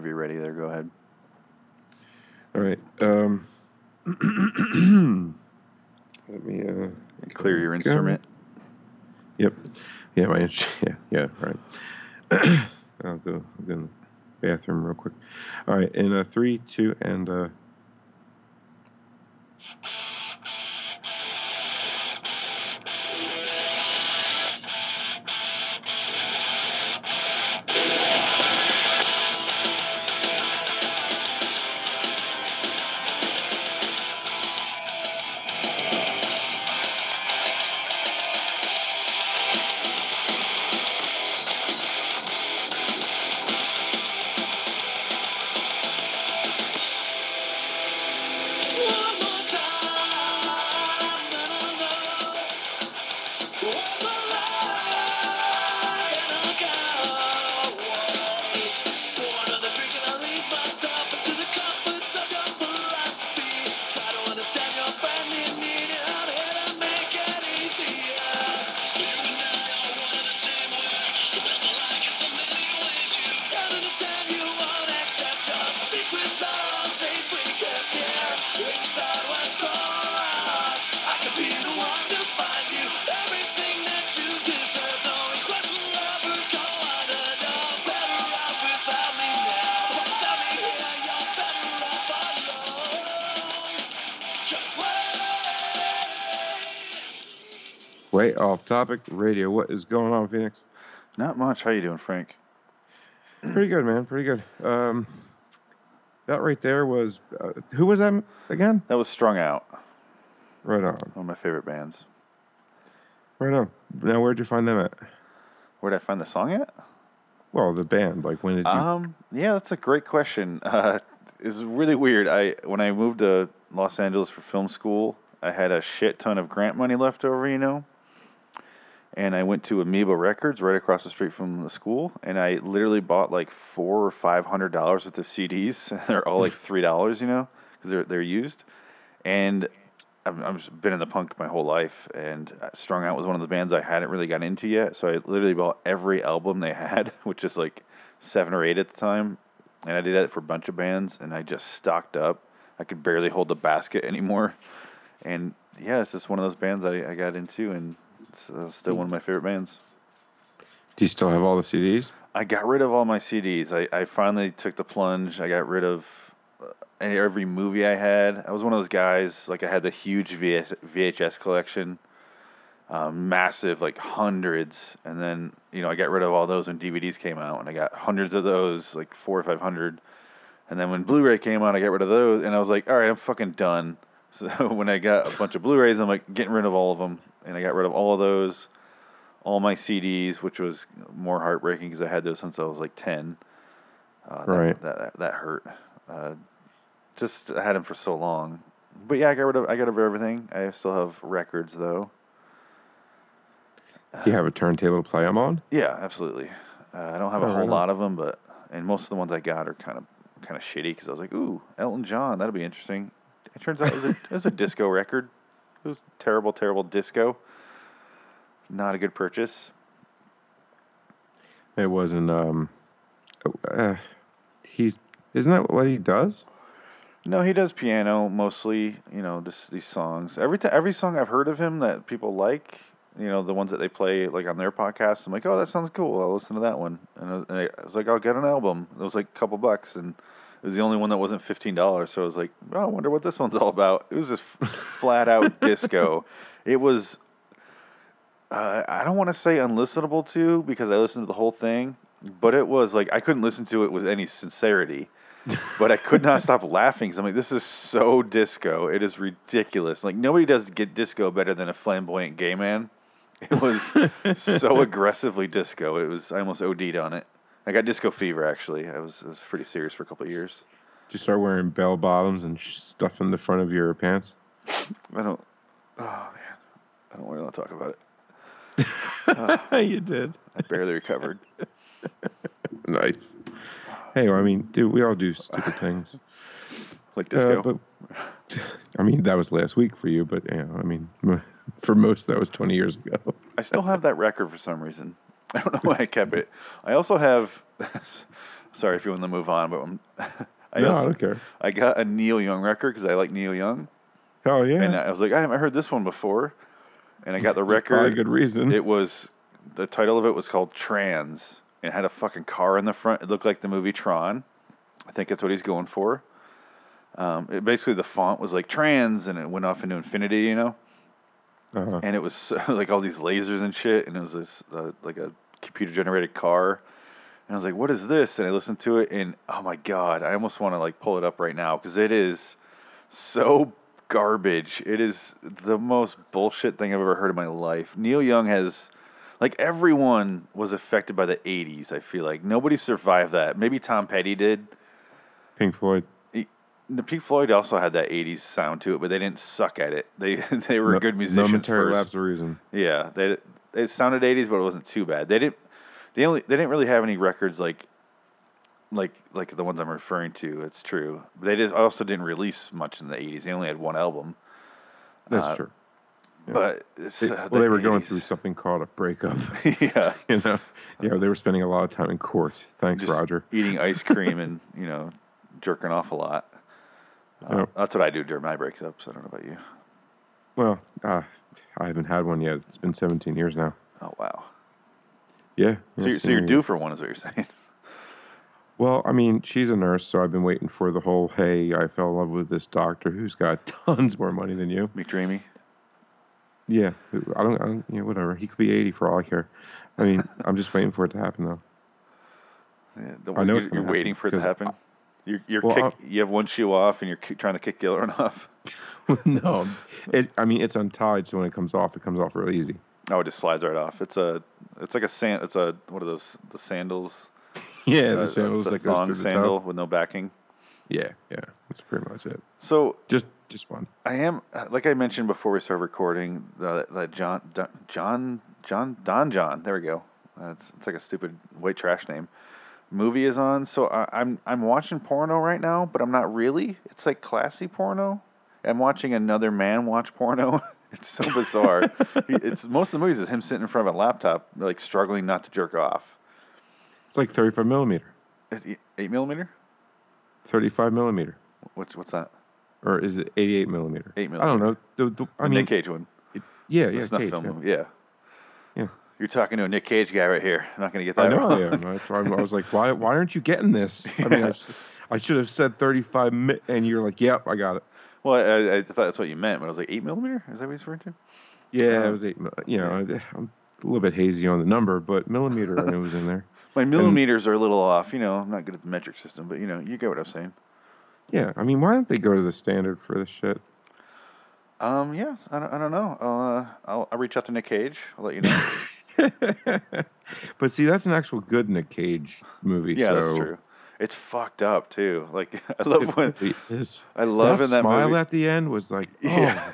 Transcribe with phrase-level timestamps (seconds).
[0.00, 0.90] whenever you're ready, there, go ahead.
[2.54, 2.78] All right.
[3.02, 3.46] Um,
[6.28, 6.88] let me uh,
[7.34, 8.22] Clear your instrument.
[9.38, 9.52] Yep.
[10.16, 10.38] Yeah, my
[10.86, 11.56] yeah, yeah, right.
[13.04, 13.88] I'll go, I'll go in the
[14.40, 15.14] bathroom real quick.
[15.68, 17.48] All right, in uh, three, two, and uh,
[98.80, 99.50] topic radio.
[99.50, 100.62] What is going on, Phoenix?
[101.18, 101.62] Not much.
[101.64, 102.34] How you doing, Frank?
[103.42, 104.06] Pretty good, man.
[104.06, 104.42] Pretty good.
[104.64, 105.06] Um,
[106.24, 108.80] that right there was uh, who was that again?
[108.88, 109.66] That was Strung Out,
[110.64, 112.04] Right on, one of my favorite bands.
[113.38, 113.70] right on.
[114.02, 114.94] Now, where'd you find them at?
[115.80, 116.72] Where'd I find the song at?
[117.52, 118.24] Well, the band.
[118.24, 118.70] Like, when did you?
[118.72, 120.60] Um, yeah, that's a great question.
[120.70, 121.00] Uh,
[121.42, 122.28] it's really weird.
[122.28, 126.38] I when I moved to Los Angeles for film school, I had a shit ton
[126.38, 127.84] of grant money left over, you know.
[129.20, 132.54] And I went to Amoeba Records right across the street from the school, and I
[132.54, 135.90] literally bought like four or five hundred dollars worth of CDs.
[136.06, 138.64] they're all like three dollars, you know, because they're they're used.
[139.22, 139.68] And
[140.24, 143.42] I've, I've been in the punk my whole life, and Strung Out was one of
[143.42, 144.96] the bands I hadn't really gotten into yet.
[144.96, 147.84] So I literally bought every album they had, which is like
[148.20, 149.36] seven or eight at the time,
[149.82, 152.42] and I did that for a bunch of bands, and I just stocked up.
[152.78, 154.54] I could barely hold the basket anymore,
[155.20, 157.96] and yeah, it's just one of those bands I, I got into, and
[158.30, 159.76] it's uh, still one of my favorite bands.
[160.96, 162.10] Do you still have all the CDs?
[162.34, 163.72] I got rid of all my CDs.
[163.72, 165.40] I, I finally took the plunge.
[165.40, 166.06] I got rid of
[166.62, 166.66] uh,
[167.00, 168.44] any- every movie I had.
[168.46, 171.98] I was one of those guys, like, I had the huge VH, VHS collection,
[172.88, 174.96] um, massive, like hundreds.
[175.04, 177.68] And then, you know, I got rid of all those when DVDs came out, and
[177.68, 180.00] I got hundreds of those, like four or 500.
[180.70, 182.68] And then when Blu ray came out, I got rid of those, and I was
[182.68, 183.96] like, all right, I'm fucking done.
[184.32, 186.92] So when I got a bunch of Blu rays, I'm like, getting rid of all
[186.92, 187.18] of them.
[187.44, 188.68] And I got rid of all of those
[189.42, 190.84] all my CDs, which was
[191.16, 193.36] more heartbreaking because I had those since I was like ten.
[194.28, 194.82] Uh, that, Right.
[194.82, 195.64] That, that that hurt.
[196.08, 196.34] Uh,
[197.16, 198.62] just I had them for so long,
[199.06, 200.48] but yeah, I got rid of I got rid of everything.
[200.52, 202.10] I still have records though.
[204.24, 205.62] Do you have a turntable to play them on?
[205.70, 206.50] Yeah, absolutely.
[206.92, 207.70] Uh, I don't have a Oh, whole on.
[207.70, 208.40] lot of them, but
[208.72, 210.04] and most of the ones I got are kind of
[210.42, 213.10] kind of shitty because I was like, ooh, Elton John, that'll be interesting.
[213.54, 215.28] It turns out it was a it was a disco record.
[215.84, 217.36] It was terrible, terrible disco.
[218.68, 219.70] Not a good purchase.
[221.76, 222.30] It wasn't.
[222.30, 222.68] Um,
[223.68, 223.96] uh,
[224.62, 224.96] he's
[225.34, 226.44] isn't that what he does?
[227.24, 228.96] No, he does piano mostly.
[229.12, 230.38] You know, this, these songs.
[230.38, 232.78] Every t- every song I've heard of him that people like,
[233.18, 235.26] you know, the ones that they play like on their podcast.
[235.26, 236.20] I'm like, oh, that sounds cool.
[236.20, 236.98] I'll listen to that one.
[237.16, 238.86] And I, was- and I was like, I'll get an album.
[238.98, 240.14] It was like a couple bucks, and
[240.62, 242.10] it was the only one that wasn't fifteen dollars.
[242.10, 244.06] So I was like, oh, I wonder what this one's all about.
[244.10, 246.24] It was just flat out disco.
[246.64, 247.18] It was.
[248.50, 251.96] Uh, I don't want to say unlistenable to because I listened to the whole thing,
[252.40, 255.08] but it was like I couldn't listen to it with any sincerity
[255.78, 258.88] but I could not stop laughing because I'm like, this is so disco.
[258.88, 260.04] It is ridiculous.
[260.04, 262.90] Like nobody does get disco better than a flamboyant gay man.
[263.40, 263.92] It was
[264.34, 265.96] so aggressively disco.
[265.96, 267.26] It was I almost OD'd on it.
[267.66, 268.88] I got disco fever actually.
[268.88, 270.62] I was, I was pretty serious for a couple of years.
[271.08, 274.34] Did you start wearing bell bottoms and stuff in the front of your pants?
[274.68, 275.42] I don't.
[275.98, 276.56] Oh man,
[277.12, 277.96] I don't want to talk about
[279.72, 279.86] it.
[279.90, 280.34] you did.
[280.56, 281.38] I barely recovered.
[282.86, 283.36] Nice.
[284.14, 286.16] Hey, well, I mean, dude, we all do stupid things.
[287.16, 287.80] Like Uh, disco.
[288.08, 288.60] but
[288.98, 291.08] I mean, that was last week for you, but you know, I mean,
[291.82, 293.34] for most that was 20 years ago.
[293.58, 295.16] I still have that record for some reason.
[295.54, 296.48] I don't know why I kept it.
[296.84, 297.62] I also have
[298.72, 300.00] Sorry if you want to move on, but I'm,
[300.72, 301.40] I, no, I don't care.
[301.60, 303.88] I got a Neil Young record because I like Neil Young,
[304.46, 304.82] Oh yeah.
[304.82, 306.54] and I was like, I haven't heard this one before,
[307.26, 308.14] and I got the Probably a record.
[308.14, 308.70] good reason.
[308.72, 309.28] It was
[309.74, 311.60] the title of it was called Trans.
[311.82, 313.22] It had a fucking car in the front.
[313.22, 314.44] It looked like the movie Tron.
[315.06, 316.22] I think that's what he's going for.
[317.18, 320.54] Um, it, basically, the font was like trans, and it went off into infinity, you
[320.54, 320.76] know.
[321.74, 322.00] Uh-huh.
[322.02, 325.16] And it was like all these lasers and shit, and it was this uh, like
[325.16, 325.30] a
[325.62, 326.80] computer generated car.
[327.48, 329.76] And I was like, "What is this?" And I listened to it, and oh my
[329.76, 332.56] god, I almost want to like pull it up right now because it is
[333.08, 333.72] so
[334.08, 334.82] garbage.
[334.86, 337.96] It is the most bullshit thing I've ever heard in my life.
[337.96, 338.90] Neil Young has,
[339.40, 341.92] like, everyone was affected by the '80s.
[341.92, 343.58] I feel like nobody survived that.
[343.58, 344.66] Maybe Tom Petty did.
[345.56, 346.04] Pink Floyd.
[346.90, 349.78] He- The Pink Floyd also had that '80s sound to it, but they didn't suck
[349.78, 350.06] at it.
[350.18, 350.36] They
[350.68, 351.94] they were No- good musicians Momentary first.
[351.94, 352.58] lapse of reason.
[352.72, 353.36] Yeah, they
[353.74, 355.28] it sounded '80s, but it wasn't too bad.
[355.28, 355.56] They didn't
[356.14, 357.86] they only they didn't really have any records like
[358.92, 360.62] like like the ones I'm referring to.
[360.62, 361.22] It's true.
[361.40, 363.42] They just also didn't release much in the '80s.
[363.44, 364.34] They only had one album.
[365.28, 365.70] That's Uh, true.
[366.48, 366.54] Yeah.
[366.54, 369.36] But it's, They- uh, well, the they were going through something called a breakup.
[369.80, 370.58] yeah, you know,
[371.00, 372.54] yeah, they were spending a lot of time in court.
[372.78, 373.44] Thanks, just Roger.
[373.52, 375.10] eating ice cream and you know
[375.60, 376.49] jerking off a lot.
[377.48, 377.70] Uh, Yep.
[377.76, 379.08] That's what I do during my breakups.
[379.08, 379.56] I don't know about you.
[380.56, 381.22] Well, uh,
[381.78, 382.60] I haven't had one yet.
[382.68, 383.74] It's been 17 years now.
[384.02, 384.44] Oh wow.
[385.56, 385.76] Yeah.
[385.98, 387.46] So you're, so you're due for one, is what you're saying?
[388.78, 391.28] Well, I mean, she's a nurse, so I've been waiting for the whole.
[391.36, 394.88] Hey, I fell in love with this doctor who's got tons more money than you.
[394.96, 395.40] McDreamy.
[396.66, 396.92] Yeah,
[397.36, 398.34] I don't, I don't, you know, whatever.
[398.36, 399.48] He could be 80 for all I care.
[399.98, 401.60] I mean, I'm just waiting for it to happen, though.
[402.96, 404.68] Yeah, the, I know you're, you're waiting for it to happen.
[405.24, 407.78] You're, you're Well, kick, I'll- you have one shoe off and you're trying to kick
[407.80, 408.48] the other one off.
[409.24, 409.66] no,
[410.12, 410.30] it.
[410.38, 412.76] I mean, it's untied, so when it comes off, it comes off real easy.
[413.10, 414.00] Oh, it just slides right off.
[414.00, 414.42] It's a,
[414.80, 415.42] it's like a sand.
[415.42, 416.38] It's a what are those?
[416.50, 417.28] The sandals.
[417.86, 420.30] Yeah, Uh, the sandals it's a that thong sandal with no backing.
[420.88, 422.40] Yeah, yeah, that's pretty much it.
[422.58, 423.86] So Just, just one.
[424.04, 428.96] I am, like I mentioned before we started recording, the that John, Don- John, John,
[429.02, 429.62] Don Jon.
[429.62, 430.02] There we go.
[430.36, 432.28] That's it's like a stupid white trash name.
[432.90, 436.76] Movie is on, so I, I'm I'm watching porno right now, but I'm not really.
[436.90, 438.20] It's like classy porno.
[438.64, 440.60] I'm watching another man watch porno.
[440.92, 441.84] it's so bizarre.
[442.28, 445.24] it's most of the movies is him sitting in front of a laptop, like struggling
[445.24, 446.16] not to jerk off.
[447.08, 448.04] It's like 35 millimeter,
[448.52, 449.50] it Eight millimeter?
[450.46, 451.36] 35 millimeter,
[451.74, 452.30] What's what's that?
[452.84, 454.12] or is it 88 millimeter?
[454.16, 454.42] Eight millimeter.
[454.42, 454.76] I don't know.
[454.96, 456.06] The, the, I The mean, Nick Cage one.
[456.34, 457.76] it- yeah, yeah, snuff Cage, film yeah.
[457.76, 457.84] Yeah.
[459.20, 460.66] You're talking to a Nick Cage guy right here.
[460.76, 461.52] I'm not gonna get I that know wrong.
[461.52, 461.84] I am.
[461.86, 464.06] I'm- I was like, why, why aren't you getting this?
[464.18, 464.64] I mean, I, sh-
[465.10, 467.84] I should have said 35, mi- and you're like, yep, I got it.
[468.22, 470.42] Well, I, I thought that's what you meant, but I was like, eight millimeter?
[470.50, 471.14] Is that what he's referring to?
[471.70, 472.36] Yeah, Uh, it was eight.
[472.66, 472.90] You know,
[473.34, 473.50] I'm
[473.82, 476.44] a little bit hazy on the number, but millimeter I knew it was in there.
[476.74, 478.12] My millimeters are a little off.
[478.14, 480.18] You know, I'm not good at the metric system, but you know, you get what
[480.18, 480.52] I'm saying.
[481.30, 483.60] Yeah, I mean, why don't they go to the standard for this shit?
[484.80, 486.16] Um, yeah, I don't, I don't know.
[486.20, 487.98] I'll, uh, I'll, I'll reach out to Nick Cage.
[488.18, 488.68] I'll let you know.
[490.58, 492.94] but see, that's an actual good Nick Cage movie.
[492.94, 493.58] yeah, so that's true.
[493.98, 495.28] It's fucked up too.
[495.32, 496.54] Like I love It when.
[497.16, 499.72] I love that in that smile movie at the end was like, oh, Yeah.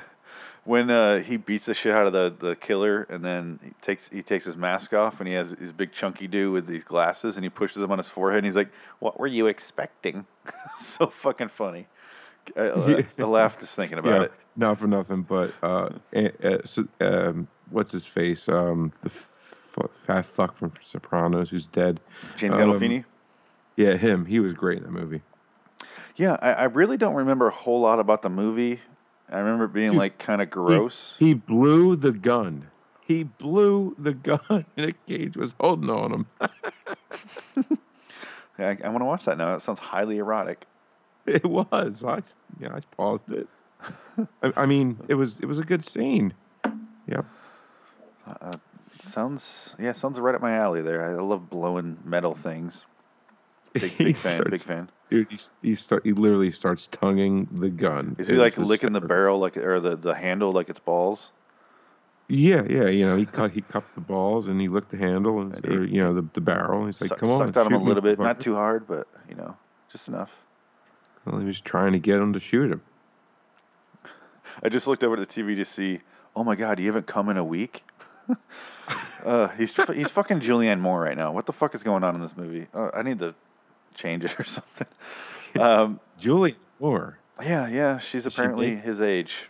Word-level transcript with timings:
when 0.65 0.89
uh, 0.89 1.19
he 1.21 1.37
beats 1.37 1.67
the 1.67 1.73
shit 1.73 1.93
out 1.93 2.07
of 2.07 2.13
the, 2.13 2.33
the 2.47 2.55
killer, 2.55 3.03
and 3.03 3.23
then 3.23 3.59
he 3.63 3.71
takes 3.81 4.09
he 4.09 4.21
takes 4.21 4.43
his 4.45 4.57
mask 4.57 4.93
off, 4.93 5.19
and 5.19 5.27
he 5.27 5.33
has 5.33 5.51
his 5.51 5.71
big 5.71 5.93
chunky 5.93 6.27
dude 6.27 6.51
with 6.51 6.67
these 6.67 6.83
glasses, 6.83 7.37
and 7.37 7.45
he 7.45 7.49
pushes 7.49 7.77
them 7.81 7.91
on 7.91 7.97
his 7.97 8.07
forehead, 8.07 8.39
and 8.39 8.45
he's 8.45 8.55
like, 8.57 8.69
"What 8.99 9.17
were 9.19 9.27
you 9.27 9.47
expecting?" 9.47 10.25
so 10.77 11.07
fucking 11.07 11.49
funny. 11.49 11.87
I, 12.55 12.61
I, 12.69 13.05
I 13.19 13.23
laughed 13.23 13.59
just 13.59 13.75
thinking 13.75 13.97
about 13.97 14.11
yeah, 14.13 14.21
it. 14.23 14.31
not 14.55 14.79
for 14.79 14.87
nothing, 14.87 15.21
but 15.23 15.53
uh, 15.61 15.89
so, 16.63 16.87
um, 17.01 17.47
what's 17.71 17.91
his 17.91 18.05
face? 18.05 18.47
Um, 18.47 18.93
the 19.01 19.11
f- 19.83 19.89
fat 20.05 20.25
fuck 20.25 20.57
from 20.57 20.73
Sopranos 20.81 21.49
who's 21.49 21.67
dead. 21.67 21.99
James 22.37 22.53
um, 22.53 22.59
Gandolfini. 22.59 23.05
Yeah, 23.75 23.95
him. 23.95 24.25
He 24.25 24.39
was 24.39 24.53
great 24.53 24.79
in 24.79 24.83
that 24.85 24.91
movie. 24.91 25.21
Yeah, 26.15 26.37
I, 26.41 26.53
I 26.53 26.63
really 26.63 26.97
don't 26.97 27.15
remember 27.15 27.47
a 27.47 27.51
whole 27.51 27.81
lot 27.81 27.99
about 27.99 28.21
the 28.23 28.29
movie. 28.29 28.79
I 29.29 29.37
remember 29.37 29.67
being 29.67 29.91
Dude, 29.91 29.99
like 29.99 30.17
kind 30.17 30.41
of 30.41 30.49
gross. 30.49 31.15
He 31.19 31.33
blew 31.33 31.95
the 31.95 32.11
gun. 32.11 32.67
He 33.05 33.23
blew 33.23 33.95
the 33.99 34.13
gun. 34.13 34.65
Nick 34.77 35.05
Cage 35.05 35.37
was 35.37 35.53
holding 35.59 35.89
on 35.89 36.11
him. 36.11 36.25
Yeah, 38.59 38.69
I, 38.69 38.87
I 38.87 38.89
want 38.89 39.01
to 39.01 39.05
watch 39.05 39.25
that 39.25 39.37
now. 39.37 39.55
It 39.55 39.61
sounds 39.61 39.79
highly 39.79 40.17
erotic. 40.17 40.65
It 41.25 41.45
was. 41.45 42.03
I 42.03 42.21
yeah, 42.59 42.73
I 42.73 42.79
paused 42.95 43.29
it. 43.29 43.47
I, 44.41 44.53
I 44.55 44.65
mean, 44.65 44.97
it 45.07 45.15
was 45.15 45.35
it 45.41 45.45
was 45.45 45.59
a 45.59 45.63
good 45.63 45.85
scene. 45.85 46.33
Yep. 47.07 47.25
Uh, 48.25 48.51
sounds 49.07 49.75
yeah, 49.79 49.91
sounds 49.91 50.19
right 50.19 50.35
up 50.35 50.41
my 50.41 50.55
alley. 50.55 50.81
There, 50.81 51.03
I 51.03 51.21
love 51.21 51.49
blowing 51.49 51.97
metal 52.03 52.35
things. 52.35 52.85
Big 53.73 53.97
big 53.97 54.15
fan, 54.15 54.43
big 54.49 54.61
fan. 54.61 54.89
Dude, 55.09 55.27
he 55.29 55.39
he, 55.61 55.75
start, 55.75 56.03
he 56.03 56.11
literally 56.11 56.51
starts 56.51 56.87
tonguing 56.87 57.47
the 57.51 57.69
gun. 57.69 58.15
Is 58.17 58.27
he 58.27 58.35
like 58.35 58.57
licking 58.57 58.93
the 58.93 59.01
barrel 59.01 59.39
like 59.39 59.55
or 59.55 59.79
the, 59.79 59.95
the 59.95 60.15
handle 60.15 60.51
like 60.51 60.69
it's 60.69 60.79
balls? 60.79 61.31
Yeah, 62.27 62.63
yeah. 62.67 62.87
You 62.87 63.05
know, 63.05 63.17
he 63.17 63.25
cut 63.25 63.51
he 63.51 63.61
cupped 63.61 63.93
the 63.93 64.01
balls 64.01 64.47
and 64.47 64.59
he 64.59 64.67
licked 64.67 64.89
the 64.91 64.97
handle 64.97 65.41
and 65.41 65.65
or, 65.65 65.85
you 65.85 66.01
know 66.01 66.13
the 66.13 66.25
the 66.33 66.41
barrel. 66.41 66.87
He's 66.87 66.99
like, 66.99 67.09
Suck- 67.09 67.19
"Come 67.19 67.29
on, 67.29 67.47
sucked 67.47 67.57
at 67.57 67.67
him 67.67 67.73
a 67.73 67.83
little 67.83 68.01
bit, 68.01 68.19
not 68.19 68.39
too 68.39 68.55
hard, 68.55 68.87
but 68.87 69.07
you 69.29 69.35
know, 69.35 69.55
just 69.91 70.07
enough. 70.07 70.31
Well, 71.25 71.39
he 71.39 71.45
was 71.45 71.61
trying 71.61 71.91
to 71.91 71.99
get 71.99 72.15
him 72.15 72.33
to 72.33 72.39
shoot 72.39 72.71
him. 72.71 72.81
I 74.63 74.69
just 74.69 74.87
looked 74.87 75.03
over 75.03 75.19
at 75.19 75.29
the 75.29 75.43
TV 75.43 75.55
to 75.55 75.65
see. 75.65 75.99
Oh 76.35 76.43
my 76.43 76.55
God, 76.55 76.79
you 76.79 76.87
haven't 76.87 77.07
come 77.07 77.29
in 77.29 77.37
a 77.37 77.43
week. 77.43 77.83
uh, 79.25 79.47
he's 79.49 79.75
he's 79.93 80.11
fucking 80.11 80.39
Julianne 80.41 80.79
Moore 80.79 81.01
right 81.01 81.17
now. 81.17 81.31
What 81.31 81.45
the 81.45 81.53
fuck 81.53 81.73
is 81.75 81.83
going 81.83 82.03
on 82.03 82.15
in 82.15 82.21
this 82.21 82.35
movie? 82.37 82.67
Uh, 82.73 82.89
I 82.93 83.01
need 83.01 83.19
to 83.19 83.33
change 83.95 84.23
it 84.23 84.35
or 84.39 84.43
something. 84.43 84.87
Um, 85.57 85.99
Julie 86.19 86.55
Moore. 86.79 87.17
yeah, 87.41 87.67
yeah, 87.67 87.97
she's 87.99 88.25
Is 88.25 88.33
she 88.33 88.39
apparently 88.41 88.75
his 88.75 89.01
age. 89.01 89.49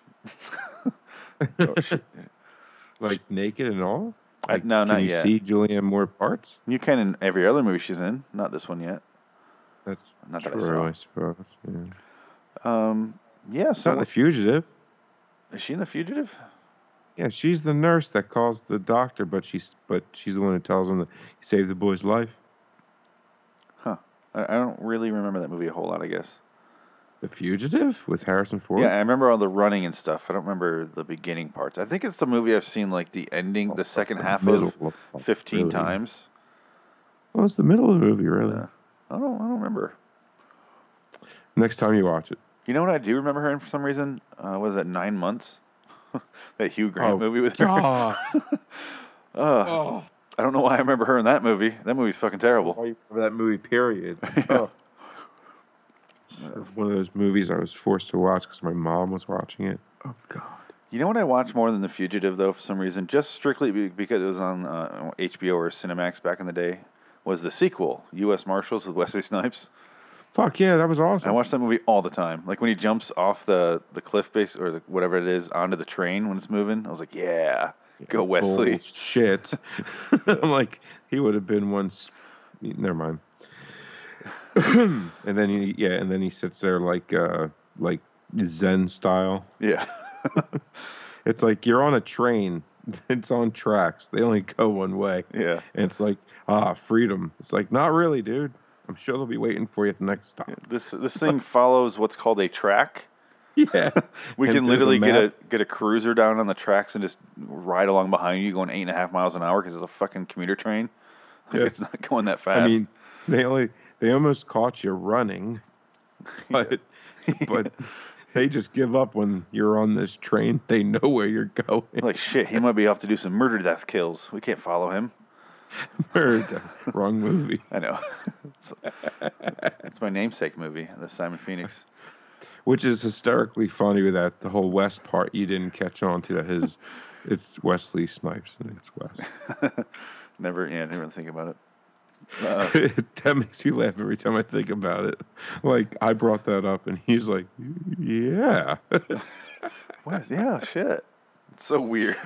Oh, 1.60 1.74
she- 1.82 2.00
like 3.00 3.20
naked 3.30 3.68
and 3.68 3.82
all? 3.84 4.14
I- 4.48 4.58
no, 4.58 4.82
can 4.86 4.88
not 4.88 5.02
you 5.02 5.10
yet. 5.10 5.24
see 5.24 5.40
Julianne 5.40 5.84
Moore 5.84 6.08
parts? 6.08 6.60
You 6.68 6.80
can 6.80 7.00
in 7.00 7.18
every 7.22 7.46
other 7.48 7.62
movie 7.64 7.80
she's 7.80 8.00
in, 8.00 8.24
not 8.32 8.52
this 8.52 8.70
one 8.70 8.80
yet. 8.82 9.02
That's 9.86 10.00
Not 10.30 10.44
that 10.44 10.54
I 10.54 10.58
true, 10.58 10.66
saw. 10.66 10.86
I 10.88 10.92
suppose. 10.94 11.36
Yeah. 11.68 11.82
Um, 12.64 13.20
yeah. 13.52 13.74
So 13.74 13.92
not 13.96 14.00
the 14.00 14.06
fugitive. 14.06 14.64
is 15.52 15.62
she 15.62 15.74
in 15.74 15.80
the 15.80 15.86
fugitive? 15.86 16.34
Yeah, 17.18 17.30
she's 17.30 17.64
the 17.64 17.74
nurse 17.74 18.10
that 18.10 18.30
calls 18.30 18.62
the 18.62 18.78
doctor, 18.80 19.26
but 19.26 19.44
she's 19.44 19.76
but 19.88 20.04
she's 20.14 20.36
the 20.36 20.42
one 20.42 20.54
who 20.54 20.60
tells 20.60 20.88
him 20.90 21.00
that 21.00 21.08
he 21.40 21.46
saved 21.46 21.68
the 21.70 21.76
boy's 21.76 22.04
life. 22.04 22.30
Huh. 23.78 23.98
I, 24.36 24.44
I 24.44 24.54
don't 24.54 24.80
really 24.80 25.10
remember 25.12 25.40
that 25.40 25.50
movie 25.50 25.68
a 25.68 25.74
whole 25.74 25.88
lot. 25.88 26.02
I 26.04 26.08
guess. 26.08 26.36
The 27.22 27.28
fugitive 27.28 27.98
with 28.08 28.22
Harrison 28.24 28.60
Ford. 28.60 28.82
Yeah, 28.84 28.90
I 28.94 28.98
remember 29.00 29.32
all 29.32 29.40
the 29.40 29.48
running 29.48 29.84
and 29.86 29.96
stuff. 29.96 30.26
I 30.30 30.34
don't 30.34 30.44
remember 30.44 30.86
the 30.86 31.04
beginning 31.04 31.50
parts. 31.50 31.80
I 31.80 31.86
think 31.86 32.04
it's 32.04 32.18
the 32.18 32.28
movie 32.28 32.56
I've 32.56 32.64
seen 32.64 32.92
like 32.92 33.12
the 33.12 33.28
ending, 33.32 33.72
Oh, 33.72 33.76
the 33.76 33.84
second 33.86 34.18
the 34.20 34.24
half 34.24 34.46
of 34.48 34.74
of- 34.82 35.24
fifteen 35.24 35.72
times. 35.72 36.24
Well, 37.34 37.46
it's 37.46 37.56
the 37.56 37.64
middle 37.64 37.92
of 37.92 38.00
the 38.00 38.06
movie, 38.06 38.28
really. 38.28 38.54
Yeah. 38.56 38.68
I 39.10 39.18
don't. 39.18 39.36
I 39.36 39.40
don't 39.40 39.54
remember. 39.58 39.94
Next 41.56 41.78
time 41.78 41.96
you 41.96 42.06
watch 42.06 42.32
it. 42.32 42.38
You 42.68 42.76
know 42.76 42.82
what 42.82 42.92
I 42.92 43.00
do 43.00 43.16
remember 43.16 43.42
her 43.42 43.52
in 43.52 43.58
for 43.60 43.68
some 43.68 43.82
reason? 43.82 44.22
Uh, 44.38 44.60
was 44.60 44.76
it 44.76 44.86
Nine 44.86 45.16
Months? 45.18 45.58
that 46.58 46.72
Hugh 46.72 46.90
Grant 46.90 47.14
Oh, 47.14 47.18
movie 47.20 47.40
with 47.42 47.58
her. 47.58 47.66
God. 47.66 48.18
Uh, 49.36 49.40
oh. 49.68 50.04
I 50.36 50.42
don't 50.42 50.52
know 50.52 50.62
why 50.62 50.76
I 50.76 50.80
remember 50.80 51.06
her 51.06 51.20
in 51.20 51.26
that 51.26 51.44
movie. 51.44 51.76
That 51.86 51.94
movie's 51.94 52.16
fucking 52.16 52.40
terrible. 52.40 52.74
Why 52.74 52.86
you 52.86 52.96
remember 53.12 53.30
that 53.30 53.36
movie? 53.36 53.58
Period. 53.60 54.18
Yeah. 54.36 54.46
Oh. 54.50 54.70
One 56.76 56.88
of 56.88 56.94
those 56.94 57.10
movies 57.14 57.50
I 57.52 57.58
was 57.58 57.72
forced 57.72 58.10
to 58.10 58.18
watch 58.18 58.44
because 58.44 58.62
my 58.64 58.74
mom 58.74 59.12
was 59.12 59.28
watching 59.28 59.66
it. 59.68 59.80
Oh 60.06 60.14
God. 60.30 60.44
You 60.90 61.00
know 61.00 61.08
what 61.08 61.18
I 61.18 61.24
watched 61.24 61.54
more 61.56 61.72
than 61.72 61.82
The 61.82 61.90
Fugitive 61.90 62.38
though, 62.38 62.54
for 62.54 62.62
some 62.62 62.80
reason, 62.80 63.08
just 63.08 63.32
strictly 63.32 63.72
because 63.90 64.22
it 64.22 64.26
was 64.26 64.40
on 64.40 64.66
uh, 64.66 65.12
HBO 65.20 65.56
or 65.56 65.70
Cinemax 65.70 66.22
back 66.22 66.40
in 66.40 66.46
the 66.48 66.54
day, 66.54 66.80
was 67.26 67.44
the 67.44 67.52
sequel, 67.52 68.06
U.S. 68.14 68.46
Marshals 68.46 68.86
with 68.86 68.96
Wesley 68.96 69.22
Snipes. 69.22 69.70
Fuck 70.38 70.60
yeah, 70.60 70.78
that 70.78 70.88
was 70.88 71.00
awesome. 71.00 71.30
I 71.30 71.32
watch 71.32 71.50
that 71.50 71.58
movie 71.58 71.80
all 71.88 72.04
the 72.04 72.12
time. 72.12 72.44
Like 72.46 72.62
when 72.62 72.70
he 72.70 72.76
jumps 72.76 73.12
off 73.18 73.48
the, 73.48 73.82
the 73.94 74.02
cliff 74.02 74.32
base 74.32 74.56
or 74.56 74.70
the, 74.70 74.82
whatever 74.86 75.18
it 75.18 75.28
is 75.28 75.50
onto 75.50 75.76
the 75.76 75.84
train 75.84 76.30
when 76.30 76.38
it's 76.38 76.48
moving. 76.48 76.86
I 76.86 76.92
was 76.92 77.00
like, 77.00 77.16
yeah, 77.16 77.72
go 78.08 78.24
Wesley. 78.24 78.80
Shit. 78.84 79.52
I'm 80.28 80.52
like, 80.52 80.80
he 81.10 81.20
would 81.20 81.34
have 81.34 81.48
been 81.48 81.72
once. 81.72 82.12
Never 82.62 82.94
mind. 82.94 83.20
and 84.56 85.12
then 85.26 85.50
he, 85.50 85.74
yeah, 85.76 85.94
and 85.94 86.12
then 86.12 86.22
he 86.22 86.30
sits 86.30 86.60
there 86.60 86.80
like, 86.80 87.12
uh, 87.14 87.48
like 87.80 88.00
Zen 88.44 88.88
style. 88.88 89.44
Yeah. 89.60 89.86
It's 91.28 91.44
like 91.44 91.66
you're 91.66 91.84
on 91.84 91.94
a 91.94 92.02
train. 92.02 92.64
It's 93.10 93.32
on 93.32 93.52
tracks. 93.52 94.08
They 94.08 94.22
only 94.22 94.44
go 94.44 94.70
one 94.70 94.98
way. 94.98 95.26
yeah. 95.34 95.60
And 95.76 95.84
it's 95.84 96.00
like, 96.00 96.18
ah, 96.48 96.74
freedom. 96.74 97.34
It's 97.42 97.52
like, 97.52 97.70
not 97.70 97.92
really, 97.92 98.22
dude. 98.22 98.54
I'm 98.90 98.96
sure 98.96 99.16
they'll 99.18 99.26
be 99.26 99.38
waiting 99.38 99.68
for 99.68 99.86
you 99.86 99.90
at 99.92 100.00
the 100.00 100.06
next 100.06 100.28
stop. 100.30 100.50
This 100.70 100.92
this 100.92 101.18
thing 101.18 101.40
follows 101.40 101.98
what's 102.00 102.16
called 102.16 102.40
a 102.40 102.48
track. 102.48 103.06
Yeah. 103.56 103.90
We 104.38 104.50
And 104.50 104.56
can 104.58 104.68
there's 104.68 104.84
a 104.84 104.86
literally 104.86 105.00
get 105.00 105.16
a 105.16 105.34
get 105.50 105.62
a 105.62 105.66
cruiser 105.66 106.14
down 106.14 106.40
on 106.40 106.46
the 106.46 106.54
tracks 106.54 106.94
and 106.94 107.02
just 107.02 107.18
ride 107.38 107.90
along 107.90 108.12
behind 108.12 108.44
you, 108.44 108.54
going 108.54 108.70
eight 108.70 108.82
and 108.84 108.92
a 108.92 108.94
half 108.94 109.12
miles 109.12 109.34
an 109.36 109.42
hour 109.42 109.64
because 109.64 109.74
it's 109.74 109.84
a 109.84 109.88
fucking 109.88 110.28
commuter 110.28 110.56
train. 110.56 110.90
Like, 111.52 111.54
Yeah. 111.62 111.66
It's 111.66 111.80
not 111.80 112.00
going 112.08 112.26
that 112.26 112.40
fast. 112.40 112.60
I 112.62 112.68
mean, 112.68 112.88
they 113.28 113.46
only 113.46 113.70
they 114.00 114.12
almost 114.12 114.46
caught 114.46 114.84
you 114.84 114.92
running, 114.92 115.60
but 116.52 116.80
but 117.48 117.74
they 118.36 118.48
just 118.48 118.74
give 118.74 118.96
up 118.96 119.16
when 119.16 119.48
you're 119.52 119.80
on 119.80 119.96
this 119.96 120.16
train. 120.18 120.62
They 120.68 120.84
know 120.84 121.10
where 121.10 121.26
you're 121.28 121.46
going. 121.46 121.82
like 121.96 122.18
shit, 122.18 122.50
he 122.50 122.60
might 122.60 122.74
be 122.74 122.86
off 122.86 123.00
to 123.00 123.08
do 123.08 123.18
some 123.18 123.34
murder 123.34 123.58
death 123.58 123.88
kills. 123.88 124.32
We 124.32 124.40
can't 124.40 124.62
follow 124.62 124.92
him. 124.92 125.12
Word. 126.14 126.62
Wrong 126.94 127.20
movie. 127.20 127.62
I 127.72 127.80
know. 127.80 128.00
it's, 128.46 128.74
it's 129.84 130.02
my 130.02 130.10
namesake 130.10 130.58
movie, 130.58 130.88
the 131.00 131.10
Simon 131.10 131.38
Phoenix. 131.40 131.86
Which 132.66 132.84
is 132.84 133.02
hysterically 133.02 133.68
funny 133.68 134.02
with 134.02 134.14
that 134.16 134.42
the 134.42 134.50
whole 134.50 134.70
West 134.72 135.04
part 135.04 135.34
you 135.34 135.46
didn't 135.46 135.72
catch 135.72 136.04
on 136.04 136.22
to 136.24 136.34
that 136.34 136.46
his 136.48 136.78
it's 137.26 137.62
Wesley 137.64 138.08
Snipes 138.08 138.58
and 138.60 138.78
it's 138.78 138.92
Wes. 138.96 139.82
Never, 140.40 140.68
yeah, 140.68 140.88
I 140.92 140.96
really 140.96 141.12
think 141.12 141.30
about 141.30 141.50
it. 141.50 141.56
Uh, 142.42 142.70
that 143.24 143.38
makes 143.38 143.64
me 143.64 143.72
laugh 143.72 143.94
every 144.00 144.18
time 144.18 144.36
I 144.36 144.42
think 144.42 144.70
about 144.70 145.06
it. 145.06 145.22
Like 145.64 145.96
I 146.02 146.14
brought 146.14 146.44
that 146.46 146.66
up 146.66 146.88
and 146.88 147.00
he's 147.06 147.28
like, 147.28 147.46
Yeah. 148.00 148.78
what? 150.04 150.30
Yeah, 150.30 150.60
shit. 150.66 151.06
It's 151.54 151.66
so 151.66 151.80
weird. 151.80 152.18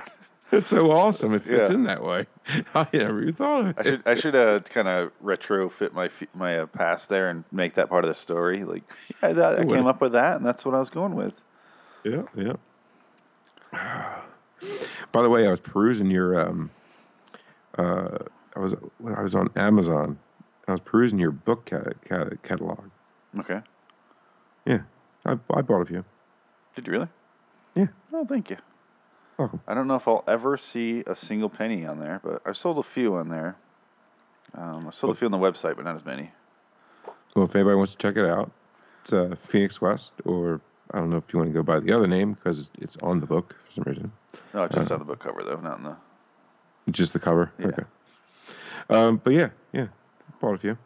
it's 0.58 0.68
so 0.68 0.90
awesome. 0.90 1.34
It 1.34 1.44
fits 1.44 1.70
Yeah. 1.70 1.74
in 1.74 1.84
that 1.84 2.02
way. 2.02 2.26
I 2.74 2.86
never 2.92 3.22
even 3.22 3.34
thought 3.34 3.60
of 3.60 3.68
it. 3.68 3.76
I 3.78 3.82
should 3.82 4.02
I 4.06 4.14
should 4.14 4.34
uh, 4.34 4.60
kind 4.60 4.86
of 4.88 5.10
retrofit 5.22 5.92
my 5.92 6.10
my 6.34 6.58
uh, 6.60 6.66
past 6.66 7.08
there 7.08 7.30
and 7.30 7.44
make 7.50 7.74
that 7.74 7.88
part 7.88 8.04
of 8.04 8.08
the 8.08 8.14
story. 8.14 8.64
Like, 8.64 8.82
that, 9.20 9.58
I 9.58 9.64
came 9.64 9.86
up 9.86 10.00
with 10.00 10.12
that, 10.12 10.36
and 10.36 10.46
that's 10.46 10.64
what 10.64 10.74
I 10.74 10.78
was 10.78 10.90
going 10.90 11.14
with. 11.14 11.34
Yeah, 12.04 12.22
yeah. 12.36 12.54
By 15.12 15.22
the 15.22 15.30
way, 15.30 15.46
I 15.46 15.50
was 15.50 15.60
perusing 15.60 16.10
your 16.10 16.38
um 16.40 16.70
uh 17.78 18.18
I 18.54 18.60
was 18.60 18.74
I 19.16 19.22
was 19.22 19.34
on 19.34 19.48
Amazon. 19.56 20.18
I 20.68 20.72
was 20.72 20.80
perusing 20.84 21.18
your 21.18 21.32
book 21.32 21.64
cat, 21.64 21.94
cat, 22.04 22.42
catalog. 22.42 22.84
Okay. 23.40 23.60
Yeah. 24.66 24.82
I 25.24 25.38
I 25.52 25.62
bought 25.62 25.80
a 25.82 25.86
few. 25.86 26.04
Did 26.76 26.86
you 26.86 26.92
really? 26.92 27.08
Yeah. 27.74 27.86
Oh, 28.12 28.24
thank 28.26 28.50
you. 28.50 28.56
Welcome. 29.38 29.60
I 29.66 29.74
don't 29.74 29.86
know 29.86 29.96
if 29.96 30.06
I'll 30.06 30.24
ever 30.28 30.56
see 30.56 31.02
a 31.06 31.16
single 31.16 31.48
penny 31.48 31.86
on 31.86 31.98
there, 31.98 32.20
but 32.22 32.42
I've 32.46 32.56
sold 32.56 32.78
a 32.78 32.82
few 32.82 33.14
on 33.16 33.28
there. 33.28 33.56
Um, 34.54 34.86
I 34.86 34.90
sold 34.90 35.12
a 35.16 35.18
few 35.18 35.26
on 35.26 35.32
the 35.32 35.38
website, 35.38 35.76
but 35.76 35.84
not 35.84 35.96
as 35.96 36.04
many. 36.04 36.30
Well, 37.34 37.46
if 37.46 37.54
anybody 37.56 37.76
wants 37.76 37.92
to 37.92 37.98
check 37.98 38.16
it 38.16 38.26
out, 38.26 38.50
it's 39.00 39.12
uh, 39.12 39.34
Phoenix 39.48 39.80
West, 39.80 40.12
or 40.24 40.60
I 40.92 40.98
don't 40.98 41.08
know 41.10 41.16
if 41.16 41.24
you 41.32 41.38
want 41.38 41.48
to 41.50 41.54
go 41.54 41.62
by 41.62 41.80
the 41.80 41.92
other 41.92 42.06
name 42.06 42.34
because 42.34 42.68
it's 42.78 42.96
on 43.02 43.20
the 43.20 43.26
book 43.26 43.56
for 43.66 43.72
some 43.72 43.84
reason. 43.86 44.12
No, 44.52 44.64
it's 44.64 44.74
just 44.74 44.90
Uh, 44.90 44.94
on 44.94 45.00
the 45.00 45.06
book 45.06 45.20
cover 45.20 45.42
though, 45.42 45.56
not 45.60 45.78
in 45.78 45.84
the. 45.84 45.96
Just 46.90 47.12
the 47.14 47.18
cover. 47.18 47.50
Yeah. 47.58 47.66
Okay. 47.68 47.82
Um, 48.90 49.20
but 49.24 49.32
yeah, 49.32 49.48
yeah, 49.72 49.86
bought 50.40 50.54
a 50.56 50.58
few. 50.58 50.76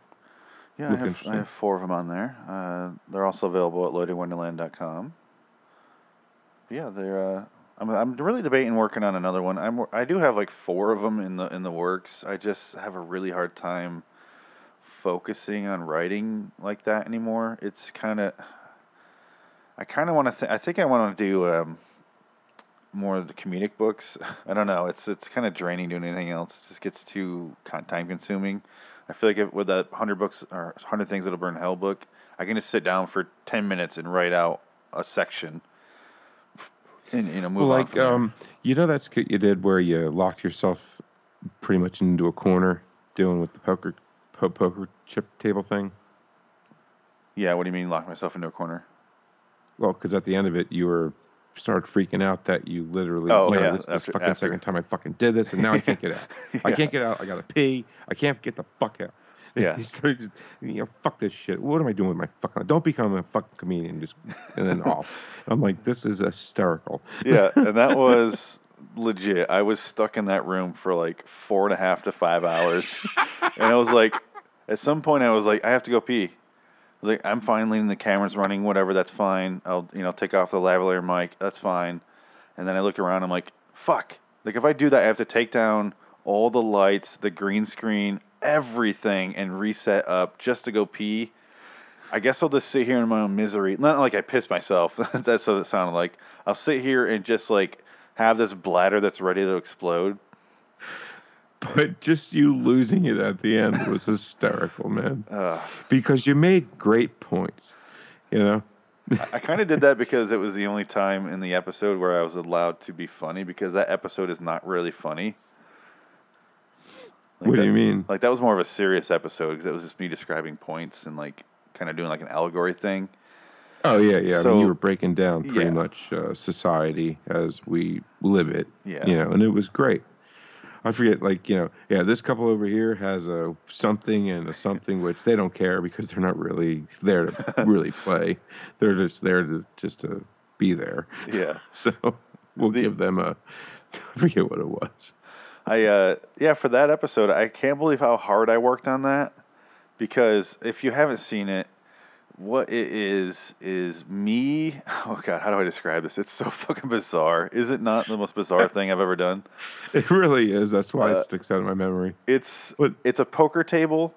Yeah, 0.79 0.93
I 0.93 0.97
have, 0.97 1.27
I 1.27 1.37
have 1.37 1.49
four 1.49 1.75
of 1.77 1.81
them 1.81 1.91
on 1.91 2.07
there. 2.09 2.37
Uh, 2.47 2.91
they're 3.11 3.25
also 3.25 3.47
available 3.47 3.87
at 3.87 3.93
loadedwonderland.com. 3.93 5.15
Yeah, 6.71 6.91
they're. 6.91 7.47
I'm 7.79 7.91
I'm 7.91 8.15
really 8.15 8.43
debating 8.43 8.75
working 8.75 9.03
on 9.03 9.15
another 9.15 9.43
one. 9.43 9.59
I'm 9.59 9.85
I 9.93 10.05
do 10.05 10.19
have 10.19 10.37
like 10.37 10.51
four 10.51 10.93
of 10.93 11.03
them 11.03 11.21
in 11.21 11.37
the 11.37 11.47
in 11.55 11.63
the 11.63 11.71
works. 11.71 12.25
I 12.25 12.37
just 12.37 12.75
have 12.77 12.95
a 12.95 13.01
really 13.01 13.31
hard 13.31 13.55
time 13.55 14.03
focusing 14.83 15.67
on 15.67 15.83
writing 15.83 16.53
like 16.61 16.85
that 16.85 17.07
anymore. 17.07 17.59
It's 17.61 17.91
kind 17.91 18.21
of. 18.21 18.33
I 19.79 19.85
kind 19.85 20.09
of 20.09 20.17
want 20.17 20.29
to. 20.29 20.35
Th- 20.35 20.51
I 20.51 20.57
think 20.57 20.79
I 20.79 20.87
want 20.87 21.17
to 21.17 21.23
do 21.23 21.49
um, 21.49 21.79
more 22.95 23.17
of 23.17 23.29
the 23.29 23.35
comedic 23.35 23.73
books. 23.77 24.17
I 24.47 24.55
don't 24.55 24.67
know. 24.67 24.87
It's 24.87 25.07
it's 25.07 25.29
kind 25.29 25.47
of 25.47 25.53
draining 25.53 25.91
doing 25.91 26.05
anything 26.05 26.31
else. 26.31 26.59
It 26.59 26.69
just 26.69 26.81
gets 26.81 27.05
too 27.05 27.57
time 27.67 28.09
consuming. 28.09 28.63
I 29.09 29.13
feel 29.13 29.29
like 29.29 29.39
if, 29.39 29.53
with 29.53 29.67
that 29.67 29.89
hundred 29.93 30.19
books 30.19 30.45
or 30.51 30.75
hundred 30.87 31.09
things 31.09 31.25
that'll 31.25 31.39
burn 31.39 31.57
hell 31.57 31.77
book, 31.77 32.07
I 32.39 32.47
can 32.47 32.57
just 32.57 32.71
sit 32.71 32.83
down 32.83 33.07
for 33.07 33.29
ten 33.45 33.69
minutes 33.69 33.99
and 33.99 34.13
write 34.13 34.33
out 34.33 34.63
a 34.95 35.05
section. 35.05 35.61
And 37.13 37.33
you 37.35 37.41
know, 37.41 37.49
move 37.49 37.69
Well, 37.69 37.79
like 37.79 37.97
um, 37.97 38.33
you 38.63 38.75
know 38.75 38.87
that 38.87 39.03
skit 39.03 39.31
you 39.31 39.39
did 39.39 39.63
where 39.63 39.79
you 39.81 40.11
locked 40.11 40.43
yourself 40.45 40.81
pretty 41.61 41.79
much 41.81 42.01
into 42.01 42.27
a 42.27 42.33
corner 42.33 42.83
dealing 43.15 43.41
with 43.41 43.53
the 43.53 43.59
poker 43.61 43.95
po- 44.33 44.49
poker 44.51 44.89
chip 45.07 45.25
table 45.39 45.63
thing. 45.63 45.93
yeah. 47.37 47.55
What 47.55 47.65
do 47.65 47.69
you 47.69 47.73
mean, 47.73 47.89
lock 47.91 48.09
myself 48.09 48.35
into 48.35 48.49
a 48.49 48.51
corner? 48.51 48.85
Well, 49.79 49.93
because 49.93 50.15
at 50.15 50.25
the 50.25 50.35
end 50.35 50.47
of 50.47 50.57
it, 50.57 50.67
you 50.71 50.87
were 50.87 51.13
started 51.55 51.89
freaking 51.89 52.23
out 52.23 52.45
that 52.47 52.67
you 52.69 52.85
literally, 52.91 53.31
Oh, 53.31 53.49
you 53.53 53.57
know, 53.61 53.67
yeah, 53.67 53.71
this 53.73 53.89
is 53.89 54.05
the 54.05 54.13
fucking 54.13 54.29
after. 54.29 54.47
second 54.47 54.61
time 54.61 54.77
I 54.77 54.83
fucking 54.83 55.13
did 55.13 55.35
this, 55.35 55.53
and 55.53 55.63
now 55.63 55.73
I 55.75 55.81
can't 55.81 56.01
get 56.01 56.13
out. 56.13 56.21
I 56.65 56.73
can't 56.73 56.91
get 56.93 57.03
out. 57.03 57.21
I 57.21 57.25
gotta 57.25 57.43
pee. 57.43 57.85
I 58.09 58.15
can't 58.15 58.41
get 58.43 58.57
the 58.57 58.65
fuck 58.79 58.99
out. 59.01 59.13
Yeah. 59.57 59.77
He 59.77 59.83
started 59.83 60.19
just, 60.19 60.33
you 60.61 60.75
know, 60.75 60.89
fuck 61.03 61.19
this 61.19 61.33
shit. 61.33 61.61
What 61.61 61.81
am 61.81 61.87
I 61.87 61.93
doing 61.93 62.11
with 62.11 62.19
my 62.19 62.29
fucking? 62.43 62.67
Don't 62.67 62.85
become 62.85 63.15
a 63.15 63.23
fucking 63.23 63.57
comedian. 63.57 64.01
Just 64.01 64.15
and 64.57 64.69
then 64.69 64.83
off. 64.95 65.11
I'm 65.47 65.61
like, 65.61 65.83
this 65.85 66.05
is 66.05 66.19
hysterical. 66.19 67.03
yeah, 67.25 67.51
and 67.57 67.77
that 67.77 67.97
was 67.99 68.59
legit. 68.97 69.49
I 69.51 69.63
was 69.63 69.81
stuck 69.81 70.17
in 70.17 70.27
that 70.27 70.45
room 70.47 70.73
for 70.75 70.95
like 70.95 71.27
four 71.27 71.65
and 71.67 71.73
a 71.73 71.77
half 71.77 72.03
to 72.05 72.13
five 72.13 72.45
hours, 72.45 73.05
and 73.57 73.65
I 73.65 73.77
was 73.77 73.91
like, 73.91 74.15
at 74.69 74.79
some 74.79 75.01
point, 75.03 75.23
I 75.23 75.31
was 75.31 75.47
like, 75.47 75.65
I 75.65 75.71
have 75.71 75.83
to 75.85 75.91
go 75.91 76.01
pee. 76.01 76.25
I 76.25 76.29
was 77.01 77.09
like, 77.09 77.21
I'm 77.25 77.41
fine 77.41 77.71
leaving 77.71 77.89
the 77.89 77.97
cameras 77.97 78.37
running, 78.37 78.63
whatever, 78.65 78.93
that's 78.95 79.11
fine. 79.11 79.63
I'll 79.65 79.89
you 79.93 80.03
know 80.03 80.13
take 80.13 80.35
off 80.35 80.51
the 80.51 80.59
lavalier 80.59 81.05
mic, 81.05 81.39
that's 81.39 81.59
fine. 81.59 82.01
And 82.57 82.67
then 82.67 82.77
I 82.77 82.81
look 82.81 82.99
around, 82.99 83.23
I'm 83.23 83.31
like, 83.31 83.53
fuck. 83.73 84.19
Like 84.45 84.57
if 84.57 84.65
I 84.65 84.73
do 84.73 84.91
that, 84.91 85.03
I 85.03 85.07
have 85.07 85.17
to 85.19 85.25
take 85.25 85.51
down 85.51 85.95
all 86.25 86.51
the 86.51 86.63
lights, 86.63 87.17
the 87.17 87.31
green 87.31 87.67
screen, 87.67 88.21
everything, 88.47 89.37
and 89.37 89.59
reset 89.59 90.09
up 90.09 90.39
just 90.39 90.65
to 90.65 90.73
go 90.73 90.87
pee. 90.87 91.33
I 92.13 92.21
guess 92.21 92.43
I'll 92.43 92.49
just 92.49 92.69
sit 92.69 92.87
here 92.87 92.99
in 92.99 93.09
my 93.09 93.21
own 93.23 93.35
misery. 93.35 93.77
Not 93.77 93.99
like 93.99 94.15
I 94.15 94.21
pissed 94.21 94.49
myself. 94.49 94.97
that's 95.15 95.47
what 95.47 95.57
it 95.57 95.67
sounded 95.67 95.93
like. 95.93 96.17
I'll 96.47 96.55
sit 96.55 96.81
here 96.81 97.05
and 97.07 97.25
just 97.25 97.51
like 97.51 97.83
have 98.15 98.39
this 98.39 98.55
bladder 98.55 99.01
that's 99.01 99.21
ready 99.21 99.43
to 99.43 99.57
explode. 99.57 100.19
but 101.75 102.01
just 102.01 102.33
you 102.33 102.55
losing 102.57 103.07
it 103.07 103.19
at 103.19 103.43
the 103.43 103.59
end 103.59 103.87
was 103.89 104.05
hysterical, 104.05 104.89
man. 104.89 105.25
Uh, 105.31 105.61
Because 105.89 106.27
you 106.27 106.35
made 106.35 106.79
great 106.79 107.19
points, 107.21 107.75
you 108.31 108.39
know. 108.39 108.63
I 109.33 109.39
kind 109.39 109.61
of 109.61 109.69
did 109.69 109.81
that 109.83 109.99
because 109.99 110.33
it 110.33 110.37
was 110.37 110.55
the 110.55 110.67
only 110.67 110.85
time 110.85 111.29
in 111.29 111.41
the 111.41 111.55
episode 111.55 111.99
where 111.99 112.19
I 112.19 112.23
was 112.23 112.37
allowed 112.37 112.81
to 112.83 112.93
be 112.93 113.07
funny 113.07 113.45
because 113.45 113.73
that 113.75 113.91
episode 113.91 114.31
is 114.31 114.41
not 114.41 114.67
really 114.67 114.91
funny. 114.91 115.37
Like 117.41 117.49
what 117.49 117.57
that, 117.57 117.63
do 117.63 117.69
you 117.69 117.75
mean? 117.75 118.05
Like 118.09 118.21
that 118.23 118.31
was 118.31 118.41
more 118.41 118.55
of 118.55 118.61
a 118.61 118.65
serious 118.65 119.11
episode 119.11 119.51
because 119.53 119.67
it 119.67 119.73
was 119.73 119.83
just 119.83 119.99
me 120.01 120.09
describing 120.09 120.57
points 120.57 121.05
and 121.07 121.17
like 121.17 121.43
kind 121.75 121.91
of 121.91 121.97
doing 121.97 122.09
like 122.09 122.21
an 122.23 122.29
allegory 122.29 122.73
thing. 122.73 123.09
Oh 123.85 123.99
yeah, 123.99 124.19
yeah. 124.19 124.39
I 124.39 124.43
So- 124.43 124.53
mean, 124.53 124.61
you 124.61 124.67
were 124.67 124.75
breaking 124.75 125.15
down 125.15 125.43
pretty 125.45 125.67
Yeah. 125.67 125.71
much 125.71 126.13
uh, 126.13 126.33
society 126.35 127.19
as 127.29 127.61
we 127.67 128.01
live 128.23 128.49
it. 128.49 128.67
Yeah. 128.85 129.07
You 129.07 129.17
know, 129.17 129.31
and 129.33 129.43
it 129.43 129.51
was 129.51 129.69
great. 129.69 130.03
I 130.85 130.93
forget, 130.93 131.21
like 131.21 131.49
you 131.49 131.57
know, 131.57 131.71
yeah. 131.89 132.03
This 132.05 132.21
couple 132.23 132.47
over 132.49 132.65
here 132.65 132.95
has 132.95 133.29
a 133.29 133.55
something 133.69 134.31
and 134.31 134.49
a 134.49 134.55
something, 134.55 135.03
which 135.03 135.19
they 135.25 135.35
don't 135.37 135.53
care 135.53 135.83
because 135.83 136.09
they're 136.09 136.21
not 136.23 136.39
really 136.39 136.85
there 137.03 137.27
to 137.27 137.55
really 137.67 137.91
play. 137.91 138.39
They're 138.79 138.95
just 138.95 139.21
there 139.23 139.43
to 139.43 139.65
just 139.77 140.01
to 140.01 140.25
be 140.59 140.73
there. 140.75 141.07
Yeah. 141.31 141.59
So 141.73 141.93
we'll 142.57 142.71
The- 142.71 142.83
give 142.83 142.97
them 142.99 143.19
a. 143.19 143.37
I 143.95 144.19
forget 144.19 144.49
what 144.49 144.59
it 144.61 144.69
was. 144.69 145.13
I 145.67 145.85
uh 145.85 146.17
yeah, 146.39 146.55
for 146.55 146.69
that 146.69 146.91
episode, 146.91 147.31
I 147.31 147.49
can't 147.49 147.79
believe 147.79 148.01
how 148.01 148.17
hard 148.17 148.49
I 148.51 148.59
worked 148.59 148.87
on 148.87 149.03
that 149.03 149.33
because 149.99 150.59
if 150.63 150.85
you 150.85 150.93
haven't 150.93 151.17
seen 151.19 151.49
it, 151.49 151.67
what 152.37 152.69
it 152.71 152.93
is 152.93 153.55
is 153.61 154.07
me. 154.07 154.81
Oh 155.07 155.21
god, 155.25 155.41
how 155.41 155.51
do 155.51 155.59
I 155.59 155.65
describe 155.65 156.03
this? 156.03 156.19
It's 156.19 156.31
so 156.31 156.51
fucking 156.51 156.89
bizarre. 156.91 157.49
Is 157.53 157.71
it 157.71 157.81
not 157.81 158.07
the 158.07 158.17
most 158.17 158.35
bizarre 158.35 158.69
thing 158.69 158.91
I've 158.91 159.01
ever 159.01 159.17
done? 159.17 159.43
It 159.93 160.11
really 160.11 160.53
is. 160.53 160.71
That's 160.71 160.93
why 160.95 161.13
Uh, 161.13 161.21
it 161.21 161.25
sticks 161.25 161.51
out 161.51 161.59
in 161.59 161.65
my 161.65 161.75
memory. 161.75 162.15
It's 162.27 162.75
What- 162.77 162.95
it's 163.05 163.21
a 163.21 163.25
poker 163.25 163.65
table. 163.65 164.15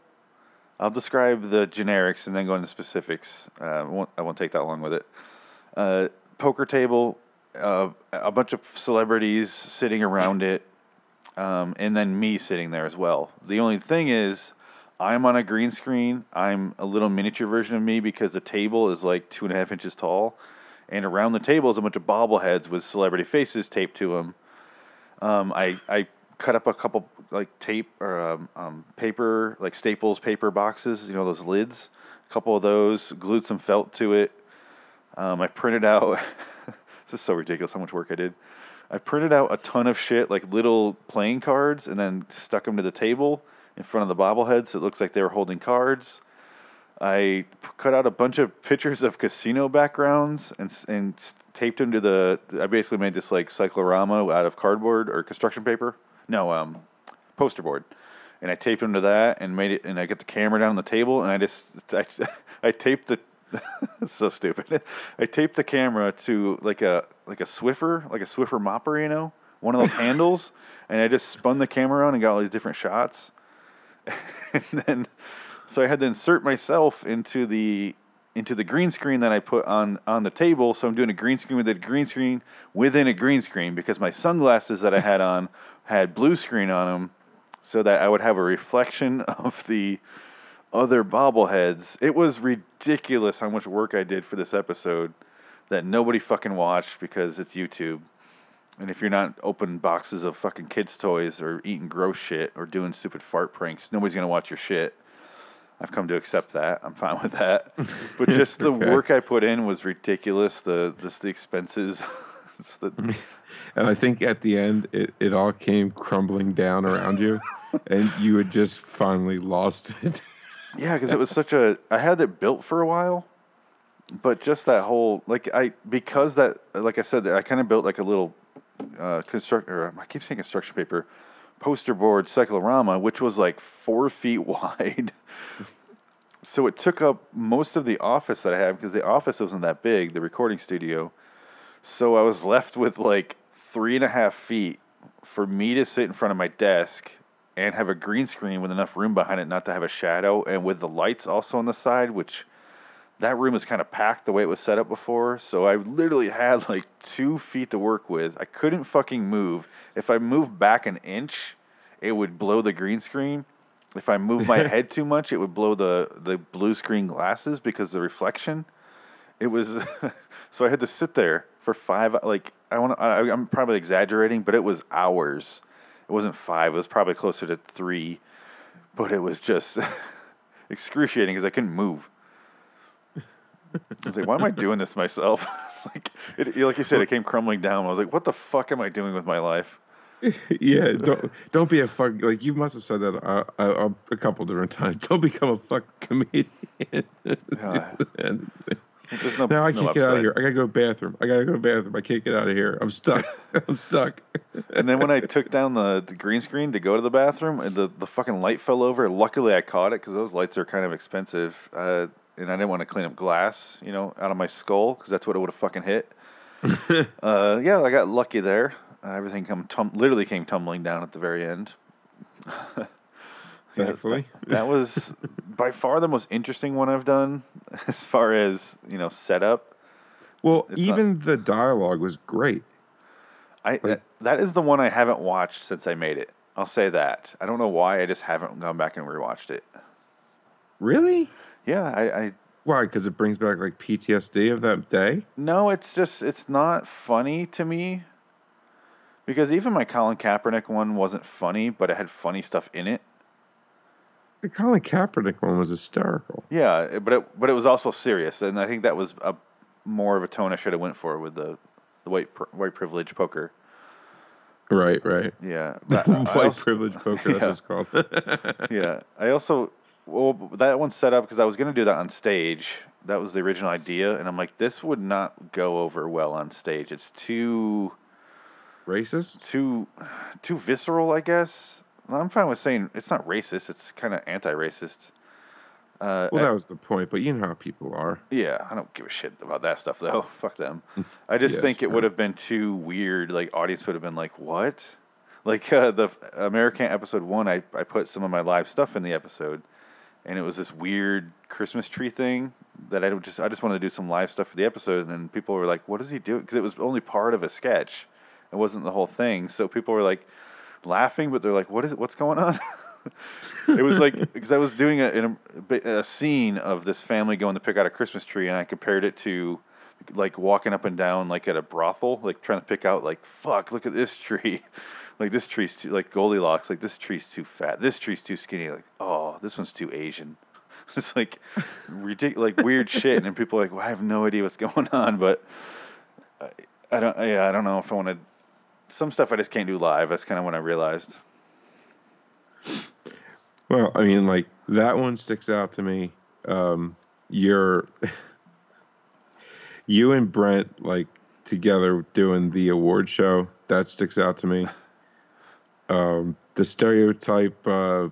I'll 0.79 0.89
describe 0.89 1.50
the 1.50 1.68
generics 1.68 2.25
and 2.27 2.36
then 2.36 2.46
go 2.46 2.56
into 2.56 2.68
specifics. 2.68 3.50
Uh, 3.60 3.65
I 3.65 3.84
won't 3.84 4.10
I 4.18 4.22
won't 4.22 4.38
take 4.38 4.51
that 4.51 4.63
long 4.63 4.82
with 4.82 4.94
it. 4.94 5.06
Uh, 5.75 6.08
poker 6.38 6.65
table, 6.65 7.18
uh, 7.60 7.89
a 8.13 8.32
bunch 8.32 8.53
of 8.53 8.62
celebrities 8.75 9.51
sitting 9.51 10.01
around 10.03 10.41
it, 10.41 10.62
um, 11.39 11.74
and 11.79 11.96
then 11.96 12.19
me 12.19 12.38
sitting 12.38 12.72
there 12.72 12.86
as 12.86 12.98
well. 12.98 13.31
The 13.48 13.62
only 13.62 13.79
thing 13.79 14.10
is, 14.10 14.51
I'm 15.00 15.25
on 15.25 15.38
a 15.38 15.43
green 15.43 15.72
screen. 15.72 16.25
I'm 16.34 16.75
a 16.77 16.86
little 16.86 17.08
miniature 17.08 17.48
version 17.48 17.77
of 17.77 17.81
me 17.81 18.01
because 18.01 18.34
the 18.34 18.41
table 18.41 18.91
is 18.91 19.05
like 19.05 19.29
two 19.29 19.46
and 19.46 19.53
a 19.53 19.58
half 19.58 19.72
inches 19.72 19.96
tall, 19.96 20.38
and 20.89 21.05
around 21.05 21.31
the 21.31 21.39
table 21.39 21.69
is 21.69 21.77
a 21.77 21.81
bunch 21.81 21.96
of 21.96 22.05
bobbleheads 22.05 22.67
with 22.67 22.84
celebrity 22.84 23.24
faces 23.24 23.69
taped 23.69 23.96
to 23.98 24.13
them. 24.13 24.36
Um, 25.22 25.53
I 25.53 25.79
I 25.88 26.08
cut 26.38 26.58
up 26.58 26.67
a 26.67 26.74
couple 26.74 27.08
like 27.31 27.58
tape 27.60 27.89
or 28.01 28.19
um, 28.19 28.50
um, 28.58 28.86
paper 28.98 29.55
like 29.62 29.75
staples 29.75 30.19
paper 30.19 30.51
boxes. 30.51 31.08
You 31.08 31.13
know 31.13 31.24
those 31.24 31.46
lids. 31.46 31.88
A 32.29 32.34
couple 32.34 32.58
of 32.58 32.62
those. 32.62 33.13
Glued 33.13 33.46
some 33.46 33.60
felt 33.60 33.93
to 33.93 34.13
it. 34.13 34.34
Um, 35.15 35.39
I 35.39 35.48
printed 35.48 35.86
out. 35.86 36.19
this 36.65 37.13
is 37.13 37.22
so 37.22 37.34
ridiculous 37.34 37.72
how 37.72 37.79
much 37.79 37.93
work 37.93 38.08
I 38.10 38.15
did. 38.15 38.34
I 38.91 38.98
printed 38.98 39.31
out 39.31 39.53
a 39.53 39.58
ton 39.58 39.88
of 39.88 40.00
shit 40.00 40.29
like 40.29 40.51
little 40.51 40.93
playing 41.08 41.41
cards 41.41 41.88
and 41.88 42.00
then 42.00 42.25
stuck 42.29 42.65
them 42.65 42.77
to 42.77 42.84
the 42.84 42.91
table 42.91 43.41
in 43.77 43.84
front 43.84 44.10
of 44.10 44.15
the 44.15 44.22
bobbleheads. 44.22 44.69
So 44.69 44.79
it 44.79 44.81
looks 44.81 45.00
like 45.00 45.13
they 45.13 45.22
were 45.22 45.29
holding 45.29 45.60
cards. 45.60 46.22
I 47.01 47.46
p- 47.62 47.69
cut 47.77 47.93
out 47.93 48.05
a 48.05 48.12
bunch 48.12 48.39
of 48.39 48.62
pictures 48.62 49.03
of 49.03 49.17
casino 49.17 49.69
backgrounds 49.69 50.51
and 50.60 50.74
and 50.88 51.34
taped 51.53 51.77
them 51.77 51.91
to 51.91 52.01
the. 52.01 52.39
I 52.60 52.67
basically 52.67 52.98
made 52.98 53.13
this 53.13 53.31
like 53.31 53.50
cyclorama 53.50 54.29
out 54.31 54.46
of 54.46 54.58
cardboard 54.58 55.10
or 55.10 55.24
construction 55.24 55.63
paper. 55.63 55.96
No, 56.27 56.51
um, 56.51 56.79
poster 57.38 57.62
board, 57.62 57.86
and 58.41 58.51
I 58.51 58.55
taped 58.55 58.81
them 58.81 58.93
to 58.93 59.01
that 59.01 59.38
and 59.39 59.55
made 59.55 59.72
it. 59.72 59.86
And 59.86 59.98
I 59.98 60.08
get 60.08 60.19
the 60.19 60.25
camera 60.25 60.60
down 60.60 60.69
on 60.72 60.75
the 60.75 60.84
table 60.84 61.22
and 61.22 61.31
I 61.31 61.38
just 61.38 61.67
I, 61.93 62.05
I 62.67 62.72
taped 62.72 63.08
the. 63.08 63.19
It's 64.01 64.12
so 64.12 64.29
stupid. 64.29 64.82
I 65.18 65.25
taped 65.25 65.56
the 65.56 65.63
camera 65.63 66.12
to 66.12 66.60
like 66.62 66.82
a 66.82 67.06
like 67.26 67.41
a 67.41 67.45
Swiffer, 67.45 68.10
like 68.12 68.21
a 68.21 68.26
Swiffer 68.26 68.62
mopper, 68.62 69.02
you 69.02 69.10
know, 69.10 69.34
one 69.60 69.76
of 69.76 69.82
those 69.82 69.91
handles, 70.00 70.52
and 70.88 71.02
I 71.02 71.08
just 71.08 71.30
spun 71.30 71.60
the 71.60 71.67
camera 71.67 72.08
on 72.08 72.13
and 72.13 72.21
got 72.21 72.34
all 72.34 72.39
these 72.39 72.50
different 72.50 72.78
shots 72.78 73.32
and 74.54 74.84
then 74.86 75.08
so 75.67 75.84
I 75.84 75.88
had 75.88 76.00
to 76.00 76.06
insert 76.06 76.43
myself 76.43 77.06
into 77.06 77.45
the 77.45 77.95
into 78.36 78.56
the 78.56 78.63
green 78.63 78.91
screen 78.91 79.19
that 79.19 79.32
I 79.32 79.39
put 79.39 79.65
on 79.65 80.00
on 80.08 80.24
the 80.24 80.30
table. 80.30 80.74
So 80.74 80.88
I'm 80.88 80.95
doing 80.95 81.10
a 81.10 81.13
green 81.13 81.38
screen 81.38 81.58
with 81.58 81.67
a 81.67 81.74
green 81.74 82.06
screen 82.06 82.41
within 82.74 83.08
a 83.08 83.13
green 83.13 83.41
screen 83.41 83.76
because 83.76 84.00
my 84.00 84.12
sunglasses 84.12 84.82
that 84.82 84.93
I 84.93 85.00
had 85.00 85.21
on 85.21 85.50
had 85.86 86.13
blue 86.13 86.36
screen 86.36 86.69
on 86.69 86.88
them, 86.88 87.12
so 87.62 87.84
that 87.84 88.02
I 88.02 88.10
would 88.10 88.21
have 88.21 88.38
a 88.38 88.41
reflection 88.41 89.21
of 89.21 89.63
the 89.67 90.00
other 90.73 91.03
bobbleheads. 91.03 91.97
It 92.01 92.15
was 92.15 92.39
ridiculous 92.39 93.39
how 93.39 93.49
much 93.49 93.65
work 93.67 93.93
I 93.93 94.03
did 94.03 94.23
for 94.25 94.36
this 94.36 94.53
episode 94.53 95.13
that 95.69 95.86
nobody 95.86 96.19
fucking 96.19 96.55
watched 96.55 96.99
because 96.99 97.39
it's 97.39 97.53
YouTube. 97.55 98.01
And 98.79 98.89
if 98.89 99.01
you're 99.01 99.10
not 99.10 99.34
opening 99.43 99.77
boxes 99.77 100.23
of 100.23 100.38
fucking 100.38 100.67
kids' 100.67 100.97
toys 100.97 101.41
or 101.41 101.62
eating 101.65 101.88
gross 101.89 102.17
shit 102.17 102.51
or 102.55 102.65
doing 102.65 102.93
stupid 102.93 103.21
fart 103.21 103.53
pranks, 103.53 103.91
nobody's 103.91 104.15
gonna 104.15 104.27
watch 104.27 104.49
your 104.49 104.58
shit. 104.58 104.95
I've 105.82 105.91
come 105.91 106.08
to 106.10 106.15
accept 106.15 106.53
that. 106.53 106.79
I'm 106.84 106.93
fine 106.93 107.19
with 107.21 107.34
that. 107.34 107.73
But 108.17 108.29
just 108.29 108.60
the 108.60 108.71
Okay. 108.71 108.89
work 108.89 109.12
I 109.12 109.19
put 109.21 109.43
in 109.43 109.65
was 109.65 109.86
ridiculous. 109.86 110.62
The 110.62 110.93
just 111.01 111.21
the 111.21 111.29
expenses. 111.29 112.01
the, 112.79 113.15
And 113.75 113.88
I 113.88 113.93
think 113.93 114.21
at 114.21 114.41
the 114.41 114.58
end, 114.58 114.88
it, 114.91 115.13
it 115.19 115.34
all 115.34 115.51
came 115.53 115.91
crumbling 115.91 116.53
down 116.53 116.86
around 116.86 117.19
you, 117.19 117.39
and 117.88 118.12
you 118.19 118.36
had 118.38 118.49
just 118.51 118.79
finally 118.79 119.38
lost 119.38 119.91
it. 120.01 120.21
Yeah, 120.77 120.93
because 120.93 121.12
it 121.12 121.19
was 121.19 121.29
such 121.29 121.53
a. 121.53 121.77
I 121.89 121.97
had 121.97 122.21
it 122.21 122.39
built 122.39 122.63
for 122.63 122.82
a 122.82 122.88
while, 122.88 123.25
but 124.21 124.41
just 124.41 124.65
that 124.65 124.84
whole 124.84 125.23
like 125.27 125.49
I 125.53 125.73
because 125.88 126.36
that 126.36 126.58
like 126.73 126.97
I 126.97 127.01
said 127.01 127.27
I 127.27 127.41
kind 127.41 127.62
of 127.62 127.67
built 127.67 127.86
like 127.86 127.97
a 127.97 128.03
little 128.03 128.36
uh, 128.99 129.21
construct 129.27 129.69
or 129.69 129.93
I 129.97 130.05
keep 130.05 130.23
saying 130.23 130.38
construction 130.38 130.75
paper 130.75 131.05
poster 131.60 131.93
board 131.93 132.27
cyclorama, 132.27 132.99
which 132.99 133.21
was 133.21 133.38
like 133.38 133.60
four 133.60 134.10
feet 134.21 134.39
wide. 134.39 135.12
so 136.43 136.67
it 136.67 136.77
took 136.77 137.01
up 137.01 137.23
most 137.34 137.75
of 137.75 137.86
the 137.86 137.97
office 137.99 138.43
that 138.43 138.53
I 138.53 138.58
had 138.58 138.77
because 138.77 138.93
the 138.93 139.05
office 139.05 139.39
wasn't 139.39 139.62
that 139.63 139.82
big, 139.82 140.13
the 140.13 140.21
recording 140.21 140.60
studio. 140.60 141.12
So 141.82 142.15
I 142.15 142.21
was 142.21 142.43
left 142.43 142.77
with 142.77 142.97
like 142.97 143.38
three 143.55 143.95
and 143.95 144.03
a 144.03 144.10
half 144.10 144.34
feet 144.34 144.79
for 145.23 145.45
me 145.45 145.73
to 145.75 145.86
sit 145.86 146.05
in 146.05 146.13
front 146.13 146.32
of 146.32 146.38
my 146.38 146.47
desk 146.47 147.12
and 147.60 147.76
have 147.76 147.89
a 147.89 147.95
green 147.95 148.26
screen 148.26 148.62
with 148.62 148.72
enough 148.72 148.95
room 148.95 149.13
behind 149.13 149.41
it 149.41 149.45
not 149.45 149.65
to 149.65 149.74
have 149.74 149.84
a 149.84 149.89
shadow 149.89 150.43
and 150.43 150.63
with 150.63 150.80
the 150.80 150.88
lights 150.88 151.28
also 151.28 151.58
on 151.58 151.65
the 151.65 151.74
side, 151.74 152.10
which 152.10 152.45
that 153.19 153.38
room 153.38 153.54
is 153.54 153.65
kind 153.65 153.82
of 153.82 153.91
packed 153.91 154.26
the 154.26 154.32
way 154.32 154.43
it 154.43 154.45
was 154.45 154.62
set 154.62 154.80
up 154.80 154.88
before. 154.88 155.38
So 155.39 155.65
I 155.65 155.76
literally 155.76 156.30
had 156.30 156.69
like 156.69 156.88
two 157.02 157.38
feet 157.38 157.72
to 157.72 157.78
work 157.78 158.10
with. 158.10 158.38
I 158.39 158.45
couldn't 158.45 158.86
fucking 158.86 159.26
move. 159.26 159.67
If 159.93 160.10
I 160.10 160.19
moved 160.19 160.58
back 160.58 160.86
an 160.86 160.98
inch, 161.04 161.58
it 162.00 162.13
would 162.13 162.39
blow 162.39 162.62
the 162.62 162.72
green 162.72 163.02
screen. 163.02 163.43
If 163.93 164.08
I 164.08 164.17
moved 164.17 164.48
my 164.48 164.60
head 164.67 164.89
too 164.89 165.04
much, 165.04 165.34
it 165.34 165.38
would 165.38 165.54
blow 165.54 165.76
the, 165.76 166.08
the 166.15 166.38
blue 166.38 166.74
screen 166.74 167.08
glasses 167.08 167.60
because 167.60 167.91
the 167.91 168.00
reflection. 168.00 168.63
It 169.38 169.48
was 169.48 169.78
so 170.50 170.65
I 170.65 170.69
had 170.69 170.80
to 170.80 170.88
sit 170.88 171.13
there 171.13 171.45
for 171.60 171.74
five. 171.74 172.15
Like 172.24 172.54
I 172.72 172.80
want 172.80 172.98
to. 172.98 173.04
I'm 173.04 173.48
probably 173.48 173.76
exaggerating, 173.76 174.43
but 174.43 174.56
it 174.56 174.63
was 174.63 174.82
hours. 174.91 175.60
It 176.10 176.13
wasn't 176.13 176.36
five. 176.36 176.74
It 176.74 176.78
was 176.78 176.88
probably 176.88 177.13
closer 177.13 177.45
to 177.45 177.56
three. 177.56 178.19
But 178.95 179.12
it 179.12 179.19
was 179.19 179.39
just 179.39 179.78
excruciating 180.69 181.36
because 181.36 181.45
I 181.45 181.52
couldn't 181.52 181.72
move. 181.72 182.10
I 183.15 183.80
was 184.04 184.17
like, 184.17 184.26
why 184.26 184.34
am 184.34 184.43
I 184.43 184.50
doing 184.50 184.80
this 184.80 184.95
myself? 184.95 185.45
it's 185.67 185.86
like, 185.86 186.12
it, 186.38 186.58
like 186.58 186.80
you 186.80 186.84
said, 186.84 187.02
it 187.02 187.10
came 187.10 187.24
crumbling 187.24 187.62
down. 187.62 187.86
I 187.86 187.89
was 187.89 188.00
like, 188.00 188.12
what 188.12 188.24
the 188.24 188.34
fuck 188.34 188.72
am 188.72 188.82
I 188.82 188.89
doing 188.89 189.13
with 189.13 189.26
my 189.26 189.38
life? 189.38 189.80
yeah, 190.60 190.93
don't 190.93 191.32
don't 191.54 191.69
be 191.69 191.80
a 191.80 191.88
fuck. 191.88 192.12
Like 192.19 192.43
you 192.43 192.54
must 192.54 192.74
have 192.74 192.84
said 192.84 193.00
that 193.00 193.24
uh, 193.24 193.43
uh, 193.58 193.89
a 194.12 194.17
couple 194.17 194.45
different 194.45 194.72
times. 194.72 194.98
Don't 195.08 195.22
become 195.22 195.50
a 195.50 195.58
fuck 195.58 195.86
comedian. 196.02 196.50
Yeah. 196.91 197.91
There's 199.12 199.38
no, 199.38 199.48
now 199.48 199.65
I 199.65 199.72
can't 199.72 199.93
get 199.93 200.04
out 200.04 200.17
of 200.17 200.19
here. 200.19 200.34
I 200.36 200.41
gotta 200.41 200.54
go 200.54 200.62
to 200.62 200.72
the 200.72 200.88
bathroom. 200.88 201.17
I 201.19 201.26
gotta 201.26 201.45
go 201.45 201.54
to 201.54 201.58
the 201.60 201.76
bathroom. 201.76 201.95
I 201.95 202.02
can't 202.02 202.24
get 202.24 202.36
out 202.36 202.48
of 202.48 202.56
here. 202.56 202.78
I'm 202.80 202.91
stuck. 202.91 203.26
I'm 203.67 203.78
stuck. 203.78 204.22
And 204.74 204.88
then 204.88 205.00
when 205.00 205.10
I 205.10 205.19
took 205.22 205.50
down 205.50 205.74
the, 205.74 206.04
the 206.06 206.15
green 206.15 206.41
screen 206.41 206.72
to 206.74 206.80
go 206.80 206.95
to 206.95 207.02
the 207.02 207.10
bathroom, 207.10 207.58
the, 207.74 207.89
the 207.98 208.08
fucking 208.08 208.41
light 208.41 208.62
fell 208.62 208.84
over. 208.84 209.10
Luckily, 209.10 209.56
I 209.56 209.62
caught 209.62 209.93
it 209.93 210.02
because 210.02 210.13
those 210.13 210.34
lights 210.34 210.58
are 210.58 210.65
kind 210.65 210.86
of 210.86 210.93
expensive. 210.93 211.56
Uh, 211.74 212.08
and 212.38 212.52
I 212.52 212.56
didn't 212.56 212.69
want 212.69 212.82
to 212.82 212.86
clean 212.86 213.06
up 213.06 213.15
glass, 213.15 213.78
you 213.82 213.91
know, 213.91 214.13
out 214.19 214.32
of 214.32 214.38
my 214.38 214.48
skull 214.48 214.93
because 214.93 215.10
that's 215.10 215.28
what 215.28 215.36
it 215.36 215.39
would 215.39 215.50
have 215.50 215.60
fucking 215.60 215.84
hit. 215.84 216.12
uh, 217.24 217.60
yeah, 217.62 217.82
I 217.82 217.89
got 217.89 218.08
lucky 218.08 218.39
there. 218.39 218.74
Uh, 219.04 219.12
everything 219.12 219.45
come 219.45 219.65
tum- 219.67 219.91
literally 219.93 220.26
came 220.26 220.45
tumbling 220.45 220.84
down 220.84 221.04
at 221.04 221.12
the 221.12 221.19
very 221.19 221.45
end. 221.45 221.74
Thankfully. 223.86 224.26
that, 224.42 224.50
that 224.50 224.68
was 224.68 225.13
by 225.58 225.72
far 225.72 226.00
the 226.00 226.08
most 226.08 226.28
interesting 226.32 226.76
one 226.76 226.89
I've 226.89 227.06
done 227.06 227.44
as 227.88 228.06
far 228.06 228.34
as 228.34 228.78
you 228.89 228.98
know 228.98 229.10
setup. 229.10 229.76
Well, 230.42 230.68
it's 230.70 230.86
not- 230.86 230.98
even 231.00 231.20
the 231.20 231.38
dialogue 231.38 232.00
was 232.00 232.18
great. 232.28 232.63
I 233.65 233.78
that, 233.78 234.02
that 234.22 234.39
is 234.39 234.54
the 234.54 234.62
one 234.62 234.80
I 234.80 234.89
haven't 234.89 235.20
watched 235.20 235.63
since 235.63 235.86
I 235.86 235.96
made 235.96 236.18
it. 236.18 236.30
I'll 236.56 236.65
say 236.65 236.89
that. 236.89 237.36
I 237.39 237.46
don't 237.46 237.58
know 237.60 237.68
why. 237.68 238.02
I 238.02 238.06
just 238.06 238.22
haven't 238.24 238.60
gone 238.60 238.78
back 238.78 238.98
and 238.98 239.06
rewatched 239.06 239.50
it. 239.50 239.63
Really? 240.80 241.30
Yeah, 241.65 241.84
I, 241.84 242.20
I 242.24 242.32
Why? 242.63 242.84
Because 242.84 243.06
it 243.06 243.18
brings 243.18 243.38
back 243.38 243.58
like 243.58 243.78
PTSD 243.78 244.52
of 244.52 244.62
that 244.62 244.89
day. 244.89 245.26
no, 245.36 245.70
it's 245.70 245.94
just 245.94 246.22
it's 246.22 246.48
not 246.48 246.88
funny 246.88 247.46
to 247.48 247.65
me. 247.65 248.04
Because 249.26 249.52
even 249.52 249.74
my 249.74 249.86
Colin 249.86 250.18
Kaepernick 250.18 250.70
one 250.70 250.96
wasn't 250.96 251.24
funny, 251.26 251.70
but 251.70 251.89
it 251.92 251.98
had 251.98 252.10
funny 252.10 252.42
stuff 252.42 252.70
in 252.74 252.88
it. 252.88 253.02
The 254.41 254.49
Colin 254.49 254.80
Kaepernick 254.82 255.36
one 255.41 255.60
was 255.60 255.69
hysterical. 255.69 256.43
Yeah, 256.49 256.99
but 256.99 257.13
it 257.13 257.39
but 257.39 257.49
it 257.49 257.54
was 257.54 257.65
also 257.65 257.91
serious, 257.91 258.41
and 258.41 258.60
I 258.60 258.67
think 258.67 258.84
that 258.84 258.95
was 258.95 259.13
a 259.21 259.36
more 259.86 260.15
of 260.17 260.23
a 260.23 260.28
tone 260.28 260.54
I 260.54 260.56
should 260.56 260.73
have 260.73 260.80
went 260.82 260.95
for 260.95 261.17
with 261.19 261.36
the 261.36 261.58
the 262.06 262.10
white 262.10 262.34
pr- 262.34 262.43
white 262.52 262.73
privilege 262.73 263.13
poker. 263.15 263.52
Right, 264.71 265.04
right. 265.04 265.34
Yeah, 265.43 265.78
but 265.89 266.08
White 266.08 266.28
also- 266.38 266.63
privilege 266.63 266.93
poker. 266.93 267.34
That's 267.39 267.62
Yeah. 267.69 267.75
what 267.75 267.88
it's 267.95 268.54
called. 268.54 268.67
yeah, 268.71 268.99
I 269.19 269.30
also 269.30 269.71
well 270.06 270.34
that 270.54 270.80
one 270.80 270.91
set 270.91 271.13
up 271.13 271.25
because 271.25 271.39
I 271.39 271.45
was 271.45 271.56
going 271.56 271.73
to 271.73 271.73
do 271.73 271.86
that 271.86 271.97
on 271.97 272.08
stage. 272.10 272.75
That 273.06 273.19
was 273.19 273.34
the 273.34 273.39
original 273.41 273.69
idea, 273.69 274.17
and 274.17 274.28
I'm 274.28 274.38
like, 274.38 274.58
this 274.58 274.84
would 274.84 274.99
not 274.99 275.52
go 275.54 275.80
over 275.80 276.08
well 276.08 276.34
on 276.34 276.52
stage. 276.52 276.91
It's 276.91 277.12
too 277.12 277.93
Racist. 278.88 279.41
too 279.41 279.88
too 280.41 280.58
visceral, 280.58 281.12
I 281.12 281.21
guess. 281.21 281.84
I'm 282.12 282.30
fine 282.30 282.48
with 282.48 282.58
saying 282.60 282.89
it's 282.93 283.10
not 283.12 283.28
racist. 283.28 283.69
It's 283.69 283.91
kind 283.91 284.13
of 284.13 284.22
anti-racist. 284.26 285.12
Uh, 286.02 286.30
Well, 286.32 286.43
that 286.43 286.54
was 286.54 286.65
the 286.65 286.76
point. 286.76 287.10
But 287.10 287.22
you 287.22 287.34
know 287.34 287.48
how 287.48 287.54
people 287.54 287.93
are. 287.93 288.19
yeah, 288.32 288.65
I 288.72 288.76
don't 288.76 288.93
give 288.93 289.06
a 289.06 289.10
shit 289.10 289.34
about 289.41 289.62
that 289.63 289.80
stuff 289.80 290.00
though. 290.00 290.22
Fuck 290.41 290.58
them. 290.58 290.82
I 291.28 291.38
just 291.38 291.56
Yeah, 291.56 291.62
think 291.62 291.78
it 291.80 291.86
sure. 291.86 291.89
would 291.89 292.04
have 292.04 292.15
been 292.15 292.34
too 292.34 292.74
weird. 292.76 293.32
Like 293.32 293.50
audience 293.54 293.86
would 293.88 293.95
have 293.95 294.02
been 294.04 294.15
like, 294.15 294.38
"What?" 294.39 294.86
Like 295.45 295.72
uh, 295.74 295.91
the 295.91 296.10
American 296.34 296.86
episode 296.86 297.24
one, 297.24 297.48
I 297.48 297.63
I 297.74 297.84
put 297.84 298.08
some 298.08 298.24
of 298.24 298.32
my 298.32 298.41
live 298.41 298.67
stuff 298.69 298.95
in 298.95 299.04
the 299.04 299.13
episode, 299.13 299.62
and 300.26 300.38
it 300.39 300.41
was 300.41 300.58
this 300.58 300.74
weird 300.74 301.32
Christmas 301.50 301.88
tree 301.89 302.10
thing 302.10 302.54
that 302.89 303.04
I 303.04 303.10
don't 303.10 303.24
just 303.24 303.39
I 303.41 303.50
just 303.50 303.62
wanted 303.62 303.76
to 303.76 303.80
do 303.80 303.89
some 303.89 304.08
live 304.10 304.32
stuff 304.32 304.48
for 304.48 304.56
the 304.56 304.65
episode, 304.65 305.10
and 305.10 305.32
people 305.32 305.56
were 305.56 305.65
like, 305.65 305.82
"What 305.88 306.00
is 306.02 306.10
he 306.12 306.19
doing?" 306.19 306.41
Because 306.41 306.56
it 306.56 306.63
was 306.63 306.76
only 306.80 307.02
part 307.02 307.34
of 307.34 307.43
a 307.43 307.50
sketch, 307.50 308.08
it 308.54 308.56
wasn't 308.56 308.86
the 308.86 308.91
whole 308.91 309.08
thing. 309.08 309.50
So 309.50 309.67
people 309.67 309.93
were 309.93 310.04
like 310.04 310.26
laughing, 310.86 311.32
but 311.32 311.42
they're 311.42 311.54
like, 311.54 311.70
"What 311.70 311.86
is 311.86 311.92
it? 311.92 312.00
What's 312.00 312.15
going 312.15 312.39
on?" 312.39 312.60
it 313.68 313.84
was 313.84 314.00
like 314.00 314.15
because 314.34 314.52
I 314.52 314.58
was 314.58 314.74
doing 314.74 315.02
a, 315.02 315.36
a, 315.70 316.00
a 316.00 316.04
scene 316.04 316.58
of 316.58 316.86
this 316.86 317.02
family 317.02 317.38
going 317.38 317.56
to 317.56 317.60
pick 317.60 317.78
out 317.78 317.86
a 317.86 317.89
Christmas 317.89 318.26
tree, 318.26 318.48
and 318.48 318.58
I 318.58 318.63
compared 318.63 319.04
it 319.04 319.18
to 319.18 319.60
like 320.13 320.38
walking 320.38 320.74
up 320.74 320.86
and 320.86 320.98
down 320.98 321.28
like 321.30 321.48
at 321.48 321.56
a 321.56 321.62
brothel, 321.62 322.20
like 322.24 322.42
trying 322.42 322.60
to 322.60 322.65
pick 322.65 322.86
out 322.86 323.04
like 323.04 323.24
fuck, 323.26 323.72
look 323.72 323.86
at 323.86 323.94
this 323.94 324.15
tree, 324.15 324.63
like 325.20 325.32
this 325.32 325.48
tree's 325.48 325.78
too 325.78 325.92
like 325.92 326.12
Goldilocks, 326.12 326.70
like 326.70 326.80
this 326.80 326.98
tree's 326.98 327.30
too 327.30 327.44
fat, 327.44 327.82
this 327.82 328.00
tree's 328.00 328.22
too 328.22 328.38
skinny, 328.38 328.70
like 328.70 328.86
oh 329.00 329.38
this 329.42 329.58
one's 329.58 329.74
too 329.74 329.92
Asian. 329.94 330.38
It's 330.96 331.15
like 331.15 331.39
ridiculous, 331.88 332.58
like 332.58 332.65
weird 332.65 332.89
shit, 332.89 333.24
and 333.24 333.36
people 333.36 333.60
are 333.60 333.62
like, 333.62 333.72
well, 333.72 333.86
I 333.86 333.89
have 333.89 334.02
no 334.02 334.26
idea 334.26 334.42
what's 334.42 334.58
going 334.58 334.88
on, 334.92 335.18
but 335.18 335.44
I, 336.42 336.50
I 336.92 337.00
don't, 337.00 337.18
yeah, 337.20 337.48
I 337.48 337.52
don't 337.52 337.63
know 337.63 337.78
if 337.78 337.92
I 337.92 337.96
want 337.96 338.08
to. 338.08 338.18
Some 338.89 339.12
stuff 339.12 339.32
I 339.32 339.36
just 339.36 339.52
can't 339.52 339.67
do 339.67 339.78
live. 339.78 340.10
That's 340.10 340.25
kind 340.25 340.38
of 340.39 340.45
when 340.45 340.56
I 340.56 340.60
realized. 340.60 341.15
Well, 343.69 343.91
I 343.95 344.04
mean, 344.04 344.25
like 344.25 344.47
that 344.67 344.97
one 344.97 345.15
sticks 345.17 345.49
out 345.49 345.71
to 345.73 345.82
me. 345.82 346.12
Um, 346.47 346.95
you're 347.30 347.88
you 349.86 350.12
and 350.13 350.32
Brent 350.32 350.84
like 350.84 351.08
together 351.45 352.06
doing 352.13 352.52
the 352.52 352.69
award 352.69 353.10
show. 353.10 353.47
That 353.67 353.88
sticks 353.89 354.17
out 354.17 354.38
to 354.39 354.47
me. 354.47 354.67
Um, 355.91 356.36
the 356.54 356.63
stereotype 356.65 357.65
uh, 357.65 358.10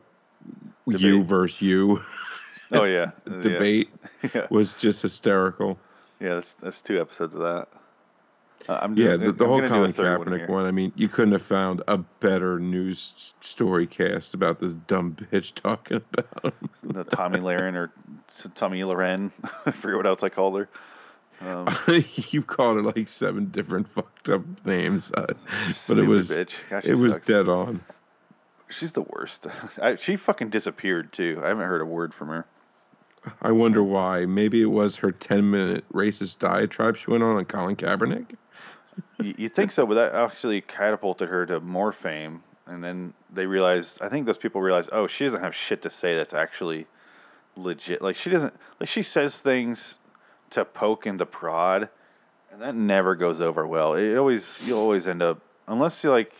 you 0.87 1.23
versus 1.23 1.61
you 1.61 2.01
Oh 2.71 2.85
yeah, 2.85 3.11
Yeah. 3.29 3.39
debate 3.41 3.89
Yeah. 4.33 4.47
was 4.49 4.73
just 4.73 5.03
hysterical. 5.03 5.77
Yeah, 6.19 6.33
that's 6.33 6.53
that's 6.53 6.81
two 6.81 6.99
episodes 6.99 7.35
of 7.35 7.41
that. 7.41 7.67
Uh, 8.67 8.79
I'm 8.81 8.97
Yeah, 8.97 9.15
the, 9.15 9.31
the 9.31 9.45
I'm 9.45 9.49
whole 9.49 9.67
Colin 9.67 9.93
third 9.93 10.19
one 10.19 10.27
Kaepernick 10.27 10.49
one. 10.49 10.65
I 10.65 10.71
mean, 10.71 10.91
you 10.95 11.07
couldn't 11.07 11.31
have 11.31 11.43
found 11.43 11.81
a 11.87 11.97
better 11.97 12.59
news 12.59 13.33
story 13.41 13.87
cast 13.87 14.33
about 14.33 14.59
this 14.59 14.73
dumb 14.73 15.15
bitch 15.15 15.53
talking 15.53 16.01
about. 16.13 16.53
The 16.83 17.03
Tomi 17.05 17.39
Lahren 17.39 17.75
or 17.75 17.91
Tommy 18.55 18.83
Loren. 18.83 19.31
I 19.65 19.71
forget 19.71 19.97
what 19.97 20.07
else 20.07 20.23
I 20.23 20.29
called 20.29 20.57
her. 20.59 20.69
Um, 21.39 21.67
you 22.15 22.41
called 22.41 22.77
her 22.77 22.83
like 22.83 23.07
seven 23.07 23.45
different 23.51 23.87
fucked 23.89 24.29
up 24.29 24.41
names, 24.65 25.11
uh, 25.11 25.27
but 25.87 25.97
it 25.99 26.03
was 26.03 26.29
bitch. 26.29 26.53
Gosh, 26.69 26.85
it 26.85 26.95
was 26.95 27.13
sucks. 27.13 27.27
dead 27.27 27.47
on. 27.47 27.81
She's 28.69 28.91
the 28.91 29.01
worst. 29.03 29.47
I, 29.81 29.95
she 29.95 30.17
fucking 30.17 30.49
disappeared 30.49 31.13
too. 31.13 31.39
I 31.43 31.49
haven't 31.49 31.67
heard 31.67 31.81
a 31.81 31.85
word 31.85 32.13
from 32.13 32.29
her. 32.29 32.45
I 33.41 33.51
wonder 33.51 33.83
why. 33.83 34.25
Maybe 34.25 34.61
it 34.61 34.71
was 34.71 34.95
her 34.97 35.11
ten 35.11 35.51
minute 35.51 35.85
racist 35.93 36.39
diatribe 36.39 36.97
she 36.97 37.09
went 37.11 37.23
on 37.23 37.35
on 37.37 37.45
Colin 37.45 37.75
Kaepernick. 37.75 38.35
You, 39.21 39.49
think 39.49 39.71
so, 39.71 39.85
but 39.85 39.95
that 39.95 40.13
actually 40.13 40.61
catapulted 40.61 41.29
her 41.29 41.45
to 41.45 41.59
more 41.59 41.91
fame. 41.91 42.43
And 42.65 42.83
then 42.83 43.13
they 43.31 43.45
realized, 43.45 44.01
I 44.01 44.09
think 44.09 44.25
those 44.25 44.37
people 44.37 44.61
realized, 44.61 44.89
oh, 44.91 45.07
she 45.07 45.23
doesn't 45.23 45.41
have 45.41 45.55
shit 45.55 45.81
to 45.83 45.89
say 45.89 46.15
that's 46.15 46.33
actually 46.33 46.87
legit. 47.55 48.01
Like 48.01 48.15
she 48.15 48.29
doesn't, 48.29 48.53
like 48.79 48.89
she 48.89 49.03
says 49.03 49.41
things 49.41 49.99
to 50.51 50.65
poke 50.65 51.05
and 51.05 51.17
to 51.19 51.25
prod, 51.25 51.89
and 52.51 52.61
that 52.61 52.75
never 52.75 53.15
goes 53.15 53.41
over 53.41 53.65
well. 53.65 53.93
It 53.93 54.15
always, 54.17 54.59
you'll 54.63 54.79
always 54.79 55.07
end 55.07 55.21
up, 55.21 55.41
unless 55.67 56.03
you 56.03 56.11
like, 56.11 56.33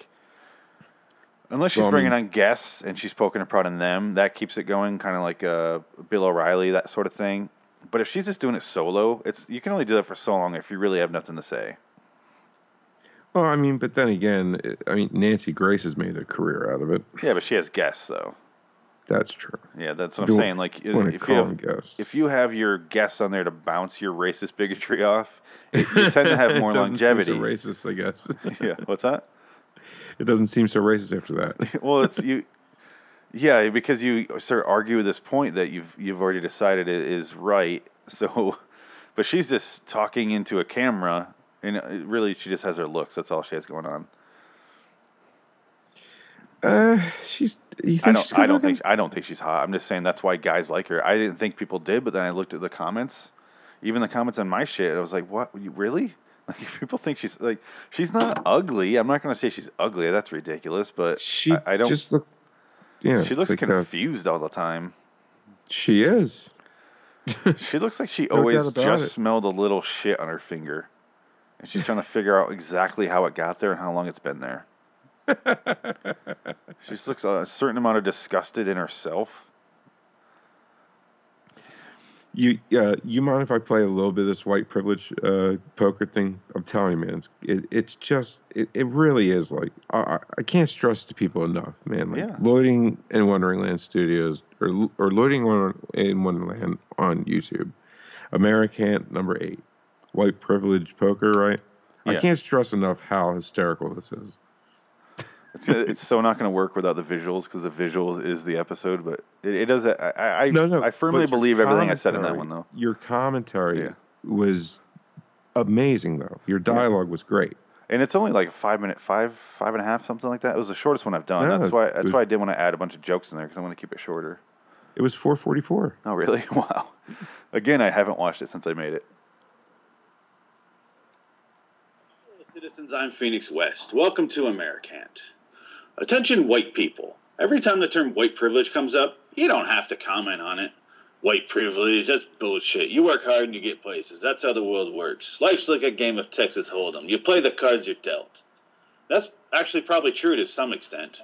unless 1.49 1.71
she's 1.71 1.87
bringing 1.87 2.11
on 2.11 2.27
guests 2.27 2.81
and 2.81 2.99
she's 2.99 3.13
poking 3.13 3.39
and 3.39 3.49
prodding 3.49 3.77
them, 3.77 4.15
that 4.15 4.35
keeps 4.35 4.57
it 4.57 4.63
going, 4.63 4.99
kind 4.99 5.15
of 5.15 5.21
like 5.21 5.43
uh, 5.43 5.79
Bill 6.09 6.25
O'Reilly, 6.25 6.71
that 6.71 6.89
sort 6.89 7.07
of 7.07 7.13
thing. 7.13 7.49
But 7.89 8.01
if 8.01 8.09
she's 8.09 8.25
just 8.25 8.41
doing 8.41 8.55
it 8.55 8.63
solo, 8.63 9.21
it's 9.25 9.45
you 9.47 9.61
can 9.61 9.71
only 9.71 9.85
do 9.85 9.95
that 9.95 10.05
for 10.05 10.15
so 10.15 10.33
long 10.33 10.55
if 10.55 10.69
you 10.69 10.77
really 10.77 10.99
have 10.99 11.11
nothing 11.11 11.37
to 11.37 11.41
say. 11.41 11.77
Well, 13.33 13.45
I 13.45 13.55
mean, 13.55 13.77
but 13.77 13.93
then 13.93 14.07
again, 14.09 14.59
I 14.87 14.95
mean, 14.95 15.09
Nancy 15.11 15.51
Grace 15.51 15.83
has 15.83 15.95
made 15.95 16.17
a 16.17 16.25
career 16.25 16.73
out 16.73 16.81
of 16.81 16.91
it. 16.91 17.03
Yeah, 17.21 17.33
but 17.33 17.43
she 17.43 17.55
has 17.55 17.69
guests 17.69 18.07
though. 18.07 18.35
That's 19.07 19.31
true. 19.31 19.57
Yeah, 19.77 19.93
that's 19.93 20.17
what 20.17 20.27
Do 20.27 20.33
I'm 20.33 20.39
saying. 20.39 20.57
Like, 20.57 20.79
if 20.83 20.85
you 21.29 21.33
have, 21.33 21.59
if 21.97 22.13
you 22.13 22.25
have 22.27 22.53
your 22.53 22.77
guests 22.77 23.21
on 23.21 23.31
there 23.31 23.43
to 23.43 23.51
bounce 23.51 24.01
your 24.01 24.13
racist 24.13 24.57
bigotry 24.57 25.03
off, 25.03 25.41
you 25.71 25.85
tend 25.85 26.27
to 26.27 26.35
have 26.35 26.55
more 26.59 26.71
It 26.71 26.73
doesn't 26.73 26.97
seem 26.97 27.07
longevity. 27.07 27.31
so 27.31 27.69
racist, 27.73 27.89
I 27.89 27.93
guess. 27.93 28.27
yeah, 28.61 28.75
what's 28.85 29.03
that? 29.03 29.27
it 30.19 30.25
doesn't 30.25 30.47
seem 30.47 30.67
so 30.67 30.81
racist 30.81 31.15
after 31.15 31.33
that. 31.35 31.81
Well, 31.83 32.01
it's 32.01 32.21
you. 32.21 32.43
Yeah, 33.33 33.69
because 33.69 34.01
you 34.01 34.25
sort 34.39 34.61
of 34.61 34.67
argue 34.67 35.01
this 35.03 35.19
point 35.19 35.55
that 35.55 35.69
you've 35.69 35.93
you've 35.97 36.21
already 36.21 36.41
decided 36.41 36.87
it 36.87 37.05
is 37.05 37.33
right. 37.33 37.85
So, 38.09 38.57
but 39.15 39.25
she's 39.25 39.49
just 39.49 39.85
talking 39.85 40.31
into 40.31 40.59
a 40.59 40.65
camera, 40.65 41.33
and 41.63 42.09
really 42.09 42.33
she 42.33 42.49
just 42.49 42.63
has 42.63 42.77
her 42.77 42.87
looks. 42.87 43.15
That's 43.15 43.31
all 43.31 43.43
she 43.43 43.55
has 43.55 43.65
going 43.65 43.85
on. 43.85 44.07
Uh, 46.63 46.99
she's. 47.23 47.57
You 47.83 47.97
think 47.99 48.07
I 48.07 48.11
don't. 48.13 48.39
I 48.39 48.47
don't 48.47 48.61
think. 48.61 48.81
I 48.83 48.95
don't 48.95 49.13
think 49.13 49.25
she's 49.25 49.39
hot. 49.39 49.63
I'm 49.63 49.71
just 49.71 49.85
saying 49.87 50.03
that's 50.03 50.23
why 50.23 50.35
guys 50.35 50.69
like 50.69 50.87
her. 50.87 51.05
I 51.05 51.15
didn't 51.15 51.37
think 51.37 51.55
people 51.55 51.77
did, 51.79 52.03
but 52.03 52.13
then 52.13 52.23
I 52.23 52.31
looked 52.31 52.53
at 52.53 52.61
the 52.61 52.69
comments, 52.69 53.31
even 53.83 54.01
the 54.01 54.07
comments 54.07 54.39
on 54.39 54.49
my 54.49 54.65
shit. 54.65 54.95
I 54.95 54.99
was 54.99 55.13
like, 55.13 55.29
"What? 55.29 55.51
You 55.59 55.71
really? 55.71 56.15
Like, 56.47 56.61
if 56.61 56.79
people 56.79 56.97
think 56.97 57.17
she's 57.17 57.37
like, 57.41 57.61
she's 57.89 58.13
not 58.13 58.41
ugly. 58.45 58.95
I'm 58.95 59.05
not 59.05 59.21
gonna 59.21 59.35
say 59.35 59.49
she's 59.49 59.69
ugly. 59.77 60.09
That's 60.11 60.31
ridiculous. 60.31 60.91
But 60.91 61.19
She 61.19 61.51
I, 61.51 61.73
I 61.73 61.75
don't. 61.75 61.89
just 61.89 62.09
look. 62.13 62.25
Yeah, 63.01 63.21
she 63.25 63.35
looks 63.35 63.49
like, 63.49 63.61
uh, 63.63 63.65
confused 63.65 64.29
all 64.29 64.39
the 64.39 64.47
time. 64.47 64.93
she 65.69 66.03
is. 66.03 66.49
She 67.57 67.79
looks 67.79 67.99
like 67.99 68.07
she 68.07 68.27
No 68.31 68.37
always 68.37 68.71
just 68.71 69.03
it. 69.03 69.09
smelled 69.09 69.43
a 69.43 69.49
little 69.49 69.81
shit 69.81 70.17
on 70.21 70.29
her 70.29 70.39
finger, 70.39 70.87
and 71.59 71.67
she's 71.69 71.83
trying 71.83 71.97
to 71.97 72.03
figure 72.03 72.41
out 72.41 72.51
exactly 72.51 73.07
how 73.07 73.25
it 73.25 73.35
got 73.35 73.59
there 73.59 73.71
and 73.71 73.79
how 73.79 73.91
long 73.91 74.07
it's 74.07 74.19
been 74.19 74.39
there. 74.39 74.65
she 76.83 76.89
just 76.91 77.07
looks 77.07 77.23
a 77.23 77.45
certain 77.45 77.77
amount 77.77 77.97
of 77.97 78.03
disgusted 78.03 78.67
in 78.67 78.77
herself. 78.77 79.43
You, 82.33 82.59
uh, 82.77 82.95
you 83.03 83.23
mind 83.23 83.41
if 83.41 83.49
I 83.49 83.57
play 83.57 83.81
a 83.81 83.87
little 83.87 84.11
bit 84.11 84.21
of 84.21 84.27
this 84.27 84.45
white 84.45 84.69
privilege 84.69 85.11
uh, 85.23 85.53
poker 85.75 86.05
thing? 86.05 86.39
I'm 86.53 86.63
telling 86.63 86.91
you, 86.91 86.97
man, 86.97 87.15
it's, 87.17 87.29
it, 87.41 87.63
it's 87.71 87.95
just, 87.95 88.41
it, 88.53 88.69
it 88.75 88.85
really 88.85 89.31
is 89.31 89.49
like, 89.49 89.71
I, 89.89 90.19
I- 90.37 90.43
can't 90.43 90.69
stress 90.69 91.03
to 91.05 91.15
people 91.15 91.43
enough, 91.45 91.73
man. 91.85 92.11
Like 92.11 92.19
Yeah. 92.19 92.35
Loading 92.39 92.95
in 93.09 93.25
Wonderland 93.25 93.81
Studios 93.81 94.43
or 94.61 94.87
or 94.99 95.11
Loading 95.11 95.47
in 95.95 96.23
Wonderland 96.23 96.77
on 96.99 97.25
YouTube, 97.25 97.71
American 98.31 99.07
number 99.09 99.41
eight, 99.43 99.59
white 100.17 100.39
privilege 100.41 100.95
poker, 100.97 101.31
right? 101.31 101.59
I 102.05 102.15
can't 102.15 102.39
stress 102.39 102.71
enough 102.73 102.99
how 103.01 103.33
hysterical 103.33 103.93
this 103.93 104.11
is. 104.13 104.31
It's, 105.53 105.65
gonna- 105.67 105.79
it's 105.79 106.05
so 106.05 106.21
not 106.21 106.37
going 106.39 106.49
to 106.49 106.53
work 106.53 106.75
without 106.75 106.95
the 106.95 107.03
visuals 107.03 107.43
because 107.43 107.63
the 107.63 107.69
visuals 107.69 108.23
is 108.23 108.45
the 108.45 108.57
episode. 108.57 109.03
But 109.03 109.23
it, 109.43 109.55
it 109.55 109.65
does. 109.65 109.85
I, 109.85 109.91
I, 110.15 110.43
I- 110.45 110.49
No, 110.51 110.65
no. 110.67 110.81
I 110.83 110.91
firmly 110.91 111.27
believe 111.27 111.59
everything 111.59 111.89
I 111.91 111.95
said 111.95 112.15
in 112.15 112.21
that 112.23 112.35
one, 112.37 112.49
though. 112.49 112.65
Your 112.75 112.93
commentary 112.93 113.81
Yeah. 113.81 113.89
was 114.23 114.79
amazing, 115.55 116.19
though. 116.19 116.39
Your 116.47 116.59
dialogue 116.59 117.09
was 117.09 117.23
great. 117.23 117.57
And 117.89 118.01
it's 118.01 118.15
only 118.15 118.31
like 118.31 118.49
a 118.49 118.51
five 118.51 118.79
minute, 118.81 118.99
five, 118.99 119.33
five 119.57 119.73
and 119.73 119.81
a 119.81 119.85
half, 119.85 120.05
something 120.05 120.29
like 120.29 120.41
that. 120.41 120.55
It 120.55 120.57
was 120.57 120.67
the 120.69 120.75
shortest 120.75 121.05
one 121.05 121.13
I've 121.13 121.25
done. 121.25 121.49
Yeah, 121.49 121.57
that's 121.57 121.71
why. 121.71 121.85
That's 121.85 122.03
was- 122.03 122.11
why 122.13 122.21
I 122.21 122.25
did 122.25 122.37
want 122.37 122.51
to 122.51 122.59
add 122.59 122.73
a 122.73 122.77
bunch 122.77 122.95
of 122.95 123.01
jokes 123.01 123.31
in 123.31 123.37
there 123.37 123.47
because 123.47 123.57
I 123.57 123.61
want 123.61 123.75
to 123.77 123.79
keep 123.81 123.91
it 123.93 123.99
shorter. 123.99 124.39
It 124.95 125.01
was 125.01 125.13
444. 125.13 125.95
Oh, 126.05 126.13
really? 126.13 126.43
Wow. 126.51 126.89
Again, 127.53 127.81
I 127.81 127.89
haven't 127.89 128.17
watched 128.19 128.41
it 128.41 128.49
since 128.49 128.65
I 128.67 128.73
made 128.73 128.93
it. 128.93 129.05
Citizens, 132.59 132.91
I'm 132.91 133.11
Phoenix 133.11 133.51
West. 133.51 133.93
Welcome 133.93 134.27
to 134.29 134.47
Americant. 134.47 135.21
Attention, 135.99 136.47
white 136.47 136.73
people. 136.73 137.15
Every 137.37 137.59
time 137.59 137.79
the 137.79 137.87
term 137.87 138.15
white 138.15 138.35
privilege 138.35 138.73
comes 138.73 138.95
up, 138.95 139.19
you 139.35 139.47
don't 139.47 139.67
have 139.67 139.89
to 139.89 139.95
comment 139.95 140.41
on 140.41 140.57
it. 140.57 140.71
White 141.21 141.49
privilege, 141.49 142.07
that's 142.07 142.25
bullshit. 142.39 142.89
You 142.89 143.03
work 143.03 143.23
hard 143.23 143.43
and 143.43 143.53
you 143.53 143.61
get 143.61 143.83
places. 143.83 144.21
That's 144.21 144.41
how 144.41 144.53
the 144.53 144.63
world 144.63 144.91
works. 144.91 145.39
Life's 145.39 145.69
like 145.69 145.83
a 145.83 145.91
game 145.91 146.17
of 146.17 146.31
Texas 146.31 146.67
Hold'em. 146.67 147.07
You 147.07 147.19
play 147.19 147.41
the 147.41 147.51
cards 147.51 147.85
you're 147.85 147.95
dealt. 148.01 148.41
That's 149.07 149.27
actually 149.53 149.81
probably 149.81 150.11
true 150.11 150.35
to 150.35 150.47
some 150.47 150.73
extent. 150.73 151.21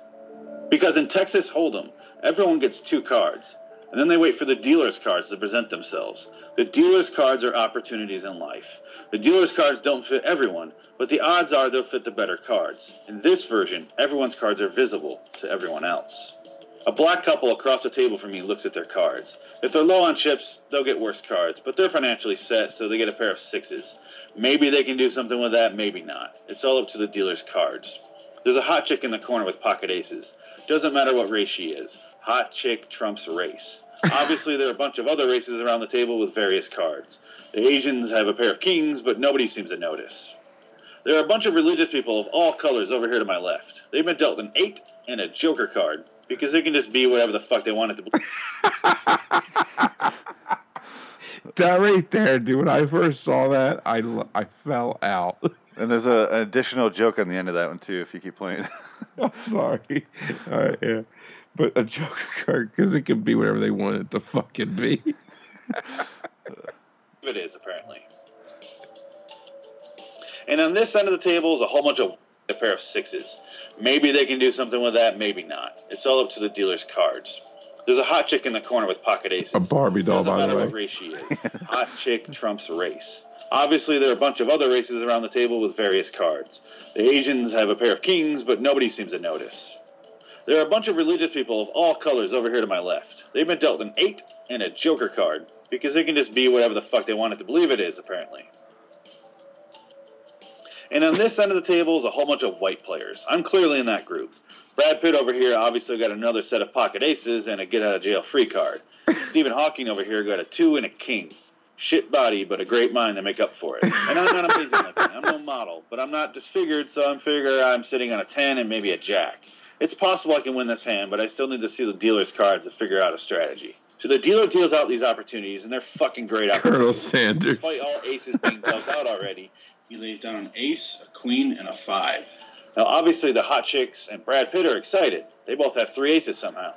Because 0.70 0.98
in 0.98 1.08
Texas 1.08 1.50
Hold'em, 1.50 1.90
everyone 2.22 2.60
gets 2.60 2.80
two 2.80 3.02
cards, 3.02 3.58
and 3.94 4.00
then 4.00 4.08
they 4.08 4.18
wait 4.18 4.36
for 4.36 4.46
the 4.46 4.56
dealer's 4.56 4.98
cards 4.98 5.30
to 5.30 5.38
present 5.38 5.70
themselves. 5.70 6.28
The 6.58 6.66
dealer's 6.66 7.12
cards 7.12 7.44
are 7.44 7.56
opportunities 7.56 8.24
in 8.24 8.40
life. 8.40 8.82
The 9.12 9.20
dealer's 9.20 9.54
cards 9.54 9.82
don't 9.82 10.04
fit 10.04 10.24
everyone, 10.24 10.72
but 10.98 11.10
the 11.10 11.20
odds 11.20 11.54
are 11.54 11.70
they'll 11.70 11.84
fit 11.84 12.04
the 12.04 12.10
better 12.10 12.36
cards. 12.36 12.92
In 13.08 13.22
this 13.22 13.46
version, 13.46 13.86
everyone's 14.00 14.34
cards 14.34 14.62
are 14.62 14.68
visible 14.68 15.22
to 15.34 15.48
everyone 15.48 15.86
else. 15.86 16.34
A 16.88 16.92
black 16.92 17.24
couple 17.24 17.52
across 17.52 17.84
the 17.84 17.90
table 17.92 18.18
from 18.18 18.32
me 18.32 18.42
looks 18.42 18.66
at 18.66 18.74
their 18.74 18.84
cards. 18.84 19.38
If 19.62 19.74
they're 19.74 19.84
low 19.84 20.04
on 20.06 20.16
chips, 20.16 20.64
they'll 20.72 20.84
get 20.84 21.00
worse 21.00 21.22
cards, 21.22 21.62
but 21.64 21.78
they're 21.78 21.88
financially 21.88 22.36
set, 22.36 22.72
so 22.72 22.88
they 22.88 22.98
get 22.98 23.10
a 23.10 23.14
pair 23.14 23.32
of 23.32 23.38
sixes. 23.38 23.94
Maybe 24.36 24.72
they 24.72 24.84
can 24.84 24.98
do 24.98 25.12
something 25.12 25.40
with 25.40 25.52
that, 25.52 25.76
maybe 25.76 26.02
not. 26.02 26.36
It's 26.48 26.66
all 26.66 26.80
up 26.80 26.90
to 26.90 26.98
the 26.98 27.06
dealer's 27.06 27.44
cards. 27.44 28.00
There's 28.44 28.56
a 28.56 28.62
hot 28.64 28.86
chick 28.86 29.04
in 29.04 29.12
the 29.12 29.20
corner 29.20 29.46
with 29.46 29.62
pocket 29.62 29.92
aces. 29.92 30.34
Doesn't 30.68 30.96
matter 30.96 31.16
what 31.16 31.30
race 31.30 31.48
she 31.48 31.70
is. 31.70 31.96
Hot 32.24 32.52
chick 32.52 32.90
trumps 32.90 33.28
race. 33.28 33.84
Obviously, 34.12 34.58
there 34.58 34.68
are 34.68 34.72
a 34.72 34.76
bunch 34.76 34.98
of 34.98 35.08
other 35.08 35.28
races 35.28 35.62
around 35.62 35.82
the 35.82 35.88
table 35.88 36.20
with 36.20 36.34
various 36.34 36.68
cards. 36.68 37.20
The 37.54 37.68
Asians 37.68 38.10
have 38.12 38.28
a 38.28 38.34
pair 38.34 38.52
of 38.52 38.60
kings, 38.60 39.02
but 39.02 39.20
nobody 39.20 39.48
seems 39.48 39.70
to 39.72 39.78
notice. 39.78 40.36
There 41.06 41.18
are 41.18 41.24
a 41.24 41.28
bunch 41.28 41.46
of 41.46 41.54
religious 41.54 41.90
people 41.90 42.20
of 42.20 42.28
all 42.28 42.54
colors 42.54 42.92
over 42.92 43.10
here 43.10 43.20
to 43.20 43.26
my 43.26 43.38
left. 43.38 43.84
They've 43.92 44.06
been 44.06 44.18
dealt 44.18 44.40
an 44.40 44.52
eight 44.56 44.82
and 45.08 45.20
a 45.20 45.28
joker 45.28 45.68
card 45.68 46.06
because 46.28 46.54
they 46.54 46.62
can 46.62 46.74
just 46.74 46.94
be 46.94 47.08
whatever 47.08 47.34
the 47.34 47.40
fuck 47.42 47.66
they 47.66 47.72
want 47.72 47.92
it 47.92 47.96
to 47.96 48.04
be. 48.04 48.12
That 51.56 51.82
right 51.82 52.10
there, 52.10 52.40
dude. 52.40 52.58
When 52.58 52.68
I 52.70 52.86
first 52.86 53.24
saw 53.24 53.50
that, 53.50 53.82
I, 53.86 54.02
I 54.34 54.46
fell 54.64 54.98
out. 55.02 55.38
And 55.76 55.90
there's 55.90 56.06
a, 56.06 56.28
an 56.28 56.44
additional 56.44 56.92
joke 56.92 57.18
on 57.18 57.28
the 57.28 57.36
end 57.36 57.48
of 57.48 57.56
that 57.56 57.68
one 57.68 57.80
too. 57.80 58.00
If 58.00 58.14
you 58.14 58.20
keep 58.20 58.36
playing. 58.36 58.68
I'm 59.18 59.32
sorry. 59.48 60.06
All 60.52 60.60
right, 60.60 60.78
yeah. 60.84 61.02
But 61.56 61.74
a 61.76 61.84
Joker 61.84 62.16
card, 62.46 62.72
because 62.76 62.94
it 62.94 63.04
can 63.04 63.22
be 63.22 63.36
whatever 63.36 63.60
they 63.60 63.72
want 63.72 63.98
it 63.98 64.12
to 64.12 64.20
fucking 64.20 64.76
be. 64.76 65.02
It 67.26 67.38
is 67.38 67.56
apparently. 67.56 68.06
And 70.48 70.60
on 70.60 70.74
this 70.74 70.94
end 70.96 71.08
of 71.08 71.14
the 71.14 71.18
table 71.18 71.56
is 71.56 71.62
a 71.62 71.66
whole 71.66 71.82
bunch 71.82 72.00
of 72.00 72.18
a 72.50 72.54
pair 72.54 72.74
of 72.74 72.82
sixes. 72.82 73.38
Maybe 73.80 74.12
they 74.12 74.26
can 74.26 74.40
do 74.40 74.52
something 74.52 74.82
with 74.82 74.96
that, 74.96 75.18
maybe 75.18 75.44
not. 75.44 75.78
It's 75.90 76.06
all 76.06 76.20
up 76.20 76.32
to 76.32 76.42
the 76.42 76.50
dealer's 76.50 76.86
cards. 76.94 77.40
There's 77.86 77.98
a 77.98 78.04
hot 78.04 78.28
chick 78.28 78.46
in 78.46 78.52
the 78.54 78.62
corner 78.62 78.88
with 78.88 79.02
pocket 79.02 79.32
aces. 79.32 79.54
A 79.54 79.60
Barbie 79.62 80.04
doll, 80.04 80.18
Doesn't 80.18 80.38
by 80.38 80.48
the 80.48 80.56
way. 80.56 80.66
what 80.66 80.74
race 80.74 80.90
she 80.92 81.14
is. 81.14 81.38
Hot 81.68 81.90
chick 81.98 82.30
trumps 82.32 82.70
race. 82.70 83.26
Obviously, 83.52 84.00
there 84.00 84.10
are 84.10 84.14
a 84.14 84.18
bunch 84.18 84.42
of 84.42 84.50
other 84.50 84.70
races 84.70 85.02
around 85.02 85.22
the 85.22 85.30
table 85.30 85.62
with 85.62 85.78
various 85.78 86.10
cards. 86.10 86.62
The 86.96 87.04
Asians 87.10 87.52
have 87.54 87.70
a 87.70 87.76
pair 87.76 87.94
of 87.94 88.02
kings, 88.02 88.44
but 88.44 88.62
nobody 88.62 88.90
seems 88.90 89.12
to 89.12 89.20
notice. 89.20 89.78
There 90.46 90.60
are 90.60 90.66
a 90.66 90.70
bunch 90.70 90.90
of 90.90 90.98
religious 90.98 91.32
people 91.32 91.62
of 91.62 91.70
all 91.70 91.96
colors 91.96 92.34
over 92.34 92.50
here 92.50 92.60
to 92.60 92.68
my 92.68 92.80
left. 92.80 93.24
They've 93.34 93.48
been 93.48 93.60
dealt 93.60 93.82
an 93.82 93.94
eight 93.98 94.22
and 94.50 94.62
a 94.62 94.70
joker 94.70 95.08
card 95.08 95.48
because 95.70 95.94
they 95.94 96.04
can 96.04 96.16
just 96.16 96.34
be 96.34 96.50
whatever 96.50 96.74
the 96.74 96.82
fuck 96.82 97.06
they 97.06 97.14
want 97.14 97.34
it 97.34 97.38
to 97.38 97.46
believe 97.46 97.72
it 97.72 97.80
is, 97.80 97.98
apparently. 97.98 98.50
And 100.92 101.04
on 101.04 101.14
this 101.14 101.40
end 101.40 101.52
of 101.52 101.56
the 101.56 101.74
table 101.74 101.98
is 101.98 102.06
a 102.06 102.10
whole 102.10 102.26
bunch 102.26 102.44
of 102.44 102.60
white 102.60 102.84
players. 102.84 103.26
I'm 103.30 103.42
clearly 103.42 103.80
in 103.80 103.86
that 103.86 104.06
group. 104.06 104.34
Brad 104.76 105.02
Pitt 105.02 105.16
over 105.16 105.34
here 105.34 105.58
obviously 105.58 105.98
got 105.98 106.12
another 106.12 106.42
set 106.42 106.62
of 106.62 106.74
pocket 106.74 107.04
aces 107.04 107.48
and 107.48 107.62
a 107.62 107.66
get 107.66 107.82
out 107.82 107.96
of 107.96 108.02
jail 108.02 108.22
free 108.22 108.46
card. 108.46 108.82
Stephen 109.28 109.52
Hawking 109.52 109.88
over 109.88 110.04
here 110.04 110.24
got 110.24 110.40
a 110.40 110.46
two 110.46 110.76
and 110.76 110.86
a 110.86 110.90
king. 110.90 111.32
Shit 111.78 112.12
body, 112.12 112.44
but 112.44 112.62
a 112.62 112.66
great 112.66 112.94
mind 112.94 113.16
to 113.16 113.24
make 113.24 113.40
up 113.40 113.54
for 113.54 113.78
it. 113.78 113.84
And 113.84 114.20
I'm 114.20 114.36
not 114.36 114.54
amazing 114.56 114.80
looking. 114.80 115.04
I'm 115.04 115.22
no 115.22 115.40
model, 115.40 115.84
but 115.90 116.00
I'm 116.00 116.12
not 116.12 116.34
disfigured, 116.34 116.92
so 116.92 117.10
I'm 117.10 117.20
figure 117.20 117.62
I'm 117.64 117.84
sitting 117.84 118.14
on 118.14 118.20
a 118.20 118.26
ten 118.26 118.58
and 118.58 118.70
maybe 118.70 118.92
a 118.92 118.98
jack. 118.98 119.44
It's 119.80 119.94
possible 119.94 120.36
I 120.36 120.42
can 120.42 120.56
win 120.56 120.68
this 120.68 120.84
hand, 120.84 121.12
but 121.12 121.20
I 121.20 121.28
still 121.28 121.48
need 121.48 121.62
to 121.62 121.70
see 121.70 121.86
the 121.86 121.94
dealer's 121.94 122.32
cards 122.32 122.66
to 122.66 122.72
figure 122.72 123.02
out 123.02 123.14
a 123.14 123.18
strategy. 123.18 123.76
So 123.98 124.08
the 124.08 124.20
dealer 124.20 124.48
deals 124.48 124.74
out 124.74 124.88
these 124.88 125.04
opportunities, 125.04 125.64
and 125.64 125.74
they're 125.74 125.82
fucking 125.82 126.28
great 126.28 126.52
opportunities. 126.52 126.78
Colonel. 126.78 126.94
Sanders. 126.94 127.60
Despite 127.60 127.82
all 127.82 128.02
aces 128.06 128.36
being 128.38 128.62
dealt 128.62 128.88
out 128.88 129.08
already, 129.08 129.52
he 129.90 129.98
lays 129.98 130.20
down 130.20 130.36
an 130.36 130.50
ace, 130.56 131.04
a 131.06 131.18
queen, 131.18 131.58
and 131.58 131.68
a 131.68 131.74
five. 131.74 132.26
Now, 132.76 132.86
obviously, 132.86 133.32
the 133.32 133.44
hot 133.44 133.66
chicks 133.66 134.08
and 134.12 134.24
Brad 134.26 134.52
Pitt 134.52 134.66
are 134.66 134.78
excited. 134.78 135.26
They 135.46 135.56
both 135.56 135.76
have 135.76 135.94
three 135.94 136.14
aces 136.14 136.38
somehow. 136.38 136.74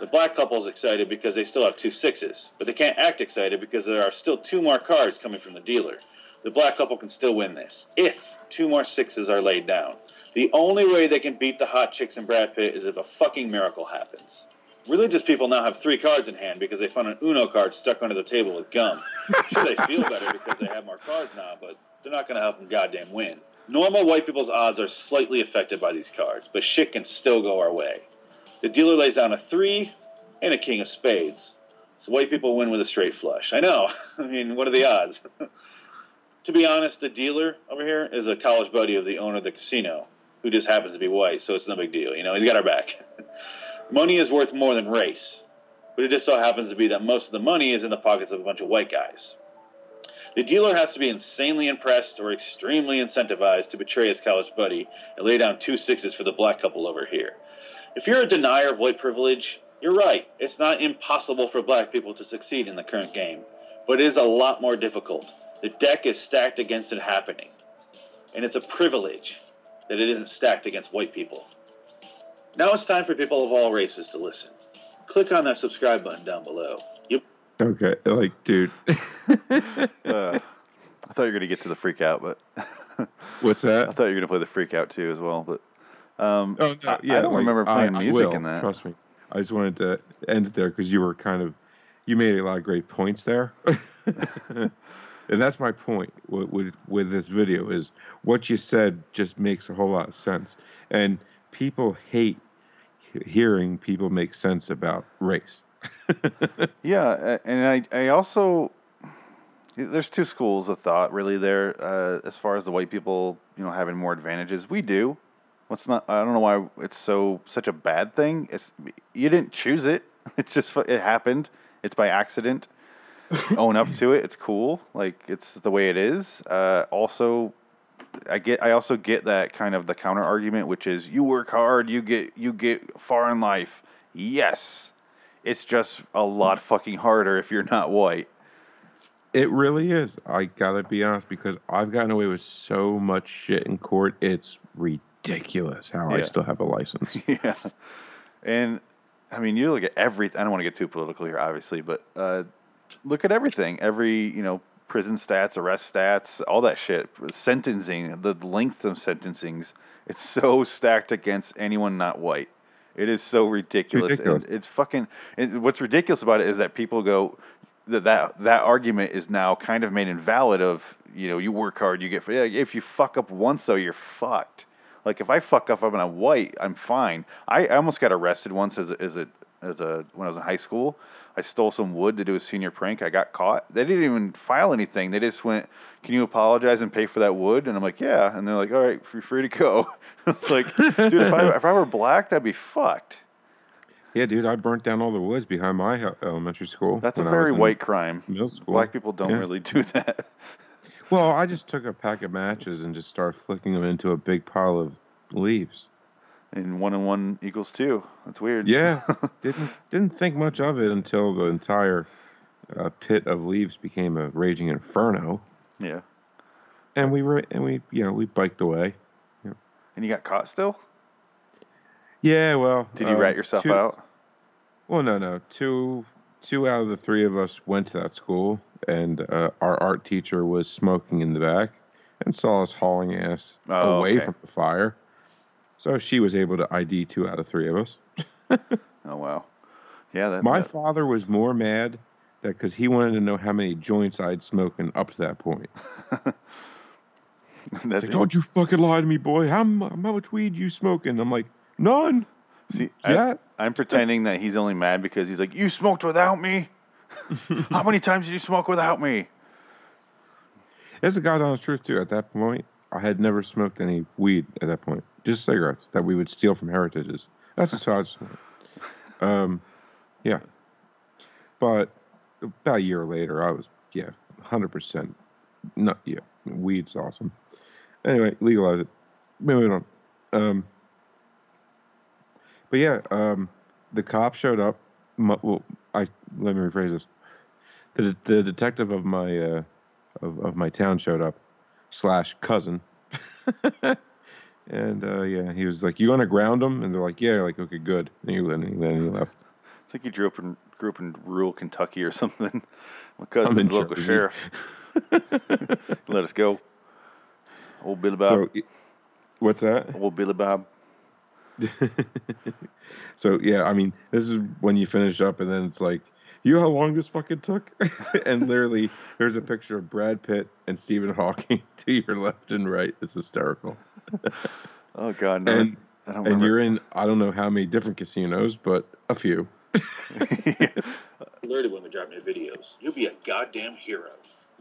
The 0.00 0.06
black 0.06 0.34
couple's 0.34 0.66
excited 0.66 1.08
because 1.08 1.34
they 1.34 1.44
still 1.44 1.64
have 1.64 1.76
two 1.76 1.90
sixes, 1.90 2.50
but 2.58 2.66
they 2.66 2.72
can't 2.72 2.98
act 2.98 3.20
excited 3.20 3.60
because 3.60 3.86
there 3.86 4.02
are 4.02 4.10
still 4.10 4.36
two 4.36 4.60
more 4.60 4.78
cards 4.78 5.18
coming 5.18 5.38
from 5.38 5.52
the 5.52 5.60
dealer. 5.60 5.96
The 6.42 6.50
black 6.50 6.76
couple 6.76 6.96
can 6.96 7.08
still 7.08 7.34
win 7.34 7.54
this 7.54 7.86
if 7.96 8.36
two 8.50 8.68
more 8.68 8.84
sixes 8.84 9.30
are 9.30 9.40
laid 9.40 9.66
down. 9.66 9.94
The 10.34 10.50
only 10.52 10.84
way 10.84 11.06
they 11.06 11.20
can 11.20 11.34
beat 11.34 11.58
the 11.58 11.66
hot 11.66 11.92
chicks 11.92 12.16
and 12.16 12.26
Brad 12.26 12.54
Pitt 12.54 12.74
is 12.74 12.84
if 12.84 12.96
a 12.96 13.04
fucking 13.04 13.50
miracle 13.50 13.84
happens. 13.84 14.46
Religious 14.88 15.22
people 15.22 15.48
now 15.48 15.62
have 15.64 15.78
three 15.78 15.96
cards 15.96 16.28
in 16.28 16.34
hand 16.34 16.60
because 16.60 16.80
they 16.80 16.88
found 16.88 17.08
an 17.08 17.18
Uno 17.22 17.46
card 17.46 17.72
stuck 17.72 18.02
under 18.02 18.14
the 18.14 18.24
table 18.24 18.54
with 18.56 18.70
gum. 18.70 19.00
Sure, 19.48 19.64
they 19.64 19.76
feel 19.86 20.02
better 20.08 20.30
because 20.32 20.58
they 20.58 20.66
have 20.66 20.84
more 20.84 20.98
cards 20.98 21.34
now, 21.36 21.54
but 21.60 21.78
they're 22.02 22.12
not 22.12 22.28
going 22.28 22.36
to 22.36 22.42
help 22.42 22.58
them 22.58 22.68
goddamn 22.68 23.10
win. 23.12 23.40
Normal 23.68 24.04
white 24.04 24.26
people's 24.26 24.50
odds 24.50 24.78
are 24.78 24.88
slightly 24.88 25.40
affected 25.40 25.80
by 25.80 25.92
these 25.92 26.10
cards, 26.10 26.50
but 26.52 26.62
shit 26.62 26.92
can 26.92 27.04
still 27.04 27.40
go 27.40 27.60
our 27.60 27.72
way. 27.72 27.94
The 28.60 28.68
dealer 28.68 28.96
lays 28.96 29.14
down 29.14 29.32
a 29.32 29.38
three 29.38 29.90
and 30.42 30.52
a 30.52 30.58
king 30.58 30.80
of 30.80 30.88
spades. 30.88 31.54
So 31.98 32.12
white 32.12 32.28
people 32.28 32.56
win 32.56 32.70
with 32.70 32.80
a 32.80 32.84
straight 32.84 33.14
flush. 33.14 33.52
I 33.52 33.60
know. 33.60 33.88
I 34.18 34.22
mean, 34.22 34.56
what 34.56 34.68
are 34.68 34.72
the 34.72 34.84
odds? 34.84 35.22
to 36.44 36.52
be 36.52 36.66
honest, 36.66 37.00
the 37.00 37.08
dealer 37.08 37.56
over 37.70 37.82
here 37.82 38.04
is 38.04 38.26
a 38.26 38.36
college 38.36 38.70
buddy 38.70 38.96
of 38.96 39.06
the 39.06 39.18
owner 39.18 39.38
of 39.38 39.44
the 39.44 39.52
casino, 39.52 40.06
who 40.44 40.50
just 40.50 40.68
happens 40.68 40.92
to 40.92 40.98
be 40.98 41.08
white, 41.08 41.40
so 41.40 41.54
it's 41.54 41.66
no 41.66 41.74
big 41.74 41.90
deal. 41.90 42.14
You 42.14 42.22
know, 42.22 42.34
he's 42.34 42.44
got 42.44 42.54
our 42.54 42.62
back. 42.62 42.94
money 43.90 44.16
is 44.16 44.30
worth 44.30 44.52
more 44.52 44.74
than 44.74 44.86
race, 44.86 45.42
but 45.96 46.04
it 46.04 46.10
just 46.10 46.26
so 46.26 46.38
happens 46.38 46.68
to 46.68 46.76
be 46.76 46.88
that 46.88 47.02
most 47.02 47.28
of 47.28 47.32
the 47.32 47.40
money 47.40 47.72
is 47.72 47.82
in 47.82 47.88
the 47.90 47.96
pockets 47.96 48.30
of 48.30 48.40
a 48.40 48.44
bunch 48.44 48.60
of 48.60 48.68
white 48.68 48.92
guys. 48.92 49.36
The 50.36 50.42
dealer 50.42 50.74
has 50.74 50.92
to 50.92 51.00
be 51.00 51.08
insanely 51.08 51.66
impressed 51.66 52.20
or 52.20 52.30
extremely 52.30 52.98
incentivized 52.98 53.70
to 53.70 53.78
betray 53.78 54.08
his 54.08 54.20
college 54.20 54.52
buddy 54.54 54.86
and 55.16 55.24
lay 55.24 55.38
down 55.38 55.58
two 55.58 55.78
sixes 55.78 56.14
for 56.14 56.24
the 56.24 56.32
black 56.32 56.60
couple 56.60 56.86
over 56.86 57.06
here. 57.06 57.32
If 57.96 58.06
you're 58.06 58.20
a 58.20 58.26
denier 58.26 58.72
of 58.72 58.78
white 58.78 58.98
privilege, 58.98 59.62
you're 59.80 59.94
right. 59.94 60.28
It's 60.38 60.58
not 60.58 60.82
impossible 60.82 61.48
for 61.48 61.62
black 61.62 61.90
people 61.90 62.12
to 62.14 62.24
succeed 62.24 62.68
in 62.68 62.76
the 62.76 62.84
current 62.84 63.14
game, 63.14 63.40
but 63.86 63.98
it 63.98 64.04
is 64.04 64.18
a 64.18 64.22
lot 64.22 64.60
more 64.60 64.76
difficult. 64.76 65.24
The 65.62 65.70
deck 65.70 66.04
is 66.04 66.20
stacked 66.20 66.58
against 66.58 66.92
it 66.92 67.00
happening, 67.00 67.48
and 68.34 68.44
it's 68.44 68.56
a 68.56 68.60
privilege 68.60 69.40
that 69.88 70.00
it 70.00 70.08
isn't 70.08 70.28
stacked 70.28 70.66
against 70.66 70.92
white 70.92 71.12
people. 71.14 71.46
Now 72.56 72.72
it's 72.72 72.84
time 72.84 73.04
for 73.04 73.14
people 73.14 73.44
of 73.44 73.52
all 73.52 73.72
races 73.72 74.08
to 74.08 74.18
listen. 74.18 74.50
Click 75.06 75.32
on 75.32 75.44
that 75.44 75.58
subscribe 75.58 76.02
button 76.04 76.24
down 76.24 76.44
below. 76.44 76.76
You 77.08 77.20
Okay, 77.60 77.94
like, 78.04 78.32
dude. 78.44 78.70
Uh, 80.04 80.38
I 81.08 81.12
thought 81.12 81.22
you 81.24 81.32
were 81.32 81.32
gonna 81.32 81.46
get 81.46 81.62
to 81.62 81.68
the 81.68 81.74
freak 81.74 82.00
out, 82.02 82.20
but 82.22 82.38
What's 83.40 83.62
that? 83.62 83.88
I 83.88 83.92
thought 83.92 84.04
you 84.04 84.10
were 84.10 84.14
gonna 84.16 84.28
play 84.28 84.38
the 84.38 84.46
freak 84.46 84.74
out 84.74 84.90
too 84.90 85.10
as 85.10 85.18
well. 85.18 85.42
But 85.42 86.22
um, 86.24 86.56
Oh, 86.60 86.74
no, 86.84 86.98
yeah, 87.02 87.18
I 87.18 87.22
don't 87.22 87.32
like, 87.32 87.38
remember 87.40 87.64
playing 87.64 87.94
I- 87.94 88.00
I 88.00 88.02
music 88.04 88.28
will, 88.28 88.32
in 88.34 88.42
that. 88.44 88.60
Trust 88.60 88.84
me. 88.84 88.94
I 89.32 89.38
just 89.38 89.50
wanted 89.52 89.76
to 89.76 90.00
end 90.28 90.46
it 90.46 90.54
there 90.54 90.68
because 90.68 90.92
you 90.92 91.00
were 91.00 91.14
kind 91.14 91.42
of, 91.42 91.54
you 92.06 92.16
made 92.16 92.36
a 92.38 92.44
lot 92.44 92.58
of 92.58 92.64
great 92.64 92.86
points 92.88 93.24
there. 93.24 93.52
and 95.28 95.40
that's 95.40 95.58
my 95.58 95.72
point 95.72 96.12
with, 96.28 96.50
with, 96.50 96.74
with 96.88 97.10
this 97.10 97.28
video 97.28 97.70
is 97.70 97.90
what 98.22 98.48
you 98.50 98.56
said 98.56 99.02
just 99.12 99.38
makes 99.38 99.70
a 99.70 99.74
whole 99.74 99.90
lot 99.90 100.08
of 100.08 100.14
sense. 100.14 100.56
And 100.90 101.18
people 101.50 101.96
hate 102.10 102.38
hearing 103.24 103.78
people 103.78 104.10
make 104.10 104.34
sense 104.34 104.70
about 104.70 105.04
race. 105.20 105.62
Yeah, 106.82 107.38
and 107.44 107.66
I, 107.66 107.96
I 107.96 108.08
also 108.08 108.70
there's 109.76 110.10
two 110.10 110.24
schools 110.24 110.68
of 110.68 110.78
thought 110.80 111.12
really 111.12 111.38
there 111.38 111.74
uh, 111.82 112.20
as 112.24 112.38
far 112.38 112.56
as 112.56 112.64
the 112.64 112.70
white 112.70 112.90
people 112.90 113.38
you 113.56 113.64
know 113.64 113.70
having 113.70 113.96
more 113.96 114.12
advantages. 114.12 114.68
We 114.68 114.82
do. 114.82 115.16
What's 115.68 115.88
not? 115.88 116.04
I 116.08 116.22
don't 116.24 116.34
know 116.34 116.40
why 116.40 116.66
it's 116.78 116.96
so 116.96 117.40
such 117.46 117.68
a 117.68 117.72
bad 117.72 118.14
thing. 118.14 118.48
It's 118.52 118.72
you 119.14 119.28
didn't 119.28 119.52
choose 119.52 119.84
it. 119.84 120.04
It's 120.38 120.54
just 120.54 120.74
it 120.76 121.00
happened. 121.02 121.50
It's 121.82 121.94
by 121.94 122.08
accident. 122.08 122.68
Own 123.56 123.76
up 123.76 123.92
to 123.94 124.12
it. 124.12 124.24
It's 124.24 124.36
cool. 124.36 124.80
Like 124.92 125.20
it's 125.28 125.54
the 125.54 125.70
way 125.70 125.90
it 125.90 125.96
is. 125.96 126.42
Uh, 126.42 126.86
also, 126.90 127.52
I 128.28 128.38
get. 128.38 128.62
I 128.62 128.72
also 128.72 128.96
get 128.96 129.24
that 129.24 129.52
kind 129.52 129.74
of 129.74 129.86
the 129.86 129.94
counter 129.94 130.22
argument, 130.22 130.68
which 130.68 130.86
is 130.86 131.08
you 131.08 131.24
work 131.24 131.50
hard, 131.50 131.88
you 131.88 132.02
get 132.02 132.32
you 132.36 132.52
get 132.52 133.00
far 133.00 133.30
in 133.30 133.40
life. 133.40 133.82
Yes, 134.12 134.90
it's 135.42 135.64
just 135.64 136.02
a 136.14 136.22
lot 136.22 136.60
fucking 136.60 136.98
harder 136.98 137.38
if 137.38 137.50
you're 137.50 137.64
not 137.70 137.90
white. 137.90 138.28
It 139.32 139.50
really 139.50 139.90
is. 139.90 140.16
I 140.26 140.44
gotta 140.44 140.84
be 140.84 141.02
honest 141.02 141.28
because 141.28 141.56
I've 141.68 141.90
gotten 141.90 142.12
away 142.12 142.26
with 142.26 142.40
so 142.40 143.00
much 143.00 143.28
shit 143.28 143.64
in 143.64 143.78
court. 143.78 144.14
It's 144.20 144.58
ridiculous 144.76 145.90
how 145.90 146.10
I 146.10 146.22
still 146.22 146.44
have 146.44 146.60
a 146.60 146.64
license. 146.64 147.18
yeah, 147.26 147.56
and 148.44 148.80
I 149.32 149.40
mean, 149.40 149.56
you 149.56 149.72
look 149.72 149.82
at 149.82 149.92
every. 149.96 150.30
I 150.36 150.42
don't 150.42 150.50
want 150.50 150.60
to 150.60 150.64
get 150.64 150.76
too 150.76 150.86
political 150.86 151.26
here, 151.26 151.38
obviously, 151.38 151.80
but 151.80 152.04
uh, 152.14 152.44
look 153.04 153.24
at 153.24 153.32
everything. 153.32 153.78
Every 153.80 154.28
you 154.28 154.42
know, 154.42 154.60
prison 154.88 155.16
stats, 155.16 155.56
arrest 155.56 155.92
stats, 155.92 156.40
all 156.46 156.60
that 156.62 156.78
shit. 156.78 157.08
Sentencing, 157.30 158.20
the 158.22 158.34
length 158.34 158.84
of 158.84 158.98
sentencings. 158.98 159.72
It's 160.06 160.20
so 160.28 160.64
stacked 160.64 161.12
against 161.12 161.54
anyone 161.58 161.96
not 161.96 162.18
white. 162.18 162.48
It 162.96 163.08
is 163.08 163.22
so 163.22 163.46
ridiculous. 163.46 164.10
ridiculous. 164.10 164.46
And 164.46 164.54
it's 164.54 164.66
fucking. 164.66 165.08
And 165.36 165.62
what's 165.62 165.80
ridiculous 165.80 166.22
about 166.22 166.40
it 166.40 166.46
is 166.46 166.58
that 166.58 166.74
people 166.74 167.02
go 167.02 167.38
that 167.88 168.04
that 168.04 168.38
that 168.44 168.62
argument 168.62 169.12
is 169.12 169.28
now 169.28 169.54
kind 169.54 169.84
of 169.84 169.92
made 169.92 170.08
invalid. 170.08 170.60
Of 170.60 170.96
you 171.14 171.28
know, 171.28 171.38
you 171.38 171.52
work 171.52 171.78
hard, 171.78 172.02
you 172.02 172.08
get. 172.08 172.26
yeah, 172.28 172.42
If 172.42 172.74
you 172.74 172.80
fuck 172.80 173.16
up 173.16 173.30
once, 173.30 173.66
though, 173.66 173.74
you're 173.74 173.92
fucked. 173.92 174.66
Like 175.04 175.20
if 175.20 175.28
I 175.28 175.40
fuck 175.40 175.70
up 175.70 175.82
I'm 175.82 176.18
white, 176.18 176.54
I'm 176.60 176.74
fine. 176.74 177.24
I, 177.46 177.66
I 177.66 177.76
almost 177.76 178.00
got 178.00 178.10
arrested 178.10 178.52
once 178.52 178.78
as 178.78 178.90
a, 178.90 179.00
as 179.02 179.16
a 179.16 179.28
as 179.60 179.80
a 179.80 180.04
when 180.14 180.26
I 180.26 180.28
was 180.28 180.36
in 180.36 180.42
high 180.42 180.56
school. 180.56 180.96
I 181.36 181.40
stole 181.42 181.70
some 181.70 181.94
wood 181.94 182.16
to 182.18 182.24
do 182.24 182.34
a 182.36 182.40
senior 182.40 182.70
prank. 182.70 183.02
I 183.02 183.10
got 183.10 183.32
caught. 183.32 183.64
They 183.72 183.84
didn't 183.84 184.04
even 184.04 184.32
file 184.32 184.72
anything. 184.72 185.10
They 185.10 185.18
just 185.20 185.44
went, 185.44 185.68
"Can 186.02 186.14
you 186.14 186.22
apologize 186.22 186.80
and 186.80 186.92
pay 186.92 187.06
for 187.06 187.20
that 187.20 187.34
wood?" 187.34 187.66
And 187.66 187.76
I'm 187.76 187.82
like, 187.82 188.00
"Yeah." 188.00 188.36
And 188.36 188.46
they're 188.46 188.54
like, 188.54 188.70
"All 188.72 188.80
right, 188.80 189.00
you're 189.12 189.22
free 189.22 189.42
to 189.42 189.48
go." 189.48 189.88
it's 190.26 190.48
like, 190.50 190.74
dude, 190.76 190.98
if 191.14 191.32
I 191.32 191.48
if 191.56 191.64
I 191.64 191.72
were 191.72 191.84
black, 191.86 192.30
that'd 192.30 192.44
be 192.44 192.52
fucked. 192.52 193.18
yeah, 194.14 194.26
dude, 194.26 194.46
I 194.46 194.54
burnt 194.56 194.84
down 194.84 195.02
all 195.02 195.12
the 195.12 195.20
woods 195.20 195.44
behind 195.44 195.76
my 195.78 196.12
elementary 196.22 196.68
school. 196.68 197.00
That's 197.00 197.18
a 197.18 197.24
when 197.24 197.34
I 197.34 197.36
was 197.36 197.48
very 197.48 197.52
white 197.58 197.80
crime. 197.80 198.22
middle 198.28 198.48
school. 198.48 198.72
Black 198.74 198.92
people 198.92 199.12
don't 199.12 199.30
Yeah. 199.30 199.38
really 199.38 199.60
do 199.60 199.82
that. 199.82 200.26
Well, 201.10 201.30
I 201.32 201.46
just 201.46 201.66
took 201.68 201.84
a 201.84 201.92
pack 201.92 202.22
of 202.22 202.30
matches 202.32 202.82
and 202.82 202.94
just 202.94 203.08
started 203.08 203.38
flicking 203.40 203.74
them 203.74 203.84
into 203.84 204.12
a 204.12 204.16
big 204.16 204.46
pile 204.46 204.78
of 204.78 204.94
leaves. 205.32 205.86
And 206.54 206.78
one 206.80 206.94
and 206.94 207.04
one 207.04 207.38
equals 207.42 207.72
two. 207.72 208.04
That's 208.24 208.40
weird. 208.40 208.68
Yeah, 208.68 209.02
didn't 209.42 209.70
didn't 209.90 210.10
think 210.10 210.36
much 210.36 210.60
of 210.60 210.78
it 210.80 210.90
until 210.92 211.34
the 211.34 211.46
entire 211.46 212.06
uh, 212.76 212.90
pit 213.00 213.26
of 213.26 213.44
leaves 213.44 213.76
became 213.76 214.16
a 214.16 214.28
raging 214.28 214.68
inferno, 214.68 215.40
yeah. 215.80 216.00
and 216.94 217.10
we 217.10 217.22
were 217.22 217.42
and 217.50 217.64
we 217.64 217.80
you 217.90 218.04
know 218.04 218.12
we 218.12 218.24
biked 218.26 218.60
away. 218.60 218.94
And 219.96 220.04
you 220.04 220.10
got 220.10 220.24
caught 220.24 220.48
still? 220.48 220.76
Yeah, 222.20 222.56
well, 222.56 222.88
Did 222.96 223.06
you 223.06 223.14
um, 223.14 223.20
rat 223.20 223.36
yourself 223.36 223.62
two- 223.62 223.72
out? 223.72 224.04
Well, 224.88 225.02
no, 225.04 225.18
no. 225.18 225.40
Two 225.50 226.04
two 226.42 226.68
out 226.68 226.82
of 226.82 226.88
the 226.88 226.96
three 226.96 227.24
of 227.24 227.36
us 227.36 227.60
went 227.66 227.86
to 227.88 227.98
that 228.00 228.14
school, 228.14 228.60
and 228.88 229.20
uh, 229.30 229.50
our 229.60 229.80
art 229.82 230.04
teacher 230.04 230.44
was 230.44 230.68
smoking 230.68 231.20
in 231.20 231.32
the 231.32 231.40
back 231.40 231.70
and 232.24 232.34
saw 232.34 232.62
us 232.62 232.72
hauling 232.72 233.14
ass 233.14 233.56
Oh, 233.68 233.98
away 233.98 234.16
okay. 234.16 234.24
from 234.26 234.34
the 234.40 234.46
fire. 234.48 234.96
So 235.84 235.98
she 235.98 236.18
was 236.18 236.34
able 236.34 236.56
to 236.56 236.66
ID 236.70 237.04
two 237.04 237.28
out 237.28 237.38
of 237.38 237.46
three 237.46 237.68
of 237.68 237.76
us. 237.76 237.98
Oh 239.06 239.16
wow. 239.16 239.44
Yeah. 240.14 240.30
That, 240.30 240.42
My 240.42 240.60
that- 240.60 240.70
father 240.70 241.04
was 241.04 241.28
more 241.28 241.52
mad 241.52 241.98
that 242.40 242.48
because 242.48 242.72
he 242.72 242.88
wanted 242.88 243.12
to 243.12 243.20
know 243.20 243.36
how 243.36 243.52
many 243.52 243.74
joints 243.74 244.18
I'd 244.18 244.42
smoking 244.42 244.90
up 244.94 245.10
to 245.10 245.18
that 245.18 245.38
point. 245.38 245.68
that 246.10 246.34
like, 247.84 248.10
don't 248.10 248.32
you 248.32 248.40
fucking 248.40 248.78
lie 248.78 249.02
to 249.02 249.06
me, 249.06 249.18
boy. 249.18 249.46
How, 249.46 249.58
how 249.58 249.64
much 249.64 250.32
weed 250.32 250.54
you 250.56 250.70
smoking? 250.70 251.20
I'm 251.20 251.30
like, 251.30 251.44
none. 251.76 252.24
See, 252.70 252.88
Yeah. 253.06 253.34
I, 253.58 253.64
I'm 253.66 253.74
pretending 253.74 254.22
that 254.22 254.40
he's 254.40 254.56
only 254.56 254.72
mad 254.72 255.02
because 255.02 255.28
he's 255.28 255.38
like, 255.38 255.54
"You 255.54 255.68
smoked 255.68 256.02
without 256.02 256.40
me. 256.40 256.70
How 257.70 257.82
many 257.82 258.00
times 258.00 258.24
did 258.24 258.32
you 258.32 258.38
smoke 258.38 258.68
without 258.68 259.02
me?" 259.02 259.28
That's 261.02 261.16
the 261.16 261.28
honest 261.28 261.62
truth 261.62 261.84
too. 261.84 262.00
At 262.00 262.08
that 262.08 262.32
point, 262.32 262.64
I 262.90 263.00
had 263.00 263.20
never 263.20 263.42
smoked 263.42 263.82
any 263.82 264.06
weed 264.16 264.46
at 264.62 264.68
that 264.68 264.80
point. 264.80 265.04
Just 265.24 265.44
cigarettes 265.44 265.90
that 265.90 266.04
we 266.04 266.14
would 266.14 266.30
steal 266.30 266.54
from 266.54 266.68
heritages. 266.68 267.28
That's 267.56 267.72
a 267.72 267.78
smoked. 267.78 268.18
Um, 269.20 269.60
yeah. 270.22 270.40
But 271.58 271.90
about 272.42 272.76
a 272.76 272.82
year 272.82 273.04
later, 273.04 273.42
I 273.42 273.50
was 273.50 273.66
yeah, 273.92 274.10
hundred 274.42 274.68
percent. 274.68 275.14
Not 275.76 275.98
yeah, 276.04 276.20
weed's 276.44 276.94
awesome. 276.94 277.32
Anyway, 278.04 278.36
legalize 278.40 278.80
it. 278.80 278.88
Moving 279.40 279.72
on. 279.72 279.84
Um, 280.32 280.64
but 282.70 282.78
yeah, 282.80 283.00
um, 283.10 283.48
the 283.92 284.02
cop 284.02 284.34
showed 284.34 284.60
up. 284.60 284.76
My, 285.16 285.36
well, 285.42 285.62
I 285.94 286.08
let 286.38 286.56
me 286.56 286.62
rephrase 286.62 286.90
this. 286.90 287.06
The 287.94 288.16
the 288.24 288.42
detective 288.42 288.90
of 288.90 289.04
my 289.04 289.38
uh, 289.38 289.62
of, 290.20 290.38
of 290.44 290.56
my 290.56 290.68
town 290.68 290.98
showed 290.98 291.22
up, 291.22 291.36
slash 291.90 292.36
cousin. 292.40 292.80
and 294.68 295.04
uh, 295.04 295.22
yeah, 295.22 295.52
he 295.52 295.66
was 295.66 295.82
like, 295.82 296.00
"You 296.00 296.10
want 296.10 296.20
to 296.20 296.26
ground 296.26 296.62
him?" 296.62 296.82
And 296.82 296.94
they're 296.94 297.02
like, 297.02 297.20
"Yeah." 297.20 297.42
Like, 297.42 297.58
okay, 297.58 297.78
good. 297.78 298.10
And 298.22 298.30
he, 298.30 298.36
and 298.36 298.82
then 298.82 299.02
he 299.02 299.08
left. 299.08 299.32
It's 299.84 299.94
like 299.94 300.04
you 300.04 300.10
grew 300.10 300.26
up 300.26 300.38
in 300.38 300.56
grew 300.78 300.90
up 300.90 301.00
in 301.00 301.14
rural 301.24 301.52
Kentucky 301.52 302.02
or 302.02 302.12
something. 302.12 302.62
My 303.18 303.26
cousin's 303.26 303.58
in 303.58 303.68
the 303.68 303.74
local 303.74 303.96
sheriff. 303.96 304.34
Let 306.08 306.24
us 306.24 306.32
go. 306.32 306.60
Old 307.84 308.00
Billy 308.00 308.16
Bob. 308.16 308.50
So, 308.54 308.62
what's 309.38 309.60
that? 309.60 309.94
Old 309.94 310.16
Billy 310.16 310.32
Bob. 310.32 310.66
so 313.16 313.38
yeah, 313.40 313.62
I 313.62 313.72
mean, 313.72 313.92
this 314.10 314.28
is 314.28 314.42
when 314.60 314.76
you 314.76 314.86
finish 314.86 315.20
up, 315.20 315.40
and 315.40 315.50
then 315.50 315.64
it's 315.64 315.80
like, 315.80 316.00
you 316.42 316.54
know 316.54 316.60
how 316.60 316.68
long 316.68 316.94
this 316.94 317.06
fucking 317.06 317.40
took? 317.40 317.70
and 318.26 318.48
literally, 318.48 318.90
there's 319.18 319.36
a 319.36 319.40
picture 319.40 319.78
of 319.78 319.88
Brad 319.90 320.22
Pitt 320.22 320.48
and 320.66 320.78
Stephen 320.78 321.12
Hawking 321.14 321.62
to 321.78 321.92
your 321.92 322.16
left 322.16 322.52
and 322.52 322.70
right. 322.70 322.94
It's 323.00 323.12
hysterical. 323.12 323.76
Oh 324.96 325.12
God, 325.12 325.42
no, 325.42 325.52
And 325.52 325.76
I 326.06 326.12
don't 326.12 326.26
and 326.26 326.40
you're 326.40 326.60
in 326.60 326.78
I 326.92 327.06
don't 327.06 327.18
know 327.18 327.32
how 327.32 327.50
many 327.50 327.66
different 327.66 327.96
casinos, 327.96 328.56
but 328.56 328.86
a 329.08 329.14
few. 329.14 329.48
alerted 331.44 331.72
when 331.72 331.82
we 331.82 331.90
drop 331.90 332.08
new 332.08 332.20
videos. 332.20 332.74
You'll 332.80 332.92
be 332.92 333.06
a 333.06 333.12
goddamn 333.26 333.74
hero. 333.74 334.10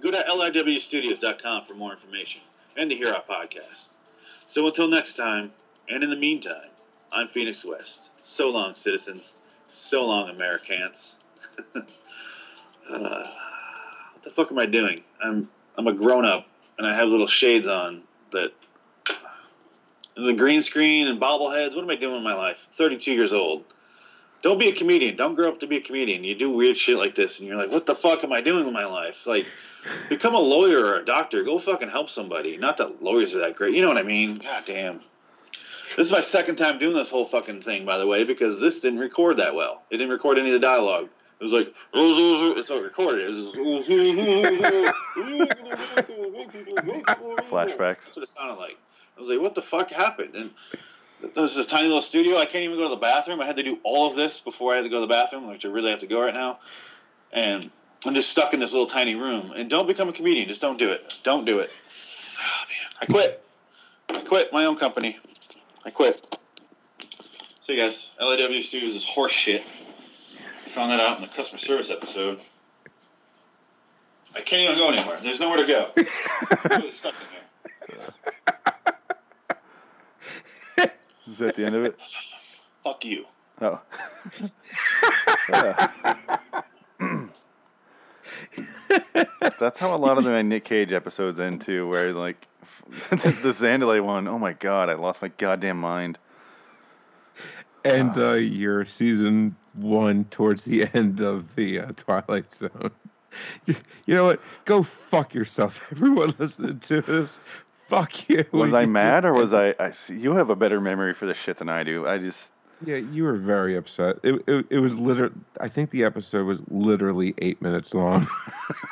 Go 0.02 0.12
to 0.12 0.18
liwstudios.com 0.18 1.66
for 1.66 1.74
more 1.76 1.94
information 1.94 2.42
and 2.78 2.90
to 2.90 2.96
hear 2.96 3.14
our 3.14 3.24
podcast. 3.24 3.98
So 4.46 4.68
until 4.68 4.88
next 4.88 5.14
time, 5.14 5.52
and 5.88 6.04
in 6.04 6.10
the 6.10 6.16
meantime, 6.16 6.70
I'm 7.12 7.28
Phoenix 7.28 7.64
West. 7.64 8.10
So 8.22 8.50
long, 8.50 8.76
citizens. 8.76 9.34
So 9.68 10.06
long, 10.06 10.30
Americans. 10.30 11.18
uh, 11.76 11.82
what 12.90 14.24
the 14.24 14.30
fuck 14.30 14.52
am 14.52 14.60
I 14.60 14.66
doing? 14.66 15.04
I'm 15.24 15.50
I'm 15.78 15.88
a 15.88 15.94
grown 15.94 16.26
up 16.26 16.48
and 16.78 16.88
I 16.88 16.96
have 16.96 17.08
little 17.08 17.28
shades 17.28 17.68
on 17.68 18.04
that. 18.32 18.52
The 20.16 20.34
green 20.34 20.62
screen 20.62 21.08
and 21.08 21.20
bobbleheads. 21.20 21.76
What 21.76 21.84
am 21.84 21.90
I 21.90 21.96
doing 21.96 22.18
in 22.18 22.24
my 22.24 22.36
life? 22.36 22.68
32 22.74 23.12
years 23.12 23.34
old. 23.34 23.64
Don't 24.44 24.60
be 24.60 24.68
a 24.68 24.74
comedian. 24.74 25.16
Don't 25.16 25.36
grow 25.36 25.48
up 25.48 25.62
to 25.62 25.68
be 25.68 25.78
a 25.78 25.82
comedian. 25.82 26.26
You 26.26 26.36
do 26.36 26.50
weird 26.50 26.76
shit 26.76 26.98
like 26.98 27.16
this, 27.16 27.40
and 27.40 27.48
you're 27.48 27.58
like, 27.58 27.72
"What 27.72 27.86
the 27.86 27.96
fuck 27.96 28.26
am 28.26 28.34
I 28.34 28.42
doing 28.42 28.66
with 28.66 28.74
my 28.74 28.86
life?" 28.86 29.26
Like, 29.26 29.48
become 30.10 30.36
a 30.36 30.40
lawyer 30.40 30.86
or 30.86 30.98
a 30.98 31.06
doctor. 31.06 31.44
Go 31.44 31.60
fucking 31.60 31.88
help 31.88 32.10
somebody. 32.10 32.58
Not 32.58 32.76
that 32.78 33.02
lawyers 33.02 33.34
are 33.36 33.40
that 33.40 33.56
great. 33.56 33.74
You 33.74 33.82
know 33.82 33.88
what 33.88 33.98
I 33.98 34.04
mean? 34.04 34.40
God 34.40 34.64
damn. 34.66 35.00
This 35.96 36.08
is 36.08 36.12
my 36.12 36.22
second 36.22 36.58
time 36.58 36.78
doing 36.78 36.96
this 36.96 37.10
whole 37.10 37.26
fucking 37.26 37.62
thing, 37.62 37.86
by 37.86 37.98
the 37.98 38.08
way, 38.08 38.26
because 38.26 38.60
this 38.60 38.82
didn't 38.82 39.00
record 39.00 39.38
that 39.38 39.56
well. 39.56 39.84
It 39.90 39.98
didn't 39.98 40.12
record 40.12 40.38
any 40.40 40.50
of 40.50 40.60
the 40.60 40.68
dialogue. 40.68 41.08
It 41.40 41.44
was 41.44 41.54
like, 41.54 41.74
it's 41.94 42.70
not 42.70 42.82
recorded. 42.82 43.26
It 43.26 43.28
was 43.28 43.38
just 43.38 43.56
Flashbacks. 47.50 48.06
That's 48.06 48.16
what 48.16 48.24
it 48.24 48.30
sounded 48.30 48.56
like. 48.56 48.78
I 49.16 49.20
was 49.20 49.30
like, 49.30 49.40
what 49.40 49.56
the 49.56 49.62
fuck 49.62 49.92
happened? 49.92 50.36
And 50.36 50.52
there's 51.36 51.58
a 51.58 51.66
tiny 51.66 51.88
little 51.88 52.02
studio. 52.02 52.38
I 52.38 52.46
can't 52.46 52.64
even 52.64 52.78
go 52.78 52.84
to 52.84 52.90
the 52.90 52.96
bathroom. 52.96 53.42
I 53.42 53.46
had 53.46 53.56
to 53.58 53.64
do 53.64 53.80
all 53.84 54.10
of 54.10 54.16
this 54.16 54.40
before 54.40 54.74
I 54.74 54.78
had 54.78 54.84
to 54.84 54.90
go 54.90 54.96
to 54.96 55.02
the 55.02 55.08
bathroom, 55.08 55.48
which 55.48 55.66
I 55.66 55.70
really 55.70 55.92
have 55.92 56.00
to 56.00 56.08
go 56.08 56.22
right 56.22 56.34
now. 56.34 56.60
And 57.32 57.70
I'm 58.06 58.16
just 58.16 58.30
stuck 58.30 58.54
in 58.54 58.60
this 58.60 58.74
little 58.74 58.88
tiny 58.88 59.16
room. 59.16 59.54
And 59.56 59.70
don't 59.70 59.88
become 59.88 60.10
a 60.10 60.14
comedian. 60.14 60.48
Just 60.48 60.62
don't 60.62 60.78
do 60.78 60.90
it. 60.92 61.16
Don't 61.24 61.46
do 61.46 61.60
it. 61.60 61.72
Oh, 62.38 62.64
man. 62.68 62.98
I 63.02 63.06
quit. 63.06 63.44
I 64.10 64.22
quit 64.22 64.52
my 64.52 64.66
own 64.66 64.76
company. 64.76 65.18
I 65.86 65.90
quit. 65.90 66.38
See, 67.62 67.74
you 67.74 67.80
guys, 67.80 68.10
LAW 68.20 68.60
Studios 68.62 68.96
is 68.96 69.06
horse 69.06 69.32
shit. 69.32 69.64
I 70.66 70.70
found 70.70 70.92
that 70.92 71.00
out 71.00 71.18
in 71.18 71.22
the 71.22 71.30
customer 71.30 71.60
service 71.60 71.90
episode. 71.90 72.42
I 74.36 74.42
can't 74.42 74.64
even 74.64 74.76
go 74.76 74.90
anywhere. 74.90 75.20
There's 75.22 75.40
nowhere 75.40 75.58
to 75.58 75.68
go. 75.68 75.92
I'm 76.52 76.82
really 76.82 76.92
stuck 76.92 77.14
in 77.90 77.96
here. 77.96 78.33
Is 81.32 81.40
that 81.40 81.56
the 81.56 81.66
end 81.66 81.76
of 81.76 81.86
it? 81.86 82.00
Fuck 82.84 83.06
you. 83.06 83.26
Oh. 83.62 83.80
That's 89.60 89.80
how 89.80 89.96
a 89.96 89.98
lot 89.98 90.18
of 90.18 90.26
the 90.26 90.44
Nick 90.44 90.66
Cage 90.66 90.92
episodes 90.92 91.40
end 91.40 91.62
too, 91.62 91.88
where 91.88 92.14
like 92.14 92.48
the 93.10 93.52
Zandalee 93.54 94.04
one. 94.04 94.28
Oh 94.28 94.40
my 94.40 94.54
god, 94.54 94.90
I 94.90 94.94
lost 94.94 95.22
my 95.22 95.30
goddamn 95.38 95.78
mind. 95.78 96.18
and 97.86 98.18
uh, 98.18 98.34
your 98.34 98.86
season 98.86 99.56
one 99.74 100.26
towards 100.26 100.66
the 100.66 100.88
end 100.94 101.22
of 101.22 101.56
the 101.56 101.80
uh, 101.80 101.92
Twilight 101.96 102.54
Zone. 102.54 102.92
you 103.66 103.76
know 104.08 104.26
what? 104.26 104.42
Go 104.66 104.84
fuck 104.84 105.34
yourself, 105.34 105.82
everyone 105.92 106.36
listening 106.38 106.80
to 106.82 107.02
this. 107.02 107.40
Fuck 107.90 108.30
you. 108.30 108.46
Was 108.52 108.74
I 108.74 108.86
mad 108.86 109.26
or 109.26 109.34
was 109.34 109.54
I? 109.54 109.76
I 109.80 109.92
see, 109.92 110.18
you 110.18 110.34
have 110.34 110.50
a 110.50 110.56
better 110.56 110.80
memory 110.80 111.14
for 111.14 111.26
this 111.26 111.38
shit 111.38 111.58
than 111.58 111.70
I 111.70 111.84
do. 111.84 112.08
I 112.08 112.18
just 112.18 112.54
Yeah, 112.84 112.96
you 112.96 113.24
were 113.24 113.38
very 113.38 113.76
upset. 113.76 114.18
It 114.24 114.42
it, 114.48 114.66
it 114.70 114.80
was 114.80 114.98
literally. 114.98 115.36
I 115.60 115.68
think 115.68 115.92
the 115.92 116.04
episode 116.04 116.46
was 116.46 116.62
literally 116.70 117.34
eight 117.40 117.62
minutes 117.62 117.94
long. 117.94 118.28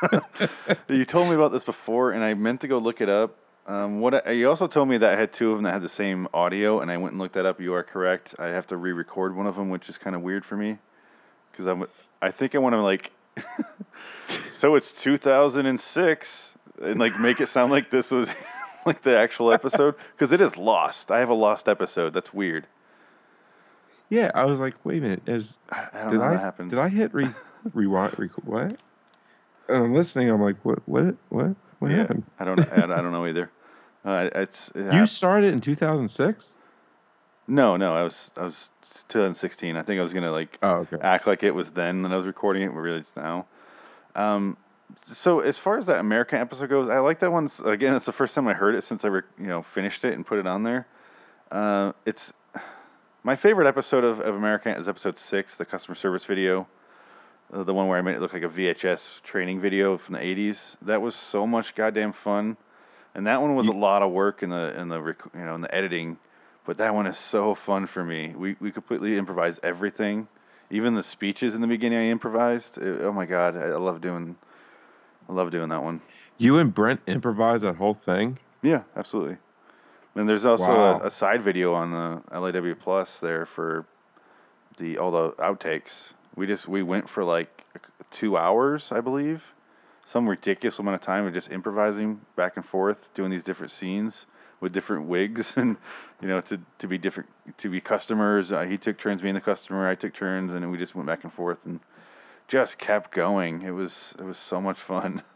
you 0.89 1.05
told 1.05 1.29
me 1.29 1.35
about 1.35 1.51
this 1.51 1.63
before, 1.63 2.11
and 2.11 2.23
I 2.23 2.33
meant 2.33 2.61
to 2.61 2.67
go 2.67 2.77
look 2.77 3.01
it 3.01 3.09
up. 3.09 3.37
Um, 3.67 4.01
what 4.01 4.27
I, 4.27 4.31
you 4.31 4.49
also 4.49 4.67
told 4.67 4.89
me 4.89 4.97
that 4.97 5.13
I 5.13 5.19
had 5.19 5.31
two 5.31 5.51
of 5.51 5.57
them 5.57 5.63
that 5.63 5.73
had 5.73 5.81
the 5.81 5.89
same 5.89 6.27
audio, 6.33 6.81
and 6.81 6.91
I 6.91 6.97
went 6.97 7.13
and 7.13 7.21
looked 7.21 7.35
that 7.35 7.45
up. 7.45 7.61
You 7.61 7.73
are 7.73 7.83
correct. 7.83 8.35
I 8.39 8.47
have 8.47 8.67
to 8.67 8.77
re-record 8.77 9.35
one 9.35 9.47
of 9.47 9.55
them, 9.55 9.69
which 9.69 9.87
is 9.87 9.97
kind 9.97 10.15
of 10.15 10.21
weird 10.21 10.45
for 10.45 10.57
me 10.57 10.79
because 11.51 11.65
I'm. 11.65 11.85
I 12.21 12.31
think 12.31 12.55
I 12.55 12.57
want 12.57 12.73
to 12.73 12.81
like. 12.81 13.11
so 14.51 14.75
it's 14.75 14.91
2006, 15.01 16.55
and 16.81 16.99
like 16.99 17.19
make 17.19 17.39
it 17.39 17.47
sound 17.47 17.71
like 17.71 17.89
this 17.89 18.11
was 18.11 18.29
like 18.85 19.01
the 19.03 19.17
actual 19.17 19.51
episode 19.51 19.95
because 20.13 20.31
it 20.31 20.41
is 20.41 20.57
lost. 20.57 21.11
I 21.11 21.19
have 21.19 21.29
a 21.29 21.33
lost 21.33 21.67
episode. 21.69 22.13
That's 22.13 22.33
weird. 22.33 22.67
yeah, 24.09 24.31
I 24.35 24.45
was 24.45 24.59
like, 24.59 24.75
wait 24.83 24.97
a 24.99 25.01
minute, 25.01 25.21
is 25.27 25.57
I, 25.69 25.87
I 25.93 26.01
don't 26.03 26.11
did 26.11 26.17
know 26.19 26.23
I 26.25 26.31
what 26.31 26.39
happened. 26.39 26.69
did 26.71 26.79
I 26.79 26.89
hit 26.89 27.13
re 27.13 27.27
rewind 27.73 28.17
rec- 28.19 28.31
what? 28.45 28.77
And 29.69 29.83
I'm 29.85 29.93
listening. 29.93 30.29
I'm 30.29 30.41
like, 30.41 30.57
what 30.63 30.79
what 30.87 31.15
what 31.29 31.55
what 31.79 31.91
yeah, 31.91 31.97
happened? 31.99 32.23
I 32.39 32.45
don't. 32.45 32.59
I, 32.59 32.83
I 32.83 33.01
don't 33.01 33.11
know 33.11 33.25
either. 33.25 33.49
Uh, 34.03 34.29
it's 34.35 34.69
it 34.75 34.85
You 34.85 34.91
hap- 34.91 35.09
started 35.09 35.53
in 35.53 35.61
2006. 35.61 36.55
no, 37.47 37.77
no. 37.77 37.95
I 37.95 38.03
was 38.03 38.31
I 38.35 38.43
was 38.43 38.69
2016. 39.09 39.77
I 39.77 39.81
think 39.83 39.99
I 39.99 40.03
was 40.03 40.11
gonna 40.13 40.31
like 40.31 40.57
Oh, 40.63 40.77
okay. 40.91 40.97
act 41.01 41.27
like 41.27 41.43
it 41.43 41.51
was 41.51 41.71
then 41.71 42.01
that 42.01 42.11
I 42.11 42.17
was 42.17 42.25
recording 42.25 42.63
it, 42.63 42.71
really 42.71 42.99
it's 42.99 43.15
now. 43.15 43.45
Um, 44.15 44.57
so 45.05 45.39
as 45.39 45.57
far 45.57 45.77
as 45.77 45.85
that 45.87 45.99
American 45.99 46.39
episode 46.39 46.69
goes, 46.69 46.89
I 46.89 46.99
like 46.99 47.19
that 47.19 47.31
one. 47.31 47.49
Again, 47.65 47.95
it's 47.95 48.05
the 48.05 48.11
first 48.11 48.35
time 48.35 48.47
I 48.47 48.53
heard 48.53 48.75
it 48.75 48.83
since 48.83 49.03
I 49.05 49.09
re- 49.09 49.21
you 49.39 49.47
know 49.47 49.61
finished 49.61 50.03
it 50.05 50.13
and 50.13 50.25
put 50.25 50.39
it 50.39 50.47
on 50.47 50.63
there. 50.63 50.87
Uh, 51.51 51.91
it's 52.05 52.33
my 53.23 53.35
favorite 53.35 53.67
episode 53.67 54.03
of, 54.03 54.19
of 54.19 54.35
American 54.35 54.75
is 54.75 54.87
episode 54.87 55.17
six, 55.17 55.57
the 55.57 55.65
customer 55.65 55.95
service 55.95 56.25
video, 56.25 56.67
uh, 57.53 57.63
the 57.63 57.73
one 57.73 57.87
where 57.87 57.97
I 57.97 58.01
made 58.01 58.15
it 58.15 58.21
look 58.21 58.33
like 58.33 58.43
a 58.43 58.49
VHS 58.49 59.21
training 59.21 59.59
video 59.61 59.97
from 59.97 60.15
the 60.15 60.21
'80s. 60.21 60.77
That 60.81 61.01
was 61.01 61.15
so 61.15 61.45
much 61.45 61.75
goddamn 61.75 62.13
fun, 62.13 62.57
and 63.13 63.27
that 63.27 63.41
one 63.41 63.55
was 63.55 63.67
a 63.67 63.71
lot 63.73 64.01
of 64.01 64.11
work 64.11 64.41
in 64.43 64.49
the 64.49 64.79
in 64.79 64.89
the 64.89 65.01
rec- 65.01 65.33
you 65.33 65.41
know 65.45 65.55
in 65.55 65.61
the 65.61 65.73
editing. 65.75 66.17
But 66.63 66.77
that 66.77 66.93
one 66.93 67.07
is 67.07 67.17
so 67.17 67.55
fun 67.55 67.87
for 67.87 68.03
me. 68.03 68.33
We 68.35 68.55
we 68.59 68.71
completely 68.71 69.17
improvise 69.17 69.59
everything, 69.63 70.27
even 70.69 70.93
the 70.95 71.03
speeches 71.03 71.55
in 71.55 71.61
the 71.61 71.67
beginning. 71.67 71.97
I 71.99 72.05
improvised. 72.09 72.77
It- 72.77 73.01
oh 73.01 73.11
my 73.11 73.25
god, 73.25 73.57
I, 73.57 73.65
I 73.67 73.77
love 73.77 73.99
doing, 73.99 74.35
I 75.29 75.33
love 75.33 75.51
doing 75.51 75.69
that 75.69 75.83
one. 75.83 76.01
You 76.37 76.57
and 76.57 76.73
Brent 76.73 77.01
improvised 77.07 77.63
that 77.63 77.75
whole 77.75 77.93
thing. 77.93 78.39
Yeah, 78.61 78.83
absolutely. 78.95 79.37
And 80.15 80.27
there's 80.27 80.45
also 80.45 80.71
Wow. 80.71 80.99
a, 80.99 81.07
a 81.07 81.11
side 81.11 81.41
video 81.43 81.73
on 81.73 81.91
the 81.91 82.21
LAW 82.37 82.73
Plus 82.75 83.19
there 83.19 83.45
for 83.45 83.85
the 84.77 84.97
all 84.97 85.11
the 85.11 85.31
outtakes. 85.33 86.13
We 86.35 86.47
just 86.47 86.67
we 86.67 86.83
went 86.83 87.09
for 87.09 87.23
like 87.23 87.63
two 88.09 88.37
hours, 88.37 88.91
I 88.91 88.99
believe, 89.01 89.53
some 90.05 90.27
ridiculous 90.27 90.79
amount 90.79 90.95
of 90.95 91.01
time 91.01 91.25
of 91.25 91.33
just 91.33 91.49
improvising 91.51 92.21
back 92.35 92.57
and 92.57 92.65
forth, 92.65 93.13
doing 93.13 93.29
these 93.31 93.43
different 93.43 93.71
scenes 93.71 94.25
with 94.59 94.73
different 94.73 95.07
wigs 95.07 95.53
and 95.57 95.77
you 96.21 96.27
know 96.27 96.41
to 96.41 96.59
to 96.79 96.87
be 96.87 96.97
different 96.97 97.29
to 97.57 97.69
be 97.69 97.79
customers. 97.79 98.51
Uh, 98.51 98.61
he 98.63 98.77
took 98.77 98.97
turns 98.97 99.21
being 99.21 99.35
the 99.35 99.41
customer, 99.41 99.87
I 99.87 99.95
took 99.95 100.13
turns, 100.13 100.53
and 100.53 100.69
we 100.71 100.77
just 100.77 100.93
went 100.95 101.07
back 101.07 101.23
and 101.23 101.31
forth 101.31 101.65
and 101.65 101.79
just 102.51 102.77
kept 102.77 103.11
going. 103.11 103.61
It 103.61 103.71
was 103.71 104.13
it 104.19 104.23
was 104.23 104.37
so 104.37 104.59
much 104.59 104.77
fun. 104.77 105.23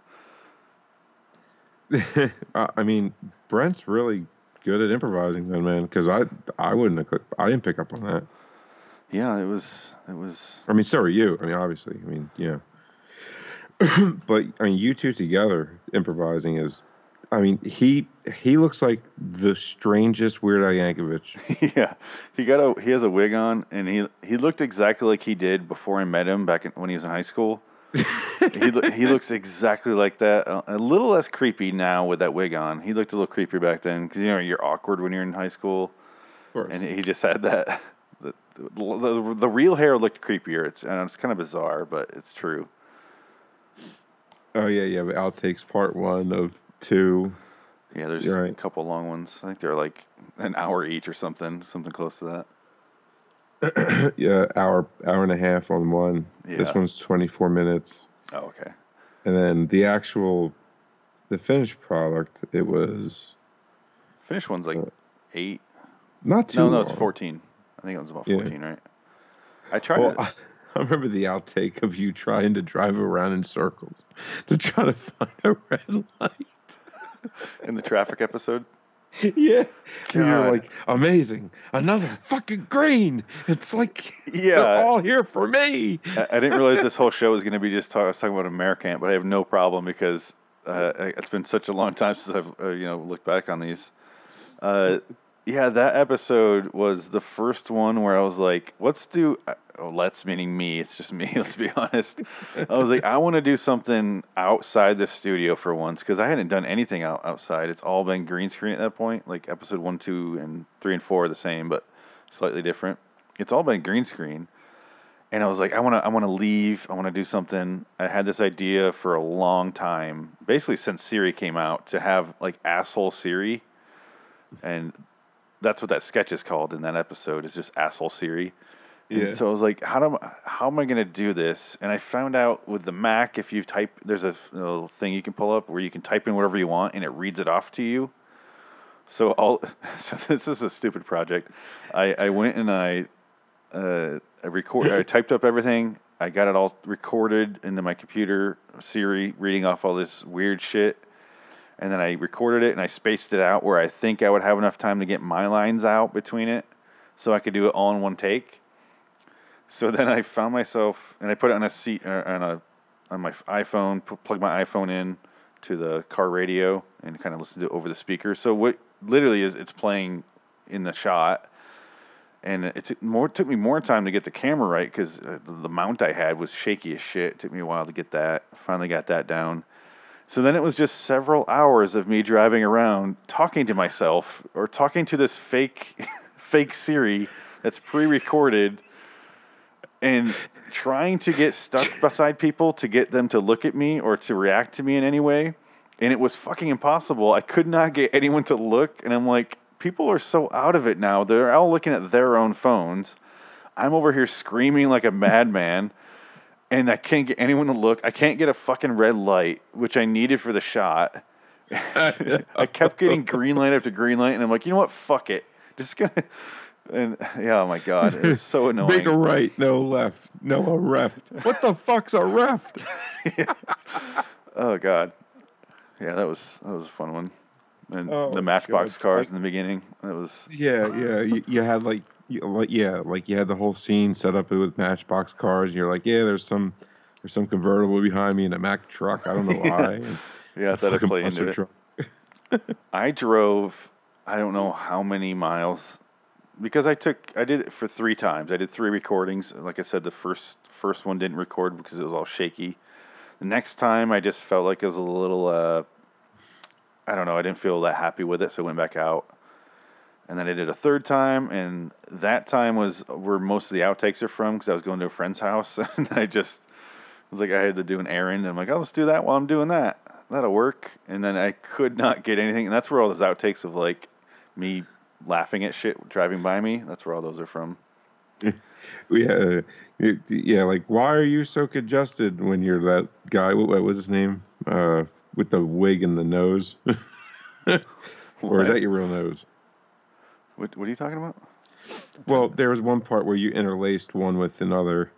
I 2.55 2.83
mean, 2.83 3.13
Brent's 3.47 3.87
really 3.87 4.25
good 4.65 4.81
at 4.81 4.91
improvising, 4.91 5.47
then, 5.47 5.63
man. 5.63 5.83
Because 5.83 6.09
I 6.09 6.23
I 6.59 6.73
wouldn't 6.73 6.97
have. 7.09 7.21
I 7.39 7.49
didn't 7.49 7.63
pick 7.63 7.79
up 7.79 7.93
on 7.93 8.01
that. 8.01 8.23
Yeah, 9.11 9.37
it 9.37 9.45
was 9.45 9.93
it 10.09 10.13
was 10.13 10.59
I 10.67 10.73
mean, 10.73 10.83
so 10.83 10.99
are 10.99 11.07
you. 11.07 11.37
I 11.41 11.45
mean, 11.45 11.55
obviously. 11.55 11.97
I 12.05 12.09
mean, 12.09 12.29
yeah. 12.35 12.57
but 14.27 14.45
I 14.59 14.63
mean, 14.65 14.77
you 14.77 14.93
two 14.93 15.13
together 15.13 15.79
improvising 15.93 16.57
is. 16.57 16.79
I 17.31 17.39
mean, 17.39 17.59
he 17.63 18.07
he 18.33 18.57
looks 18.57 18.81
like 18.81 19.01
the 19.17 19.55
strangest 19.55 20.41
Weird 20.41 20.63
Al 20.63 20.71
Yankovic. 20.71 21.73
yeah, 21.75 21.93
he 22.35 22.45
got 22.45 22.59
a 22.59 22.79
he 22.81 22.91
has 22.91 23.03
a 23.03 23.09
wig 23.09 23.33
on, 23.33 23.65
and 23.71 23.87
he 23.87 24.07
he 24.23 24.37
looked 24.37 24.61
exactly 24.61 25.07
like 25.07 25.23
he 25.23 25.35
did 25.35 25.67
before 25.67 25.99
I 26.01 26.03
met 26.05 26.27
him 26.27 26.45
back 26.45 26.65
in, 26.65 26.71
when 26.71 26.89
he 26.89 26.95
was 26.95 27.03
in 27.03 27.09
high 27.09 27.21
school. 27.21 27.61
he 27.93 28.71
he 28.93 29.05
looks 29.07 29.31
exactly 29.31 29.93
like 29.93 30.17
that. 30.17 30.47
A, 30.47 30.75
a 30.75 30.77
little 30.77 31.09
less 31.09 31.27
creepy 31.27 31.71
now 31.71 32.05
with 32.05 32.19
that 32.19 32.33
wig 32.33 32.53
on. 32.53 32.81
He 32.81 32.93
looked 32.93 33.13
a 33.13 33.17
little 33.17 33.33
creepier 33.33 33.61
back 33.61 33.81
then 33.81 34.07
because 34.07 34.21
you 34.21 34.27
know 34.27 34.39
you're 34.39 34.63
awkward 34.63 34.99
when 35.01 35.13
you're 35.13 35.23
in 35.23 35.31
high 35.33 35.47
school, 35.47 35.91
Of 36.47 36.53
course. 36.53 36.69
and 36.71 36.83
he 36.83 37.01
just 37.01 37.21
had 37.21 37.41
that. 37.43 37.81
The, 38.21 38.33
the, 38.73 38.97
the, 38.97 39.35
the 39.41 39.49
real 39.49 39.75
hair 39.75 39.97
looked 39.97 40.21
creepier. 40.21 40.65
It's 40.65 40.83
and 40.83 40.93
it's 41.01 41.17
kind 41.17 41.33
of 41.33 41.37
bizarre, 41.37 41.83
but 41.83 42.09
it's 42.15 42.31
true. 42.31 42.69
oh 44.55 44.67
yeah, 44.67 44.83
yeah. 44.83 45.03
But 45.03 45.15
outtakes 45.15 45.67
part 45.67 45.93
one 45.95 46.31
of 46.31 46.53
two. 46.79 47.33
Yeah, 47.95 48.07
there's 48.07 48.25
You're 48.25 48.45
a 48.45 48.53
couple 48.53 48.85
long 48.85 49.07
ones. 49.07 49.39
I 49.41 49.47
think 49.47 49.59
they're 49.59 49.75
like 49.75 50.03
an 50.37 50.53
hour 50.55 50.85
each 50.85 51.07
or 51.07 51.13
something, 51.13 51.63
something 51.63 51.91
close 51.91 52.19
to 52.19 52.45
that. 53.61 54.13
yeah, 54.17 54.45
hour 54.55 54.85
hour 55.07 55.23
and 55.23 55.31
a 55.31 55.37
half 55.37 55.71
on 55.71 55.89
one. 55.91 56.25
Yeah. 56.47 56.57
This 56.57 56.75
one's 56.75 56.97
twenty 56.97 57.27
four 57.27 57.49
minutes. 57.49 58.01
Oh, 58.33 58.51
okay. 58.59 58.71
And 59.23 59.35
then 59.35 59.67
the 59.67 59.85
actual, 59.85 60.53
the 61.29 61.37
finished 61.37 61.79
product, 61.79 62.41
it 62.51 62.67
was 62.67 63.33
finished 64.27 64.49
one's 64.49 64.67
like 64.67 64.77
Uh, 64.77 64.85
eight. 65.33 65.61
not 66.23 66.49
too. 66.49 66.59
No, 66.59 66.69
no, 66.69 66.81
it's 66.81 66.91
14. 66.91 67.39
I 67.79 67.81
think 67.81 67.97
it 67.97 68.01
was 68.01 68.11
about 68.11 68.27
Yeah. 68.27 68.37
14, 68.37 68.61
right? 68.61 68.79
I 69.71 69.79
tried 69.79 69.99
Well, 69.99 70.13
to. 70.15 70.21
I, 70.21 70.31
I 70.75 70.79
remember 70.79 71.07
the 71.07 71.23
outtake 71.23 71.81
of 71.81 71.95
you 71.95 72.11
trying 72.11 72.53
to 72.55 72.61
drive 72.61 72.99
around 72.99 73.31
in 73.33 73.43
circles 73.43 74.03
to 74.47 74.57
try 74.57 74.85
to 74.85 74.93
find 74.93 75.31
a 75.43 75.55
red 75.69 76.03
light. 76.19 76.31
in 77.63 77.75
the 77.75 77.81
traffic 77.81 78.21
episode. 78.21 78.65
yeah, 79.21 79.63
you're 80.13 80.51
like, 80.51 80.69
amazing, 80.89 81.49
another 81.71 82.19
fucking 82.27 82.67
green. 82.69 83.23
It's 83.47 83.73
like 83.73 84.13
Yeah. 84.33 84.55
they're 84.55 84.85
all 84.85 84.99
here 84.99 85.23
for 85.23 85.47
me. 85.47 85.99
I, 86.05 86.27
I 86.31 86.39
didn't 86.41 86.59
realize 86.59 86.81
this 86.81 86.95
whole 86.97 87.11
show 87.11 87.31
was 87.31 87.43
going 87.43 87.53
to 87.53 87.59
be 87.59 87.69
just 87.69 87.91
talk, 87.91 88.03
I 88.03 88.07
was 88.07 88.19
talking 88.19 88.33
about 88.35 88.45
American, 88.45 88.99
but 88.99 89.09
I 89.09 89.13
have 89.13 89.23
no 89.23 89.45
problem 89.45 89.85
because 89.85 90.33
uh, 90.65 90.91
it's 90.97 91.29
been 91.29 91.45
such 91.45 91.69
a 91.69 91.73
long 91.73 91.93
time 91.93 92.15
since 92.15 92.35
I've 92.35 92.59
uh, 92.61 92.69
you 92.69 92.85
know 92.85 92.97
looked 92.97 93.25
back 93.25 93.47
on 93.47 93.59
these. 93.61 93.91
Uh, 94.61 94.99
yeah, 95.45 95.69
that 95.69 95.95
episode 95.95 96.73
was 96.73 97.11
the 97.11 97.21
first 97.21 97.69
one 97.69 98.01
where 98.01 98.17
I 98.17 98.21
was 98.21 98.37
like, 98.39 98.73
"Let's 98.79 99.05
do." 99.05 99.37
Oh, 99.77 99.89
let's 99.89 100.25
meaning 100.25 100.55
me. 100.55 100.79
It's 100.79 100.95
just 100.95 101.11
me. 101.11 101.31
Let's 101.35 101.55
be 101.55 101.69
honest. 101.75 102.21
I 102.55 102.77
was 102.77 102.89
like, 102.89 103.03
I 103.03 103.17
want 103.17 103.35
to 103.35 103.41
do 103.41 103.57
something 103.57 104.23
outside 104.37 104.97
the 104.97 105.07
studio 105.07 105.55
for 105.55 105.75
once 105.75 105.99
because 105.99 106.19
I 106.19 106.27
hadn't 106.27 106.47
done 106.47 106.65
anything 106.65 107.03
out, 107.03 107.25
outside. 107.25 107.69
It's 107.69 107.81
all 107.81 108.05
been 108.05 108.25
green 108.25 108.49
screen 108.49 108.73
at 108.73 108.79
that 108.79 108.95
point. 108.95 109.27
Like 109.27 109.49
episode 109.49 109.79
one, 109.79 109.99
two, 109.99 110.37
and 110.39 110.65
three 110.79 110.93
and 110.93 111.03
four 111.03 111.25
are 111.25 111.27
the 111.27 111.35
same, 111.35 111.67
but 111.67 111.85
slightly 112.31 112.61
different. 112.61 112.99
It's 113.37 113.51
all 113.51 113.63
been 113.63 113.81
green 113.81 114.05
screen 114.05 114.47
and 115.35 115.43
I 115.43 115.47
was 115.47 115.59
like, 115.59 115.73
I 115.73 115.81
want 115.81 115.95
to, 115.95 116.05
I 116.05 116.07
want 116.07 116.23
to 116.23 116.31
leave. 116.31 116.87
I 116.89 116.93
want 116.93 117.07
to 117.07 117.11
do 117.11 117.25
something. 117.25 117.85
I 117.99 118.07
had 118.07 118.25
this 118.25 118.39
idea 118.39 118.93
for 118.93 119.15
a 119.15 119.21
long 119.21 119.73
time, 119.73 120.37
basically 120.45 120.77
since 120.77 121.03
Siri 121.03 121.33
came 121.33 121.57
out, 121.57 121.87
to 121.87 121.99
have 121.99 122.33
like 122.39 122.55
asshole 122.63 123.11
Siri, 123.11 123.61
and 124.63 124.93
that's 125.61 125.81
what 125.81 125.89
that 125.89 126.03
sketch 126.03 126.31
is 126.31 126.43
called 126.43 126.73
in 126.73 126.83
that 126.83 126.95
episode. 126.95 127.43
Is 127.43 127.53
just 127.53 127.71
asshole 127.75 128.09
Siri. 128.09 128.53
Yeah. 129.09 129.25
And 129.25 129.33
so 129.33 129.47
I 129.47 129.51
was 129.51 129.61
like, 129.61 129.83
how 129.83 129.99
do 129.99 130.17
I, 130.19 130.31
how 130.43 130.67
am 130.67 130.79
I 130.79 130.85
going 130.85 130.97
to 130.97 131.05
do 131.05 131.33
this? 131.33 131.77
And 131.79 131.91
I 131.91 131.97
found 131.97 132.35
out 132.35 132.67
with 132.67 132.83
the 132.83 132.91
Mac, 132.91 133.37
if 133.37 133.53
you 133.53 133.63
type, 133.63 133.91
there's 134.03 134.23
a 134.23 134.35
little 134.51 134.87
thing 134.87 135.13
you 135.13 135.21
can 135.21 135.33
pull 135.33 135.55
up 135.55 135.69
where 135.69 135.79
you 135.79 135.91
can 135.91 136.01
type 136.01 136.27
in 136.27 136.35
whatever 136.35 136.57
you 136.57 136.67
want, 136.67 136.95
and 136.95 137.03
it 137.03 137.09
reads 137.09 137.39
it 137.39 137.47
off 137.47 137.71
to 137.73 137.83
you. 137.83 138.09
So 139.07 139.31
all, 139.31 139.61
so 139.99 140.15
this 140.27 140.47
is 140.47 140.61
a 140.61 140.69
stupid 140.69 141.05
project. 141.05 141.51
I, 141.93 142.13
I 142.13 142.29
went 142.29 142.57
and 142.57 142.71
I 142.71 143.05
uh, 143.73 144.19
I 144.43 144.47
record. 144.47 144.91
I 144.91 145.03
typed 145.03 145.31
up 145.31 145.43
everything. 145.43 145.97
I 146.19 146.29
got 146.29 146.47
it 146.47 146.55
all 146.55 146.77
recorded 146.85 147.59
into 147.63 147.81
my 147.81 147.93
computer. 147.93 148.57
Siri 148.79 149.33
reading 149.37 149.65
off 149.65 149.83
all 149.83 149.95
this 149.95 150.23
weird 150.23 150.61
shit, 150.61 150.97
and 151.77 151.91
then 151.91 151.99
I 151.99 152.13
recorded 152.13 152.63
it 152.67 152.71
and 152.71 152.81
I 152.81 152.87
spaced 152.87 153.33
it 153.33 153.41
out 153.41 153.63
where 153.63 153.79
I 153.79 153.87
think 153.87 154.21
I 154.21 154.29
would 154.29 154.41
have 154.41 154.57
enough 154.57 154.77
time 154.77 154.99
to 154.99 155.05
get 155.05 155.21
my 155.21 155.47
lines 155.47 155.83
out 155.83 156.13
between 156.13 156.47
it, 156.47 156.65
so 157.17 157.33
I 157.33 157.39
could 157.39 157.53
do 157.53 157.67
it 157.67 157.69
all 157.69 157.93
in 157.93 158.01
one 158.01 158.15
take. 158.15 158.61
So 159.67 159.91
then 159.91 160.07
I 160.07 160.21
found 160.21 160.53
myself, 160.53 161.15
and 161.19 161.29
I 161.29 161.35
put 161.35 161.51
it 161.51 161.53
on 161.53 161.63
a 161.63 161.69
seat 161.69 162.05
uh, 162.05 162.23
on 162.25 162.43
a 162.43 162.61
on 163.11 163.21
my 163.21 163.31
iPhone, 163.47 164.01
plug 164.23 164.39
my 164.39 164.63
iPhone 164.63 164.89
in 164.89 165.17
to 165.61 165.77
the 165.77 166.03
car 166.09 166.29
radio, 166.29 166.83
and 167.03 167.19
kind 167.19 167.33
of 167.33 167.39
listen 167.39 167.61
to 167.61 167.67
it 167.67 167.71
over 167.71 167.87
the 167.87 167.95
speaker. 167.95 168.35
So 168.35 168.53
what 168.53 168.77
literally 169.01 169.41
is 169.41 169.55
it's 169.55 169.71
playing 169.71 170.23
in 170.69 170.83
the 170.83 170.93
shot, 170.93 171.49
and 172.43 172.65
it 172.65 172.85
took 172.85 173.01
more 173.01 173.29
took 173.29 173.47
me 173.47 173.55
more 173.55 173.81
time 173.81 174.05
to 174.05 174.11
get 174.11 174.23
the 174.23 174.31
camera 174.31 174.67
right 174.67 174.91
because 174.91 175.19
uh, 175.19 175.39
the, 175.45 175.51
the 175.51 175.69
mount 175.69 176.01
I 176.01 176.13
had 176.13 176.39
was 176.39 176.51
shaky 176.53 176.95
as 176.95 177.01
shit. 177.01 177.33
It 177.33 177.39
took 177.39 177.51
me 177.51 177.59
a 177.59 177.65
while 177.65 177.85
to 177.85 177.91
get 177.91 178.11
that. 178.11 178.43
Finally 178.53 178.87
got 178.87 179.07
that 179.07 179.27
down. 179.27 179.63
So 180.27 180.41
then 180.41 180.55
it 180.55 180.63
was 180.63 180.73
just 180.73 181.01
several 181.01 181.45
hours 181.47 181.93
of 181.93 182.07
me 182.07 182.23
driving 182.23 182.63
around 182.63 183.17
talking 183.27 183.67
to 183.67 183.75
myself 183.75 184.41
or 184.55 184.67
talking 184.67 185.05
to 185.05 185.17
this 185.17 185.35
fake 185.35 186.07
fake 186.37 186.73
Siri 186.73 187.27
that's 187.61 187.79
pre-recorded 187.79 188.79
and 190.01 190.35
trying 190.71 191.19
to 191.19 191.33
get 191.33 191.53
stuck 191.53 191.89
beside 192.01 192.37
people 192.39 192.73
to 192.73 192.87
get 192.87 193.11
them 193.11 193.29
to 193.29 193.39
look 193.39 193.65
at 193.65 193.75
me 193.75 193.99
or 193.99 194.17
to 194.17 194.35
react 194.35 194.75
to 194.75 194.83
me 194.83 194.97
in 194.97 195.03
any 195.03 195.19
way 195.19 195.55
and 195.99 196.11
it 196.11 196.19
was 196.19 196.35
fucking 196.35 196.67
impossible. 196.67 197.31
I 197.31 197.39
could 197.39 197.67
not 197.67 197.93
get 197.93 198.13
anyone 198.13 198.43
to 198.45 198.55
look 198.55 199.01
and 199.03 199.13
I'm 199.13 199.27
like 199.27 199.57
people 199.79 200.09
are 200.09 200.19
so 200.19 200.49
out 200.51 200.75
of 200.75 200.87
it 200.87 200.97
now. 200.97 201.23
They're 201.23 201.51
all 201.51 201.71
looking 201.71 201.93
at 201.93 202.11
their 202.11 202.37
own 202.37 202.53
phones. 202.53 203.15
I'm 203.77 203.93
over 203.93 204.13
here 204.13 204.27
screaming 204.27 204.89
like 204.89 205.05
a 205.05 205.11
madman 205.11 205.91
and 206.71 206.89
I 206.89 206.97
can't 206.97 207.27
get 207.27 207.39
anyone 207.39 207.67
to 207.67 207.73
look. 207.73 208.01
I 208.03 208.11
can't 208.11 208.37
get 208.37 208.49
a 208.49 208.53
fucking 208.53 208.91
red 208.93 209.15
light, 209.15 209.61
which 209.71 209.97
I 209.97 210.05
needed 210.05 210.41
for 210.41 210.51
the 210.51 210.61
shot. 210.61 211.23
I 211.71 212.67
kept 212.71 212.97
getting 212.97 213.25
green 213.25 213.55
light 213.55 213.73
after 213.73 213.89
green 213.89 214.19
light, 214.19 214.33
and 214.33 214.43
I'm 214.43 214.49
like, 214.49 214.65
you 214.65 214.71
know 214.71 214.77
what? 214.77 214.91
Fuck 214.91 215.29
it. 215.29 215.45
Just 215.77 215.97
gonna. 215.97 216.11
And 216.93 217.17
yeah, 217.39 217.61
oh 217.61 217.67
my 217.67 217.79
god, 217.79 218.13
it's 218.13 218.41
so 218.41 218.69
annoying. 218.69 218.89
Make 218.97 219.07
a 219.07 219.17
right, 219.17 219.57
no 219.57 219.79
left, 219.81 220.17
no 220.41 220.59
a 220.65 220.75
left. 220.75 221.17
What 221.43 221.61
the 221.61 221.73
fuck's 221.75 222.13
a 222.13 222.19
left? 222.19 222.83
Oh 224.57 224.77
god, 224.77 225.11
yeah, 225.99 226.13
that 226.15 226.25
was 226.25 226.59
that 226.63 226.71
was 226.71 226.85
a 226.85 226.89
fun 226.89 227.11
one. 227.13 227.31
And 227.91 228.09
Oh, 228.09 228.33
the 228.33 228.41
Matchbox 228.41 228.95
God. 228.97 229.01
cars 229.01 229.27
I- 229.27 229.29
in 229.31 229.35
the 229.35 229.41
beginning, 229.41 229.81
that 230.01 230.13
was 230.15 230.47
Yeah, 230.49 230.87
yeah. 230.95 231.21
You, 231.21 231.43
you 231.47 231.61
had 231.61 231.83
like, 231.83 232.03
you, 232.29 232.39
like, 232.39 232.69
yeah, 232.71 233.01
like 233.03 233.27
you 233.27 233.37
had 233.37 233.47
the 233.49 233.55
whole 233.55 233.73
scene 233.73 234.15
set 234.15 234.33
up 234.35 234.49
with 234.51 234.77
Matchbox 234.77 235.33
cars. 235.33 235.69
And 235.69 235.75
you're 235.77 235.91
like, 235.91 236.05
yeah, 236.05 236.23
there's 236.23 236.45
some, 236.45 236.73
there's 237.21 237.33
some 237.33 237.45
convertible 237.47 238.01
behind 238.01 238.37
me 238.37 238.45
and 238.45 238.53
a 238.53 238.59
Mack 238.59 238.87
truck. 238.87 239.27
I 239.27 239.33
don't 239.33 239.45
know 239.45 239.59
why. 239.69 239.93
And 239.95 240.17
yeah. 240.57 240.71
I 240.71 240.75
thought 240.77 240.93
I'd 240.93 241.01
fucking 241.01 241.09
play 241.09 241.23
into 241.25 241.67
it. 242.51 242.61
I 242.93 243.11
drove 243.11 243.91
I 244.25 244.37
don't 244.37 244.53
know 244.53 244.71
how 244.71 245.03
many 245.03 245.33
miles 245.33 245.99
because 246.61 246.85
I 246.85 246.95
took 246.95 247.31
I 247.35 247.43
did 247.43 247.61
it 247.61 247.73
for 247.73 247.87
three 247.87 248.15
times. 248.15 248.51
I 248.51 248.57
did 248.57 248.71
three 248.71 248.89
recordings. 248.89 249.53
Like 249.53 249.79
I 249.79 249.83
said, 249.83 250.03
the 250.03 250.11
first 250.11 250.57
first 250.69 251.05
one 251.05 251.17
didn't 251.17 251.37
record 251.37 251.77
because 251.77 251.99
it 251.99 252.03
was 252.03 252.13
all 252.13 252.25
shaky. 252.25 252.77
The 253.39 253.45
next 253.45 253.75
time 253.75 254.11
I 254.11 254.19
just 254.19 254.41
felt 254.41 254.65
like 254.65 254.83
it 254.83 254.85
was 254.85 254.95
a 254.95 255.01
little 255.01 255.47
uh 255.47 255.83
I 257.07 257.15
don't 257.15 257.25
know, 257.25 257.37
I 257.37 257.41
didn't 257.41 257.59
feel 257.59 257.81
that 257.81 257.95
happy 257.95 258.23
with 258.23 258.41
it, 258.41 258.51
so 258.51 258.63
I 258.63 258.65
went 258.65 258.77
back 258.77 258.95
out. 258.95 259.25
And 260.27 260.39
then 260.39 260.47
I 260.47 260.53
did 260.53 260.69
a 260.69 260.73
third 260.73 261.05
time, 261.05 261.51
and 261.51 261.91
that 262.09 262.47
time 262.47 262.75
was 262.75 263.01
where 263.07 263.37
most 263.37 263.69
of 263.69 263.75
the 263.75 263.81
outtakes 263.81 264.23
are 264.23 264.27
from 264.27 264.55
because 264.55 264.69
I 264.69 264.73
was 264.73 264.81
going 264.81 264.99
to 265.01 265.05
a 265.05 265.09
friend's 265.09 265.39
house, 265.39 265.77
and 265.97 266.07
I 266.11 266.25
just 266.25 266.63
was 267.29 267.39
like 267.39 267.51
I 267.51 267.61
had 267.61 267.75
to 267.75 267.83
do 267.83 267.99
an 267.99 268.07
errand, 268.07 268.39
and 268.39 268.47
I'm 268.47 268.55
like, 268.55 268.69
oh, 268.69 268.77
let's 268.77 268.91
do 268.91 269.05
that 269.05 269.23
while 269.23 269.37
I'm 269.37 269.45
doing 269.45 269.67
that. 269.67 269.99
That'll 270.31 270.51
work. 270.51 270.93
And 271.07 271.23
then 271.23 271.37
I 271.37 271.51
could 271.51 271.95
not 271.95 272.23
get 272.23 272.39
anything, 272.39 272.65
and 272.65 272.73
that's 272.73 272.89
where 272.89 273.01
all 273.01 273.09
those 273.09 273.19
outtakes 273.19 273.63
of 273.63 273.75
like 273.75 274.07
me 274.55 274.83
laughing 275.25 275.63
at 275.63 275.73
shit 275.73 276.09
driving 276.09 276.41
by 276.41 276.61
me. 276.61 276.83
That's 276.85 277.05
where 277.05 277.15
all 277.15 277.21
those 277.21 277.39
are 277.39 277.47
from. 277.47 277.77
Yeah, 279.09 279.61
yeah. 280.29 280.63
Like, 280.63 280.83
why 280.87 281.13
are 281.13 281.23
you 281.23 281.45
so 281.45 281.67
congested 281.67 282.41
when 282.41 282.61
you're 282.63 282.81
that 282.81 283.07
guy? 283.29 283.53
What, 283.53 283.67
what 283.67 283.83
was 283.83 283.97
his 283.97 284.09
name? 284.09 284.41
Uh, 284.65 285.05
with 285.35 285.49
the 285.49 285.63
wig 285.63 286.03
and 286.03 286.17
the 286.17 286.23
nose, 286.23 286.75
or 288.41 288.61
is 288.61 288.67
that 288.67 288.81
your 288.81 288.91
real 288.91 289.07
nose? 289.07 289.45
What, 290.55 290.75
what 290.77 290.85
are 290.85 290.89
you 290.89 290.95
talking 290.95 291.17
about? 291.17 291.35
Well, 292.27 292.49
there 292.49 292.69
was 292.69 292.81
one 292.81 293.01
part 293.01 293.25
where 293.25 293.35
you 293.35 293.51
interlaced 293.51 294.15
one 294.15 294.37
with 294.37 294.61
another, 294.61 295.11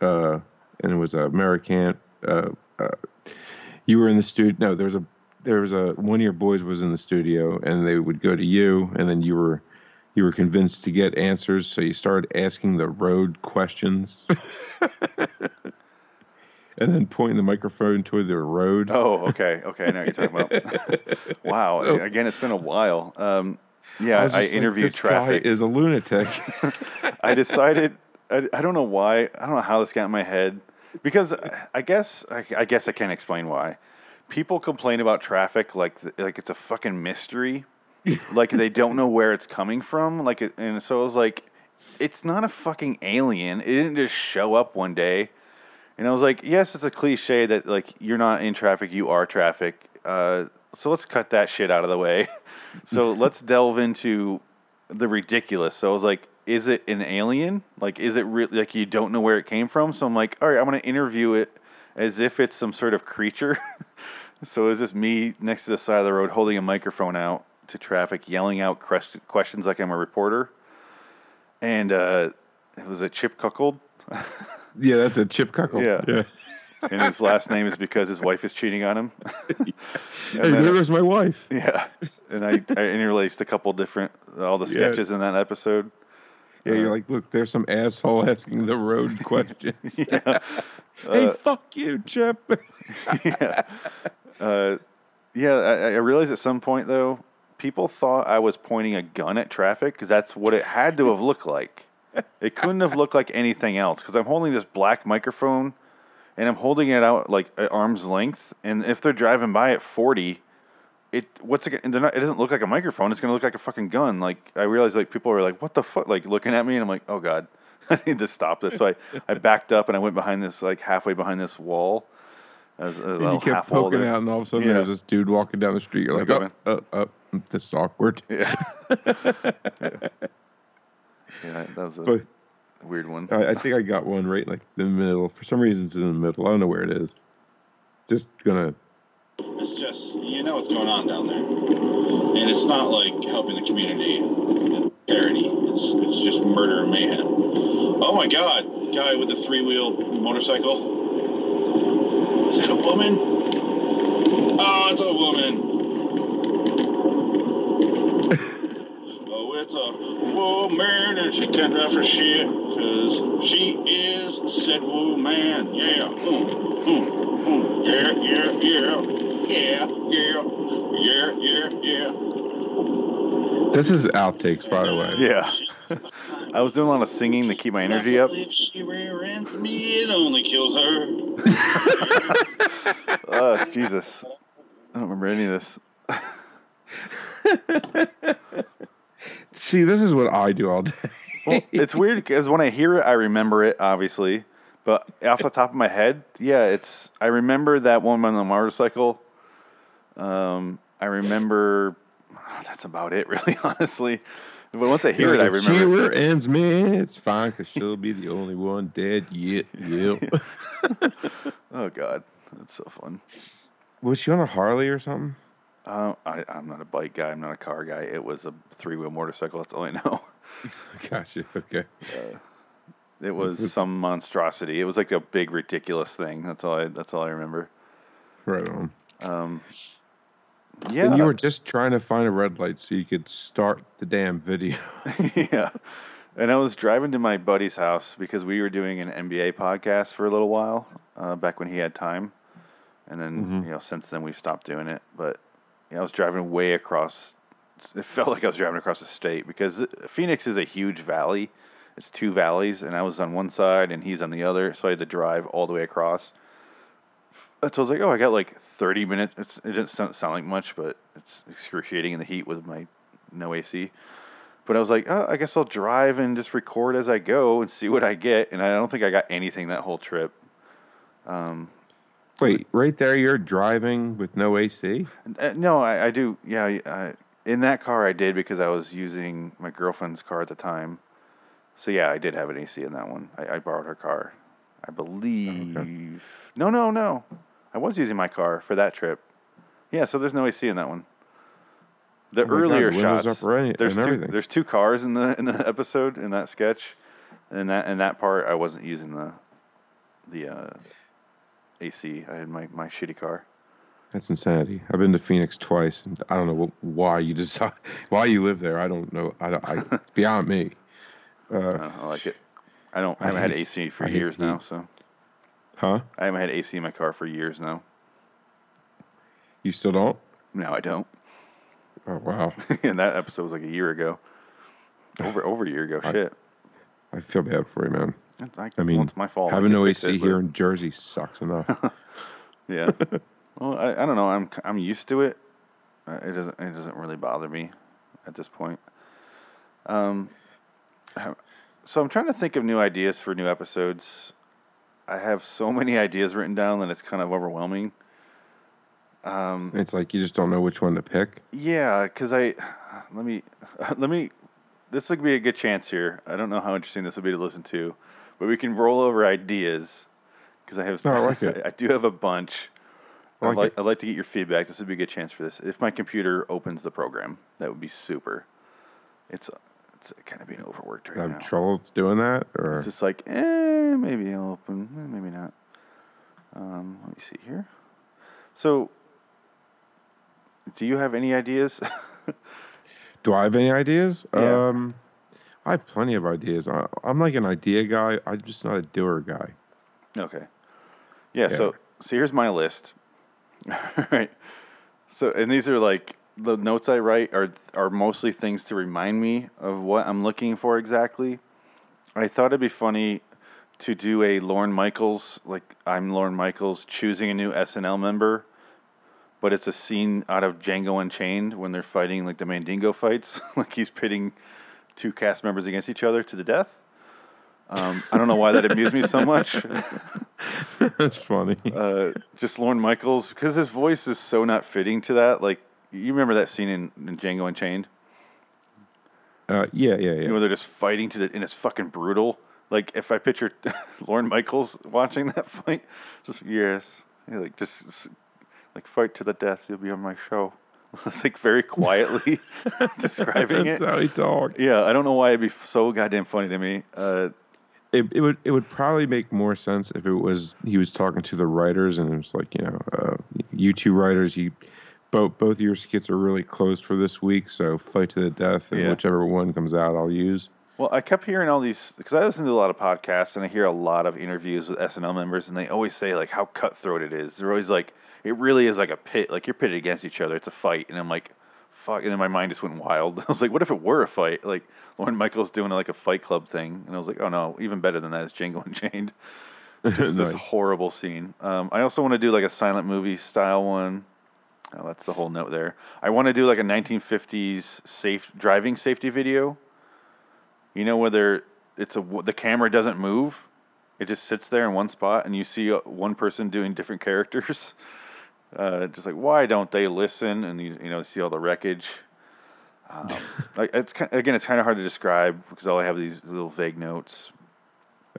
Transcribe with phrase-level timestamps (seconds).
[0.00, 0.40] uh,
[0.80, 1.96] and it was a American.
[2.26, 2.88] Uh, uh,
[3.86, 4.54] you were in the studio.
[4.58, 5.04] No, there was a
[5.44, 8.36] there was a one of your boys was in the studio, and they would go
[8.36, 9.62] to you, and then you were
[10.14, 14.24] you were convinced to get answers, so you started asking the road questions,
[16.78, 18.90] and then pointing the microphone toward the road.
[18.92, 19.86] Oh, okay, okay.
[19.86, 20.52] I know you're talking about.
[21.44, 21.84] wow.
[21.84, 23.14] So- Again, it's been a while.
[23.16, 23.58] Um,
[24.00, 25.44] yeah, I, just like, interviewed traffic.
[25.44, 26.26] Is a lunatic.
[27.22, 27.96] I decided
[28.30, 30.60] I, I don't know why I don't know how this got in my head
[31.02, 31.34] because
[31.74, 33.76] I guess I, I guess I can't explain why
[34.32, 37.64] people complain about traffic like like it's a fucking mystery
[38.32, 41.44] like they don't know where it's coming from like it, and so I was like
[41.98, 45.28] it's not a fucking alien it didn't just show up one day
[45.98, 49.10] and I was like yes it's a cliche that like you're not in traffic you
[49.10, 52.28] are traffic uh, so let's cut that shit out of the way
[52.86, 54.40] so let's delve into
[54.88, 55.76] the ridiculous.
[55.76, 57.62] So I was like, is it an alien?
[57.80, 59.92] Like, is it really like you don't know where it came from?
[59.92, 61.56] So I'm like, all right, I'm gonna interview it
[61.94, 63.58] as if it's some sort of creature.
[64.44, 67.44] So is this me next to the side of the road holding a microphone out
[67.68, 70.50] to traffic, yelling out questions like I'm a reporter?
[71.60, 72.30] And uh,
[72.76, 73.78] it was a Chip Cuckold,
[74.80, 75.84] yeah, that's a chip Cuckold.
[75.84, 76.02] Yeah.
[76.08, 76.22] yeah.
[76.90, 79.12] and his last name is because his wife is cheating on him.
[80.32, 81.36] Hey, And then- there goes my wife.
[81.50, 81.86] yeah,
[82.30, 84.72] and I, I interlaced a couple different all the Yeah.
[84.92, 85.90] sketches in that episode.
[86.64, 89.98] Yeah, Uh, you're like, look, there's some asshole asking the road questions.
[89.98, 90.38] Yeah.
[91.02, 92.38] hey, Uh, fuck you, Chip.
[93.24, 93.62] yeah.
[94.40, 94.78] Uh,
[95.34, 97.20] yeah, I, I realized at some point though,
[97.58, 101.10] people thought I was pointing a gun at traffic because that's what it had to
[101.10, 101.84] have looked like.
[102.40, 105.72] It couldn't have looked like anything else because I'm holding this black microphone
[106.36, 108.52] and I'm holding it out like at arm's length.
[108.62, 110.40] And if they're driving by at 40,
[111.12, 111.84] it what's it?
[111.84, 113.12] Not, it doesn't look like a microphone.
[113.12, 114.18] It's gonna look like a fucking gun.
[114.18, 116.82] Like I realized, like people were like, "What the fuck?" Like looking at me, and
[116.82, 117.46] I'm like, "Oh god,
[117.90, 118.94] I need to stop this." So I,
[119.28, 122.06] I backed up and I went behind this like halfway behind this wall.
[122.82, 124.12] As, as a And little you kept half poking there.
[124.12, 124.74] out, and all of a sudden Yeah.
[124.74, 126.06] there's this dude walking down the street.
[126.06, 128.22] You're like, Like, oh, oh, oh, this is awkward.
[128.28, 128.54] Yeah.
[131.44, 132.22] yeah, that was a But
[132.84, 133.28] weird one.
[133.30, 135.28] I, I think I got one right like the middle.
[135.28, 136.46] For some reason, it's in the middle.
[136.46, 137.10] I don't know where it is.
[138.08, 138.74] Just gonna.
[139.38, 141.36] It's just you know what's going on down there,
[142.42, 145.46] and it's not like helping the community and charity.
[145.46, 147.26] It's it's just murder and mayhem.
[147.26, 148.64] Oh my God!
[148.94, 151.00] Guy with the three wheel motorcycle.
[152.52, 153.18] Is that a woman?
[154.60, 155.60] Oh, it's a woman.
[159.28, 159.92] oh, it's a
[160.34, 163.32] woman, and she can't drive for shit because.
[163.42, 165.74] She is, said Woo Man.
[165.74, 166.06] Yeah.
[166.06, 167.08] Mm, mm,
[167.44, 167.84] mm.
[167.84, 169.00] Yeah, yeah, yeah.
[169.48, 170.42] Yeah, yeah.
[170.94, 172.12] Yeah, yeah, yeah.
[173.72, 175.14] This is outtakes, by the way.
[175.18, 175.50] Yeah.
[176.54, 178.30] I was doing a lot of singing to keep my energy up.
[178.32, 181.06] If she rear ends me, it only kills her.
[183.34, 184.24] Oh, Jesus.
[184.94, 185.78] I don't remember any of this.
[189.54, 190.92] See, this is what I do all day.
[191.46, 194.44] Well, it's weird because when I hear it, I remember it, obviously.
[194.84, 197.10] But off the top of my head, yeah, it's.
[197.20, 199.20] I remember that woman on the motorcycle.
[200.16, 201.96] Um, I remember.
[202.64, 204.20] That's about it, really, honestly.
[204.72, 205.96] But once I hear it, I She remember.
[205.96, 206.82] rear ends me.
[206.96, 209.66] It's fine because she'll be the only one dead yet.
[209.78, 210.32] Yep.
[211.74, 212.22] Oh God,
[212.56, 213.20] that's so fun.
[214.02, 215.34] Was she on a Harley or something?
[215.86, 217.30] Uh, I, I'm not a bike guy.
[217.30, 218.02] I'm not a car guy.
[218.02, 219.60] It was a three wheel motorcycle.
[219.60, 220.20] That's all I know.
[221.10, 221.44] Gotcha.
[221.56, 221.84] Okay.
[223.22, 224.80] It was some monstrosity.
[224.80, 226.42] It was like a big, ridiculous thing.
[226.42, 226.74] That's all.
[226.78, 226.88] I.
[226.88, 227.70] That's all I remember.
[228.44, 228.90] Right on.
[229.20, 229.60] Um,
[230.90, 231.04] yeah.
[231.06, 234.06] And you were just trying to find a red light so you could start the
[234.06, 234.76] damn video.
[235.34, 235.70] yeah.
[236.36, 240.14] And I was driving to my buddy's house because we were doing an NBA podcast
[240.14, 242.32] for a little while uh, back when he had time.
[243.08, 243.64] And then, Mhm.
[243.66, 245.02] you know, since then we've stopped doing it.
[245.16, 245.38] But
[245.90, 247.34] yeah, I was driving way across.
[247.94, 251.50] It felt like I was driving across the state because Phoenix is a huge valley.
[251.96, 254.72] It's two valleys, and I was on one side and he's on the other.
[254.72, 256.32] So I had to drive all the way across.
[257.62, 259.34] So I was like, oh, I got like 30 minutes.
[259.38, 262.88] It's, it didn't sound, sound like much, but it's excruciating in the heat with my
[263.30, 263.92] no AC.
[264.66, 267.62] But I was like, oh, I guess I'll drive and just record as I go
[267.62, 268.50] and see what I get.
[268.50, 270.32] And I don't think I got anything that whole trip.
[271.28, 271.70] Um,
[272.40, 275.06] Wait, right there, you're driving with no AC?
[275.38, 276.36] uh, no, I, I do.
[276.44, 277.12] Yeah, I,
[277.46, 280.98] in that car I did because I was using my girlfriend's car at the time.
[281.76, 283.28] So yeah, I did have an AC in that one.
[283.38, 284.34] I, I borrowed her car.
[284.84, 286.24] I believe.
[286.56, 287.22] No, no, no.
[287.74, 289.20] I was using my car for that trip.
[289.90, 291.04] Yeah, so there's no AC in that one.
[292.32, 293.26] The Oh my God, earlier the shots.
[293.26, 294.00] up right there's two.
[294.02, 294.30] everything.
[294.30, 296.94] There's two cars in the in the episode in that sketch,
[297.50, 299.32] and that in that part I wasn't using the
[300.30, 300.70] the uh,
[301.80, 302.24] AC.
[302.30, 303.44] I had my my shitty car.
[304.12, 304.82] That's insanity.
[304.90, 307.72] I've been to Phoenix twice, and I don't know wh- why you decide
[308.08, 308.78] why you live there.
[308.78, 309.34] I don't know.
[309.40, 310.70] I, don't- I beyond me.
[311.52, 312.36] Uh, Uh, I like it.
[312.94, 313.16] I don't.
[313.20, 314.86] I I haven't had AC for I years now, so
[315.82, 316.00] huh?
[316.18, 317.82] I haven't had AC in my car for years now.
[319.62, 320.16] You still don't?
[320.54, 321.06] No, I don't.
[322.06, 322.52] Oh wow.
[322.82, 324.18] and that episode was like a year ago.
[325.20, 326.00] Over over a year ago.
[326.02, 326.32] I- Shit.
[327.12, 328.14] I feel bad for you, man.
[328.56, 329.52] I, I mean, well, it's my fault.
[329.52, 331.68] Having no AC it, but- here in Jersey sucks enough.
[332.68, 332.92] Yeah.
[333.58, 334.28] well, I, I don't know.
[334.30, 335.36] I'm I'm used to it.
[336.06, 337.70] Uh, It doesn't it doesn't really bother me
[338.24, 338.78] at this point.
[339.86, 340.30] Um,
[341.84, 344.32] so I'm trying to think of new ideas for new episodes.
[345.12, 347.92] I have so many ideas written down that it's kind of overwhelming.
[349.24, 351.42] Um, it's like you just don't know which one to pick.
[351.52, 352.54] yeah, because I
[353.12, 353.42] let me
[353.96, 354.30] let me.
[354.90, 356.20] This would be a good chance here.
[356.26, 357.94] I don't know how interesting this would be to listen to,
[358.38, 360.06] but we can roll over ideas
[360.64, 361.04] because I have.
[361.04, 361.62] No, I like it.
[361.64, 362.68] I do have a bunch.
[363.40, 363.78] I I'd like like, it.
[363.78, 364.66] I'd like to get your feedback.
[364.66, 365.60] This would be a good chance for this.
[365.60, 368.44] If my computer opens the program, that would be super.
[369.30, 369.48] It's
[370.02, 371.38] it's kind of being overworked right Have now.
[371.38, 375.52] trouble doing that, or It's just like, eh, maybe I'll open, eh, maybe not.
[376.56, 377.68] Um, let me see here.
[378.54, 378.90] So,
[380.74, 381.80] do you have any ideas?
[383.22, 384.26] do I have any ideas?
[384.34, 384.68] Yeah.
[384.68, 384.94] Um,
[385.64, 386.66] I have plenty of ideas.
[386.66, 388.18] I, I'm like an idea guy.
[388.26, 389.50] I'm just not a doer guy.
[390.18, 390.42] Okay.
[391.32, 391.56] Yeah, Yeah.
[391.56, 392.94] so so here's my list.
[393.70, 394.32] All right.
[395.06, 399.20] So and these are like the notes I write are are mostly things to remind
[399.20, 401.38] me of what I'm looking for exactly.
[402.14, 403.22] I thought it'd be funny
[403.80, 408.44] to do a Lorne Michaels like I'm Lorne Michaels choosing a new SNL member,
[409.40, 413.40] but it's a scene out of Django Unchained when they're fighting like the Mandingo fights,
[413.56, 414.32] like he's pitting
[414.94, 416.68] two cast members against each other to the death.
[417.70, 419.56] Um, I don't know why that amused me so much.
[420.98, 421.56] That's funny.
[421.74, 425.40] uh, just Lorne Michaels because his voice is so not fitting to that.
[425.40, 425.60] Like
[425.92, 427.86] you remember that scene in, in Django Unchained,
[429.48, 430.30] Uh, yeah, yeah, you know, yeah.
[430.30, 432.38] where they're just fighting to the and it's fucking brutal.
[432.70, 433.52] Like if I picture
[434.06, 435.84] Lorne Michaels watching that fight,
[436.24, 438.08] just yes, yeah, like just
[438.74, 439.66] like fight to the death.
[439.68, 440.52] You'll be on my show.
[441.06, 442.38] It's like very quietly
[442.98, 443.88] describing That's it.
[443.88, 444.60] how he talks.
[444.60, 446.82] Yeah, I don't know why it'd be so goddamn funny to me.
[446.94, 447.30] Uh,
[447.92, 451.22] It, it would it would probably make more sense if it was he was talking
[451.22, 453.16] to the writers and it was like you know uh,
[453.52, 454.50] you two writers you
[455.12, 458.72] both both your skits are really close for this week so fight to the death
[458.72, 458.90] and Yeah.
[458.90, 460.48] whichever one comes out I'll use.
[460.78, 463.44] Well, I kept hearing all these because I listen to a lot of podcasts and
[463.44, 466.46] I hear a lot of interviews with SNL members, and they always say like how
[466.46, 467.36] cutthroat it is.
[467.36, 467.92] They're always like,
[468.24, 470.34] it really is like a pit, like you're pitted against each other.
[470.34, 471.30] It's a fight, and I'm like,
[471.70, 472.02] fuck.
[472.02, 473.18] And then my mind just went wild.
[473.20, 474.44] I was like, what if it were a fight?
[474.44, 474.64] Like
[474.98, 477.80] Lorne Michaels doing like a Fight Club thing, and I was like, oh no, even
[477.80, 479.12] better than that is Django Unchained.
[479.84, 480.40] Just this Nice.
[480.40, 481.34] horrible scene.
[481.40, 484.04] Um, I also want to do like a silent movie style one.
[484.84, 485.76] That's the whole note there.
[486.02, 489.58] I want to do like a 1950s safe driving safety video.
[490.74, 491.44] You know, whether
[491.76, 493.36] it's a the camera doesn't move,
[493.98, 497.02] it just sits there in one spot, and you see uh, one person doing different
[497.02, 497.74] characters.
[498.54, 500.44] Uh, just like why don't they listen?
[500.44, 501.88] And you you know see all the wreckage.
[502.90, 503.08] Um,
[503.56, 506.20] like it's ki- again, it's kind of hard to describe because all I have these
[506.22, 507.32] little vague notes.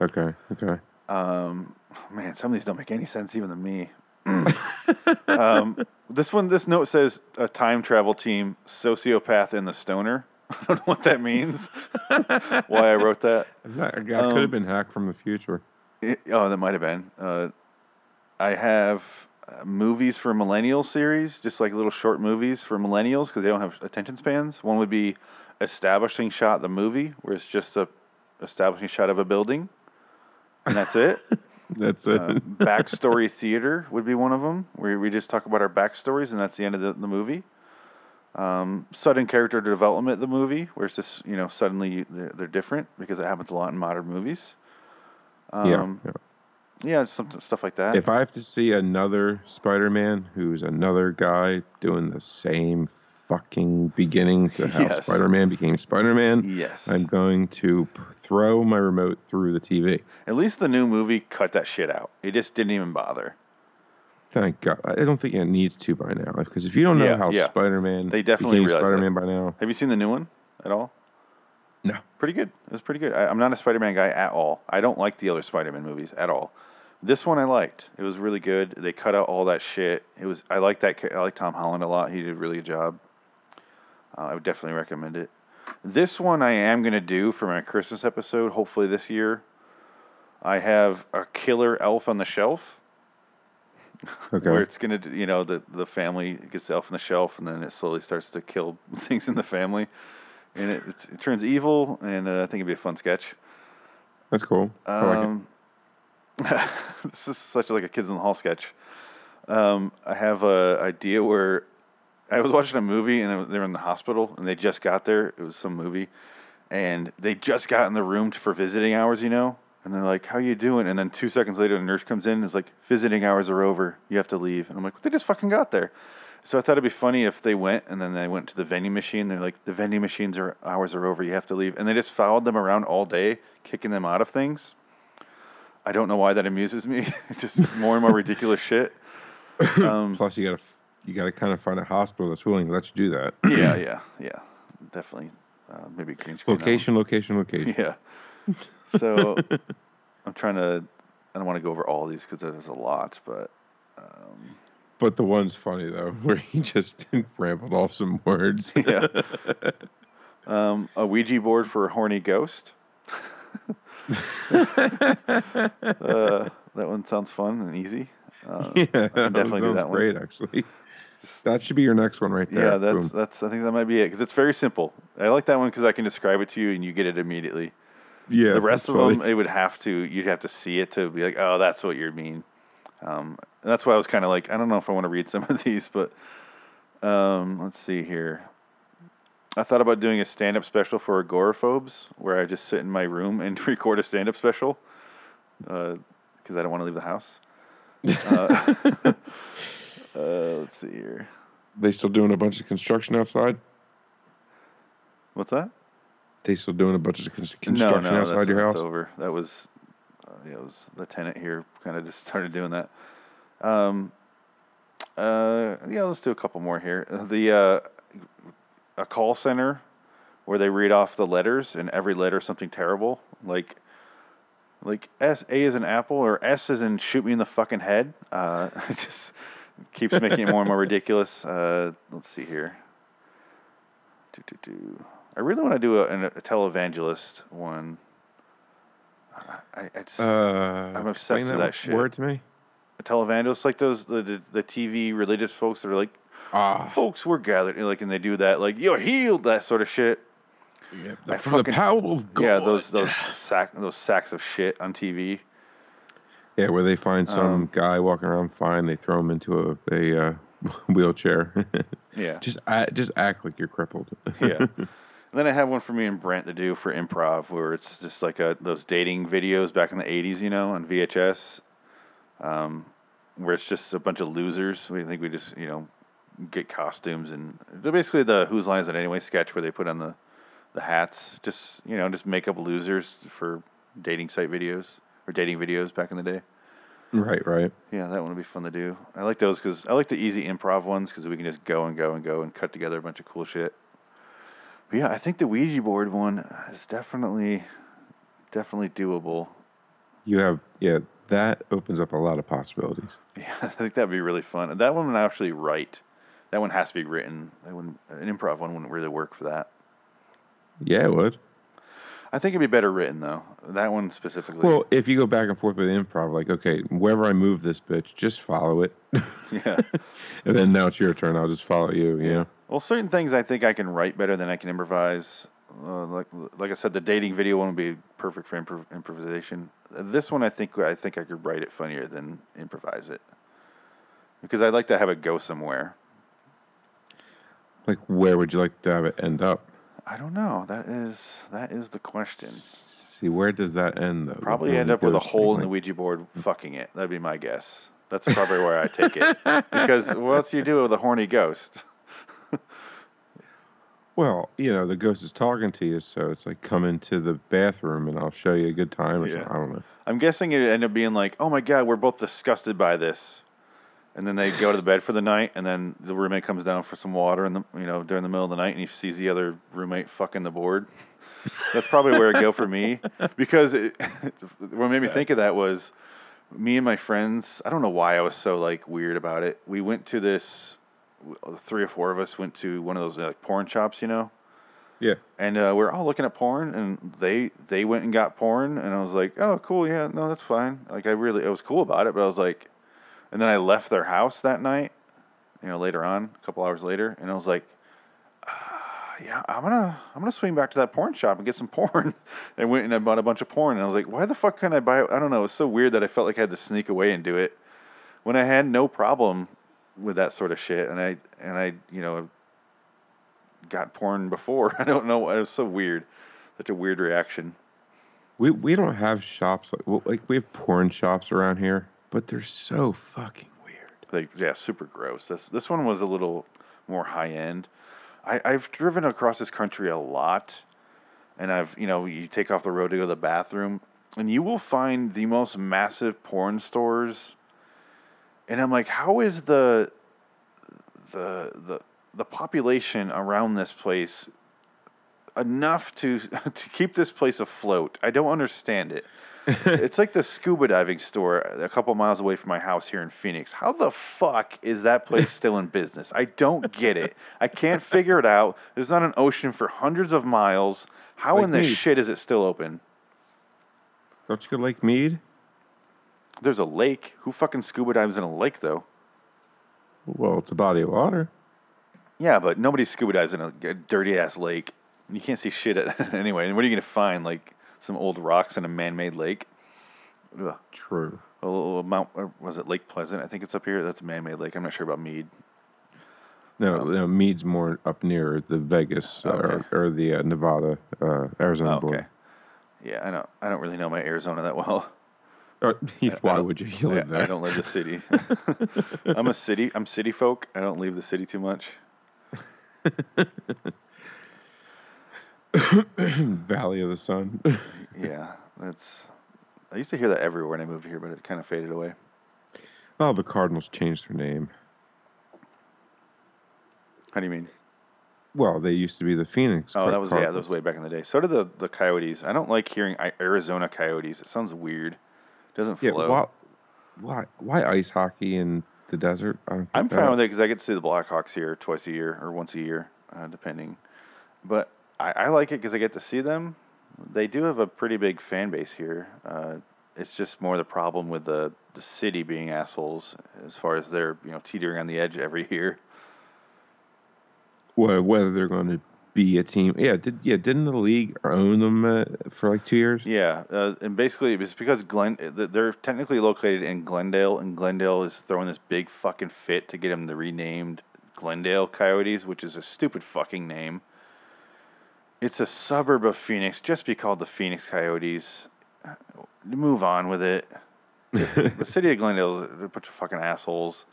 [0.02, 0.34] Okay.
[0.50, 0.80] Okay.
[1.08, 1.76] Um,
[2.10, 3.90] man, some of these don't make any sense even to me.
[5.28, 5.76] um,
[6.10, 10.26] this one, this note says a time travel team, sociopath and the stoner.
[10.50, 11.68] I don't know what that means.
[12.68, 13.46] Why I wrote that?
[13.64, 15.60] That, that could Um, have been hacked from the future.
[16.02, 17.10] It- oh, that might have been.
[17.18, 17.48] Uh,
[18.38, 19.02] I have
[19.48, 23.60] uh, movies for millennials series, just like little short movies for millennials because they don't
[23.60, 24.62] have attention spans.
[24.62, 25.16] One would be
[25.60, 27.88] establishing shot the movie, where it's just a
[28.42, 29.68] establishing shot of a building,
[30.66, 31.20] and that's it.
[31.70, 32.20] That's it.
[32.20, 36.30] Uh, backstory theater would be one of them, where we just talk about our backstories,
[36.30, 37.42] and that's the end of the, the movie.
[38.34, 42.88] Um, sudden character development, the movie, where it's just you know suddenly they're, they're different
[42.98, 44.54] because it happens a lot in modern movies.
[45.52, 46.10] Um, yeah,
[46.84, 46.98] yeah.
[46.98, 47.94] yeah, something stuff like that.
[47.96, 52.88] If I have to see another Spider-Man who's another guy doing the same
[53.28, 55.06] fucking beginning to how Yes.
[55.06, 60.02] Spider-Man became Spider-Man, yes, I'm going to p- throw my remote through the TV.
[60.26, 62.10] at least the new movie cut that shit out.
[62.22, 63.36] It just didn't even bother.
[64.30, 64.80] Thank God.
[64.84, 67.30] I don't think it needs to by now because if you don't know Yeah, how
[67.30, 67.46] yeah.
[67.50, 68.80] Spider-Man They definitely became.
[68.80, 70.26] Spider-Man by now, Have you seen the new one
[70.64, 70.92] at all?
[71.84, 71.98] no.
[72.18, 72.48] pretty good.
[72.66, 73.12] It was pretty good.
[73.12, 74.60] I, I'm not a Spider-Man guy at all.
[74.68, 76.52] I don't like the other Spider-Man movies at all.
[77.02, 77.86] This one I liked.
[77.98, 78.74] It was really good.
[78.78, 80.04] They cut out all that shit.
[80.18, 80.42] It was.
[80.50, 80.96] I like that.
[81.14, 82.10] I like Tom Holland a lot.
[82.10, 82.98] He did a really good job.
[84.16, 85.30] Uh, I would definitely recommend it.
[85.84, 88.52] This one I am gonna do for my Christmas episode.
[88.52, 89.42] Hopefully this year.
[90.42, 92.78] I have a killer elf on the shelf
[94.32, 94.50] Okay.
[94.50, 97.48] where it's gonna, you know, the the family gets the elf on the shelf, and
[97.48, 99.86] then it slowly starts to kill things in the family,
[100.54, 103.34] and it it's, it turns evil, and uh, I think it'd be a fun sketch.
[104.30, 104.70] That's cool.
[104.86, 105.18] I like.
[105.18, 105.46] Um,
[107.10, 108.74] this is such like a kids in the hall sketch.
[109.48, 111.64] Um, I have a idea where
[112.34, 115.04] I was watching a movie and they were in the hospital and they just got
[115.04, 115.28] there.
[115.28, 116.08] It was some movie,
[116.70, 119.56] and they just got in the room for visiting hours, you know.
[119.84, 122.32] And they're like, "How you doing?" And then two seconds later, the nurse comes in
[122.34, 123.98] and is like, "Visiting hours are over.
[124.08, 125.92] You have to leave." And I'm like, "They just fucking got there."
[126.42, 128.64] So I thought it'd be funny if they went and then they went to the
[128.64, 129.28] vending machine.
[129.28, 131.22] They're like, "The vending machines are hours are over.
[131.22, 134.20] You have to leave." And they just followed them around all day, kicking them out
[134.20, 134.74] of things.
[135.86, 137.06] I don't know why that amuses me.
[137.38, 138.92] just more and more ridiculous shit.
[139.76, 140.73] Um, Plus, you gotta f-
[141.04, 143.34] you gotta kind of find a hospital that's willing to let you do that.
[143.48, 144.38] yeah, yeah, yeah,
[144.92, 145.30] definitely.
[145.72, 146.58] Uh, maybe green screen.
[146.58, 147.74] that location, location, location.
[147.78, 147.94] Yeah.
[148.98, 149.36] So
[150.26, 150.84] I'm trying to.
[151.34, 153.50] I don't want to go over all these because there's a lot, but
[153.98, 154.54] um,
[154.98, 157.06] But the one's funny though, where he just
[157.38, 158.72] rambled off some words.
[158.76, 159.06] yeah.
[160.46, 162.72] um, a Ouija board for a horny ghost.
[164.50, 168.10] uh, that one sounds fun and easy.
[168.46, 169.98] Uh, yeah, can definitely do sounds that one.
[169.98, 170.64] great actually.
[171.42, 172.72] That should be your next one right there.
[172.72, 173.18] yeah, that's Boom.
[173.18, 173.42] that's.
[173.42, 174.92] I think that might be it because it's very simple.
[175.18, 177.18] I like that one because I can describe it to you and you get it
[177.18, 177.72] immediately.
[178.28, 178.52] yeah.
[178.54, 179.90] the rest of them, it would have to.
[179.90, 182.44] You'd have to see it to be like, oh, that's what you mean.
[183.02, 185.08] Um, that's why I was kind of like, I don't know if I want to
[185.08, 186.12] read some of these, but
[187.06, 188.42] um, let's see here.
[189.56, 193.02] I thought about doing a stand-up special for agoraphobes, where I just sit in my
[193.02, 194.78] room and record a stand-up special,
[195.58, 197.38] because I don't want to leave the house.
[198.06, 199.12] Uh,
[200.14, 201.28] uh, let's see here.
[201.78, 203.56] They still doing a bunch of construction outside.
[205.34, 205.70] What's that?
[206.44, 208.76] They still doing a bunch of construction no, no, outside that's, your that's house.
[208.76, 209.10] over.
[209.18, 209.68] That was,
[210.26, 211.64] uh, yeah, it was the tenant here.
[211.82, 212.90] Kind of just started doing that.
[213.60, 214.12] Um,
[215.16, 217.06] uh, yeah, let's do a couple more here.
[217.10, 217.80] Uh, The uh,
[218.96, 219.80] a call center
[220.44, 223.76] where they read off the letters and every letter is something terrible, like
[224.82, 227.80] like S A is an apple or S is in shoot me in the fucking
[227.80, 228.12] head.
[228.30, 229.32] Uh, just
[229.92, 231.44] keeps making it more and more ridiculous.
[231.44, 232.76] Uh, let's see here.
[234.32, 235.04] Do, do, do.
[235.36, 237.98] I really want to do a, a televangelist one.
[239.74, 241.94] I, I just, Uh, I'm obsessed with that shit.
[241.94, 242.40] Word to me.
[242.98, 246.14] a televangelist like those the, the the TV religious folks that are like,
[246.52, 249.88] Ah, folks, we're gathered like, and they do that like you're healed that sort of
[249.88, 250.20] shit.
[251.04, 252.44] Yeah, I from the power of God.
[252.44, 255.40] Yeah, those those sack those sacks of shit on TV.
[256.56, 259.94] Yeah, where they find some Um, guy walking around fine, they throw him into a,
[259.94, 260.34] a uh,
[260.88, 261.66] wheelchair.
[262.16, 262.38] Yeah.
[262.38, 264.08] just act, just act like you're crippled.
[264.40, 264.66] yeah.
[265.32, 267.98] And then I have one for me and Brent to do for improv, where it's
[267.98, 271.60] just like a, those dating videos back in the '80s, you know, on VHS,
[272.40, 272.86] um,
[273.34, 274.88] where it's just a bunch of losers.
[274.88, 275.88] We think we just, you know,
[276.52, 279.88] get costumes and they're basically the "Whose Line Is It Anyway" sketch where they put
[279.88, 280.14] on the
[280.72, 283.60] the hats, just you know, just make up losers for
[284.00, 286.40] dating site videos or dating videos back in the day.
[287.12, 287.72] right, right.
[287.92, 288.96] Yeah, that one would be fun to do.
[289.14, 291.86] I like those because I like the easy improv ones because we can just go
[291.86, 293.74] and go and go and cut together a bunch of cool shit.
[294.90, 296.38] But yeah, I think the Ouija board one
[296.70, 297.64] is definitely,
[298.50, 299.48] definitely doable.
[300.24, 303.18] You have yeah, that opens up a lot of possibilities.
[303.36, 304.78] Yeah, I think that'd be really fun.
[304.78, 305.98] That one would actually write.
[306.52, 307.50] That one has to be written.
[307.64, 309.70] That one, an improv one wouldn't really work for that.
[310.84, 311.38] Yeah, it would.
[312.32, 313.42] I think it'd be better written though.
[313.68, 314.60] That one specifically.
[314.60, 317.80] Well, if you go back and forth with improv, like okay, wherever I move this
[317.80, 318.94] bitch, just follow it,
[319.52, 319.80] yeah.
[320.44, 321.36] and then now it's your turn.
[321.36, 322.20] I'll just follow you.
[322.20, 322.46] You know.
[322.68, 325.46] Well, certain things I think I can write better than I can improvise.
[325.84, 326.26] Uh, like
[326.58, 329.70] like I said, the dating video one would be perfect for improv- improvisation.
[329.90, 333.20] This one, I think I think I could write it funnier than improvise it
[334.42, 335.96] because I'd like to have it go somewhere.
[337.86, 339.66] Like, where would you like to have it end up?
[340.06, 340.64] I don't know.
[340.68, 342.50] That is that is the question.
[343.24, 344.34] See, where does that end though?
[344.42, 346.90] Probably end up with a hole in the Ouija board, fucking it.
[346.94, 347.88] That'd be my guess.
[348.10, 349.38] That's probably where I take it
[349.72, 351.84] because what else you do with a horny ghost?
[354.14, 357.32] Well, you know, the ghost is talking to you, so it's like come into the
[357.48, 359.22] bathroom and I'll show you a good time.
[359.22, 359.36] Or Yeah.
[359.36, 359.48] something.
[359.50, 359.82] I don't know.
[360.06, 363.40] I'm guessing it end up being like, oh my god, we're both disgusted by this,
[364.14, 366.62] and then they go to the bed for the night, and then the roommate comes
[366.62, 368.80] down for some water, and the you know during the middle of the night, and
[368.80, 370.86] he sees the other roommate fucking the board.
[371.72, 373.00] That's probably where it go for me
[373.36, 374.00] because it,
[374.58, 375.92] what made me think of that was
[376.56, 377.60] me and my friends.
[377.64, 379.60] I don't know why I was so like weird about it.
[379.66, 380.76] We went to this.
[381.60, 384.30] Three or four of us went to one of those like porn shops, you know
[385.00, 385.14] Yeah.
[385.38, 388.92] and uh, we're all looking at porn, and they they went and got porn, and
[388.92, 390.80] I was like, oh, cool, yeah, no, that's fine.
[390.90, 392.68] Like I really, I was cool about it, but I was like,
[393.32, 394.92] and then I left their house that night,
[395.62, 397.64] you know, later on, a couple hours later, and I was like,
[399.22, 402.14] yeah, I'm gonna I'm gonna swing back to that porn shop and get some porn.
[402.56, 404.34] and went and I bought a bunch of porn, and I was like, why the
[404.34, 405.02] fuck couldn't I buy?
[405.02, 405.10] it?
[405.10, 405.40] I don't know.
[405.40, 407.36] It was so weird that I felt like I had to sneak away and do
[407.36, 407.56] it
[408.22, 409.48] when I had no problem
[409.96, 412.28] with that sort of shit, and I and I you know
[413.68, 414.74] got porn before.
[414.78, 415.30] I don't know.
[415.30, 416.04] It was so weird.
[416.56, 417.54] Such a weird reaction.
[418.38, 422.26] We we don't have shops like well, like we have porn shops around here, but
[422.26, 423.76] they're so fucking weird.
[424.12, 425.28] Like yeah, super gross.
[425.28, 426.46] This this one was a little
[426.88, 427.68] more high end.
[428.26, 430.62] I, I've driven across this country a lot,
[431.38, 433.80] and I've you know you take off the road to go to the bathroom,
[434.16, 437.34] and you will find the most massive porn stores.
[438.48, 439.90] And I'm like, how is the
[441.12, 441.80] the the
[442.14, 444.28] the population around this place
[445.36, 446.18] enough to
[446.54, 447.98] to keep this place afloat?
[448.02, 449.04] I don't understand it.
[449.66, 453.10] it's like the scuba diving store a couple miles away from my house here in
[453.10, 453.52] Phoenix.
[453.52, 456.12] How the fuck is that place still in business?
[456.14, 457.14] I don't get it.
[457.40, 458.56] I can't figure it out.
[458.74, 460.86] There's not an ocean for hundreds of miles.
[461.16, 461.74] How Like in the me.
[461.74, 462.80] shit is it still open?
[464.28, 465.18] Don't you go Lake Mead?
[466.40, 467.12] There's a lake.
[467.20, 468.84] Who fucking scuba dives in a lake though?
[470.06, 471.28] Well, it's a body of water.
[472.18, 474.70] Yeah, but nobody scuba dives in a, dirty ass lake.
[475.12, 476.46] You can't see shit at, anyway.
[476.46, 477.24] And what are you gonna find?
[477.24, 477.52] Like
[477.84, 479.46] some old rocks in a man-made lake?
[480.40, 480.56] Ugh.
[480.72, 481.18] True.
[481.42, 482.08] A little Mount
[482.40, 483.22] was it Lake Pleasant?
[483.22, 483.82] I think it's up here.
[483.84, 484.56] That's a man-made lake.
[484.56, 485.26] I'm not sure about Mead.
[486.58, 489.64] No, no, Mead's more up near the Vegas uh, Okay.
[489.72, 491.96] or, or the uh, Nevada, uh, Arizona Oh, border.
[491.98, 492.06] okay.
[492.90, 493.28] Yeah, I don't.
[493.42, 494.90] I don't really know my Arizona that well.
[495.62, 495.78] Or,
[496.20, 496.66] why would you?
[496.66, 497.22] You I, live there.
[497.22, 498.02] I don't live the city.
[499.06, 499.70] I'm a city.
[499.74, 500.46] I'm city folk.
[500.54, 501.68] I don't leave the city too much.
[505.98, 507.40] Valley of the Sun.
[507.96, 509.08] Yeah, that's.
[509.70, 511.70] I used to hear that everywhere when I moved here, but it kind of faded
[511.70, 511.92] away.
[512.98, 514.48] oh, the Cardinals changed their name.
[517.12, 517.46] How do you mean?
[518.34, 519.74] Well, they used to be the Phoenix.
[519.76, 521.04] Oh, that was yeah, that was way back in the day.
[521.04, 522.24] So did the the Coyotes.
[522.24, 524.20] I don't like hearing Arizona Coyotes.
[524.20, 524.94] It sounds weird.
[524.94, 526.10] It doesn't Yeah, flow.
[526.10, 526.26] why,
[527.00, 529.38] why, why ice hockey in the desert?
[529.46, 531.86] I don't I'm fine with it because I get to see the Blackhawks here twice
[531.86, 533.76] a year or once a year, uh, depending.
[534.44, 536.56] But I, I like it because I get to see them.
[537.12, 539.08] They do have a pretty big fan base here.
[539.24, 539.56] Uh,
[539.96, 544.16] it's just more the problem with the, the city being assholes as far as they're
[544.24, 545.78] you know teetering on the edge every year.
[547.74, 548.80] Wh- whether they're going to
[549.14, 549.74] be a team.
[549.78, 553.02] Yeah, did yeah didn't the league own them uh, for like two years?
[553.04, 558.20] Yeah, uh, and basically it's because Glen they're technically located in Glendale, and Glendale is
[558.20, 560.82] throwing this big fucking fit to get them the renamed
[561.16, 563.80] Glendale Coyotes, which is a stupid fucking name.
[565.20, 566.60] It's a suburb of Phoenix.
[566.60, 568.48] Just be called the Phoenix Coyotes.
[569.44, 570.48] Move on with it.
[571.12, 573.84] the city of Glendale is a bunch of fucking assholes.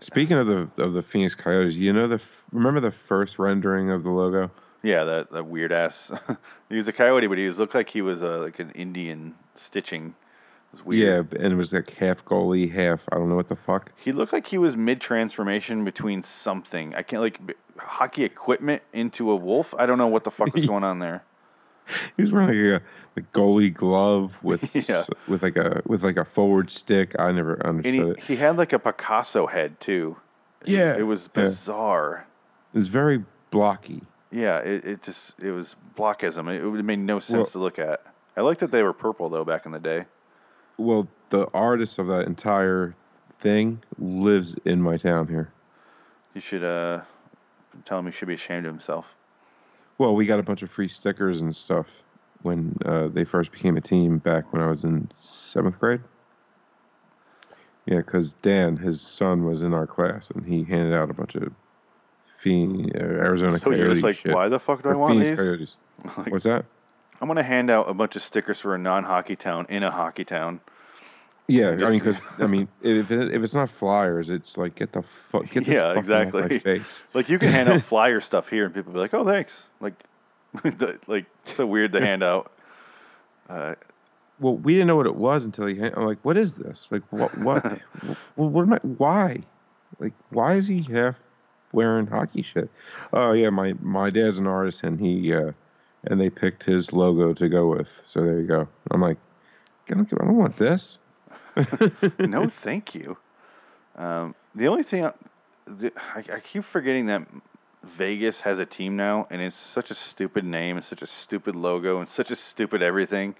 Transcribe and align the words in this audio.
Speaking 0.00 0.36
of 0.36 0.46
the 0.46 0.68
of 0.82 0.94
the 0.94 1.02
Phoenix 1.02 1.34
Coyotes, 1.34 1.76
you 1.76 1.92
know 1.92 2.08
the 2.08 2.20
remember 2.50 2.80
the 2.80 2.90
first 2.90 3.38
rendering 3.38 3.90
of 3.90 4.02
the 4.02 4.10
logo? 4.10 4.50
Yeah, 4.82 5.04
that, 5.04 5.30
that 5.30 5.46
weird 5.46 5.72
ass. 5.72 6.10
he 6.68 6.76
was 6.76 6.88
a 6.88 6.92
coyote, 6.92 7.28
but 7.28 7.38
he 7.38 7.46
was 7.46 7.58
looked 7.58 7.74
like 7.74 7.90
he 7.90 8.02
was 8.02 8.22
a, 8.22 8.38
like 8.38 8.58
an 8.58 8.70
Indian 8.72 9.36
stitching. 9.54 10.08
It 10.08 10.72
was 10.72 10.84
weird. 10.84 11.28
Yeah, 11.32 11.38
and 11.38 11.52
it 11.52 11.56
was 11.56 11.72
like 11.72 11.90
half 11.90 12.24
goalie, 12.24 12.72
half 12.72 13.04
I 13.12 13.16
don't 13.16 13.28
know 13.28 13.36
what 13.36 13.48
the 13.48 13.56
fuck. 13.56 13.92
He 13.96 14.10
looked 14.10 14.32
like 14.32 14.48
he 14.48 14.58
was 14.58 14.74
mid 14.74 15.00
transformation 15.00 15.84
between 15.84 16.22
something. 16.22 16.94
I 16.94 17.02
can't 17.02 17.22
like 17.22 17.38
hockey 17.78 18.24
equipment 18.24 18.82
into 18.92 19.30
a 19.30 19.36
wolf. 19.36 19.74
I 19.78 19.86
don't 19.86 19.98
know 19.98 20.06
what 20.08 20.24
the 20.24 20.30
fuck 20.30 20.54
was 20.54 20.66
going 20.72 20.84
on 20.84 20.98
there. 20.98 21.24
He 22.16 22.22
was 22.22 22.30
wearing 22.32 22.48
like 22.72 22.82
a, 23.16 23.20
goalie 23.36 23.72
glove 23.74 24.34
with 24.42 24.74
Yeah. 24.88 25.04
with 25.26 25.42
like 25.42 25.56
a 25.56 25.82
with 25.86 26.02
like 26.02 26.16
a 26.16 26.24
forward 26.24 26.70
stick. 26.70 27.14
I 27.18 27.32
never 27.32 27.54
And 27.54 27.66
understood 27.84 27.94
he, 27.94 28.00
it. 28.10 28.20
he 28.24 28.36
had 28.36 28.56
like 28.56 28.72
a 28.72 28.78
Picasso 28.78 29.46
head 29.46 29.80
too. 29.80 30.16
Yeah, 30.64 30.96
It 30.96 31.02
was 31.02 31.28
yeah. 31.34 31.42
bizarre. 31.42 32.26
It 32.72 32.76
was 32.78 32.88
very 32.88 33.24
blocky. 33.50 34.02
Yeah, 34.30 34.58
it, 34.58 34.84
it 34.84 35.02
just 35.02 35.34
it 35.42 35.50
was 35.50 35.74
blockism. 35.96 36.48
It, 36.48 36.62
it 36.64 36.82
made 36.84 37.00
no 37.00 37.18
sense 37.18 37.50
to 37.52 37.58
look 37.58 37.78
at. 37.78 38.00
I 38.36 38.40
liked 38.42 38.60
that 38.60 38.70
they 38.70 38.82
were 38.82 38.92
purple 38.94 39.28
though 39.28 39.44
back 39.44 39.66
in 39.66 39.72
the 39.72 39.80
day. 39.80 40.04
Well, 40.78 41.08
the 41.30 41.48
artist 41.52 41.98
of 41.98 42.06
that 42.06 42.26
entire 42.26 42.94
thing 43.40 43.82
lives 43.98 44.54
in 44.64 44.80
my 44.80 44.96
town 44.96 45.26
here. 45.28 45.52
You 46.32 46.40
should 46.40 46.64
uh 46.64 47.00
tell 47.84 47.98
him 47.98 48.06
he 48.06 48.12
should 48.12 48.28
be 48.28 48.34
ashamed 48.34 48.66
of 48.66 48.72
himself. 48.72 49.06
Well, 49.98 50.14
we 50.14 50.26
got 50.26 50.38
a 50.38 50.42
bunch 50.42 50.62
of 50.62 50.70
free 50.70 50.88
stickers 50.88 51.40
and 51.40 51.54
stuff 51.54 51.86
when 52.42 52.76
uh, 52.84 53.08
they 53.08 53.24
first 53.24 53.52
became 53.52 53.76
a 53.76 53.80
team 53.80 54.18
back 54.18 54.52
when 54.52 54.62
I 54.62 54.66
was 54.66 54.84
in 54.84 55.08
seventh 55.16 55.78
grade. 55.78 56.00
Yeah, 57.86 57.98
because 57.98 58.34
Dan, 58.34 58.76
his 58.76 59.00
son, 59.00 59.44
was 59.44 59.62
in 59.62 59.74
our 59.74 59.86
class 59.86 60.30
and 60.30 60.44
he 60.44 60.64
handed 60.64 60.94
out 60.94 61.10
a 61.10 61.14
bunch 61.14 61.34
of 61.34 61.52
Phoen- 62.38 62.90
uh, 62.94 62.98
Arizona 62.98 63.58
so 63.58 63.70
you're 63.70 63.92
just 63.92 64.02
like, 64.02 64.16
shit. 64.16 64.34
why 64.34 64.48
the 64.48 64.58
fuck 64.58 64.82
do 64.82 64.88
I 64.88 64.94
want 64.94 65.14
Phoenix 65.14 65.30
these? 65.30 65.38
Coyotes. 65.38 65.76
Like, 66.16 66.32
What's 66.32 66.44
that? 66.44 66.64
I'm 67.20 67.28
gonna 67.28 67.44
hand 67.44 67.70
out 67.70 67.88
a 67.88 67.94
bunch 67.94 68.16
of 68.16 68.22
stickers 68.22 68.58
for 68.58 68.74
a 68.74 68.78
non-hockey 68.78 69.36
town 69.36 69.66
in 69.68 69.84
a 69.84 69.92
hockey 69.92 70.24
town. 70.24 70.60
Yeah, 71.48 71.70
I 71.70 71.74
mean, 71.90 71.98
because 71.98 72.16
I 72.38 72.46
mean, 72.46 72.68
if 72.82 73.10
it, 73.10 73.34
if 73.34 73.42
it's 73.42 73.54
not 73.54 73.68
flyers, 73.70 74.30
it's 74.30 74.56
like 74.56 74.76
get 74.76 74.92
the 74.92 75.02
fuck 75.02 75.50
get 75.50 75.64
this 75.66 75.74
Yeah, 75.74 75.94
fucking 75.94 76.12
off 76.12 76.32
my 76.32 76.40
exactly. 76.40 76.58
face. 76.60 77.02
Like 77.14 77.28
you 77.28 77.38
can 77.38 77.50
hand 77.50 77.68
out 77.68 77.82
flyer 77.92 78.20
stuff 78.20 78.48
here, 78.48 78.64
and 78.64 78.74
people 78.74 78.92
be 78.92 78.98
like, 79.00 79.12
"Oh, 79.12 79.24
thanks." 79.24 79.66
Like, 79.80 79.94
like 81.06 81.26
so 81.44 81.66
weird 81.66 81.92
to 81.92 82.00
hand 82.00 82.22
out. 82.22 82.52
Uh, 83.48 83.74
Well, 84.38 84.56
we 84.56 84.74
didn't 84.74 84.86
know 84.88 84.96
what 84.96 85.06
it 85.06 85.16
was 85.16 85.44
until 85.44 85.66
he. 85.66 85.80
I'm 85.82 86.04
like, 86.06 86.18
what 86.22 86.36
is 86.36 86.54
this? 86.54 86.86
Like, 86.90 87.02
what? 87.10 87.36
What? 87.38 87.64
what, 88.36 88.50
what 88.50 88.62
am 88.62 88.72
I? 88.74 88.78
Why? 88.82 89.42
Like, 89.98 90.12
why 90.30 90.54
is 90.54 90.66
he 90.68 90.82
half 90.82 91.16
wearing 91.72 92.06
hockey 92.06 92.42
shit? 92.42 92.70
Oh 93.12 93.32
yeah, 93.32 93.50
my 93.50 93.74
my 93.80 94.10
dad's 94.10 94.38
an 94.38 94.46
artist, 94.46 94.84
and 94.84 94.98
he 95.00 95.34
uh, 95.34 95.52
and 96.04 96.20
they 96.20 96.30
picked 96.30 96.62
his 96.62 96.92
logo 96.92 97.32
to 97.34 97.48
go 97.48 97.66
with. 97.68 97.88
So 98.04 98.22
there 98.22 98.38
you 98.40 98.46
go. 98.46 98.68
I'm 98.90 99.00
like, 99.00 99.18
I 99.90 99.94
don't, 99.94 100.08
I 100.12 100.24
don't 100.24 100.36
want 100.36 100.56
this. 100.56 100.98
no, 102.18 102.48
thank 102.48 102.94
you. 102.94 103.16
Um, 103.96 104.34
the 104.54 104.68
only 104.68 104.82
thing 104.82 105.04
I, 105.04 105.12
the, 105.66 105.92
I, 105.96 106.24
I 106.34 106.40
keep 106.40 106.64
forgetting 106.64 107.06
that 107.06 107.26
Vegas 107.82 108.40
has 108.40 108.58
a 108.58 108.66
team 108.66 108.96
now, 108.96 109.26
and 109.30 109.42
it's 109.42 109.56
such 109.56 109.90
a 109.90 109.94
stupid 109.94 110.44
name, 110.44 110.76
and 110.76 110.84
such 110.84 111.02
a 111.02 111.06
stupid 111.06 111.56
logo, 111.56 111.98
and 111.98 112.08
such 112.08 112.30
a 112.30 112.36
stupid 112.36 112.82
everything. 112.82 113.34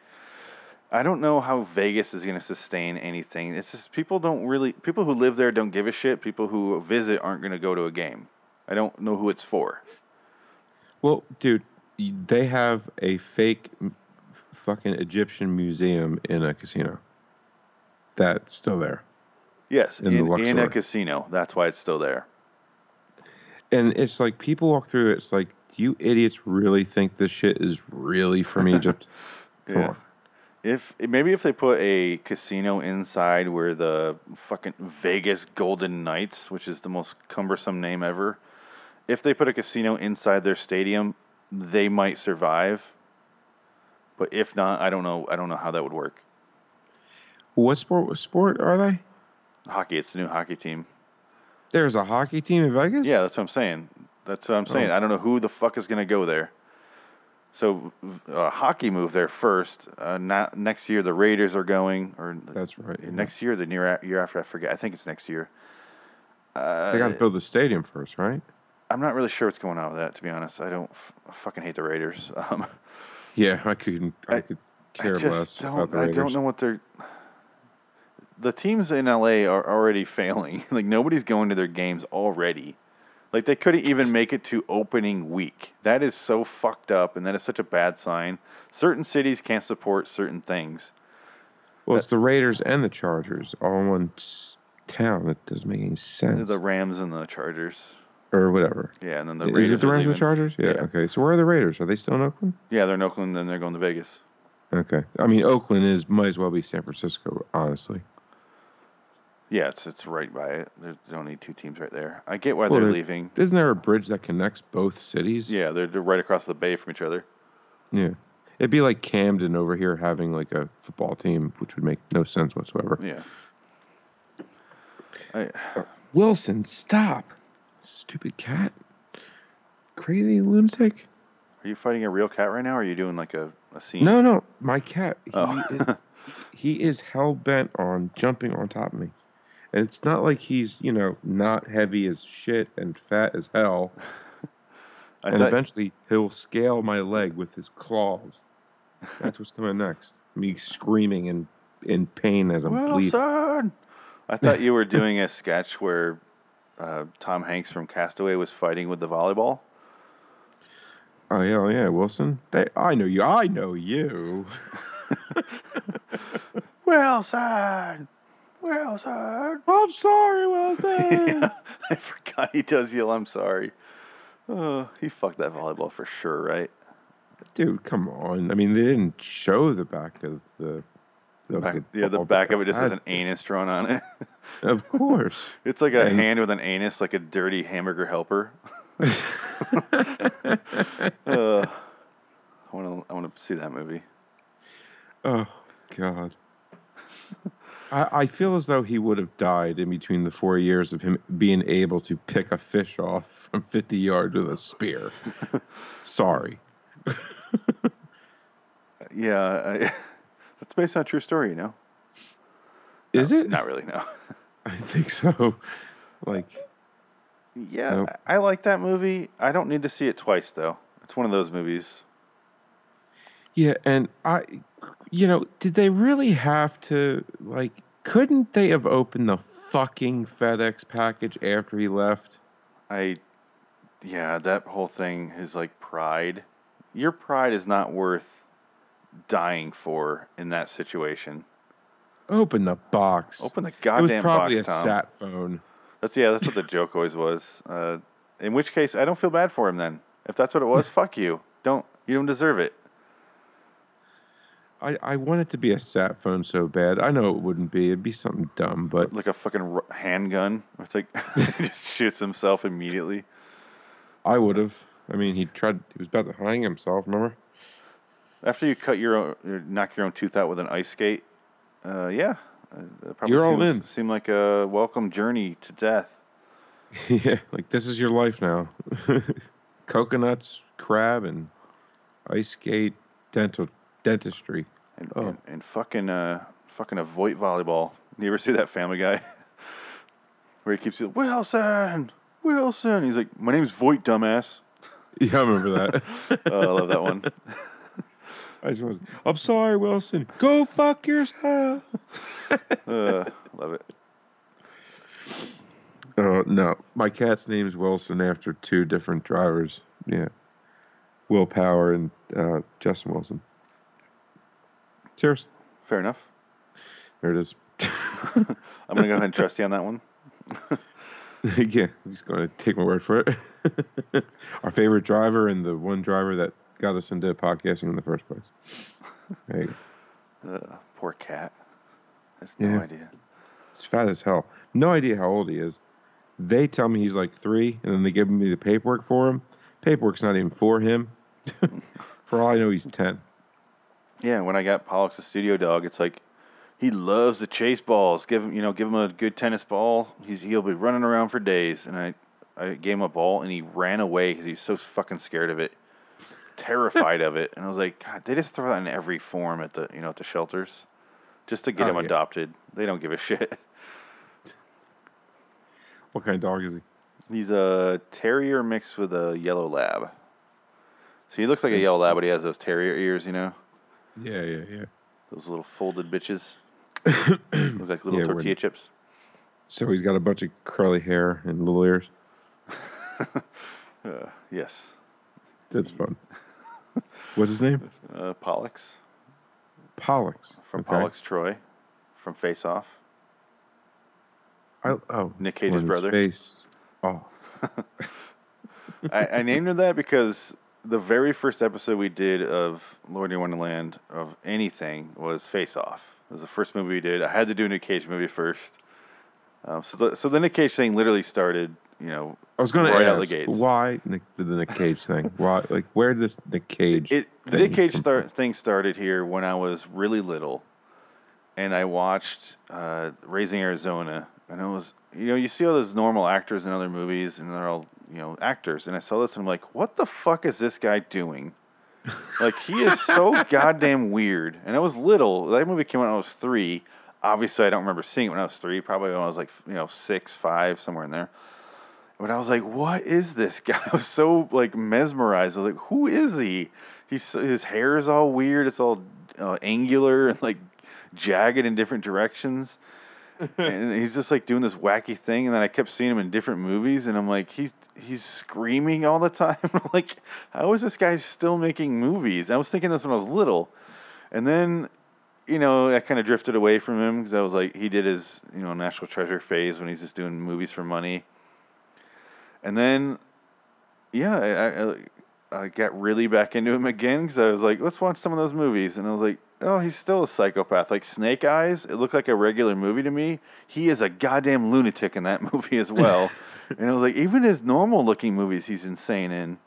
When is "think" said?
26.85-27.17, 64.77-64.95, 214.77-215.11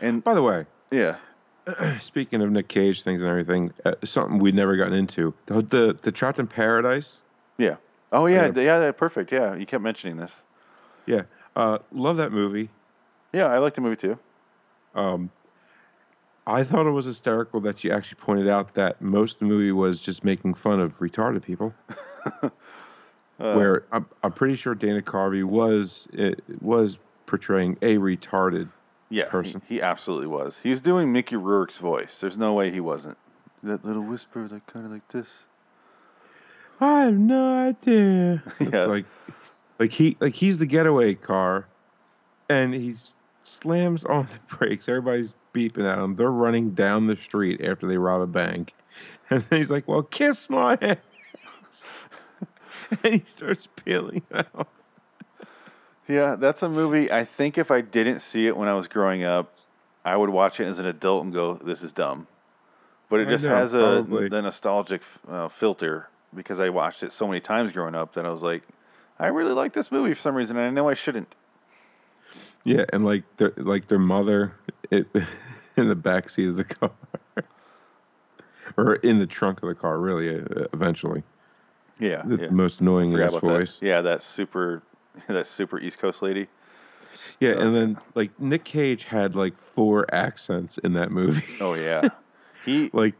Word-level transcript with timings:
And 0.00 0.22
By 0.24 0.34
the 0.34 0.42
way, 0.42 0.66
yeah, 0.90 1.16
speaking 2.00 2.42
of 2.42 2.50
Nick 2.50 2.68
Cage 2.68 3.02
things 3.02 3.22
and 3.22 3.30
everything, 3.30 3.72
uh, 3.84 3.94
something 4.04 4.38
we'd 4.38 4.54
never 4.54 4.76
gotten 4.76 4.94
into 4.94 5.32
the 5.46 5.62
the, 5.62 5.98
the 6.02 6.10
Trapped 6.12 6.38
in 6.38 6.46
Paradise. 6.46 7.16
yeah. 7.58 7.76
Oh 8.14 8.26
yeah, 8.26 8.52
Yeah. 8.54 8.80
yeah, 8.80 8.90
perfect. 8.92 9.32
Yeah, 9.32 9.54
you 9.54 9.64
kept 9.64 9.82
mentioning 9.82 10.16
this. 10.18 10.42
Yeah, 11.06 11.22
uh, 11.56 11.78
love 11.92 12.18
that 12.18 12.30
movie. 12.32 12.68
Yeah, 13.32 13.46
I 13.46 13.56
like 13.58 13.74
the 13.74 13.80
movie 13.80 13.96
too. 13.96 14.18
Um, 14.94 15.30
I 16.46 16.64
thought 16.64 16.86
it 16.86 16.90
was 16.90 17.06
hysterical 17.06 17.60
that 17.60 17.84
you 17.84 17.90
actually 17.92 18.18
pointed 18.20 18.48
out 18.48 18.74
that 18.74 19.00
most 19.00 19.34
of 19.34 19.38
the 19.40 19.44
movie 19.46 19.70
was 19.72 20.00
just 20.00 20.24
making 20.24 20.54
fun 20.54 20.80
of 20.80 20.98
retarded 20.98 21.42
people. 21.42 21.72
Uh, 23.40 23.54
where 23.54 23.84
I'm, 23.90 24.06
I'm 24.22 24.30
pretty 24.30 24.54
sure 24.54 24.72
Dana 24.74 25.00
Carvey 25.02 25.42
was 25.42 26.06
it, 26.12 26.44
was 26.60 26.98
portraying 27.26 27.76
a 27.82 27.96
retarded. 27.96 28.68
yeah, 29.08 29.24
he, 29.24 29.30
person. 29.30 29.62
he 29.68 29.82
absolutely 29.82 30.28
was. 30.28 30.60
He 30.62 30.70
was 30.70 30.80
doing 30.80 31.10
Mickey 31.10 31.34
Rourke's 31.34 31.78
voice. 31.78 32.20
There's 32.20 32.36
no 32.36 32.52
way 32.52 32.70
he 32.70 32.78
wasn't. 32.78 33.16
That 33.64 33.84
little 33.84 34.02
whisper, 34.02 34.46
like 34.48 34.64
kind 34.68 34.86
of 34.86 34.92
like 34.92 35.08
this. 35.08 35.26
I 36.80 37.04
have 37.04 37.18
no 37.18 37.52
idea. 37.68 38.42
It's 38.60 38.72
Yeah. 38.72 38.84
like, 38.84 39.06
like 39.80 39.92
he 39.92 40.16
like 40.20 40.34
he's 40.34 40.58
the 40.58 40.66
getaway 40.66 41.14
car, 41.14 41.66
and 42.48 42.72
he 42.72 42.94
slams 43.42 44.04
on 44.04 44.26
the 44.26 44.56
brakes. 44.56 44.88
Everybody's 44.88 45.32
beeping 45.52 45.90
at 45.90 45.98
him. 45.98 46.16
They're 46.16 46.30
running 46.30 46.70
down 46.70 47.06
the 47.06 47.16
street 47.16 47.60
after 47.62 47.86
they 47.86 47.96
rob 47.96 48.20
a 48.20 48.26
bank, 48.26 48.74
and 49.30 49.42
then 49.44 49.60
he's 49.60 49.70
like, 49.70 49.86
"Well, 49.88 50.02
kiss 50.02 50.48
my 50.50 50.74
ass," 50.82 51.82
and 53.02 53.14
he 53.14 53.22
starts 53.26 53.68
peeling 53.84 54.22
out. 54.34 54.68
Yeah, 56.08 56.34
that's 56.34 56.62
a 56.62 56.68
movie. 56.68 57.10
I 57.10 57.24
think 57.24 57.56
if 57.56 57.70
I 57.70 57.80
didn't 57.80 58.20
see 58.20 58.46
it 58.46 58.56
when 58.56 58.68
I 58.68 58.74
was 58.74 58.88
growing 58.88 59.22
up, 59.24 59.54
I 60.04 60.16
would 60.16 60.30
watch 60.30 60.58
it 60.60 60.66
as 60.66 60.78
an 60.78 60.86
adult 60.86 61.24
and 61.24 61.32
go, 61.32 61.54
"This 61.54 61.82
is 61.82 61.92
dumb." 61.92 62.26
But 63.08 63.20
it 63.20 63.28
I 63.28 63.30
just 63.30 63.44
know, 63.44 63.50
has 63.54 63.74
a 63.74 63.78
probably. 63.78 64.28
the 64.28 64.42
nostalgic 64.42 65.02
uh, 65.28 65.48
filter 65.48 66.08
because 66.34 66.60
I 66.60 66.70
watched 66.70 67.02
it 67.02 67.12
so 67.12 67.26
many 67.28 67.40
times 67.40 67.72
growing 67.72 67.94
up 67.94 68.14
that 68.14 68.24
I 68.26 68.30
was 68.30 68.42
like, 68.42 68.62
"I 69.18 69.26
really 69.28 69.52
like 69.52 69.74
this 69.74 69.92
movie 69.92 70.14
for 70.14 70.20
some 70.20 70.34
reason, 70.34 70.56
and 70.56 70.66
I 70.66 70.70
know 70.70 70.88
I 70.88 70.94
shouldn't." 70.94 71.34
Yeah, 72.64 72.84
and 72.92 73.04
like 73.04 73.24
their 73.36 73.52
like 73.56 73.88
their 73.88 73.98
mother 73.98 74.52
it, 74.90 75.06
in 75.76 75.88
the 75.88 75.94
back 75.94 76.30
seat 76.30 76.48
of 76.48 76.56
the 76.56 76.64
car, 76.64 76.92
or 78.76 78.94
in 78.96 79.18
the 79.18 79.26
trunk 79.26 79.62
of 79.62 79.68
the 79.68 79.74
car. 79.74 79.98
Really, 79.98 80.38
uh, 80.38 80.66
eventually, 80.72 81.22
Yeah, 81.98 82.22
yeah. 82.28 82.36
the 82.46 82.50
most 82.52 82.80
annoying 82.80 83.14
ass 83.14 83.32
about 83.32 83.42
that. 83.42 83.46
voice. 83.48 83.78
Yeah, 83.80 84.00
that 84.02 84.22
super, 84.22 84.82
that 85.28 85.46
super 85.46 85.78
East 85.80 85.98
Coast 85.98 86.22
lady. 86.22 86.46
Yeah, 87.40 87.50
and 87.60 87.74
then 87.74 87.98
like 88.14 88.38
Nick 88.40 88.64
Cage 88.64 89.04
had 89.04 89.34
like 89.36 89.54
four 89.74 90.06
accents 90.14 90.78
in 90.78 90.92
that 90.94 91.10
movie. 91.10 91.42
Oh 91.60 91.74
yeah, 91.74 92.08
he 92.64 92.90
like 92.92 93.14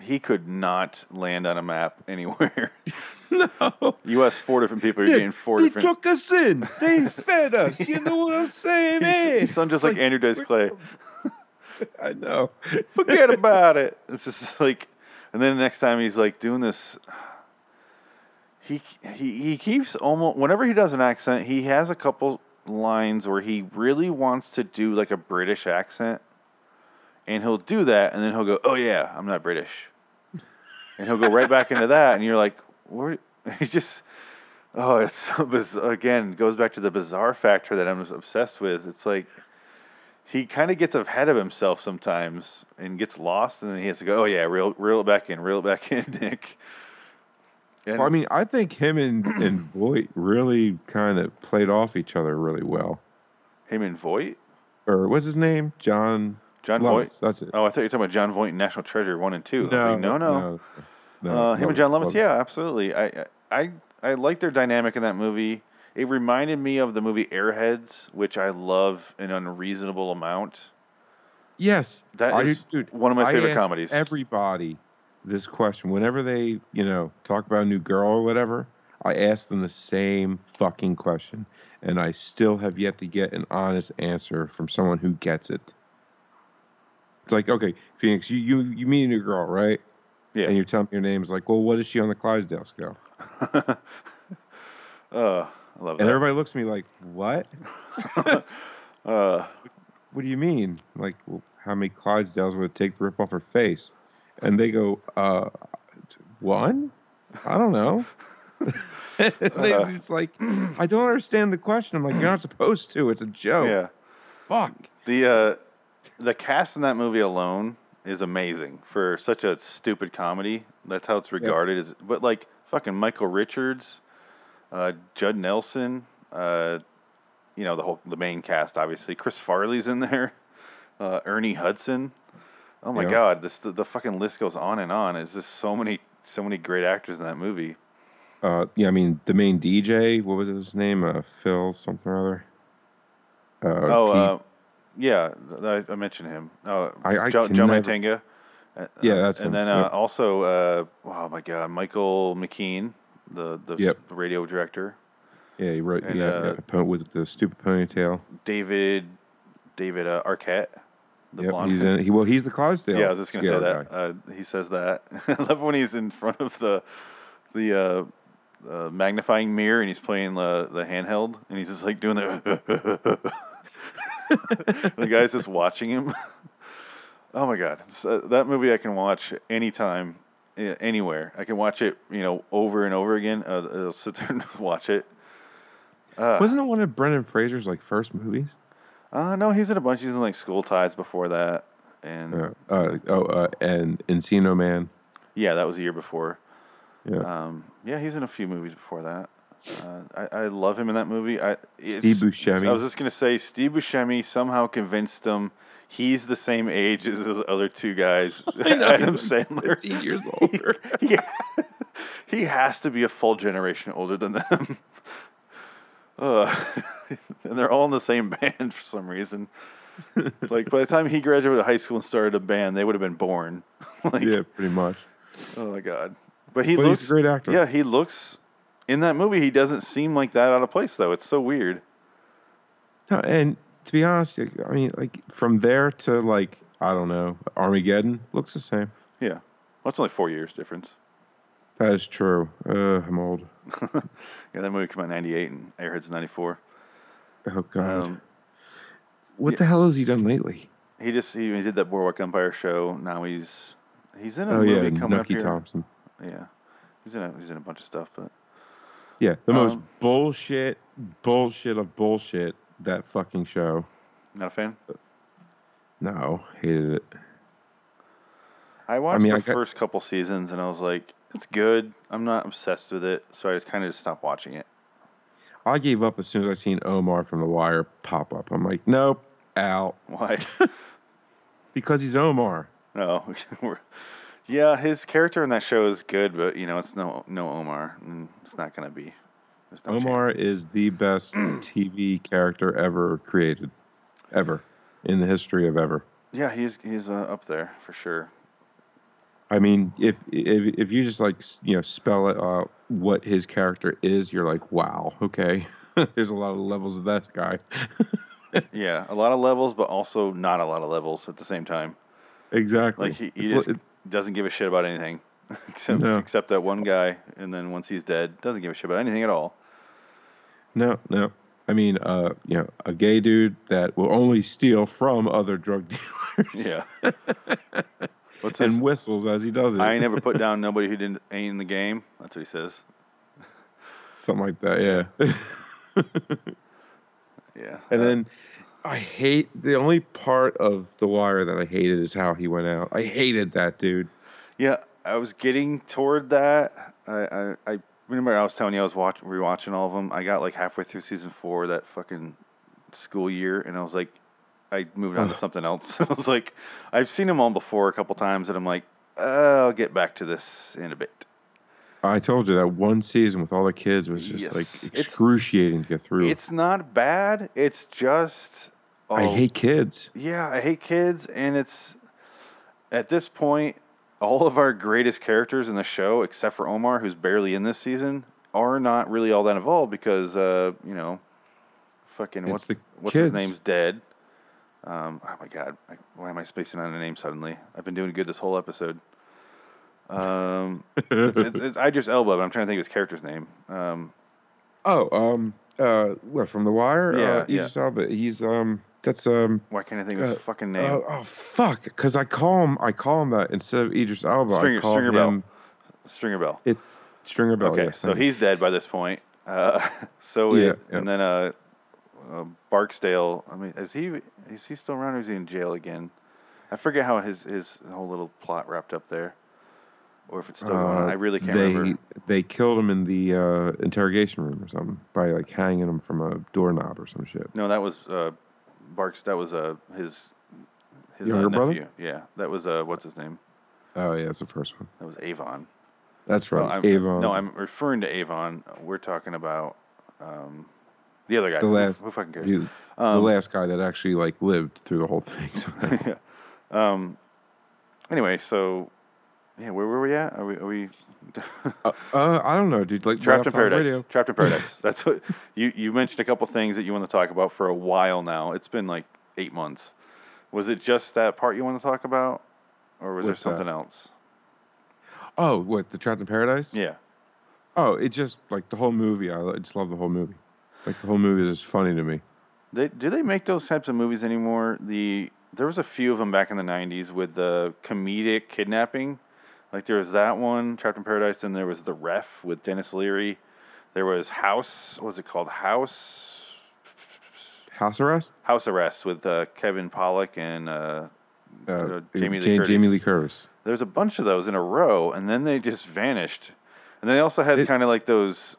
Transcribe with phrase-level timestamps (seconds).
[0.00, 2.72] he could not land on a map anywhere.
[3.30, 4.38] no, U.S.
[4.38, 5.88] four different people you're yeah, getting four they different.
[5.88, 6.68] took us in.
[6.80, 7.80] They fed us.
[7.88, 9.02] You know what I'm saying?
[9.02, 9.40] He's- eh?
[9.40, 10.70] he sounds just like Andrew Dice Clay.
[12.00, 12.50] I know.
[12.94, 13.98] forget about it.
[14.08, 14.86] It's just like,
[15.32, 16.98] and then the next time he's like doing this.
[18.66, 18.80] He
[19.14, 23.42] he he keeps almost whenever he does an accent, he has a couple lines where
[23.42, 26.22] he really wants to do like a British accent,
[27.26, 29.86] and he'll do that, and then he'll go, "Oh yeah, I'm not British,"
[30.98, 32.56] and he'll go right back into that, and you're like,
[32.88, 33.18] "What?"
[33.58, 34.02] He just.
[34.76, 38.88] Oh, it's so biz- again goes back to the bizarre factor that I'm obsessed with.
[38.88, 39.26] It's like
[40.26, 43.98] he kind of gets ahead of himself sometimes and gets lost, and then he has
[43.98, 46.58] to go, "Oh yeah, reel reel it back in, reel it back in, Nick."
[47.86, 51.94] And Well, I mean, I think him and and Voight really kind of played off
[51.96, 53.00] each other really well.
[53.68, 54.36] him and Voight,
[54.88, 55.72] Or what's his name?
[55.78, 56.38] John.
[56.64, 57.12] Jon Voight.
[57.20, 57.50] That's it.
[57.54, 59.68] Oh, I thought you were talking about Jon Voight National Treasure one and two.
[59.70, 60.40] I was like, no, no.
[60.40, 60.60] no,
[61.22, 62.14] no, uh, him and Jon Lovitz, Lovitz.
[62.14, 62.94] yeah, absolutely.
[62.94, 63.70] I I
[64.02, 65.62] I like their dynamic in that movie.
[65.94, 70.60] It reminded me of the movie Airheads, which I love an unreasonable amount.
[71.56, 73.92] Yes, That I is dude, one of my I favorite ask comedies.
[73.92, 74.76] Everybody,
[75.24, 78.66] this question whenever they, you know, talk about a new girl or whatever,
[79.04, 81.46] I ask them the same fucking question,
[81.82, 85.74] and I still have yet to get an honest answer from someone who gets it.
[87.24, 89.80] It's like, okay, Phoenix, you you you meet a new girl, right?
[90.34, 90.46] Yeah.
[90.46, 92.64] And you're telling me your name is like, well, what is she on the Clydesdale
[92.64, 92.96] scale?
[95.12, 95.46] Uh,
[95.80, 96.02] I love that.
[96.02, 97.46] And everybody looks at me like, what?
[99.06, 99.44] Uh,
[100.12, 100.80] What do you mean?
[100.96, 103.90] Like, well, how many Clydesdales would it take to rip off her face?
[104.42, 105.50] And they go, uh,
[106.40, 106.90] one?
[107.44, 108.04] I don't know.
[109.18, 109.92] They're Uh.
[109.92, 111.96] just like, I don't understand the question.
[111.98, 113.10] I'm like, you're not supposed to.
[113.10, 113.66] It's a joke.
[113.66, 113.88] yeah.
[114.48, 114.72] Fuck.
[115.04, 115.54] The uh,
[116.18, 120.64] the cast in that movie alone is amazing for such a stupid comedy.
[120.86, 121.78] That's how it's regarded.
[121.78, 124.00] Is but like fucking Michael Richards,
[124.72, 126.80] uh, Judd Nelson, uh,
[127.56, 129.14] you know the whole the main cast obviously.
[129.14, 130.32] Chris Farley's in there,
[131.00, 132.12] uh, Ernie Hudson.
[132.82, 133.10] Oh my Yeah.
[133.10, 135.16] god, this the, the fucking list goes on and on.
[135.16, 137.76] It's just so many so many great actors in that movie.
[138.42, 141.02] Uh, yeah, I mean, the main DJ, what was his name?
[141.02, 142.44] Uh, Phil something or other.
[143.64, 144.38] Uh, oh, Pete- uh,
[144.96, 145.30] yeah,
[145.62, 146.50] I, I mentioned him.
[146.66, 148.22] Oh, I- I Joe, Joe never- Mantegna.
[148.76, 149.92] Uh, Yeah, that's and him, then uh, yep.
[149.92, 152.92] also, uh, oh my God, Michael McKean,
[153.32, 153.98] the the Yep.
[154.10, 154.96] radio director.
[155.58, 158.20] yeah, he wrote, and, yeah, yeah, with the stupid ponytail.
[158.44, 159.06] David
[159.76, 160.66] David uh, Arquette,
[161.32, 161.70] the Yep, blonde.
[161.70, 161.98] he's in.
[162.02, 162.98] He well, he's the Clydesdale.
[162.98, 163.92] yeah, I was just gonna say that.
[163.92, 165.02] Uh, he says that.
[165.28, 166.82] I love when he's in front of the
[167.54, 168.04] the uh,
[168.68, 173.18] uh, magnifying mirror and he's playing the the handheld and he's just like doing the.
[174.96, 176.14] the guy's just watching him.
[177.34, 180.16] oh my god, uh, that movie I can watch anytime,
[180.56, 181.32] anywhere.
[181.36, 183.42] I can watch it, you know, over and over again.
[183.46, 185.04] Uh, I'll sit there and watch it.
[186.16, 188.48] Uh, Wasn't it one of Brendan Fraser's like first movies?
[189.12, 190.00] uh, no, he's in a bunch.
[190.00, 191.64] He's in like School Ties before that,
[192.02, 194.88] and Uh, uh, oh, uh, and Encino Man.
[195.34, 196.38] yeah, that was a year before.
[197.04, 197.18] Yeah.
[197.18, 199.28] Um, yeah, he's in a few movies before that.
[199.82, 200.00] Uh,
[200.30, 201.40] I, I love him in that movie.
[201.40, 202.68] I, Steve it's- Buscemi.
[202.68, 205.52] I was just gonna say Steve Buscemi somehow convinced him
[205.88, 208.42] he's the same age as those other two guys.
[208.64, 209.80] Adam Sandler.
[209.80, 210.76] 15 years older.
[211.00, 211.16] he,
[212.26, 214.78] he has to be a full generation older than them.
[216.18, 216.54] Uh,
[217.44, 219.48] and they're all in the same band for some reason.
[220.50, 223.00] like by the time he graduated high school and started a band, they would have
[223.02, 223.62] been born.
[224.04, 224.96] like, yeah, pretty much.
[225.56, 226.14] oh my god!
[226.52, 227.50] But he But looks he's a great actor.
[227.52, 228.38] Yeah, he looks
[228.88, 229.40] in that movie.
[229.40, 231.12] He doesn't seem like that out of place though.
[231.12, 231.82] It's so weird.
[233.10, 237.38] No, and to be honest, I mean, like from there to like I don't know,
[237.56, 238.90] Armageddon looks the same.
[239.20, 239.40] Yeah, well,
[239.86, 240.92] it's only four years difference.
[241.78, 242.48] That is true.
[242.68, 243.46] Uh, I'm old.
[244.54, 246.60] Yeah, that movie came out in '98 and Airhead's '94.
[247.48, 248.02] Oh god.
[248.04, 248.20] Um,
[249.36, 249.56] what yeah.
[249.58, 250.68] the hell has he done lately?
[251.00, 252.96] he just he, he did that Boardwalk Empire show.
[252.96, 253.74] Now he's
[254.22, 255.40] he's in a Oh yeah, movie coming up here.
[255.40, 255.84] Thompson.
[256.22, 256.44] Yeah,
[257.02, 258.30] he's in a, he's in a bunch of stuff, but
[259.20, 260.78] Yeah, the most Um, bullshit,
[261.22, 262.54] bullshit of bullshit.
[262.80, 263.84] That fucking show.
[264.34, 264.76] not a fan.
[266.00, 267.04] No, hated it.
[268.88, 271.92] I watched mean, the I got- first couple seasons and I was like, it's good.
[272.10, 274.66] I'm not obsessed with it, so I just kind of just stopped watching it.
[275.64, 278.50] I gave up as soon as I seen Omar from The Wire pop up.
[278.50, 279.24] I'm like, nope,
[279.56, 280.38] out Why?
[281.72, 282.68] because he's Omar.
[282.94, 283.24] no,
[283.62, 283.78] We're-
[284.46, 287.96] yeah, his character in that show is good, but you know, it's no no Omar,
[288.42, 289.14] it's not gonna be.
[289.86, 290.40] No Omar chance.
[290.40, 293.70] is the best TV character ever created,
[294.32, 294.62] ever
[295.04, 296.04] in the history of ever.
[296.32, 298.30] Yeah, he's he's uh, up there for sure.
[299.50, 303.46] I mean, if if if you just like you know spell it out what his
[303.46, 305.66] character is, you're like, wow, okay.
[306.14, 307.58] There's a lot of levels of that guy.
[308.72, 311.64] Yeah, a lot of levels, but also not a lot of levels at the same
[311.64, 311.96] time.
[312.52, 313.08] exactly.
[313.08, 313.68] Like he, he just
[314.08, 315.20] doesn't give a shit about anything,
[315.68, 316.18] except No.
[316.18, 319.22] except that one guy, and then once he's dead, doesn't give a shit about anything
[319.22, 319.54] at all.
[320.74, 321.32] no, no.
[321.66, 325.86] I mean, uh, you know, a gay dude that will only steal from other drug
[326.54, 326.82] dealers Yeah.
[328.42, 328.74] What's his?
[328.74, 329.80] and whistles as he does it.
[329.80, 332.04] I ain't never put down nobody who didn't ain't in the game.
[332.20, 332.82] That's what he says.
[334.12, 334.80] Something like that,
[335.16, 335.32] yeah.
[337.56, 337.78] Yeah.
[337.90, 338.26] and Uh, then
[338.84, 342.66] I hate the only part of The Wire that I hated is how he went
[342.66, 342.88] out.
[342.92, 344.08] I hated that dude.
[344.58, 346.94] Yeah, I was getting toward that.
[347.06, 347.78] I, I, I
[348.08, 350.12] remember I was telling you I was watching rewatching all of them.
[350.12, 352.36] I got like halfway through season four that fucking
[352.92, 354.08] school year, and I was like,
[354.70, 355.98] I moved on to something else.
[356.00, 356.52] I was like,
[356.92, 358.84] I've seen them all before a couple times, and I'm like,
[359.16, 359.20] uh,
[359.64, 361.24] I'll get back to this in a bit.
[362.02, 364.90] I told you that one season with all the kids was just Yes, like it's-
[365.06, 366.28] excruciating to get through.
[366.28, 367.48] It's not bad.
[367.54, 368.70] It's just
[369.10, 370.10] I oh, hate kids.
[370.14, 371.96] Yeah, I hate kids, and it's
[372.90, 373.76] at this point,
[374.20, 377.78] all of our greatest characters in the show, except for Omar, who's barely in this
[377.78, 378.24] season,
[378.54, 381.20] are not really all that involved because, uh, you know,
[382.16, 384.00] fucking what's the what's his name's dead.
[384.84, 387.56] Um, oh my god, I, why am I spacing on a name suddenly?
[387.76, 389.00] I've been doing good this whole episode.
[390.10, 393.46] Um, it's, it's, it's Idris Elba, but I'm trying to think of his character's name.
[393.68, 394.12] Um,
[394.84, 397.18] Oh, um, uh, what from The Wire?
[397.18, 397.60] Yeah, uh, yeah.
[397.62, 398.08] Idris Elba.
[398.08, 400.90] He's um, that's um, why can't I think of his Uh, fucking name?
[400.90, 404.56] uh, oh fuck, because I call him, I call him that instead of Idris Elba.
[404.56, 405.28] Stringer- I call Stringer Bell.
[405.28, 405.42] him
[406.06, 406.60] Stringer Bell.
[407.22, 407.72] Stringer Bell.
[407.72, 409.20] Okay, yes, so he's dead by this point.
[409.46, 409.86] Uh,
[410.20, 410.98] so Yeah, it, yeah.
[410.98, 411.52] and then uh,
[412.32, 413.44] uh, Barksdale.
[413.50, 414.20] I mean, is he
[414.50, 416.10] is he still around or is he in jail again?
[416.70, 419.34] I forget how his his whole little plot wrapped up there,
[420.28, 421.02] or if it's still going on.
[421.08, 421.98] Uh, I really can't they, remember.
[422.26, 426.20] They killed him in the uh, interrogation room or something by like hanging him from
[426.20, 427.48] a doorknob or some shit.
[427.54, 428.32] No, that was uh,
[428.88, 429.22] Barks.
[429.22, 430.26] That was uh, his
[431.18, 431.88] his uh, brother?
[431.98, 433.38] Yeah, that was uh, what's his name?
[433.96, 434.88] Oh yeah, it's the first one.
[434.98, 435.66] That was Avon.
[436.26, 437.20] That's right, I'm, Avon.
[437.20, 438.64] No, I'm referring to Avon.
[438.82, 439.76] We're talking about
[440.20, 440.66] um,
[441.28, 441.60] the other guy.
[441.60, 442.46] The last- Who, fucking cares?
[442.46, 442.58] the,
[442.96, 445.50] the Um, last guy that actually like lived through the whole thing.
[445.56, 445.70] So,
[446.06, 446.14] yeah.
[446.70, 447.16] Um.
[448.10, 448.90] Anyway, so
[449.58, 450.32] yeah, where were we at?
[450.34, 450.56] Are we?
[450.56, 450.88] Are we
[451.84, 453.06] uh, uh, I don't know, dude.
[453.06, 454.04] Like trapped in paradise?
[454.08, 454.76] Trapped in paradise.
[454.82, 455.20] That's what
[455.54, 458.22] you you mentioned a couple things that you want to talk about for a while
[458.22, 458.52] now.
[458.52, 459.04] It's been like
[459.36, 459.94] eight months.
[460.52, 462.42] Was it just that part you want to talk about,
[463.00, 463.58] or was What's there that?
[463.58, 464.08] something else?
[465.36, 466.72] Oh, what the Trapped in Paradise?
[466.72, 466.94] Yeah.
[467.76, 469.30] Oh, it just like the whole movie.
[469.30, 470.34] I I just love the whole movie.
[470.86, 472.20] Like the whole movie is just funny to me.
[472.72, 474.78] They, do they make those types of movies anymore?
[474.80, 479.18] The there was a few of them back in the '90s with the comedic kidnapping.
[479.74, 482.94] Like there was that one, Trapped in Paradise, and there was the Ref with Denis
[482.94, 483.38] Leary.
[483.92, 484.96] There was House.
[485.00, 485.48] What was it called?
[485.48, 486.30] House
[487.72, 488.30] House arrest.
[488.44, 491.08] House Arrest with uh, Kevin Pollak and uh,
[491.66, 492.68] Uh, Uh, Jamie Lee Curtis.
[492.68, 493.48] Jamie Lee Curtis.
[493.64, 496.52] There's a bunch of those in a row, and then they just vanished.
[497.02, 498.56] And they also had kind of like those.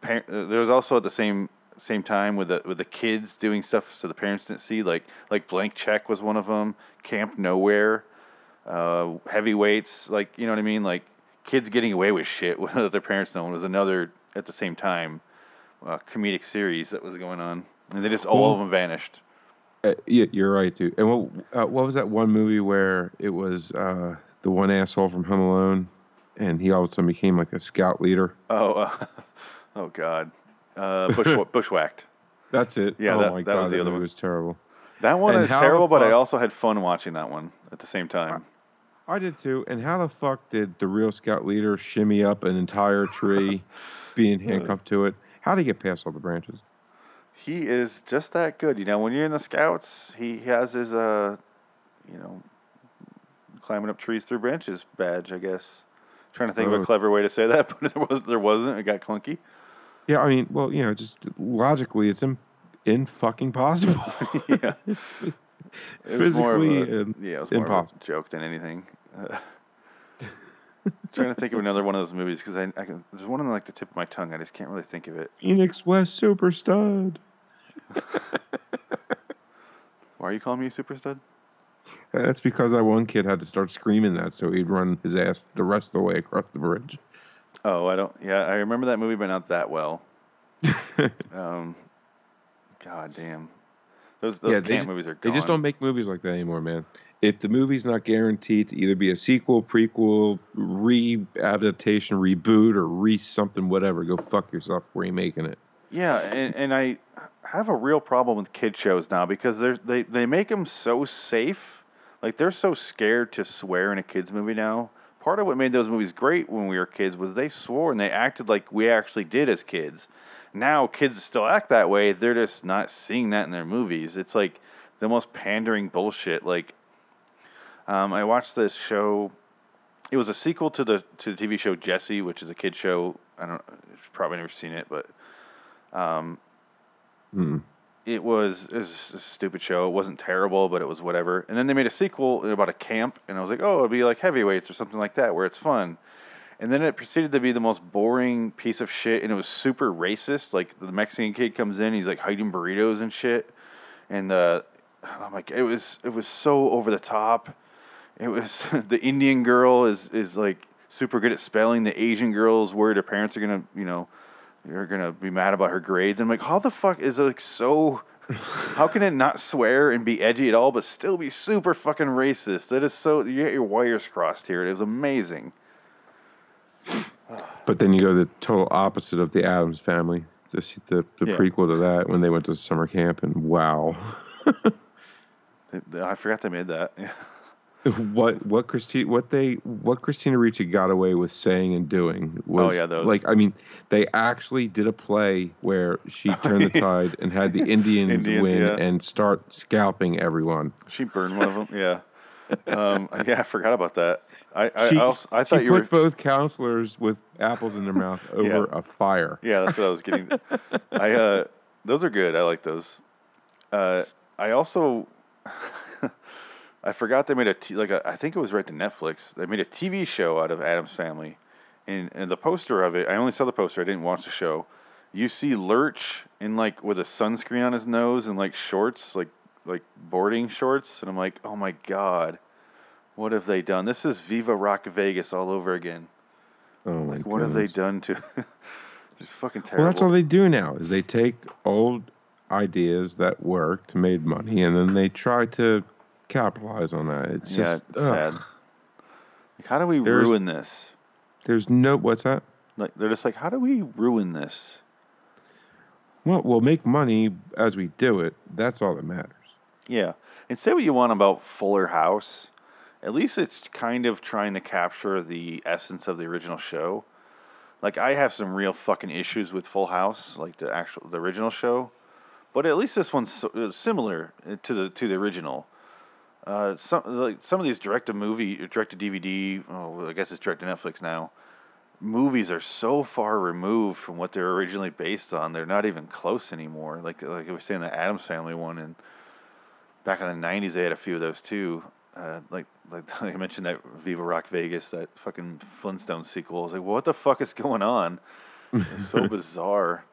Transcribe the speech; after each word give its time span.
Par- 0.00 0.24
uh, 0.28 0.44
there 0.46 0.58
was 0.58 0.70
also 0.70 0.96
at 0.96 1.04
the 1.04 1.10
same 1.10 1.48
same 1.78 2.02
time 2.02 2.34
with 2.34 2.48
the 2.48 2.62
with 2.64 2.78
the 2.78 2.84
kids 2.84 3.36
doing 3.36 3.62
stuff 3.62 3.94
so 3.94 4.08
the 4.08 4.14
parents 4.14 4.46
didn't 4.46 4.60
see. 4.60 4.82
Like 4.82 5.04
like 5.30 5.46
Blank 5.46 5.74
Check 5.74 6.08
was 6.08 6.20
one 6.20 6.36
of 6.36 6.46
them. 6.48 6.74
Camp 7.04 7.38
Nowhere, 7.38 8.02
uh, 8.66 9.14
Heavyweights. 9.30 10.10
Like 10.10 10.32
you 10.36 10.46
know 10.46 10.52
what 10.52 10.58
I 10.58 10.62
mean. 10.62 10.82
Like 10.82 11.04
kids 11.44 11.68
getting 11.68 11.92
away 11.92 12.12
with 12.12 12.26
shit 12.26 12.58
without 12.60 12.92
their 12.92 13.00
parents 13.00 13.34
knowing 13.34 13.52
was 13.52 13.64
another 13.64 14.12
at 14.34 14.46
the 14.46 14.52
same 14.52 14.74
time 14.76 15.20
uh, 15.84 15.98
comedic 16.12 16.44
series 16.44 16.90
that 16.90 17.02
was 17.02 17.16
going 17.16 17.40
on, 17.40 17.64
and 17.92 18.04
they 18.04 18.08
just 18.08 18.26
all 18.26 18.52
of 18.52 18.58
them 18.58 18.70
vanished. 18.70 19.20
Uh, 19.84 19.94
yeah, 20.06 20.24
you're 20.32 20.52
right, 20.52 20.74
dude. 20.74 20.94
And 20.98 21.08
what 21.08 21.30
uh, 21.52 21.66
what 21.66 21.84
was 21.86 21.94
that 21.94 22.08
one 22.08 22.30
movie 22.30 22.60
where 22.60 23.12
it 23.18 23.30
was 23.30 23.70
uh, 23.72 24.16
the 24.42 24.50
one 24.50 24.70
asshole 24.70 25.08
from 25.08 25.24
Home 25.24 25.40
Alone, 25.40 25.88
and 26.36 26.60
he 26.60 26.70
all 26.72 26.82
of 26.84 26.90
a 26.90 26.92
sudden 26.92 27.06
became 27.06 27.36
like 27.38 27.52
a 27.52 27.60
scout 27.60 28.00
leader? 28.00 28.34
Oh, 28.50 28.72
uh, 28.72 29.06
oh 29.76 29.88
God, 29.88 30.30
uh, 30.76 31.12
bush, 31.12 31.36
bushwhacked. 31.52 32.04
That's 32.50 32.76
it. 32.78 32.96
Yeah, 32.98 33.16
oh 33.16 33.20
that- 33.20 33.32
my 33.32 33.38
that 33.42 33.44
god, 33.44 33.60
was 33.60 33.70
the 33.70 33.80
other 33.80 33.92
one. 33.92 34.00
was 34.00 34.14
terrible. 34.14 34.56
That 35.02 35.18
one 35.18 35.34
And 35.34 35.44
is 35.44 35.50
terrible, 35.50 35.88
but 35.88 36.02
I 36.02 36.12
also 36.12 36.38
had 36.38 36.54
fun 36.54 36.80
watching 36.80 37.12
that 37.12 37.28
one 37.30 37.52
at 37.70 37.80
the 37.80 37.86
same 37.86 38.08
time. 38.08 38.46
I 39.08 39.18
did 39.18 39.38
too. 39.38 39.64
And 39.68 39.82
how 39.82 39.98
the 39.98 40.08
fuck 40.08 40.48
did 40.50 40.78
the 40.78 40.88
real 40.88 41.12
scout 41.12 41.46
leader 41.46 41.76
shimmy 41.76 42.24
up 42.24 42.44
an 42.44 42.56
entire 42.56 43.06
tree, 43.06 43.62
being 44.14 44.40
handcuffed 44.40 44.86
to 44.88 45.04
it? 45.06 45.14
How 45.40 45.54
did 45.54 45.60
he 45.62 45.64
get 45.66 45.78
past 45.78 46.06
all 46.06 46.12
the 46.12 46.18
branches? 46.20 46.60
He 47.32 47.66
is 47.68 48.02
just 48.06 48.32
that 48.32 48.58
good. 48.58 48.78
You 48.78 48.84
know, 48.84 48.98
when 48.98 49.12
you're 49.12 49.24
in 49.24 49.30
the 49.30 49.38
scouts, 49.38 50.12
he 50.18 50.38
has 50.38 50.72
his 50.72 50.92
uh, 50.92 51.36
you 52.10 52.18
know, 52.18 52.42
climbing 53.62 53.88
up 53.90 53.98
trees 53.98 54.24
through 54.24 54.40
branches 54.40 54.84
badge. 54.96 55.30
I 55.32 55.38
guess. 55.38 55.82
Trying 56.32 56.48
to 56.50 56.54
think 56.54 56.66
of 56.66 56.72
a 56.74 56.76
Oh. 56.78 56.84
clever 56.84 57.10
way 57.10 57.22
to 57.22 57.30
say 57.30 57.46
that, 57.46 57.68
but 57.80 57.94
there 57.94 58.04
was 58.10 58.22
there 58.24 58.38
wasn't. 58.40 58.78
It 58.78 58.82
got 58.82 59.00
clunky. 59.00 59.38
Yeah, 60.08 60.20
I 60.20 60.28
mean, 60.28 60.46
well, 60.50 60.72
you 60.72 60.82
know, 60.84 60.94
just 60.94 61.16
logically, 61.38 62.08
it's 62.08 62.22
in, 62.22 62.38
in 62.84 63.06
fucking 63.06 63.50
possible. 63.52 64.00
yeah, 64.48 64.74
it 66.08 66.18
was 66.18 66.36
more 66.36 66.54
of 66.54 66.62
Physically 66.62 66.92
a, 66.92 67.00
im- 67.00 67.14
yeah, 67.20 67.36
it 67.36 67.40
was 67.40 67.50
more 67.52 67.66
impossible. 67.66 67.98
of 68.00 68.02
a 68.02 68.06
joke 68.06 68.30
than 68.30 68.42
anything. 68.42 68.86
Uh, 69.16 69.38
trying 71.12 71.28
to 71.28 71.34
think 71.34 71.52
of 71.52 71.58
another 71.58 71.82
one 71.82 71.94
of 71.94 72.00
those 72.00 72.12
movies 72.12 72.38
because 72.38 72.56
I, 72.56 72.64
I 72.76 72.84
can, 72.84 73.04
there's 73.12 73.26
one 73.26 73.40
on 73.40 73.48
like 73.50 73.66
the 73.66 73.72
tip 73.72 73.90
of 73.90 73.96
my 73.96 74.04
tongue. 74.04 74.32
I 74.32 74.38
just 74.38 74.52
can't 74.52 74.70
really 74.70 74.82
think 74.82 75.06
of 75.08 75.16
it. 75.18 75.30
Phoenix 75.38 75.84
West 75.86 76.14
Super 76.14 76.50
Stud. 76.50 77.18
Why 80.18 80.28
are 80.30 80.32
you 80.32 80.40
calling 80.40 80.60
me 80.60 80.66
a 80.66 80.70
super 80.70 80.96
stud? 80.96 81.20
That's 82.12 82.40
because 82.40 82.72
that 82.72 82.82
one 82.82 83.06
kid 83.06 83.24
had 83.26 83.40
to 83.40 83.46
start 83.46 83.70
screaming 83.70 84.14
that, 84.14 84.34
so 84.34 84.50
he'd 84.50 84.68
run 84.68 84.98
his 85.02 85.14
ass 85.14 85.46
the 85.54 85.62
rest 85.62 85.88
of 85.90 85.92
the 85.92 86.00
way 86.00 86.14
across 86.14 86.44
the 86.52 86.58
bridge. 86.58 86.98
Oh, 87.64 87.86
I 87.86 87.96
don't. 87.96 88.14
Yeah, 88.22 88.44
I 88.44 88.54
remember 88.54 88.86
that 88.86 88.98
movie, 88.98 89.16
but 89.16 89.26
not 89.26 89.48
that 89.48 89.70
well. 89.70 90.02
um, 91.34 91.74
God 92.84 93.14
damn, 93.14 93.48
those 94.20 94.38
those 94.40 94.52
Yeah, 94.52 94.60
camp 94.60 94.68
just- 94.68 94.88
movies 94.88 95.06
are 95.06 95.14
gone. 95.14 95.32
They 95.32 95.36
just 95.36 95.46
don't 95.46 95.62
make 95.62 95.80
movies 95.80 96.08
like 96.08 96.22
that 96.22 96.30
anymore, 96.30 96.60
man. 96.60 96.84
If 97.22 97.40
the 97.40 97.48
movie's 97.48 97.86
not 97.86 98.04
guaranteed 98.04 98.68
to 98.68 98.76
either 98.76 98.94
be 98.94 99.10
a 99.10 99.16
sequel, 99.16 99.62
prequel, 99.62 100.38
re-adaptation, 100.54 102.18
reboot, 102.18 102.74
or 102.74 102.86
re 102.86 103.18
something, 103.18 103.68
whatever, 103.68 104.04
go 104.04 104.16
fuck 104.16 104.52
yourself 104.52 104.84
you're 104.94 105.12
making 105.12 105.46
it. 105.46 105.58
Yeah, 105.90 106.18
and, 106.18 106.54
and 106.54 106.74
I 106.74 106.98
have 107.42 107.68
a 107.68 107.74
real 107.74 108.00
problem 108.00 108.36
with 108.36 108.52
kid 108.52 108.76
shows 108.76 109.10
now 109.10 109.24
because 109.24 109.58
they're, 109.58 109.76
they 109.78 110.02
they 110.02 110.26
make 110.26 110.48
them 110.48 110.66
so 110.66 111.04
safe. 111.04 111.84
Like 112.22 112.36
they're 112.36 112.50
so 112.50 112.74
scared 112.74 113.32
to 113.32 113.44
swear 113.44 113.92
in 113.92 113.98
a 113.98 114.02
kids 114.02 114.32
movie 114.32 114.54
now. 114.54 114.90
Part 115.20 115.38
of 115.40 115.46
what 115.46 115.56
made 115.56 115.72
those 115.72 115.88
movies 115.88 116.12
great 116.12 116.48
when 116.48 116.66
we 116.68 116.78
were 116.78 116.86
kids 116.86 117.16
was 117.16 117.34
they 117.34 117.48
swore 117.48 117.90
and 117.90 118.00
they 118.00 118.10
acted 118.10 118.48
like 118.48 118.70
we 118.70 118.88
actually 118.88 119.24
did 119.24 119.48
as 119.48 119.62
kids. 119.62 120.06
Now 120.56 120.86
kids 120.86 121.22
still 121.22 121.46
act 121.46 121.68
that 121.68 121.88
way. 121.90 122.12
They're 122.12 122.34
just 122.34 122.64
not 122.64 122.90
seeing 122.90 123.30
that 123.30 123.44
in 123.44 123.50
their 123.50 123.64
movies. 123.64 124.16
It's 124.16 124.34
like 124.34 124.60
the 125.00 125.08
most 125.08 125.32
pandering 125.32 125.88
bullshit. 125.88 126.44
Like 126.44 126.74
um, 127.86 128.12
I 128.12 128.24
watched 128.24 128.54
this 128.54 128.74
show. 128.74 129.30
It 130.10 130.16
was 130.16 130.28
a 130.28 130.34
sequel 130.34 130.70
to 130.70 130.84
the 130.84 131.04
to 131.18 131.34
the 131.34 131.46
TV 131.46 131.58
show 131.58 131.76
Jessie, 131.76 132.22
which 132.22 132.42
is 132.42 132.50
a 132.50 132.54
kid 132.54 132.74
show. 132.74 133.18
I 133.38 133.46
don't. 133.46 133.62
You've 133.90 134.12
probably 134.12 134.38
never 134.38 134.48
seen 134.48 134.72
it, 134.72 134.86
but 134.88 135.06
Hmm. 137.32 137.58
it 138.04 138.22
was, 138.22 138.68
it 138.68 138.76
was 138.78 139.12
a 139.14 139.18
stupid 139.18 139.60
show. 139.60 139.88
It 139.88 139.90
wasn't 139.90 140.18
terrible, 140.18 140.68
but 140.68 140.80
it 140.82 140.86
was 140.88 141.02
whatever. 141.02 141.44
And 141.48 141.58
then 141.58 141.66
they 141.66 141.74
made 141.74 141.86
a 141.86 141.90
sequel 141.90 142.50
about 142.50 142.68
a 142.68 142.72
camp, 142.74 143.18
and 143.28 143.36
I 143.36 143.40
was 143.40 143.50
like, 143.50 143.60
oh, 143.62 143.76
it'll 143.76 143.88
be 143.88 144.04
like 144.04 144.20
heavyweights 144.20 144.70
or 144.70 144.74
something 144.74 144.98
like 144.98 145.14
that, 145.14 145.34
where 145.34 145.46
it's 145.46 145.58
fun. 145.58 145.98
And 146.58 146.72
then 146.72 146.82
it 146.82 146.96
proceeded 146.96 147.32
to 147.32 147.40
be 147.40 147.52
the 147.52 147.60
most 147.60 147.82
boring 147.92 148.50
piece 148.50 148.80
of 148.80 148.90
shit, 148.90 149.22
and 149.22 149.30
it 149.30 149.34
was 149.34 149.46
super 149.46 149.92
racist. 149.92 150.54
Like 150.54 150.78
the 150.80 150.90
Mexican 150.90 151.34
kid 151.34 151.54
comes 151.54 151.80
in, 151.80 151.92
he's 151.92 152.06
like 152.06 152.18
hiding 152.18 152.50
burritos 152.50 153.02
and 153.02 153.12
shit, 153.12 153.50
and 154.08 154.32
uh, 154.32 154.62
I'm 155.02 155.32
like, 155.32 155.50
it 155.50 155.62
was 155.62 155.98
it 156.02 156.10
was 156.10 156.26
so 156.26 156.70
over 156.70 156.90
the 156.90 156.98
top. 156.98 157.54
It 158.18 158.28
was 158.28 158.64
the 158.88 159.00
Indian 159.00 159.42
girl 159.42 159.84
is 159.84 160.08
is 160.08 160.36
like 160.36 160.66
super 160.88 161.20
good 161.20 161.32
at 161.32 161.40
spelling. 161.40 161.84
The 161.84 162.00
Asian 162.00 162.32
girl 162.32 162.62
is 162.62 162.72
worried 162.72 162.96
her 162.96 163.02
parents 163.02 163.36
are 163.36 163.40
gonna, 163.40 163.62
you 163.74 163.84
know, 163.84 164.08
you're 164.66 164.86
gonna 164.86 165.12
be 165.12 165.30
mad 165.30 165.54
about 165.54 165.70
her 165.70 165.80
grades. 165.80 166.20
And 166.20 166.26
I'm 166.26 166.30
like, 166.30 166.46
how 166.46 166.58
the 166.58 166.70
fuck 166.70 167.00
is 167.00 167.18
it 167.18 167.22
like 167.22 167.40
so? 167.40 168.02
How 168.74 168.88
can 168.88 169.04
it 169.04 169.12
not 169.12 169.38
swear 169.38 169.92
and 169.92 170.04
be 170.04 170.20
edgy 170.20 170.48
at 170.48 170.54
all, 170.56 170.72
but 170.72 170.82
still 170.82 171.16
be 171.16 171.30
super 171.30 171.74
fucking 171.74 172.08
racist? 172.08 172.66
That 172.70 172.82
is 172.82 172.92
so. 172.92 173.20
You 173.22 173.44
get 173.44 173.52
your 173.52 173.62
wires 173.62 174.08
crossed 174.08 174.48
here. 174.48 174.66
It 174.66 174.72
was 174.72 174.80
amazing. 174.80 175.52
But 177.66 177.78
then 177.80 177.92
you 177.92 178.00
go 178.00 178.14
the 178.14 178.28
total 178.40 178.68
opposite 178.70 179.18
of 179.18 179.32
the 179.32 179.44
Addams 179.44 179.80
Family. 179.80 180.24
This 180.52 180.74
the 180.86 181.04
the 181.18 181.26
Yeah. 181.26 181.36
prequel 181.36 181.68
to 181.68 181.76
that 181.78 182.08
when 182.08 182.20
they 182.20 182.30
went 182.30 182.44
to 182.46 182.54
summer 182.54 182.86
camp 182.86 183.22
and 183.22 183.34
wow, 183.36 183.96
I 185.94 186.14
forgot 186.14 186.40
they 186.42 186.48
made 186.48 186.68
that. 186.68 186.92
what 188.12 188.44
what 188.46 188.66
Christine 188.66 189.08
what 189.08 189.30
they 189.30 189.54
what 189.64 190.02
Christina 190.02 190.38
Ricci 190.38 190.64
got 190.64 190.90
away 190.90 191.14
with 191.14 191.32
saying 191.32 191.74
and 191.74 191.88
doing 191.88 192.42
was 192.46 192.72
Oh, 192.72 192.74
yeah, 192.76 192.86
those. 192.86 193.04
like 193.04 193.26
I 193.28 193.34
mean 193.34 193.52
they 193.90 194.06
actually 194.14 194.66
did 194.68 194.86
a 194.86 194.92
play 194.92 195.50
where 195.60 195.98
she 196.08 196.30
turned 196.42 196.70
the 196.70 196.80
tide 196.80 197.16
and 197.20 197.32
had 197.32 197.52
the 197.52 197.60
Indians, 197.60 198.10
Indians, 198.12 198.42
win 198.42 198.58
yeah. 198.62 198.76
and 198.76 199.02
start 199.02 199.52
scalping 199.52 200.18
everyone. 200.20 200.72
She 200.88 201.04
burned 201.04 201.36
one 201.38 201.48
of 201.48 201.54
them. 201.54 201.68
Yeah. 201.78 202.00
Um, 202.68 203.08
yeah, 203.26 203.40
I 203.40 203.42
forgot 203.42 203.72
about 203.72 203.94
that. 203.94 204.22
I 204.56 204.70
I, 204.74 204.88
She, 204.88 204.96
I, 204.98 205.00
also, 205.04 205.28
I 205.30 205.44
thought 205.44 205.62
you 205.64 205.70
put 205.70 205.82
were. 205.92 206.02
both 206.02 206.16
counselors 206.16 206.98
with 206.98 207.20
apples 207.38 207.76
in 207.76 207.84
their 207.84 207.92
mouth 207.92 208.20
over 208.32 208.64
a 208.66 208.82
fire. 208.82 209.38
Yeah, 209.42 209.60
that's 209.64 209.76
what 209.78 209.86
I 209.86 209.90
was 209.90 210.02
getting. 210.02 210.28
I 210.92 211.12
uh, 211.12 211.44
those 211.84 212.02
are 212.02 212.10
good. 212.10 212.34
I 212.34 212.42
like 212.42 212.62
those. 212.62 213.00
Uh, 213.70 214.04
I 214.38 214.50
also 214.50 215.06
I 216.84 216.92
forgot 216.92 217.26
they 217.26 217.34
made 217.34 217.48
a 217.48 217.54
t- 217.54 217.74
like 217.74 217.90
a, 217.90 218.00
I 218.06 218.16
think 218.16 218.36
it 218.36 218.40
was 218.40 218.52
right 218.52 218.66
to 218.66 218.72
Netflix. 218.72 219.34
They 219.34 219.46
made 219.46 219.60
a 219.60 219.64
TV 219.64 220.06
show 220.06 220.40
out 220.40 220.50
of 220.50 220.60
Addams 220.62 220.92
Family, 220.92 221.36
and 221.86 222.10
and 222.14 222.30
the 222.30 222.36
poster 222.36 222.82
of 222.84 222.94
it. 222.94 223.08
I 223.08 223.16
only 223.16 223.32
saw 223.32 223.44
the 223.44 223.52
poster. 223.52 223.80
I 223.80 223.84
didn't 223.84 224.02
watch 224.02 224.24
the 224.24 224.30
show. 224.30 224.66
You 225.12 225.28
see 225.28 225.56
Lurch 225.56 226.24
in 226.40 226.56
like 226.56 226.84
with 226.84 226.98
a 226.98 227.02
sunscreen 227.02 227.64
on 227.66 227.72
his 227.72 227.86
nose 227.86 228.26
and 228.26 228.38
like 228.38 228.54
shorts, 228.54 229.16
like 229.16 229.28
like 229.64 229.82
boarding 229.96 230.48
shorts, 230.48 231.00
and 231.00 231.08
I'm 231.10 231.16
like, 231.16 231.40
oh 231.44 231.56
my 231.56 231.72
god, 231.86 232.38
what 233.16 233.32
have 233.32 233.46
they 233.46 233.62
done? 233.62 233.84
This 233.84 234.04
is 234.04 234.20
Viva 234.20 234.54
Rock 234.54 234.86
Vegas 234.86 235.32
all 235.32 235.50
over 235.50 235.74
again. 235.74 236.08
Oh 236.84 236.92
my 237.04 237.16
Like, 237.16 237.26
what 237.26 237.40
have 237.42 237.52
they 237.52 237.66
done 237.66 238.00
to? 238.02 238.22
it's 239.20 239.32
fucking 239.32 239.62
terrible. 239.62 239.84
Well, 239.84 239.92
that's 239.92 240.02
all 240.02 240.10
they 240.10 240.22
do 240.22 240.48
now 240.48 240.76
is 240.76 240.88
they 240.88 241.02
take 241.02 241.34
old 241.64 242.04
ideas 242.50 243.14
that 243.14 243.42
worked, 243.42 243.94
made 243.94 244.24
money, 244.24 244.62
and 244.62 244.76
then 244.76 244.94
they 244.94 245.08
try 245.08 245.46
to 245.46 245.82
capitalize 246.28 246.92
on 246.92 247.08
that. 247.08 247.30
It's 247.30 247.56
yeah, 247.56 247.64
just 247.64 247.84
it's 247.90 248.00
sad. 248.00 248.34
Like, 248.34 249.66
how 249.66 249.78
do 249.78 249.86
we 249.86 249.98
There's- 249.98 250.26
ruin 250.28 250.44
this? 250.44 250.86
There's 251.44 251.68
no 251.70 251.96
what's 251.96 252.24
that? 252.24 252.42
Like, 252.76 252.92
they're 252.96 253.08
just 253.08 253.24
like, 253.24 253.36
how 253.36 253.48
do 253.48 253.58
we 253.58 253.80
ruin 253.82 254.32
this? 254.32 254.78
Well, 256.24 256.42
we'll 256.44 256.60
make 256.60 256.84
money 256.84 257.30
as 257.56 257.76
we 257.76 257.86
do 257.98 258.20
it. 258.20 258.34
That's 258.54 258.82
all 258.82 258.94
that 258.96 259.04
matters. 259.04 259.32
Yeah, 259.88 260.12
and 260.50 260.58
say 260.58 260.72
what 260.72 260.82
you 260.82 260.92
want 260.92 261.12
about 261.12 261.42
Fuller 261.42 261.86
House. 261.86 262.48
At 263.06 263.14
least 263.14 263.38
it's 263.38 263.62
kind 263.72 264.04
of 264.04 264.20
trying 264.20 264.52
to 264.54 264.60
capture 264.60 265.22
the 265.22 265.62
essence 265.64 266.08
of 266.08 266.18
the 266.18 266.24
original 266.24 266.58
show. 266.58 267.04
Like 267.80 267.98
I 267.98 268.14
have 268.14 268.32
some 268.32 268.52
real 268.52 268.72
fucking 268.72 269.10
issues 269.10 269.52
with 269.52 269.64
Full 269.64 269.86
House, 269.86 270.36
like 270.36 270.56
the 270.56 270.74
actual 270.74 271.08
the 271.08 271.20
original 271.20 271.50
show, 271.50 271.92
but 272.52 272.66
at 272.66 272.76
least 272.76 272.96
this 272.96 273.12
one's 273.12 273.44
uh, 273.44 273.70
similar 273.70 274.34
uh, 274.44 274.56
to 274.64 274.74
the 274.74 274.90
to 274.90 275.06
the 275.06 275.14
original. 275.14 275.68
Uh, 276.44 276.76
some 276.76 277.02
like 277.06 277.36
some 277.42 277.60
of 277.60 277.64
these 277.64 277.78
direct 277.78 278.06
to 278.06 278.12
movie, 278.12 278.56
direct 278.66 278.90
to 278.90 278.96
DVD. 278.96 279.62
Oh, 279.70 280.08
I 280.08 280.12
guess 280.12 280.32
it's 280.32 280.40
direct 280.40 280.60
to 280.62 280.66
Netflix 280.66 281.00
now. 281.00 281.30
Movies 282.00 282.50
are 282.50 282.60
so 282.60 283.04
far 283.04 283.38
removed 283.38 284.00
from 284.00 284.16
what 284.16 284.32
they're 284.32 284.50
originally 284.52 284.90
based 284.90 285.32
on. 285.32 285.52
They're 285.52 285.64
not 285.64 285.86
even 285.86 286.08
close 286.08 286.52
anymore. 286.52 287.00
Like 287.04 287.22
like 287.22 287.48
I 287.48 287.52
was 287.52 287.62
saying, 287.62 287.82
the 287.82 287.94
Addams 287.94 288.22
Family 288.22 288.54
one, 288.54 288.78
and 288.78 288.96
back 290.02 290.20
in 290.20 290.26
the 290.26 290.46
'90s, 290.46 290.72
they 290.72 290.82
had 290.82 290.90
a 290.90 290.96
few 290.96 291.14
of 291.14 291.20
those 291.20 291.40
too. 291.40 291.84
Uh, 292.16 292.40
like 292.50 292.66
like 292.90 293.04
I 293.22 293.32
mentioned 293.36 293.66
that 293.66 293.80
Viva 294.04 294.22
Rock 294.22 294.48
Vegas, 294.48 294.90
that 294.90 295.08
fucking 295.18 295.60
Flintstone 295.80 296.24
sequel. 296.24 296.60
I 296.60 296.62
was 296.62 296.72
like, 296.72 296.82
what 296.82 297.04
the 297.04 297.14
fuck 297.14 297.40
is 297.40 297.52
going 297.52 297.82
on? 297.82 298.20
It's 298.72 299.08
so 299.08 299.28
bizarre. 299.28 300.04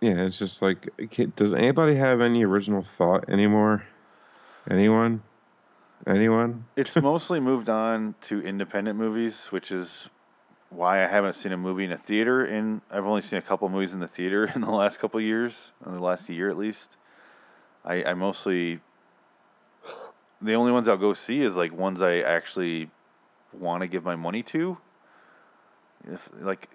Yeah, 0.00 0.24
it's 0.24 0.38
just 0.38 0.60
like, 0.60 0.88
does 1.36 1.52
anybody 1.54 1.94
have 1.94 2.20
any 2.20 2.44
original 2.44 2.82
thought 2.82 3.28
anymore? 3.28 3.84
Anyone? 4.70 5.22
Anyone? 6.06 6.66
It's 6.76 6.94
mostly 7.02 7.40
moved 7.40 7.68
on 7.68 8.14
to 8.22 8.40
independent 8.40 8.98
movies, 8.98 9.46
which 9.46 9.72
is 9.72 10.08
why 10.68 11.02
I 11.04 11.08
haven't 11.08 11.34
seen 11.34 11.52
a 11.52 11.56
movie 11.56 11.84
in 11.84 11.92
a 11.92 11.98
theater. 11.98 12.44
In 12.44 12.82
I've 12.90 13.06
only 13.06 13.22
seen 13.22 13.38
a 13.38 13.42
couple 13.42 13.68
movies 13.68 13.94
in 13.94 14.00
the 14.00 14.08
theater 14.08 14.50
in 14.54 14.60
the 14.60 14.70
last 14.70 14.98
couple 14.98 15.18
of 15.18 15.24
years, 15.24 15.72
in 15.84 15.94
the 15.94 16.02
last 16.02 16.28
year 16.28 16.50
at 16.50 16.58
least. 16.58 16.96
I, 17.84 18.02
I 18.02 18.14
mostly 18.14 18.80
the 20.40 20.54
only 20.54 20.72
ones 20.72 20.88
I'll 20.88 20.96
go 20.96 21.14
see 21.14 21.42
is 21.42 21.56
like 21.56 21.72
ones 21.72 22.02
I 22.02 22.18
actually 22.18 22.90
want 23.52 23.82
to 23.82 23.86
give 23.86 24.04
my 24.04 24.16
money 24.16 24.42
to. 24.44 24.78
If 26.10 26.28
like 26.40 26.68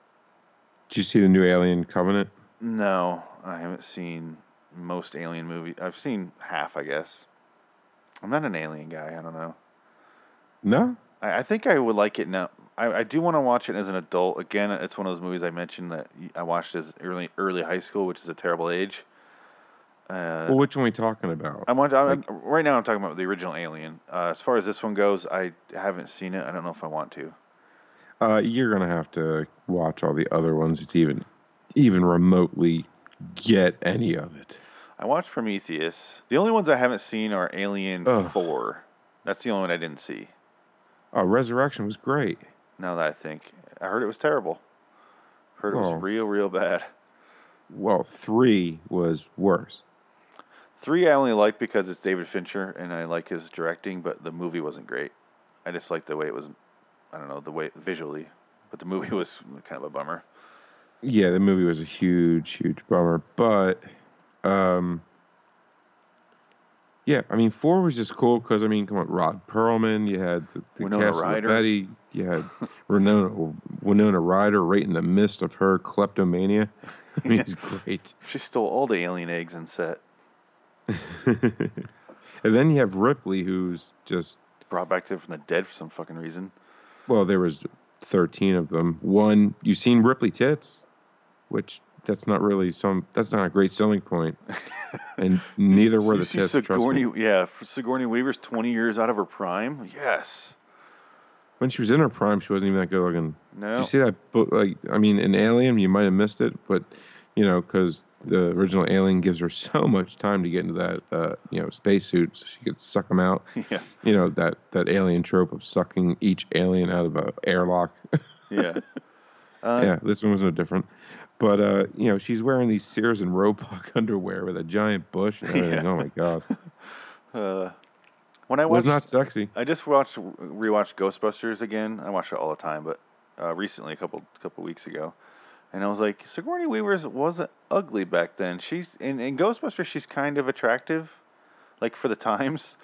Did 0.89 0.97
you 0.97 1.03
see 1.03 1.19
the 1.19 1.29
new 1.29 1.43
Alien 1.43 1.85
Covenant? 1.85 2.29
no, 2.59 3.23
I 3.43 3.57
haven't 3.59 3.83
seen 3.83 4.37
most 4.75 5.15
alien 5.15 5.47
movie. 5.47 5.75
I've 5.81 5.97
seen 5.97 6.31
half, 6.39 6.77
I 6.77 6.83
guess. 6.83 7.25
I'm 8.21 8.29
not 8.29 8.45
an 8.45 8.55
alien 8.55 8.89
guy. 8.89 9.15
I 9.17 9.21
don't 9.21 9.33
know. 9.33 9.55
No? 10.63 10.95
I, 11.21 11.39
I 11.39 11.43
think 11.43 11.67
I 11.67 11.77
would 11.79 11.95
like 11.95 12.19
it 12.19 12.27
now. 12.27 12.49
I, 12.77 12.99
I 12.99 13.03
do 13.03 13.19
want 13.19 13.35
to 13.35 13.41
watch 13.41 13.69
it 13.69 13.75
as 13.75 13.89
an 13.89 13.95
adult. 13.95 14.39
Again, 14.39 14.71
it's 14.71 14.97
one 14.97 15.07
of 15.07 15.15
those 15.15 15.21
movies 15.21 15.43
I 15.43 15.49
mentioned 15.49 15.91
that 15.91 16.07
I 16.35 16.43
watched 16.43 16.75
as 16.75 16.93
early 17.01 17.29
early 17.37 17.63
high 17.63 17.79
school, 17.79 18.05
which 18.05 18.19
is 18.19 18.29
a 18.29 18.33
terrible 18.33 18.69
age. 18.69 19.03
Uh, 20.11 20.47
Well, 20.49 20.57
which 20.57 20.75
one 20.75 20.83
are 20.83 20.85
we 20.85 20.91
talking 20.91 21.31
about? 21.31 21.63
I'm, 21.67 21.79
on, 21.79 21.93
I'm 21.93 22.23
right 22.43 22.63
now. 22.65 22.77
I'm 22.77 22.83
talking 22.83 23.01
about 23.03 23.15
the 23.17 23.23
original 23.23 23.55
Alien. 23.55 23.99
Uh, 24.11 24.27
as 24.31 24.41
far 24.41 24.57
as 24.57 24.65
this 24.65 24.83
one 24.83 24.93
goes, 24.93 25.25
I 25.25 25.53
haven't 25.73 26.09
seen 26.09 26.33
it. 26.33 26.43
I 26.45 26.51
don't 26.51 26.63
know 26.63 26.71
if 26.71 26.83
I 26.83 26.87
want 26.87 27.11
to. 27.13 27.33
Uh, 28.19 28.37
you're 28.43 28.71
gonna 28.71 28.87
have 28.87 29.09
to 29.11 29.47
watch 29.67 30.03
all 30.03 30.13
the 30.13 30.27
other 30.33 30.55
ones 30.55 30.85
to 30.85 30.97
even, 30.99 31.25
even 31.75 32.03
remotely 32.05 32.85
get 33.35 33.77
any 33.81 34.15
of 34.15 34.35
it. 34.35 34.57
I 34.99 35.05
watched 35.05 35.31
Prometheus. 35.31 36.21
The 36.29 36.37
only 36.37 36.51
ones 36.51 36.69
I 36.69 36.75
haven't 36.75 37.01
seen 37.01 37.31
are 37.33 37.49
Alien 37.53 38.07
Ugh. 38.07 38.29
Four. 38.31 38.83
That's 39.23 39.43
the 39.43 39.49
only 39.51 39.61
one 39.61 39.71
I 39.71 39.77
didn't 39.77 39.99
see. 39.99 40.27
Oh, 41.13 41.23
Resurrection 41.23 41.85
was 41.85 41.95
great. 41.95 42.37
Now 42.77 42.95
that 42.95 43.07
I 43.07 43.11
think, 43.13 43.53
I 43.79 43.87
heard 43.87 44.03
it 44.03 44.07
was 44.07 44.17
terrible. 44.17 44.59
Heard 45.55 45.73
it 45.73 45.77
was 45.77 45.89
Oh. 45.89 45.93
real, 45.93 46.25
real 46.25 46.49
bad. 46.49 46.83
Well, 47.73 48.03
three 48.03 48.79
was 48.89 49.25
worse. 49.37 49.81
Three 50.81 51.07
I 51.07 51.13
only 51.13 51.33
like 51.33 51.59
because 51.59 51.87
it's 51.89 52.01
David 52.01 52.27
Fincher 52.27 52.71
and 52.71 52.91
I 52.91 53.05
like 53.05 53.29
his 53.29 53.49
directing, 53.49 54.01
but 54.01 54.23
the 54.23 54.31
movie 54.31 54.61
wasn't 54.61 54.87
great. 54.87 55.11
I 55.63 55.71
just 55.71 55.91
liked 55.91 56.07
the 56.07 56.17
way 56.17 56.25
it 56.25 56.33
was. 56.33 56.47
I 57.13 57.19
don't 57.19 57.27
know 57.27 57.39
the 57.39 57.51
way 57.51 57.69
visually, 57.75 58.27
but 58.71 58.79
the 58.79 58.85
movie 58.93 59.15
was 59.15 59.39
kind 59.63 59.77
of 59.77 59.83
a 59.83 59.89
bummer. 59.89 60.23
Yeah, 61.03 61.29
the 61.29 61.39
movie 61.39 61.63
was 61.63 61.81
a 61.81 61.85
huge, 61.85 62.53
huge 62.53 62.79
bummer. 62.89 63.21
But, 63.35 63.81
um, 64.43 65.01
yeah, 67.05 67.21
I 67.29 67.35
mean, 67.35 67.51
four 67.51 67.81
was 67.81 67.95
just 67.95 68.15
cool 68.15 68.39
because 68.39 68.63
I 68.63 68.67
mean, 68.67 68.87
come 68.87 68.97
on, 68.97 69.07
Ron 69.07 69.41
Perlman, 69.47 70.07
you 70.07 70.19
had 70.19 70.47
the, 70.53 70.63
the 70.77 70.83
Winona 70.83 71.11
cast 71.11 71.23
of 71.23 71.43
Betty, 71.43 71.87
you 72.11 72.25
had 72.25 72.49
Winona 72.87 73.53
Winona 73.83 74.19
Ryder 74.19 74.63
right 74.63 74.83
in 74.83 74.93
the 74.93 75.01
midst 75.03 75.43
of 75.43 75.53
her 75.55 75.77
kleptomania. 75.77 76.69
I 77.23 77.27
mean, 77.27 77.39
it's 77.39 77.53
great. 77.53 78.13
She 78.27 78.39
stole 78.39 78.67
all 78.67 78.87
the 78.87 79.03
alien 79.03 79.29
eggs 79.29 79.53
in 79.53 79.67
set. 79.67 79.99
and 81.25 81.71
then 82.43 82.71
you 82.71 82.79
have 82.79 82.95
Ripley, 82.95 83.43
who's 83.43 83.91
just 84.05 84.37
Brought 84.69 84.87
back 84.87 85.05
to 85.07 85.19
from 85.19 85.31
the 85.31 85.37
dead 85.37 85.67
for 85.67 85.73
some 85.73 85.89
fucking 85.89 86.15
reason. 86.15 86.49
well, 87.09 87.25
there 87.25 87.41
was 87.41 87.61
thirteen 87.99 88.55
of 88.55 88.69
them. 88.69 88.99
One, 89.01 89.53
you've 89.61 89.77
seen 89.77 90.01
Ripley 90.01 90.31
tits, 90.31 90.77
which 91.49 91.81
that's 92.05 92.25
not 92.25 92.41
really 92.41 92.71
some. 92.71 93.05
That's 93.11 93.33
not 93.33 93.45
a 93.45 93.49
great 93.49 93.73
selling 93.73 94.01
point. 94.01 94.37
And 95.17 95.39
neither 95.55 96.01
were 96.01 96.17
the 96.17 96.25
See 96.25 96.39
tits. 96.39 96.51
Sigourney, 96.51 97.05
yeah, 97.15 97.45
Sigourney 97.63 98.05
Weaver's 98.05 98.37
twenty 98.37 98.71
years 98.71 98.97
out 98.99 99.09
of 99.09 99.15
her 99.15 99.23
prime. 99.23 99.89
Yes. 99.95 100.53
When 101.59 101.69
she 101.69 101.81
was 101.81 101.91
in 101.91 101.99
her 101.99 102.09
prime, 102.09 102.39
she 102.39 102.51
wasn't 102.51 102.69
even 102.69 102.79
that 102.81 102.87
good 102.87 103.01
looking. 103.01 103.35
No. 103.55 103.75
Did 103.75 103.79
you 103.79 103.85
see 103.85 103.97
that 103.99 104.31
book? 104.31 104.49
Like, 104.51 104.77
I 104.91 104.97
mean, 104.97 105.19
in 105.19 105.35
Alien, 105.35 105.77
you 105.79 105.87
might 105.87 106.03
have 106.03 106.13
missed 106.13 106.41
it, 106.41 106.53
but 106.67 106.83
you 107.35 107.45
know, 107.45 107.61
because 107.61 108.01
the 108.25 108.47
original 108.49 108.85
Alien 108.89 109.21
gives 109.21 109.39
her 109.39 109.49
so 109.49 109.83
much 109.83 110.17
time 110.17 110.43
to 110.43 110.49
get 110.49 110.61
into 110.61 110.73
that, 110.73 111.01
uh, 111.11 111.35
you 111.49 111.61
know, 111.61 111.69
spacesuit, 111.69 112.37
so 112.37 112.45
she 112.47 112.59
could 112.63 112.79
suck 112.79 113.07
them 113.07 113.19
out. 113.19 113.43
yeah. 113.69 113.79
You 114.03 114.13
know, 114.13 114.29
that 114.29 114.57
that 114.71 114.89
alien 114.89 115.23
trope 115.23 115.51
of 115.53 115.63
sucking 115.63 116.17
each 116.21 116.47
alien 116.55 116.89
out 116.89 117.05
of 117.05 117.15
a 117.15 117.33
airlock. 117.45 117.91
Yeah. 118.49 118.81
Uh, 119.63 119.79
yeah, 119.81 119.99
this 120.03 120.21
one 120.21 120.33
was 120.33 120.41
no 120.41 120.51
different. 120.51 120.85
But 121.39 121.61
uh, 121.61 121.85
you 121.95 122.09
know, 122.09 122.17
she's 122.17 122.43
wearing 122.43 122.67
these 122.67 122.83
Sears 122.83 123.21
and 123.21 123.33
Roebuck 123.35 123.91
underwear 123.95 124.43
with 124.43 124.57
a 124.57 124.63
giant 124.63 125.09
bush 125.13 125.41
and 125.41 125.49
everything. 125.51 125.71
Yeah. 125.85 125.89
Oh 125.89 125.95
my 125.95 126.11
god, 126.13 126.43
Uh, 127.33 127.71
when 128.47 128.59
I 128.59 128.63
it 128.63 128.69
was 128.69 128.83
not 128.83 129.05
sexy. 129.07 129.47
I 129.55 129.63
just 129.63 129.87
watched 129.87 130.17
rewatched 130.17 130.95
Ghostbusters 130.95 131.61
again. 131.61 132.01
I 132.03 132.09
watch 132.09 132.33
it 132.33 132.37
all 132.39 132.49
the 132.49 132.61
time, 132.61 132.83
but 132.83 132.99
uh, 133.41 133.55
recently, 133.55 133.93
a 133.93 133.95
couple 133.95 134.21
couple 134.43 134.65
weeks 134.65 134.85
ago, 134.85 135.13
and 135.73 135.83
I 135.83 135.87
was 135.87 135.99
like, 135.99 136.27
Sigourney 136.27 136.65
Weaver's 136.65 137.07
wasn't 137.07 137.49
ugly 137.69 138.03
back 138.03 138.37
then. 138.37 138.59
She's 138.59 138.95
in, 138.99 139.19
in 139.19 139.37
Ghostbusters. 139.37 139.85
She's 139.85 140.05
kind 140.05 140.37
of 140.37 140.47
attractive, 140.47 141.11
like 141.79 141.95
for 141.95 142.07
the 142.07 142.15
times. 142.15 142.77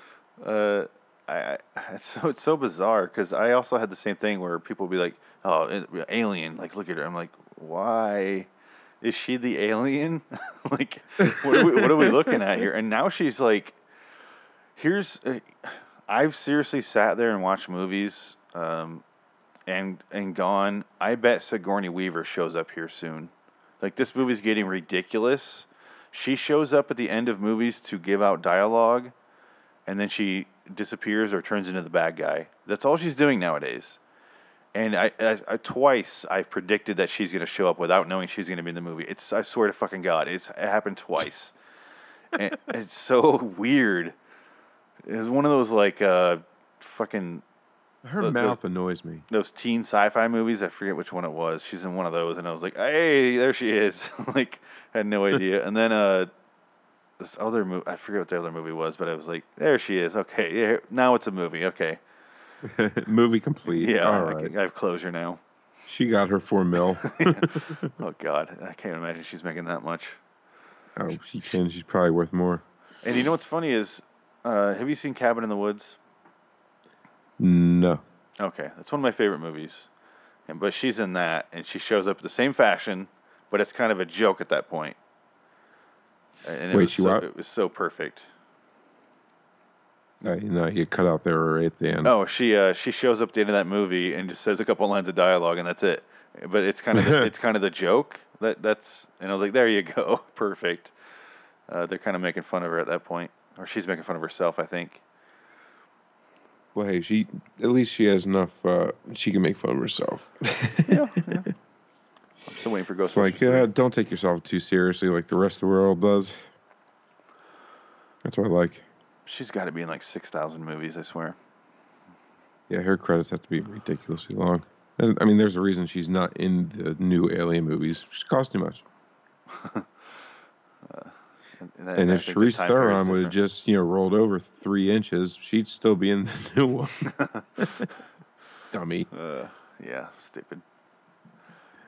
Uh, 0.45 0.85
I, 1.27 1.57
it's 1.93 2.05
so 2.05 2.29
it's 2.29 2.41
so 2.41 2.55
bizarre 2.55 3.07
because 3.07 3.33
I 3.33 3.51
also 3.51 3.77
had 3.77 3.89
the 3.89 3.95
same 3.95 4.15
thing 4.15 4.39
where 4.39 4.59
people 4.59 4.87
would 4.87 4.91
be 4.91 4.97
like, 4.97 5.15
"Oh, 5.43 5.85
alien!" 6.09 6.57
Like, 6.57 6.75
look 6.75 6.89
at 6.89 6.97
her. 6.97 7.05
I'm 7.05 7.15
like, 7.15 7.31
why? 7.55 8.47
Is 9.01 9.13
she 9.15 9.37
the 9.37 9.59
alien? 9.59 10.21
like, 10.71 11.01
what 11.17 11.45
are, 11.45 11.65
we, 11.65 11.75
what 11.75 11.91
are 11.91 11.95
we 11.95 12.09
looking 12.09 12.41
at 12.41 12.57
here? 12.57 12.71
And 12.71 12.89
now 12.89 13.09
she's 13.09 13.39
like, 13.39 13.73
here's 14.75 15.19
uh, 15.25 15.39
I've 16.07 16.35
seriously 16.35 16.81
sat 16.81 17.17
there 17.17 17.31
and 17.31 17.43
watched 17.43 17.69
movies 17.69 18.35
um, 18.55 19.03
and 19.67 20.03
and 20.11 20.33
gone. 20.33 20.85
I 20.99 21.15
bet 21.15 21.43
Sigourney 21.43 21.89
Weaver 21.89 22.23
shows 22.23 22.55
up 22.55 22.71
here 22.71 22.89
soon. 22.89 23.29
Like 23.81 23.95
this 23.95 24.15
movie's 24.15 24.41
getting 24.41 24.65
ridiculous. 24.65 25.65
She 26.09 26.35
shows 26.35 26.73
up 26.73 26.89
at 26.89 26.97
the 26.97 27.09
end 27.09 27.29
of 27.29 27.39
movies 27.39 27.79
to 27.81 27.99
give 27.99 28.21
out 28.21 28.41
dialogue, 28.41 29.11
and 29.85 29.99
then 29.99 30.07
she 30.07 30.47
disappears 30.73 31.33
or 31.33 31.41
turns 31.41 31.67
into 31.67 31.81
the 31.81 31.89
bad 31.89 32.15
guy. 32.15 32.47
That's 32.65 32.85
all 32.85 32.97
she's 32.97 33.15
doing 33.15 33.39
nowadays. 33.39 33.99
And 34.73 34.95
I, 34.95 35.11
I, 35.19 35.39
I 35.47 35.57
twice 35.57 36.25
I've 36.29 36.49
predicted 36.49 36.97
that 36.97 37.09
she's 37.09 37.31
going 37.31 37.41
to 37.41 37.45
show 37.45 37.67
up 37.67 37.79
without 37.79 38.07
knowing 38.07 38.27
she's 38.27 38.47
going 38.47 38.57
to 38.57 38.63
be 38.63 38.69
in 38.69 38.75
the 38.75 38.81
movie. 38.81 39.05
It's 39.07 39.33
I 39.33 39.41
swear 39.41 39.67
to 39.67 39.73
fucking 39.73 40.01
god, 40.01 40.27
it's 40.27 40.49
it 40.49 40.57
happened 40.57 40.97
twice. 40.97 41.51
it's 42.33 42.93
so 42.93 43.37
weird. 43.57 44.13
It's 45.05 45.27
one 45.27 45.45
of 45.45 45.51
those 45.51 45.71
like 45.71 46.01
uh, 46.01 46.37
fucking 46.79 47.41
Her 48.07 48.21
the- 48.23 48.27
the- 48.31 48.33
mouth 48.33 48.63
annoys 48.65 49.03
me. 49.05 49.21
those 49.31 49.51
teen 49.51 49.81
sci-fi 49.81 50.27
movies. 50.27 50.61
I 50.61 50.67
forget 50.69 50.95
which 50.95 51.11
one 51.13 51.25
it 51.25 51.31
was. 51.31 51.63
She's 51.63 51.83
in 51.83 51.95
one 51.95 52.05
of 52.05 52.13
those, 52.13 52.37
and 52.37 52.47
I 52.47 52.51
was 52.51 52.61
like, 52.63 52.75
"Hey, 52.75 53.37
there 53.37 53.53
she 53.53 53.71
is!" 53.71 54.09
like, 54.35 54.59
I 54.93 54.99
had 54.99 55.05
no 55.07 55.25
idea. 55.33 55.65
and 55.65 55.75
then 55.75 55.91
uh, 55.91 56.25
this 57.19 57.35
other 57.39 57.65
movie, 57.65 57.83
I 57.87 57.95
forget 57.95 58.19
what 58.21 58.27
the 58.29 58.37
other 58.39 58.51
movie 58.51 58.71
was, 58.71 58.95
but 58.97 59.07
I 59.07 59.13
was 59.15 59.27
like, 59.27 59.43
"There 59.57 59.77
she 59.79 59.97
is." 59.97 60.15
Okay, 60.15 60.59
yeah, 60.59 60.77
now 60.91 61.15
it's 61.15 61.27
a 61.27 61.31
movie. 61.31 61.65
Okay, 61.65 61.99
Movie 63.07 63.39
complete. 63.39 63.87
yeah, 63.89 64.03
all 64.07 64.13
I, 64.13 64.33
right. 64.33 64.57
I 64.57 64.61
have 64.61 64.73
closure 64.75 65.11
now. 65.11 65.39
She 65.87 66.07
got 66.07 66.29
her 66.29 66.39
four 66.39 66.65
mil. 66.65 66.97
Oh 67.99 68.13
God, 68.19 68.57
I 68.61 68.73
can't 68.73 68.95
imagine 68.97 69.23
she's 69.23 69.43
making 69.43 69.65
that 69.65 69.83
much. 69.83 70.07
oh, 70.99 71.17
she 71.25 71.39
can. 71.39 71.69
She's 71.69 71.83
probably 71.83 72.11
worth 72.11 72.33
more. 72.33 72.61
And 73.05 73.15
you 73.15 73.23
know 73.23 73.31
what's 73.31 73.45
funny 73.45 73.71
is, 73.71 74.01
uh, 74.43 74.73
have 74.73 74.89
you 74.89 74.95
seen 74.95 75.13
Cabin 75.13 75.43
in 75.43 75.49
the 75.49 75.55
Woods? 75.55 75.95
No. 77.39 77.99
Okay, 78.39 78.69
that's 78.77 78.91
one 78.91 78.99
of 78.99 79.03
my 79.03 79.11
favorite 79.11 79.39
movies. 79.39 79.85
And 80.47 80.59
but 80.59 80.73
she's 80.73 80.99
in 80.99 81.13
that, 81.13 81.47
and 81.51 81.65
she 81.65 81.79
shows 81.79 82.07
up 82.07 82.21
the 82.21 82.29
same 82.29 82.53
fashion, 82.53 83.07
but 83.49 83.61
it's 83.61 83.71
kind 83.71 83.91
of 83.91 83.99
a 83.99 84.05
joke 84.05 84.39
at 84.41 84.49
that 84.49 84.69
point. 84.69 84.95
And 86.47 86.71
it 86.71 86.75
Wait, 86.75 86.83
was 86.83 86.91
she 86.91 87.01
so, 87.01 87.13
what? 87.13 87.23
It 87.23 87.35
was 87.35 87.47
so 87.47 87.67
perfect. 87.67 88.21
Uh, 90.25 90.33
you 90.33 90.49
know, 90.49 90.67
you 90.67 90.85
cut 90.85 91.05
out 91.05 91.23
there 91.23 91.37
right 91.37 91.65
at 91.65 91.79
the 91.79 91.89
end. 91.89 92.07
Oh, 92.07 92.25
she 92.25 92.55
uh, 92.55 92.73
she 92.73 92.91
shows 92.91 93.21
up 93.21 93.29
at 93.29 93.35
the 93.35 93.41
end 93.41 93.49
of 93.49 93.53
that 93.53 93.67
movie 93.67 94.13
and 94.13 94.29
just 94.29 94.41
says 94.41 94.59
a 94.59 94.65
couple 94.65 94.87
lines 94.87 95.07
of 95.07 95.15
dialogue, 95.15 95.57
and 95.57 95.67
that's 95.67 95.83
it. 95.83 96.03
but 96.47 96.63
it's 96.63 96.81
kind 96.81 96.97
of 96.97 97.05
the, 97.05 97.23
it's 97.25 97.37
kind 97.37 97.55
of 97.55 97.61
the 97.61 97.69
joke 97.69 98.19
that 98.39 98.61
that's 98.61 99.07
and 99.19 99.29
I 99.29 99.33
was 99.33 99.41
like, 99.41 99.53
there 99.53 99.67
you 99.67 99.83
go, 99.83 100.21
perfect. 100.35 100.91
Uh, 101.69 101.85
they're 101.85 101.97
kind 101.97 102.15
of 102.15 102.21
making 102.21 102.43
fun 102.43 102.63
of 102.63 102.71
her 102.71 102.79
at 102.79 102.87
that 102.87 103.03
point, 103.03 103.29
or 103.57 103.67
she's 103.67 103.85
making 103.85 104.03
fun 104.03 104.15
of 104.15 104.21
herself, 104.21 104.57
I 104.57 104.63
think. 104.63 105.01
Well, 106.77 106.85
hey, 106.85 107.01
she 107.01 107.25
at 107.63 107.69
least 107.69 107.91
she 107.91 108.05
has 108.05 108.27
enough. 108.27 108.63
Uh, 108.63 108.91
she 109.13 109.31
can 109.31 109.41
make 109.41 109.57
fun 109.57 109.71
of 109.71 109.77
herself. 109.79 110.27
Yeah, 110.87 111.07
yeah. 111.27 111.41
I'm 112.47 112.55
still 112.55 112.71
waiting 112.73 112.85
for 112.85 113.01
it's 113.01 113.15
Ghostbusters. 113.15 113.41
like, 113.41 113.43
uh, 113.43 113.65
don't 113.65 113.91
take 113.91 114.11
yourself 114.11 114.43
too 114.43 114.59
seriously 114.59 115.09
like 115.09 115.27
the 115.27 115.35
rest 115.35 115.57
of 115.57 115.61
the 115.61 115.67
world 115.67 116.01
does. 116.01 116.33
That's 118.23 118.37
what 118.37 118.45
I 118.45 118.49
like. 118.51 118.79
She's 119.25 119.49
got 119.49 119.65
to 119.65 119.71
be 119.71 119.81
in 119.81 119.87
like 119.87 120.03
six 120.03 120.29
thousand 120.29 120.63
movies, 120.65 120.97
I 120.97 121.01
swear. 121.01 121.35
Yeah, 122.69 122.81
her 122.81 122.95
credits 122.95 123.31
have 123.31 123.41
to 123.41 123.49
be 123.49 123.61
ridiculously 123.61 124.35
long. 124.35 124.61
I 124.99 125.25
mean, 125.25 125.39
there's 125.39 125.55
a 125.55 125.61
reason 125.61 125.87
she's 125.87 126.09
not 126.09 126.37
in 126.37 126.69
the 126.75 126.95
new 127.03 127.31
Alien 127.31 127.65
movies. 127.65 128.03
She 128.11 128.23
costs 128.27 128.53
too 128.53 128.59
much. 128.59 128.83
And, 129.73 129.83
and 131.59 131.87
that- 131.87 131.99
And 131.99 132.11
if 132.11 132.25
the 132.25 132.33
Charlize 132.33 132.67
Theron 132.67 133.07
would 133.09 133.23
have 133.23 133.31
just, 133.31 133.67
you 133.67 133.75
know, 133.75 133.83
rolled 133.83 134.13
over 134.13 134.39
three 134.39 134.91
inches, 134.91 135.37
she'd 135.41 135.67
still 135.67 135.95
be 135.95 136.11
in 136.11 136.25
the 136.25 136.31
new 136.55 136.67
one. 136.67 136.89
Dummy. 138.71 139.07
Uh, 139.17 139.47
yeah, 139.83 140.07
stupid. 140.21 140.61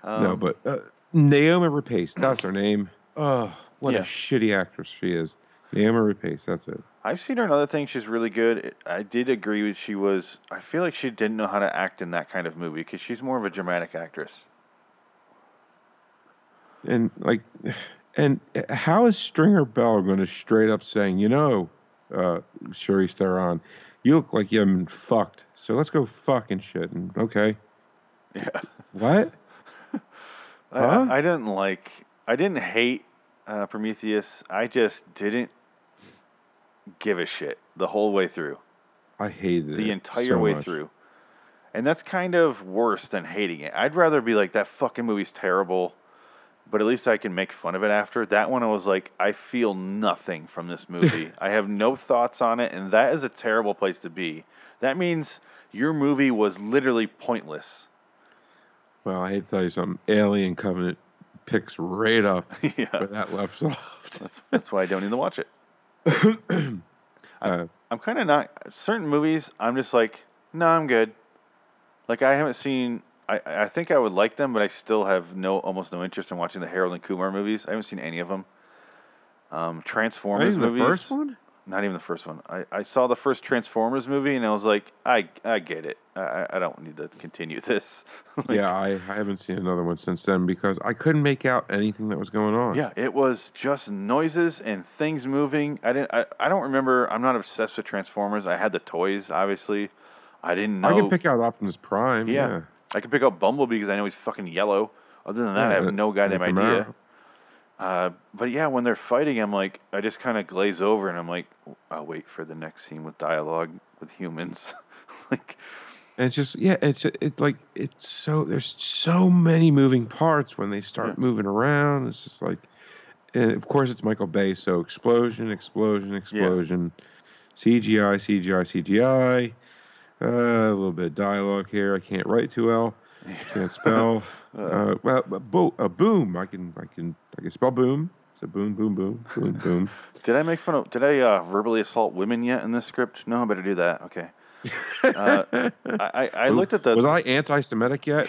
no, 0.03 0.31
Um, 0.31 0.39
but 0.39 0.57
uh, 0.65 0.77
Naomi 1.13 1.67
Rapace, 1.67 2.13
that's 2.13 2.43
her 2.43 2.51
name. 2.51 2.89
Oh, 3.17 3.55
what 3.79 3.93
Yeah. 3.93 3.99
a 3.99 4.03
shitty 4.03 4.55
actress 4.57 4.87
she 4.87 5.13
is. 5.13 5.35
Naomi 5.71 6.13
Rapace, 6.13 6.45
that's 6.45 6.67
it. 6.67 6.81
I've 7.03 7.19
seen 7.21 7.37
her 7.37 7.45
in 7.45 7.51
other 7.51 7.67
things. 7.67 7.89
She's 7.89 8.07
really 8.07 8.29
good. 8.29 8.75
I 8.85 9.03
did 9.03 9.29
agree 9.29 9.63
with 9.63 9.77
she 9.77 9.95
was. 9.95 10.37
I 10.51 10.59
feel 10.59 10.81
like 10.81 10.93
she 10.93 11.09
didn't 11.09 11.37
know 11.37 11.47
how 11.47 11.59
to 11.59 11.75
act 11.75 12.01
in 12.01 12.11
that 12.11 12.29
kind 12.29 12.45
of 12.47 12.57
movie 12.57 12.81
because 12.81 12.99
she's 13.01 13.21
more 13.23 13.37
of 13.37 13.45
a 13.45 13.49
dramatic 13.49 13.95
actress. 13.95 14.43
And 16.87 17.11
like, 17.19 17.41
and 18.19 18.39
how 18.69 19.05
is 19.05 19.17
Stringer 19.17 19.63
Bell 19.63 20.01
going 20.01 20.19
to 20.19 20.27
straight 20.27 20.69
up 20.69 20.83
saying, 20.83 21.19
you 21.19 21.29
know, 21.29 21.69
uh, 22.13 22.39
Charlize 22.69 23.13
Theron, 23.13 23.61
you 24.03 24.15
look 24.15 24.33
like 24.33 24.51
you 24.51 24.59
haven't 24.59 24.75
been 24.75 24.87
fucked, 24.87 25.45
so 25.55 25.73
let's 25.73 25.89
go 25.89 26.05
fucking 26.05 26.59
shit. 26.59 26.91
And 26.91 27.15
okay, 27.17 27.55
Yeah, 28.35 28.49
what? 28.91 29.31
I, 29.93 30.79
Huh? 30.79 31.07
I, 31.09 31.21
didn't 31.21 31.47
like. 31.47 31.91
I 32.27 32.35
didn't 32.35 32.59
hate 32.59 33.05
uh, 33.47 33.67
Prometheus. 33.67 34.43
I 34.49 34.67
just 34.67 35.13
didn't 35.13 35.49
give 36.99 37.19
a 37.19 37.25
shit 37.25 37.57
the 37.77 37.87
whole 37.87 38.11
way 38.11 38.27
through, 38.27 38.57
I 39.17 39.29
hated 39.29 39.77
the 39.77 39.91
entire 39.91 40.25
so 40.25 40.39
way 40.39 40.55
much. 40.55 40.65
through. 40.65 40.89
And 41.73 41.85
that's 41.85 42.03
kind 42.03 42.35
of 42.35 42.65
worse 42.65 43.07
than 43.07 43.23
hating 43.23 43.61
it. 43.61 43.71
I'd 43.75 43.95
rather 43.95 44.21
be 44.21 44.33
like 44.33 44.53
that 44.53 44.67
fucking 44.67 45.05
movie's 45.05 45.31
terrible, 45.31 45.93
but 46.69 46.81
at 46.81 46.87
least 46.87 47.07
I 47.07 47.17
can 47.17 47.33
make 47.33 47.51
fun 47.51 47.75
of 47.75 47.83
it 47.83 47.89
after. 47.89 48.25
That 48.25 48.49
one 48.51 48.63
I 48.63 48.67
was 48.67 48.85
like, 48.85 49.11
I 49.19 49.31
feel 49.31 49.73
nothing 49.73 50.47
from 50.47 50.67
this 50.67 50.89
movie. 50.89 51.31
I 51.37 51.49
have 51.49 51.67
no 51.69 51.95
thoughts 51.95 52.41
on 52.41 52.59
it, 52.59 52.71
and 52.71 52.91
that 52.91 53.13
is 53.13 53.23
a 53.23 53.29
terrible 53.29 53.73
place 53.73 53.99
to 53.99 54.09
be. 54.09 54.43
That 54.79 54.97
means 54.97 55.39
your 55.71 55.93
movie 55.93 56.31
was 56.31 56.59
literally 56.59 57.07
pointless. 57.07 57.87
Well, 59.03 59.21
I 59.21 59.31
hate 59.31 59.45
to 59.45 59.49
tell 59.49 59.63
you 59.63 59.69
something. 59.69 59.99
Alien 60.07 60.55
Covenant 60.55 60.97
picks 61.45 61.79
right 61.79 62.23
up 62.23 62.51
yeah. 62.61 62.87
where 62.91 63.07
that 63.07 63.33
left 63.33 63.63
off. 63.63 64.17
That's 64.19 64.41
that's 64.51 64.71
why 64.71 64.83
I 64.83 64.85
don't 64.85 65.03
even 65.03 65.17
watch 65.17 65.39
it. 65.39 65.47
Uh, 67.41 67.67
I'm 67.89 67.99
kind 67.99 68.19
of 68.19 68.27
not 68.27 68.51
certain 68.69 69.07
movies. 69.07 69.49
I'm 69.61 69.77
just 69.77 69.93
like, 69.93 70.19
no, 70.51 70.67
I'm 70.67 70.87
good. 70.87 71.13
Like 72.09 72.21
I 72.21 72.35
haven't 72.35 72.55
seen. 72.55 73.01
I 73.29 73.63
I 73.63 73.67
think 73.67 73.91
I 73.91 73.97
would 73.97 74.11
like 74.13 74.35
them, 74.35 74.53
but 74.53 74.61
I 74.61 74.67
still 74.67 75.05
have 75.05 75.35
no 75.35 75.59
almost 75.59 75.91
no 75.93 76.03
interest 76.03 76.31
in 76.31 76.37
watching 76.37 76.61
the 76.61 76.67
Harold 76.67 76.93
and 76.93 77.01
Kumar 77.03 77.31
movies. 77.31 77.65
I 77.67 77.71
haven't 77.71 77.83
seen 77.83 77.99
any 77.99 78.19
of 78.19 78.27
them. 78.27 78.45
Um, 79.51 79.77
not 79.77 79.85
Transformers 79.85 80.53
even 80.57 80.61
the 80.61 80.67
movies. 80.67 80.85
first 80.87 81.11
one? 81.11 81.37
Not 81.65 81.83
even 81.83 81.93
the 81.93 81.99
first 81.99 82.25
one. 82.25 82.41
I, 82.49 82.65
I 82.71 82.81
saw 82.83 83.05
the 83.05 83.15
first 83.15 83.43
Transformers 83.43 84.07
movie 84.07 84.35
and 84.35 84.43
I 84.45 84.51
was 84.51 84.63
like, 84.65 84.91
I 85.05 85.29
I 85.45 85.59
get 85.59 85.85
it. 85.85 85.97
I 86.15 86.21
I- 86.21 86.47
I 86.53 86.59
don't 86.59 86.81
need 86.81 86.97
to 86.97 87.07
continue 87.19 87.59
this. 87.71 88.05
Like, 88.47 88.55
yeah, 88.57 88.73
I, 88.73 88.93
I 88.93 89.15
haven't 89.15 89.37
seen 89.37 89.57
another 89.57 89.83
one 89.83 89.97
since 89.97 90.23
then 90.23 90.45
because 90.45 90.79
I 90.85 90.93
couldn't 90.93 91.21
make 91.23 91.45
out 91.45 91.65
anything 91.69 92.07
that 92.09 92.17
was 92.17 92.29
going 92.29 92.55
on. 92.55 92.73
Yeah, 92.75 92.91
it 92.95 93.13
was 93.13 93.51
just 93.53 93.91
noises 93.91 94.61
and 94.61 94.85
things 94.87 95.27
moving. 95.27 95.77
I 95.83 95.91
didn't. 95.93 96.13
I, 96.13 96.25
I 96.39 96.47
don't 96.47 96.63
remember. 96.63 97.11
I'm 97.11 97.21
not 97.21 97.35
obsessed 97.35 97.75
with 97.75 97.85
Transformers. 97.85 98.47
I 98.47 98.55
had 98.55 98.71
the 98.71 98.79
toys, 98.79 99.29
obviously. 99.29 99.89
I 100.41 100.55
didn't 100.55 100.79
know. 100.79 100.87
I 100.87 100.93
can 100.93 101.09
pick 101.09 101.25
out 101.25 101.39
Optimus 101.41 101.75
Prime. 101.75 102.29
Yeah. 102.29 102.47
Yeah. 102.47 102.61
I 102.93 102.99
can 103.01 103.11
pick 103.11 103.21
up 103.21 103.39
Bumblebee 103.39 103.75
because 103.75 103.89
I 103.89 103.95
know 103.95 104.05
he's 104.05 104.15
fucking 104.15 104.47
yellow. 104.47 104.91
Other 105.25 105.43
than 105.43 105.53
that, 105.55 105.71
I 105.71 105.73
have 105.75 105.93
no 105.93 106.11
goddamn 106.11 106.41
idea. 106.41 106.93
Uh, 107.77 108.09
but 108.33 108.51
yeah, 108.51 108.67
when 108.67 108.83
they're 108.83 108.95
fighting, 108.95 109.39
I'm 109.39 109.53
like, 109.53 109.79
I 109.93 110.01
just 110.01 110.19
kind 110.19 110.37
of 110.37 110.47
glaze 110.47 110.81
over 110.81 111.07
and 111.09 111.17
I'm 111.17 111.29
like, 111.29 111.45
I'll 111.89 112.05
wait 112.05 112.27
for 112.27 112.43
the 112.43 112.55
next 112.55 112.87
scene 112.87 113.03
with 113.03 113.17
dialogue 113.17 113.69
with 113.99 114.09
humans. 114.11 114.73
like, 115.31 115.57
it's 116.17 116.35
just 116.35 116.57
yeah, 116.57 116.75
it's 116.81 117.05
it's 117.05 117.39
like 117.39 117.55
it's 117.75 118.09
so 118.09 118.43
there's 118.43 118.75
so 118.77 119.29
many 119.29 119.71
moving 119.71 120.05
parts 120.05 120.57
when 120.57 120.69
they 120.69 120.81
start 120.81 121.09
Yeah. 121.09 121.13
moving 121.17 121.45
around. 121.45 122.07
It's 122.07 122.23
just 122.23 122.41
like, 122.41 122.59
and 123.33 123.51
of 123.53 123.67
course 123.69 123.89
it's 123.89 124.03
Michael 124.03 124.27
Bay, 124.27 124.53
so 124.53 124.81
explosion, 124.81 125.49
explosion, 125.49 126.13
explosion, 126.15 126.91
CGI, 127.55 128.15
CGI, 128.17 128.83
CGI. 128.83 129.53
Uh, 130.21 130.27
a 130.27 130.69
little 130.69 130.91
bit 130.91 131.05
of 131.07 131.15
dialogue 131.15 131.67
here. 131.69 131.95
I 131.95 131.99
can't 131.99 132.25
write 132.27 132.51
too 132.51 132.67
well. 132.67 132.93
Can't 133.53 133.71
spell. 133.71 134.23
uh, 134.57 134.95
well, 135.03 135.23
but 135.27 135.39
bo- 135.51 135.73
uh, 135.79 135.87
boom. 135.87 136.35
I 136.35 136.45
can 136.45 136.73
I 136.77 136.85
can 136.93 137.15
I 137.37 137.41
can 137.41 137.51
spell 137.51 137.71
boom. 137.71 138.09
So 138.39 138.47
boom, 138.47 138.73
boom, 138.73 138.95
boom, 138.95 139.25
boom, 139.35 139.51
boom. 139.63 139.89
did 140.23 140.35
I 140.35 140.43
make 140.43 140.59
fun 140.59 140.75
of? 140.75 140.89
Did 140.89 141.03
I 141.03 141.19
uh, 141.19 141.43
verbally 141.43 141.81
assault 141.81 142.13
women 142.13 142.43
yet 142.43 142.63
in 142.63 142.71
this 142.71 142.85
script? 142.85 143.27
No, 143.27 143.41
I 143.41 143.45
better 143.45 143.61
do 143.61 143.75
that. 143.75 144.01
Okay. 144.03 144.27
Uh, 145.03 145.43
I, 145.53 145.71
I, 145.99 146.29
I 146.33 146.49
looked 146.49 146.73
at 146.73 146.83
the. 146.83 146.95
Was 146.95 147.05
I 147.05 147.21
anti-Semitic 147.21 148.07
yet? 148.07 148.27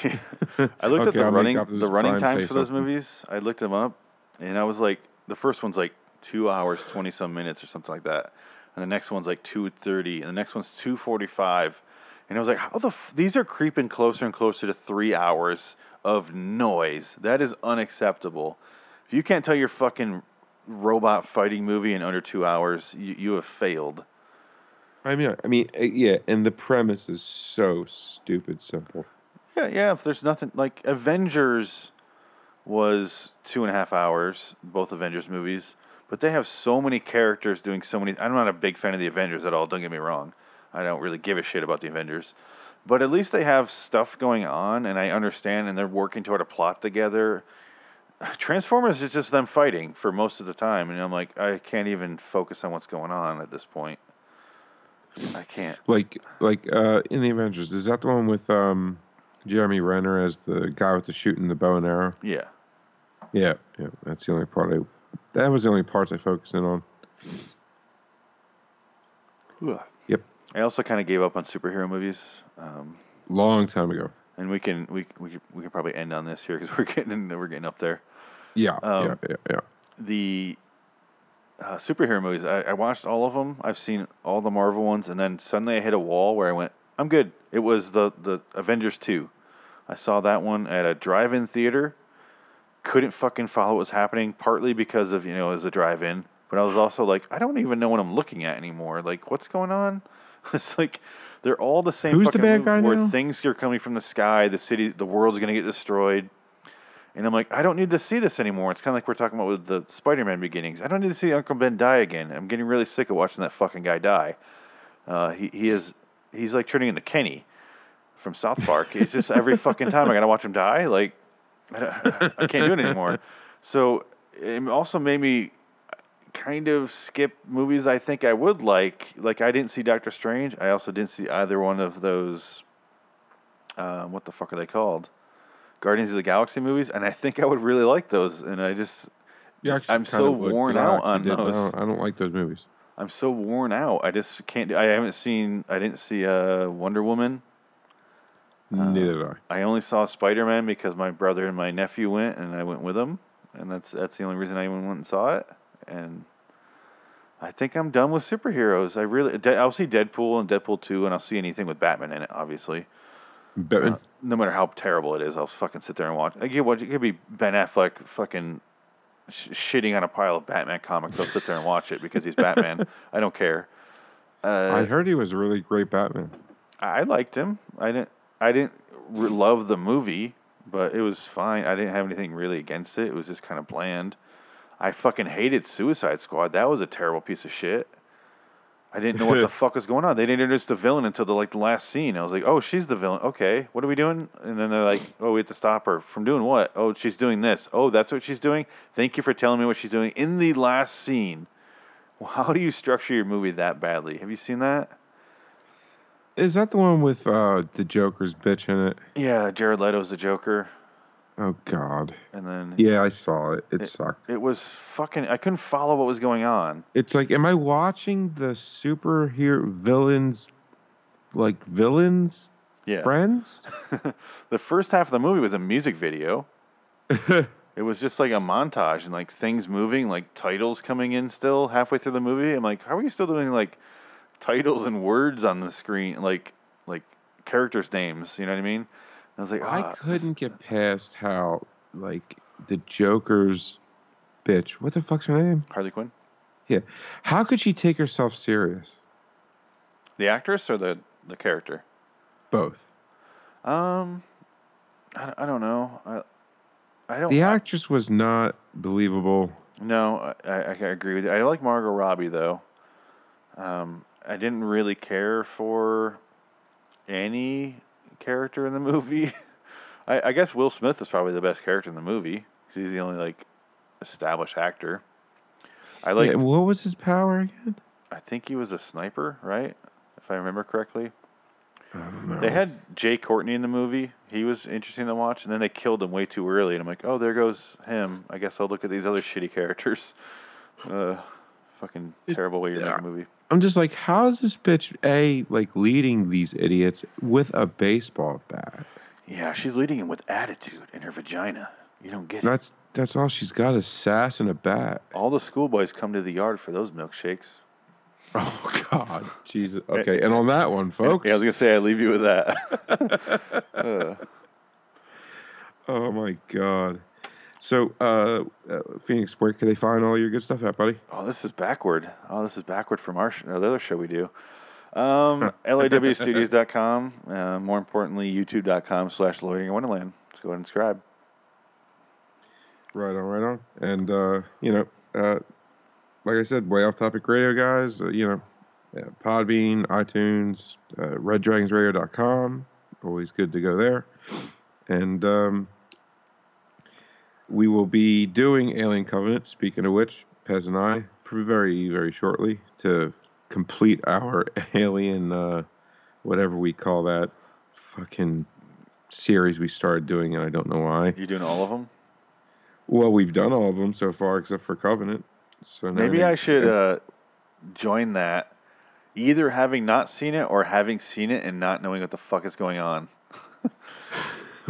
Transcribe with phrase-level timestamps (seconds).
[0.81, 2.85] I looked at the I'll running the running times for those something.
[2.85, 3.25] movies.
[3.29, 3.97] I looked them up,
[4.39, 5.93] and I was like, the first one's like
[6.23, 8.33] two hours twenty some minutes or something like that,
[8.75, 11.83] and the next one's like two thirty, and the next one's two forty five,
[12.29, 15.15] and I was like, how the f- these are creeping closer and closer to three
[15.15, 17.17] hours of noise.
[17.21, 18.59] That is unacceptable.
[19.07, 20.23] If you can't tell your fucking
[20.67, 24.05] robot fighting movie in under two hours, you, you have failed.
[25.05, 29.05] I mean, I mean, uh, yeah, and the premise is so stupid simple.
[29.57, 29.93] Yeah, yeah.
[29.93, 31.91] If there's nothing like Avengers
[32.65, 35.75] was two and a half hours, both Avengers movies,
[36.11, 38.19] but they have so many characters doing so many.
[38.19, 39.67] I'm not a big fan of the Avengers at all.
[39.67, 40.35] Don't get me wrong.
[40.75, 42.35] I don't really give a shit about the Avengers,
[42.85, 46.41] but at least they have stuff going on, and I understand, and they're working toward
[46.41, 47.45] a plot together.
[48.37, 51.89] Transformers is just them fighting for most of the time, and I'm like, I can't
[51.89, 53.99] even focus on what's going on at this point.
[55.35, 55.79] I can't.
[55.87, 58.99] Like, like uh, in the Avengers, is that the one with um,
[59.47, 62.15] Jeremy Renner as the guy with the shooting the bow and arrow?
[62.23, 62.45] Yeah.
[63.33, 64.79] Yeah, yeah, that's the only part I.
[65.33, 66.83] That was the only parts I focused in on.
[70.09, 70.23] Yep,
[70.55, 72.19] I also kind of gave up on superhero movies.
[72.59, 72.97] Um,
[73.29, 74.11] long time ago.
[74.37, 77.29] and we can we we we can probably end on this here because we're getting
[77.29, 78.01] we're getting up there.
[78.55, 79.61] Yeah, Um, yeah, yeah, yeah.
[79.99, 80.57] The
[81.61, 83.59] uh, superhero movies, I, I watched all of them.
[83.61, 86.53] I've seen all the Marvel ones, and then suddenly I hit a wall where I
[86.53, 89.31] went, "I'm good." It was the the Avengers two.
[89.89, 91.95] I saw that one at a drive-in theater.
[92.83, 96.59] Couldn't fucking follow what was happening, partly because of you know as a drive-in, but
[96.59, 99.03] I was also like, I don't even know what I'm looking at anymore.
[99.03, 100.03] Like, what's going on?
[100.55, 101.01] it's like
[101.43, 102.15] they're all the same.
[102.15, 103.09] Who's the bad guy where now?
[103.09, 106.29] things are coming from the sky, the city, the world's gonna get destroyed.
[107.15, 108.71] And I'm like, I don't need to see this anymore.
[108.71, 110.81] It's kind of like we're talking about with the Spider-Man beginnings.
[110.81, 112.31] I don't need to see Uncle Ben die again.
[112.31, 114.37] I'm getting really sick of watching that fucking guy die.
[115.09, 115.93] Uh, he he is
[116.33, 117.45] he's like turning into Kenny
[118.17, 118.95] from South Park.
[118.95, 120.87] It's just every fucking time I gotta watch him die.
[120.87, 121.15] Like
[121.75, 123.19] I, I can't do it anymore.
[123.63, 124.05] So
[124.41, 125.53] it also made me
[126.33, 129.09] kind of skip movies I think I would like.
[129.17, 130.57] Like I didn't see Doctor Strange.
[130.61, 132.63] I also didn't see either one of those.
[133.77, 135.09] Uh, what the fuck are they called?
[135.81, 138.43] Guardians of the Galaxy movies, and I think I would really like those.
[138.43, 139.09] And I just
[139.89, 141.55] I'm so of would, 'cause worn I out on did- I those.
[141.55, 142.67] don't, I don't like those movies.
[142.99, 144.01] I'm so worn out.
[144.05, 144.69] I just can't.
[144.69, 145.65] do I haven't seen.
[145.71, 147.41] I didn't see uh, Wonder Woman.
[148.71, 149.59] Neither did I.
[149.59, 152.83] I only saw Spider Man because my brother and my nephew went, and I went
[152.83, 153.19] with them,
[153.55, 155.47] and that's that's the only reason I even went and saw it.
[155.89, 156.25] And
[157.41, 158.97] I think I'm done with superheroes.
[158.97, 162.13] I really, De- I'll see Deadpool and Deadpool two, and I'll see anything with Batman
[162.13, 162.31] in it.
[162.31, 162.87] Obviously,
[163.57, 163.95] Batman.
[163.95, 166.37] Uh, no matter how terrible it is, I'll fucking sit there and watch.
[166.37, 168.61] Like, you watch, it could be Ben Affleck fucking
[169.31, 171.19] sh- shitting on a pile of Batman comics.
[171.19, 172.87] I'll sit there and watch it because he's Batman.
[173.13, 173.69] I don't care.
[174.43, 176.31] Uh, I heard he was a really great Batman.
[176.81, 177.59] I liked him.
[177.79, 178.09] I didn't.
[178.41, 178.73] I didn't
[179.13, 180.35] love the movie,
[180.67, 181.65] but it was fine.
[181.65, 183.09] I didn't have anything really against it.
[183.09, 184.17] It was just kind of bland.
[184.79, 186.53] I fucking hated Suicide Squad.
[186.53, 187.87] That was a terrible piece of shit.
[188.93, 190.17] I didn't know what the fuck was going on.
[190.17, 192.17] They didn't introduce the villain until the like the last scene.
[192.17, 193.21] I was like, "Oh, she's the villain.
[193.23, 196.01] Okay, what are we doing?" And then they're like, "Oh, we have to stop her
[196.01, 196.73] from doing what?
[196.75, 197.69] Oh, she's doing this.
[197.73, 198.67] Oh, that's what she's doing.
[198.97, 201.47] Thank you for telling me what she's doing in the last scene."
[202.27, 204.19] How do you structure your movie that badly?
[204.19, 204.91] Have you seen that?
[206.37, 208.99] Is that the one with uh, the Joker's bitch in it?
[209.15, 210.69] Yeah, Jared Leto's the Joker,
[211.39, 212.15] Oh God.
[212.33, 213.65] and then Yeah, I saw it.
[213.71, 214.29] It, It- sucked.
[214.31, 215.27] It was fucking.
[215.29, 216.85] I couldn't follow what was going on.
[216.95, 220.47] It's like, am I watching the superhero villains,
[221.35, 222.49] like villains,
[222.87, 223.03] Yeah.
[223.03, 223.63] friends?
[224.51, 226.47] The first half of the movie was a music video.
[227.77, 231.69] It was just like a montage and like things moving, like titles coming in still
[231.69, 232.53] halfway through the movie.
[232.53, 233.79] I'm like, how are you still doing like
[234.41, 236.53] titles and words on the screen, like
[236.87, 237.03] like
[237.45, 238.39] characters' names?
[238.39, 238.87] You know what I mean?
[239.39, 242.37] I was like, I ah, this- couldn't get past how, like,
[242.67, 243.79] the Joker's
[244.45, 244.73] bitch.
[244.73, 245.65] What the fuck's her name?
[245.71, 246.11] Harley Quinn,
[246.69, 246.81] Yeah,
[247.23, 248.93] How could she take herself serious?
[250.19, 251.83] the actress or the the character?
[252.51, 252.87] Both.
[253.65, 254.23] Um,
[255.17, 256.01] I, I don't know.
[256.05, 256.21] I
[257.15, 257.31] I don't.
[257.31, 259.51] The actress was not believable.
[259.81, 261.31] No, I, I, I agree with you.
[261.31, 262.61] I like Margot Robbie though.
[263.57, 266.19] Um, I didn't really care for
[267.09, 267.77] any
[268.19, 269.33] character in the movie.
[270.07, 272.45] I, I guess Will Smith is probably the best character in the movie.
[272.75, 273.45] He's the only like
[274.01, 275.03] established actor.
[276.03, 276.31] I like.
[276.31, 277.77] Yeah, what was his power again?
[278.11, 279.77] I think he was a sniper, right?
[280.17, 281.13] If I remember correctly.
[281.93, 282.39] I.
[282.41, 284.13] They had Jai Courtney in the movie.
[284.29, 286.75] He was interesting to watch, and then they killed him way too early.
[286.75, 288.25] And I'm like, oh, there goes him.
[288.31, 290.15] I guess I'll look at these other shitty characters.
[290.89, 291.21] Uh,
[291.79, 292.87] fucking terrible way to yeah.
[292.87, 293.27] make a movie.
[293.51, 298.41] I'm just like, how is this bitch a like leading these idiots with a baseball
[298.49, 298.87] bat?
[299.27, 301.69] Yeah, she's leading him with attitude in her vagina.
[302.03, 302.47] You don't get it.
[302.47, 305.03] That's that's all she's got is sass and a bat.
[305.15, 307.55] All the schoolboys come to the yard for those milkshakes.
[308.33, 309.83] Oh God, Jesus.
[309.89, 311.27] Eh, okay, and eh, on that one, folks.
[311.27, 313.65] Yeah, I was gonna say I leave you with that.
[313.75, 314.15] Uh,
[315.89, 317.01] Oh my God.
[317.63, 320.99] So, uh, uh, Phoenix, where can they find all your good stuff at, buddy?
[321.13, 322.11] oh, this is backward.
[322.31, 324.31] Oh, this is backward from our sh- the other show we do.
[324.95, 327.13] Um, LAWstudios.com.
[327.29, 330.15] Uh, more importantly, YouTube.com slash Loitering in Wonderland.
[330.31, 331.03] Let's go ahead and subscribe.
[332.95, 333.61] Right on, right on.
[333.81, 335.39] And uh, you know, uh,
[336.25, 338.01] like I said, way off topic radio guys.
[338.01, 338.43] Uh, you know,
[338.97, 342.67] uh, Podbean, iTunes, uh, RedDragonsRadio.com.
[343.05, 344.07] Always good to go there.
[344.89, 345.69] And um,
[347.51, 349.49] we will be doing Alien Covenant.
[349.49, 353.13] Speaking of which, Pez and I, very very shortly to
[353.49, 355.63] complete our Alien, uh,
[356.23, 357.31] whatever we call that,
[357.73, 358.47] fucking
[359.11, 361.15] series we started doing, and I don't know why.
[361.17, 361.89] You doing all of them?
[362.87, 365.25] Well, we've done all of them so far except for Covenant.
[365.65, 366.99] So Maybe we- I should uh,
[367.75, 368.53] join that,
[369.15, 372.45] either having not seen it or having seen it and not knowing what the fuck
[372.45, 373.09] is going on.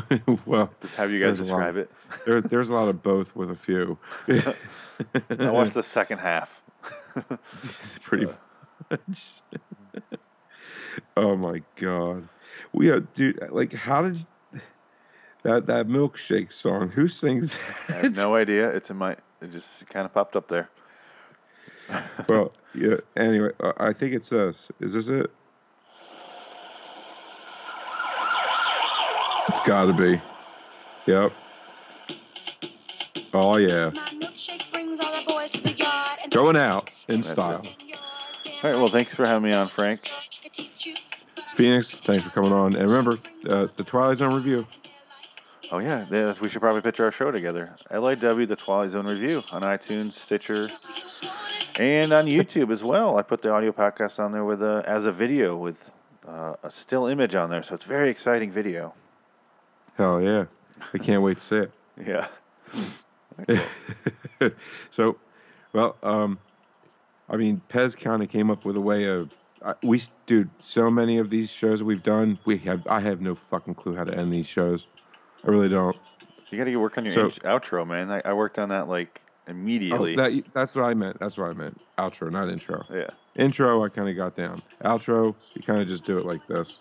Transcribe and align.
well, 0.47 0.71
Just 0.83 0.95
have 0.97 1.11
you 1.11 1.21
guys 1.21 1.37
There's 1.37 1.51
a 1.51 1.55
lot. 1.55 1.59
describe 1.59 1.77
it. 1.77 1.91
there, 2.27 2.41
there's 2.41 2.71
a 2.71 2.75
lot 2.75 2.89
of 2.89 3.03
both 3.03 3.35
with 3.35 3.51
a 3.51 3.55
few. 3.55 3.99
I 4.29 5.51
watched 5.51 5.75
the 5.75 5.83
second 5.83 6.19
half. 6.19 6.63
pretty 8.03 8.27
much. 8.91 9.33
oh 11.17 11.37
my 11.37 11.63
god, 11.77 12.29
we 12.73 12.91
are, 12.91 13.01
dude. 13.01 13.41
Like, 13.51 13.73
how 13.73 14.03
did 14.03 14.17
you, 14.53 14.61
that 15.43 15.67
that 15.67 15.87
milkshake 15.87 16.53
song? 16.53 16.89
Who 16.91 17.09
sings 17.09 17.55
I 17.89 17.93
have 17.93 18.17
no 18.17 18.35
idea. 18.35 18.71
It's 18.71 18.91
in 18.91 18.97
my. 18.97 19.17
It 19.43 19.51
just 19.51 19.87
kind 19.89 20.05
of 20.05 20.13
popped 20.13 20.37
up 20.37 20.49
there. 20.49 20.69
well, 22.29 22.53
yeah. 22.75 22.97
Anyway, 23.17 23.51
uh, 23.61 23.73
I 23.79 23.93
think 23.93 24.15
it's 24.15 24.29
this. 24.29 24.69
Is 24.81 24.93
this 24.93 25.09
it? 25.09 25.31
It's 29.61 29.69
got 29.69 29.85
to 29.85 29.93
be. 29.93 30.19
Yep. 31.05 31.33
Oh 33.35 33.59
yeah. 33.59 33.91
My 33.91 34.01
milkshake 34.09 34.73
brings 34.73 34.99
all 35.01 35.15
the 35.15 35.31
boys 35.31 35.51
to 35.51 35.61
the 35.61 35.75
yard. 35.75 36.19
And 36.23 36.33
Going 36.33 36.57
out 36.57 36.89
in 37.09 37.17
That's 37.17 37.29
style. 37.29 37.63
All 38.63 38.71
right, 38.71 38.75
well, 38.75 38.89
thanks 38.89 39.15
for 39.15 39.29
having 39.29 39.51
me 39.51 39.55
on, 39.55 39.69
Frank. 39.69 40.11
Phoenix, 41.57 41.91
thanks 41.91 42.25
for 42.25 42.31
coming 42.31 42.53
on. 42.53 42.75
And 42.75 42.91
remember, 42.91 43.19
uh, 43.51 43.69
the 43.77 43.85
Twilight 43.85 44.17
Zone 44.17 44.33
review. 44.33 44.67
Oh 45.71 45.79
yeah, 45.79 46.07
yeah, 46.11 46.33
we 46.41 46.49
should 46.49 46.63
probably 46.63 46.81
pitch 46.81 46.99
our 46.99 47.13
show 47.13 47.31
together. 47.31 47.75
LIW, 47.91 48.49
the 48.49 48.57
Twilight 48.57 48.91
Zone 48.91 49.07
review 49.07 49.45
on 49.53 49.61
iTunes, 49.61 50.15
Stitcher, 50.15 50.69
and 51.79 52.15
on 52.15 52.29
YouTube 52.29 52.73
as 52.73 52.83
well. 52.83 53.19
I 53.19 53.23
put 53.23 53.43
the 53.43 53.53
audio 53.53 53.73
podcast 53.73 54.19
on 54.21 54.33
there 54.33 54.45
with 54.47 54.63
a, 54.63 54.83
as 54.87 55.05
a 55.05 55.13
video 55.13 55.55
with 55.55 55.91
uh, 56.27 56.55
a 56.63 56.71
still 56.71 57.05
image 57.05 57.35
on 57.35 57.51
there, 57.51 57.63
so 57.63 57.75
it's 57.75 57.85
very 57.85 58.09
exciting 58.09 58.51
video. 58.51 58.95
Hell 60.01 60.23
yeah. 60.23 60.47
I 60.95 60.99
can't 60.99 61.21
wait 61.23 61.39
to 61.41 61.45
see 61.45 61.57
it. 61.57 61.73
Yeah. 62.07 62.29
so, 64.91 65.19
well, 65.75 65.97
um, 66.03 66.39
I 67.29 67.37
mean, 67.37 67.61
Pez 67.69 67.95
kind 67.99 68.23
of 68.23 68.31
came 68.31 68.51
up 68.51 68.65
with 68.65 68.77
a 68.77 68.81
way 68.81 69.05
of 69.05 69.31
I 69.63 69.75
we 69.83 70.01
dude. 70.25 70.49
So 70.61 70.91
many 70.91 71.19
of 71.19 71.29
these 71.29 71.51
shows 71.51 71.83
we've 71.83 72.03
done, 72.03 72.39
we 72.47 72.57
have 72.59 72.87
I 72.87 73.01
have 73.01 73.21
no 73.21 73.35
fucking 73.35 73.75
clue 73.75 73.95
how 73.95 74.05
to 74.05 74.17
end 74.17 74.33
these 74.33 74.47
shows. 74.47 74.87
I 75.45 75.51
really 75.51 75.69
don't. 75.69 75.95
You 76.49 76.57
got 76.57 76.65
to 76.65 76.71
get 76.71 76.81
work 76.81 76.97
on 76.97 77.05
your 77.05 77.13
So- 77.13 77.29
outro, 77.29 77.87
man. 77.87 78.11
I, 78.11 78.23
I 78.25 78.33
worked 78.33 78.59
on 78.59 78.71
that 78.71 78.89
like 78.89 79.21
Oh, 79.47 79.51
immediately. 79.51 80.17
that, 80.17 80.33
that's 80.55 80.75
what 80.75 80.85
I 80.87 80.95
meant. 80.95 81.19
That's 81.21 81.37
what 81.37 81.51
I 81.51 81.53
meant. 81.53 81.79
Outro, 81.99 82.31
not 82.33 82.49
intro. 82.49 82.87
yeah. 82.91 83.09
Intro, 83.37 83.85
I 83.85 83.91
kind 83.91 84.09
of 84.09 84.17
got 84.17 84.35
down. 84.37 84.63
Outro, 84.85 85.35
you 85.55 85.63
kind 85.63 85.83
of 85.83 85.89
just 85.89 86.05
do 86.05 86.17
it 86.19 86.25
like 86.25 86.47
this. 86.47 86.79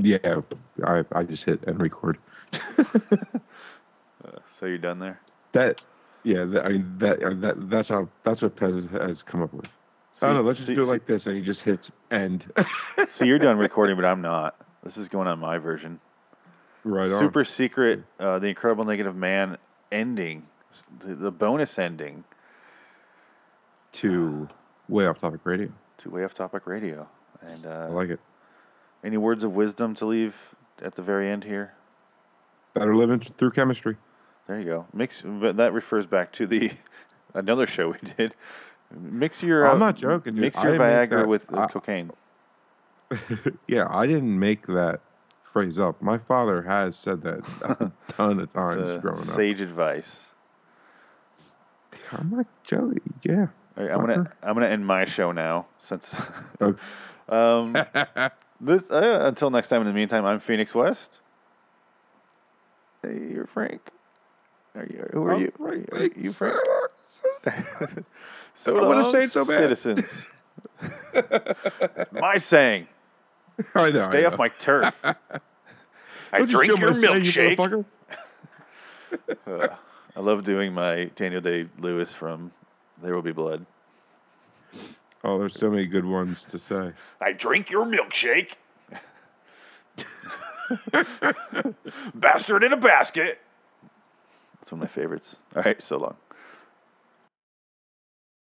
Yeah, 0.00 0.40
I, 0.84 1.04
I 1.12 1.22
just 1.24 1.44
hit 1.44 1.62
and 1.66 1.80
record. 1.80 2.18
So 4.50 4.66
you're 4.66 4.78
done 4.78 4.98
there. 4.98 5.20
That, 5.52 5.82
yeah, 6.24 6.44
that, 6.44 6.66
I 6.66 6.70
mean 6.70 6.94
that, 6.98 7.22
uh, 7.22 7.34
that 7.34 7.70
that's 7.70 7.88
how 7.88 8.08
that's 8.24 8.42
what 8.42 8.56
Pez 8.56 8.90
has 9.00 9.22
come 9.22 9.40
up 9.42 9.52
with. 9.52 9.68
I 10.20 10.26
don't 10.26 10.36
know. 10.36 10.42
Let's 10.42 10.58
just 10.58 10.74
do 10.74 10.80
it 10.80 10.84
see- 10.84 10.90
like 10.90 11.06
this, 11.06 11.26
and 11.28 11.36
he 11.36 11.42
just 11.42 11.62
hits 11.62 11.90
end. 12.10 12.52
So 13.08 13.24
you're 13.24 13.38
done 13.38 13.56
recording, 13.68 13.94
but 13.94 14.04
I'm 14.04 14.20
not. 14.20 14.56
This 14.82 14.96
is 14.96 15.08
going 15.08 15.28
on 15.28 15.38
my 15.38 15.58
version. 15.58 16.00
right 16.82 17.10
on. 17.10 17.18
Super 17.18 17.44
secret, 17.44 18.02
uh, 18.18 18.40
the 18.40 18.48
Incredible 18.48 18.84
Negative 18.84 19.14
Man 19.14 19.56
ending, 19.92 20.46
the, 20.98 21.14
the 21.14 21.30
bonus 21.30 21.78
ending 21.78 22.24
to 23.92 24.48
way 24.88 25.06
off 25.06 25.18
topic 25.18 25.40
radio. 25.44 25.70
to 25.98 26.10
Way 26.10 26.24
Off 26.24 26.34
Topic 26.34 26.66
Radio. 26.66 27.08
And 27.40 27.66
I 27.66 27.86
uh, 27.86 27.88
like 27.90 28.10
it. 28.10 28.20
Any 29.04 29.16
words 29.16 29.44
of 29.44 29.52
wisdom 29.54 29.94
to 29.96 30.06
leave 30.06 30.34
at 30.82 30.94
the 30.94 31.02
very 31.02 31.30
end 31.30 31.44
here? 31.44 31.74
Better 32.74 32.94
living 32.94 33.20
through 33.20 33.52
chemistry. 33.52 33.96
There 34.46 34.58
you 34.58 34.64
go. 34.64 34.86
Mix, 34.92 35.22
but 35.22 35.56
that 35.56 35.72
refers 35.72 36.06
back 36.06 36.32
to 36.32 36.46
the 36.46 36.72
another 37.34 37.66
show 37.66 37.90
we 37.90 38.10
did. 38.16 38.34
Mix 38.90 39.42
your. 39.42 39.66
I'm 39.66 39.82
uh, 39.82 39.86
not 39.86 39.96
joking, 39.96 40.34
dude. 40.34 40.42
Mix 40.42 40.62
your 40.62 40.74
Viagra 40.74 41.10
that- 41.10 41.28
with 41.28 41.52
uh, 41.52 41.68
cocaine. 41.68 42.10
yeah, 43.68 43.86
I 43.90 44.06
didn't 44.06 44.38
make 44.38 44.66
that 44.66 45.00
phrase 45.42 45.78
up. 45.78 46.00
My 46.02 46.18
father 46.18 46.62
has 46.62 46.96
said 46.96 47.22
that 47.22 47.40
a 47.80 47.92
ton 48.08 48.40
of 48.40 48.52
times 48.52 49.00
growing 49.00 49.16
sage 49.18 49.60
advice. 49.60 50.30
I'm 52.12 52.30
not 52.30 52.46
joking. 52.64 53.00
Yeah. 53.22 53.48
Right, 53.76 53.90
I'm 53.90 54.00
gonna 54.00 54.32
I'm 54.42 54.54
gonna 54.54 54.66
end 54.66 54.86
my 54.86 55.04
show 55.04 55.32
now 55.32 55.66
since. 55.78 56.14
Um, 57.28 57.76
this 58.60 58.90
uh, 58.90 59.20
until 59.24 59.50
next 59.50 59.68
time. 59.68 59.80
In 59.82 59.86
the 59.86 59.92
meantime, 59.92 60.24
I'm 60.24 60.40
Phoenix 60.40 60.74
West. 60.74 61.20
Hey, 63.02 63.18
you're 63.32 63.46
Frank. 63.46 63.80
Are 64.74 64.84
you? 64.84 65.08
Who 65.12 65.24
are 65.24 65.38
you? 65.38 65.52
Are 65.60 65.74
you, 65.74 65.86
are 65.92 66.04
you 66.16 66.32
Frank? 66.32 66.58
So 68.54 68.76
I 68.76 68.88
wanna 68.88 69.04
say 69.04 69.22
it 69.22 69.30
so 69.30 69.44
bad. 69.44 69.56
citizens. 69.58 70.28
My 72.12 72.38
saying. 72.38 72.88
I 73.72 73.90
know. 73.90 74.08
Stay 74.08 74.24
I 74.24 74.28
off 74.28 74.36
my 74.36 74.48
turf. 74.48 74.92
I 75.04 75.14
Don't 76.38 76.50
drink 76.50 76.72
steal 76.72 76.80
your 76.80 76.94
saying, 76.94 77.24
you 77.24 77.56
milkshake. 77.56 77.84
Uh, 79.46 79.68
I 80.16 80.20
love 80.20 80.42
doing 80.42 80.72
my 80.72 81.04
Daniel 81.14 81.40
Day 81.40 81.68
Lewis 81.78 82.14
from 82.14 82.50
There 83.00 83.14
Will 83.14 83.22
Be 83.22 83.32
Blood. 83.32 83.64
Oh, 85.24 85.38
there's 85.38 85.58
so 85.58 85.70
many 85.70 85.86
good 85.86 86.04
ones 86.04 86.44
to 86.44 86.58
say. 86.58 86.92
I 87.20 87.32
drink 87.32 87.70
your 87.70 87.84
milkshake. 87.84 88.52
Bastard 92.14 92.62
in 92.62 92.72
a 92.72 92.76
basket. 92.76 93.40
That's 94.60 94.72
one 94.72 94.80
of 94.82 94.88
my 94.88 94.92
favorites. 94.92 95.42
All 95.56 95.62
right, 95.62 95.82
so 95.82 95.98
long. 95.98 96.16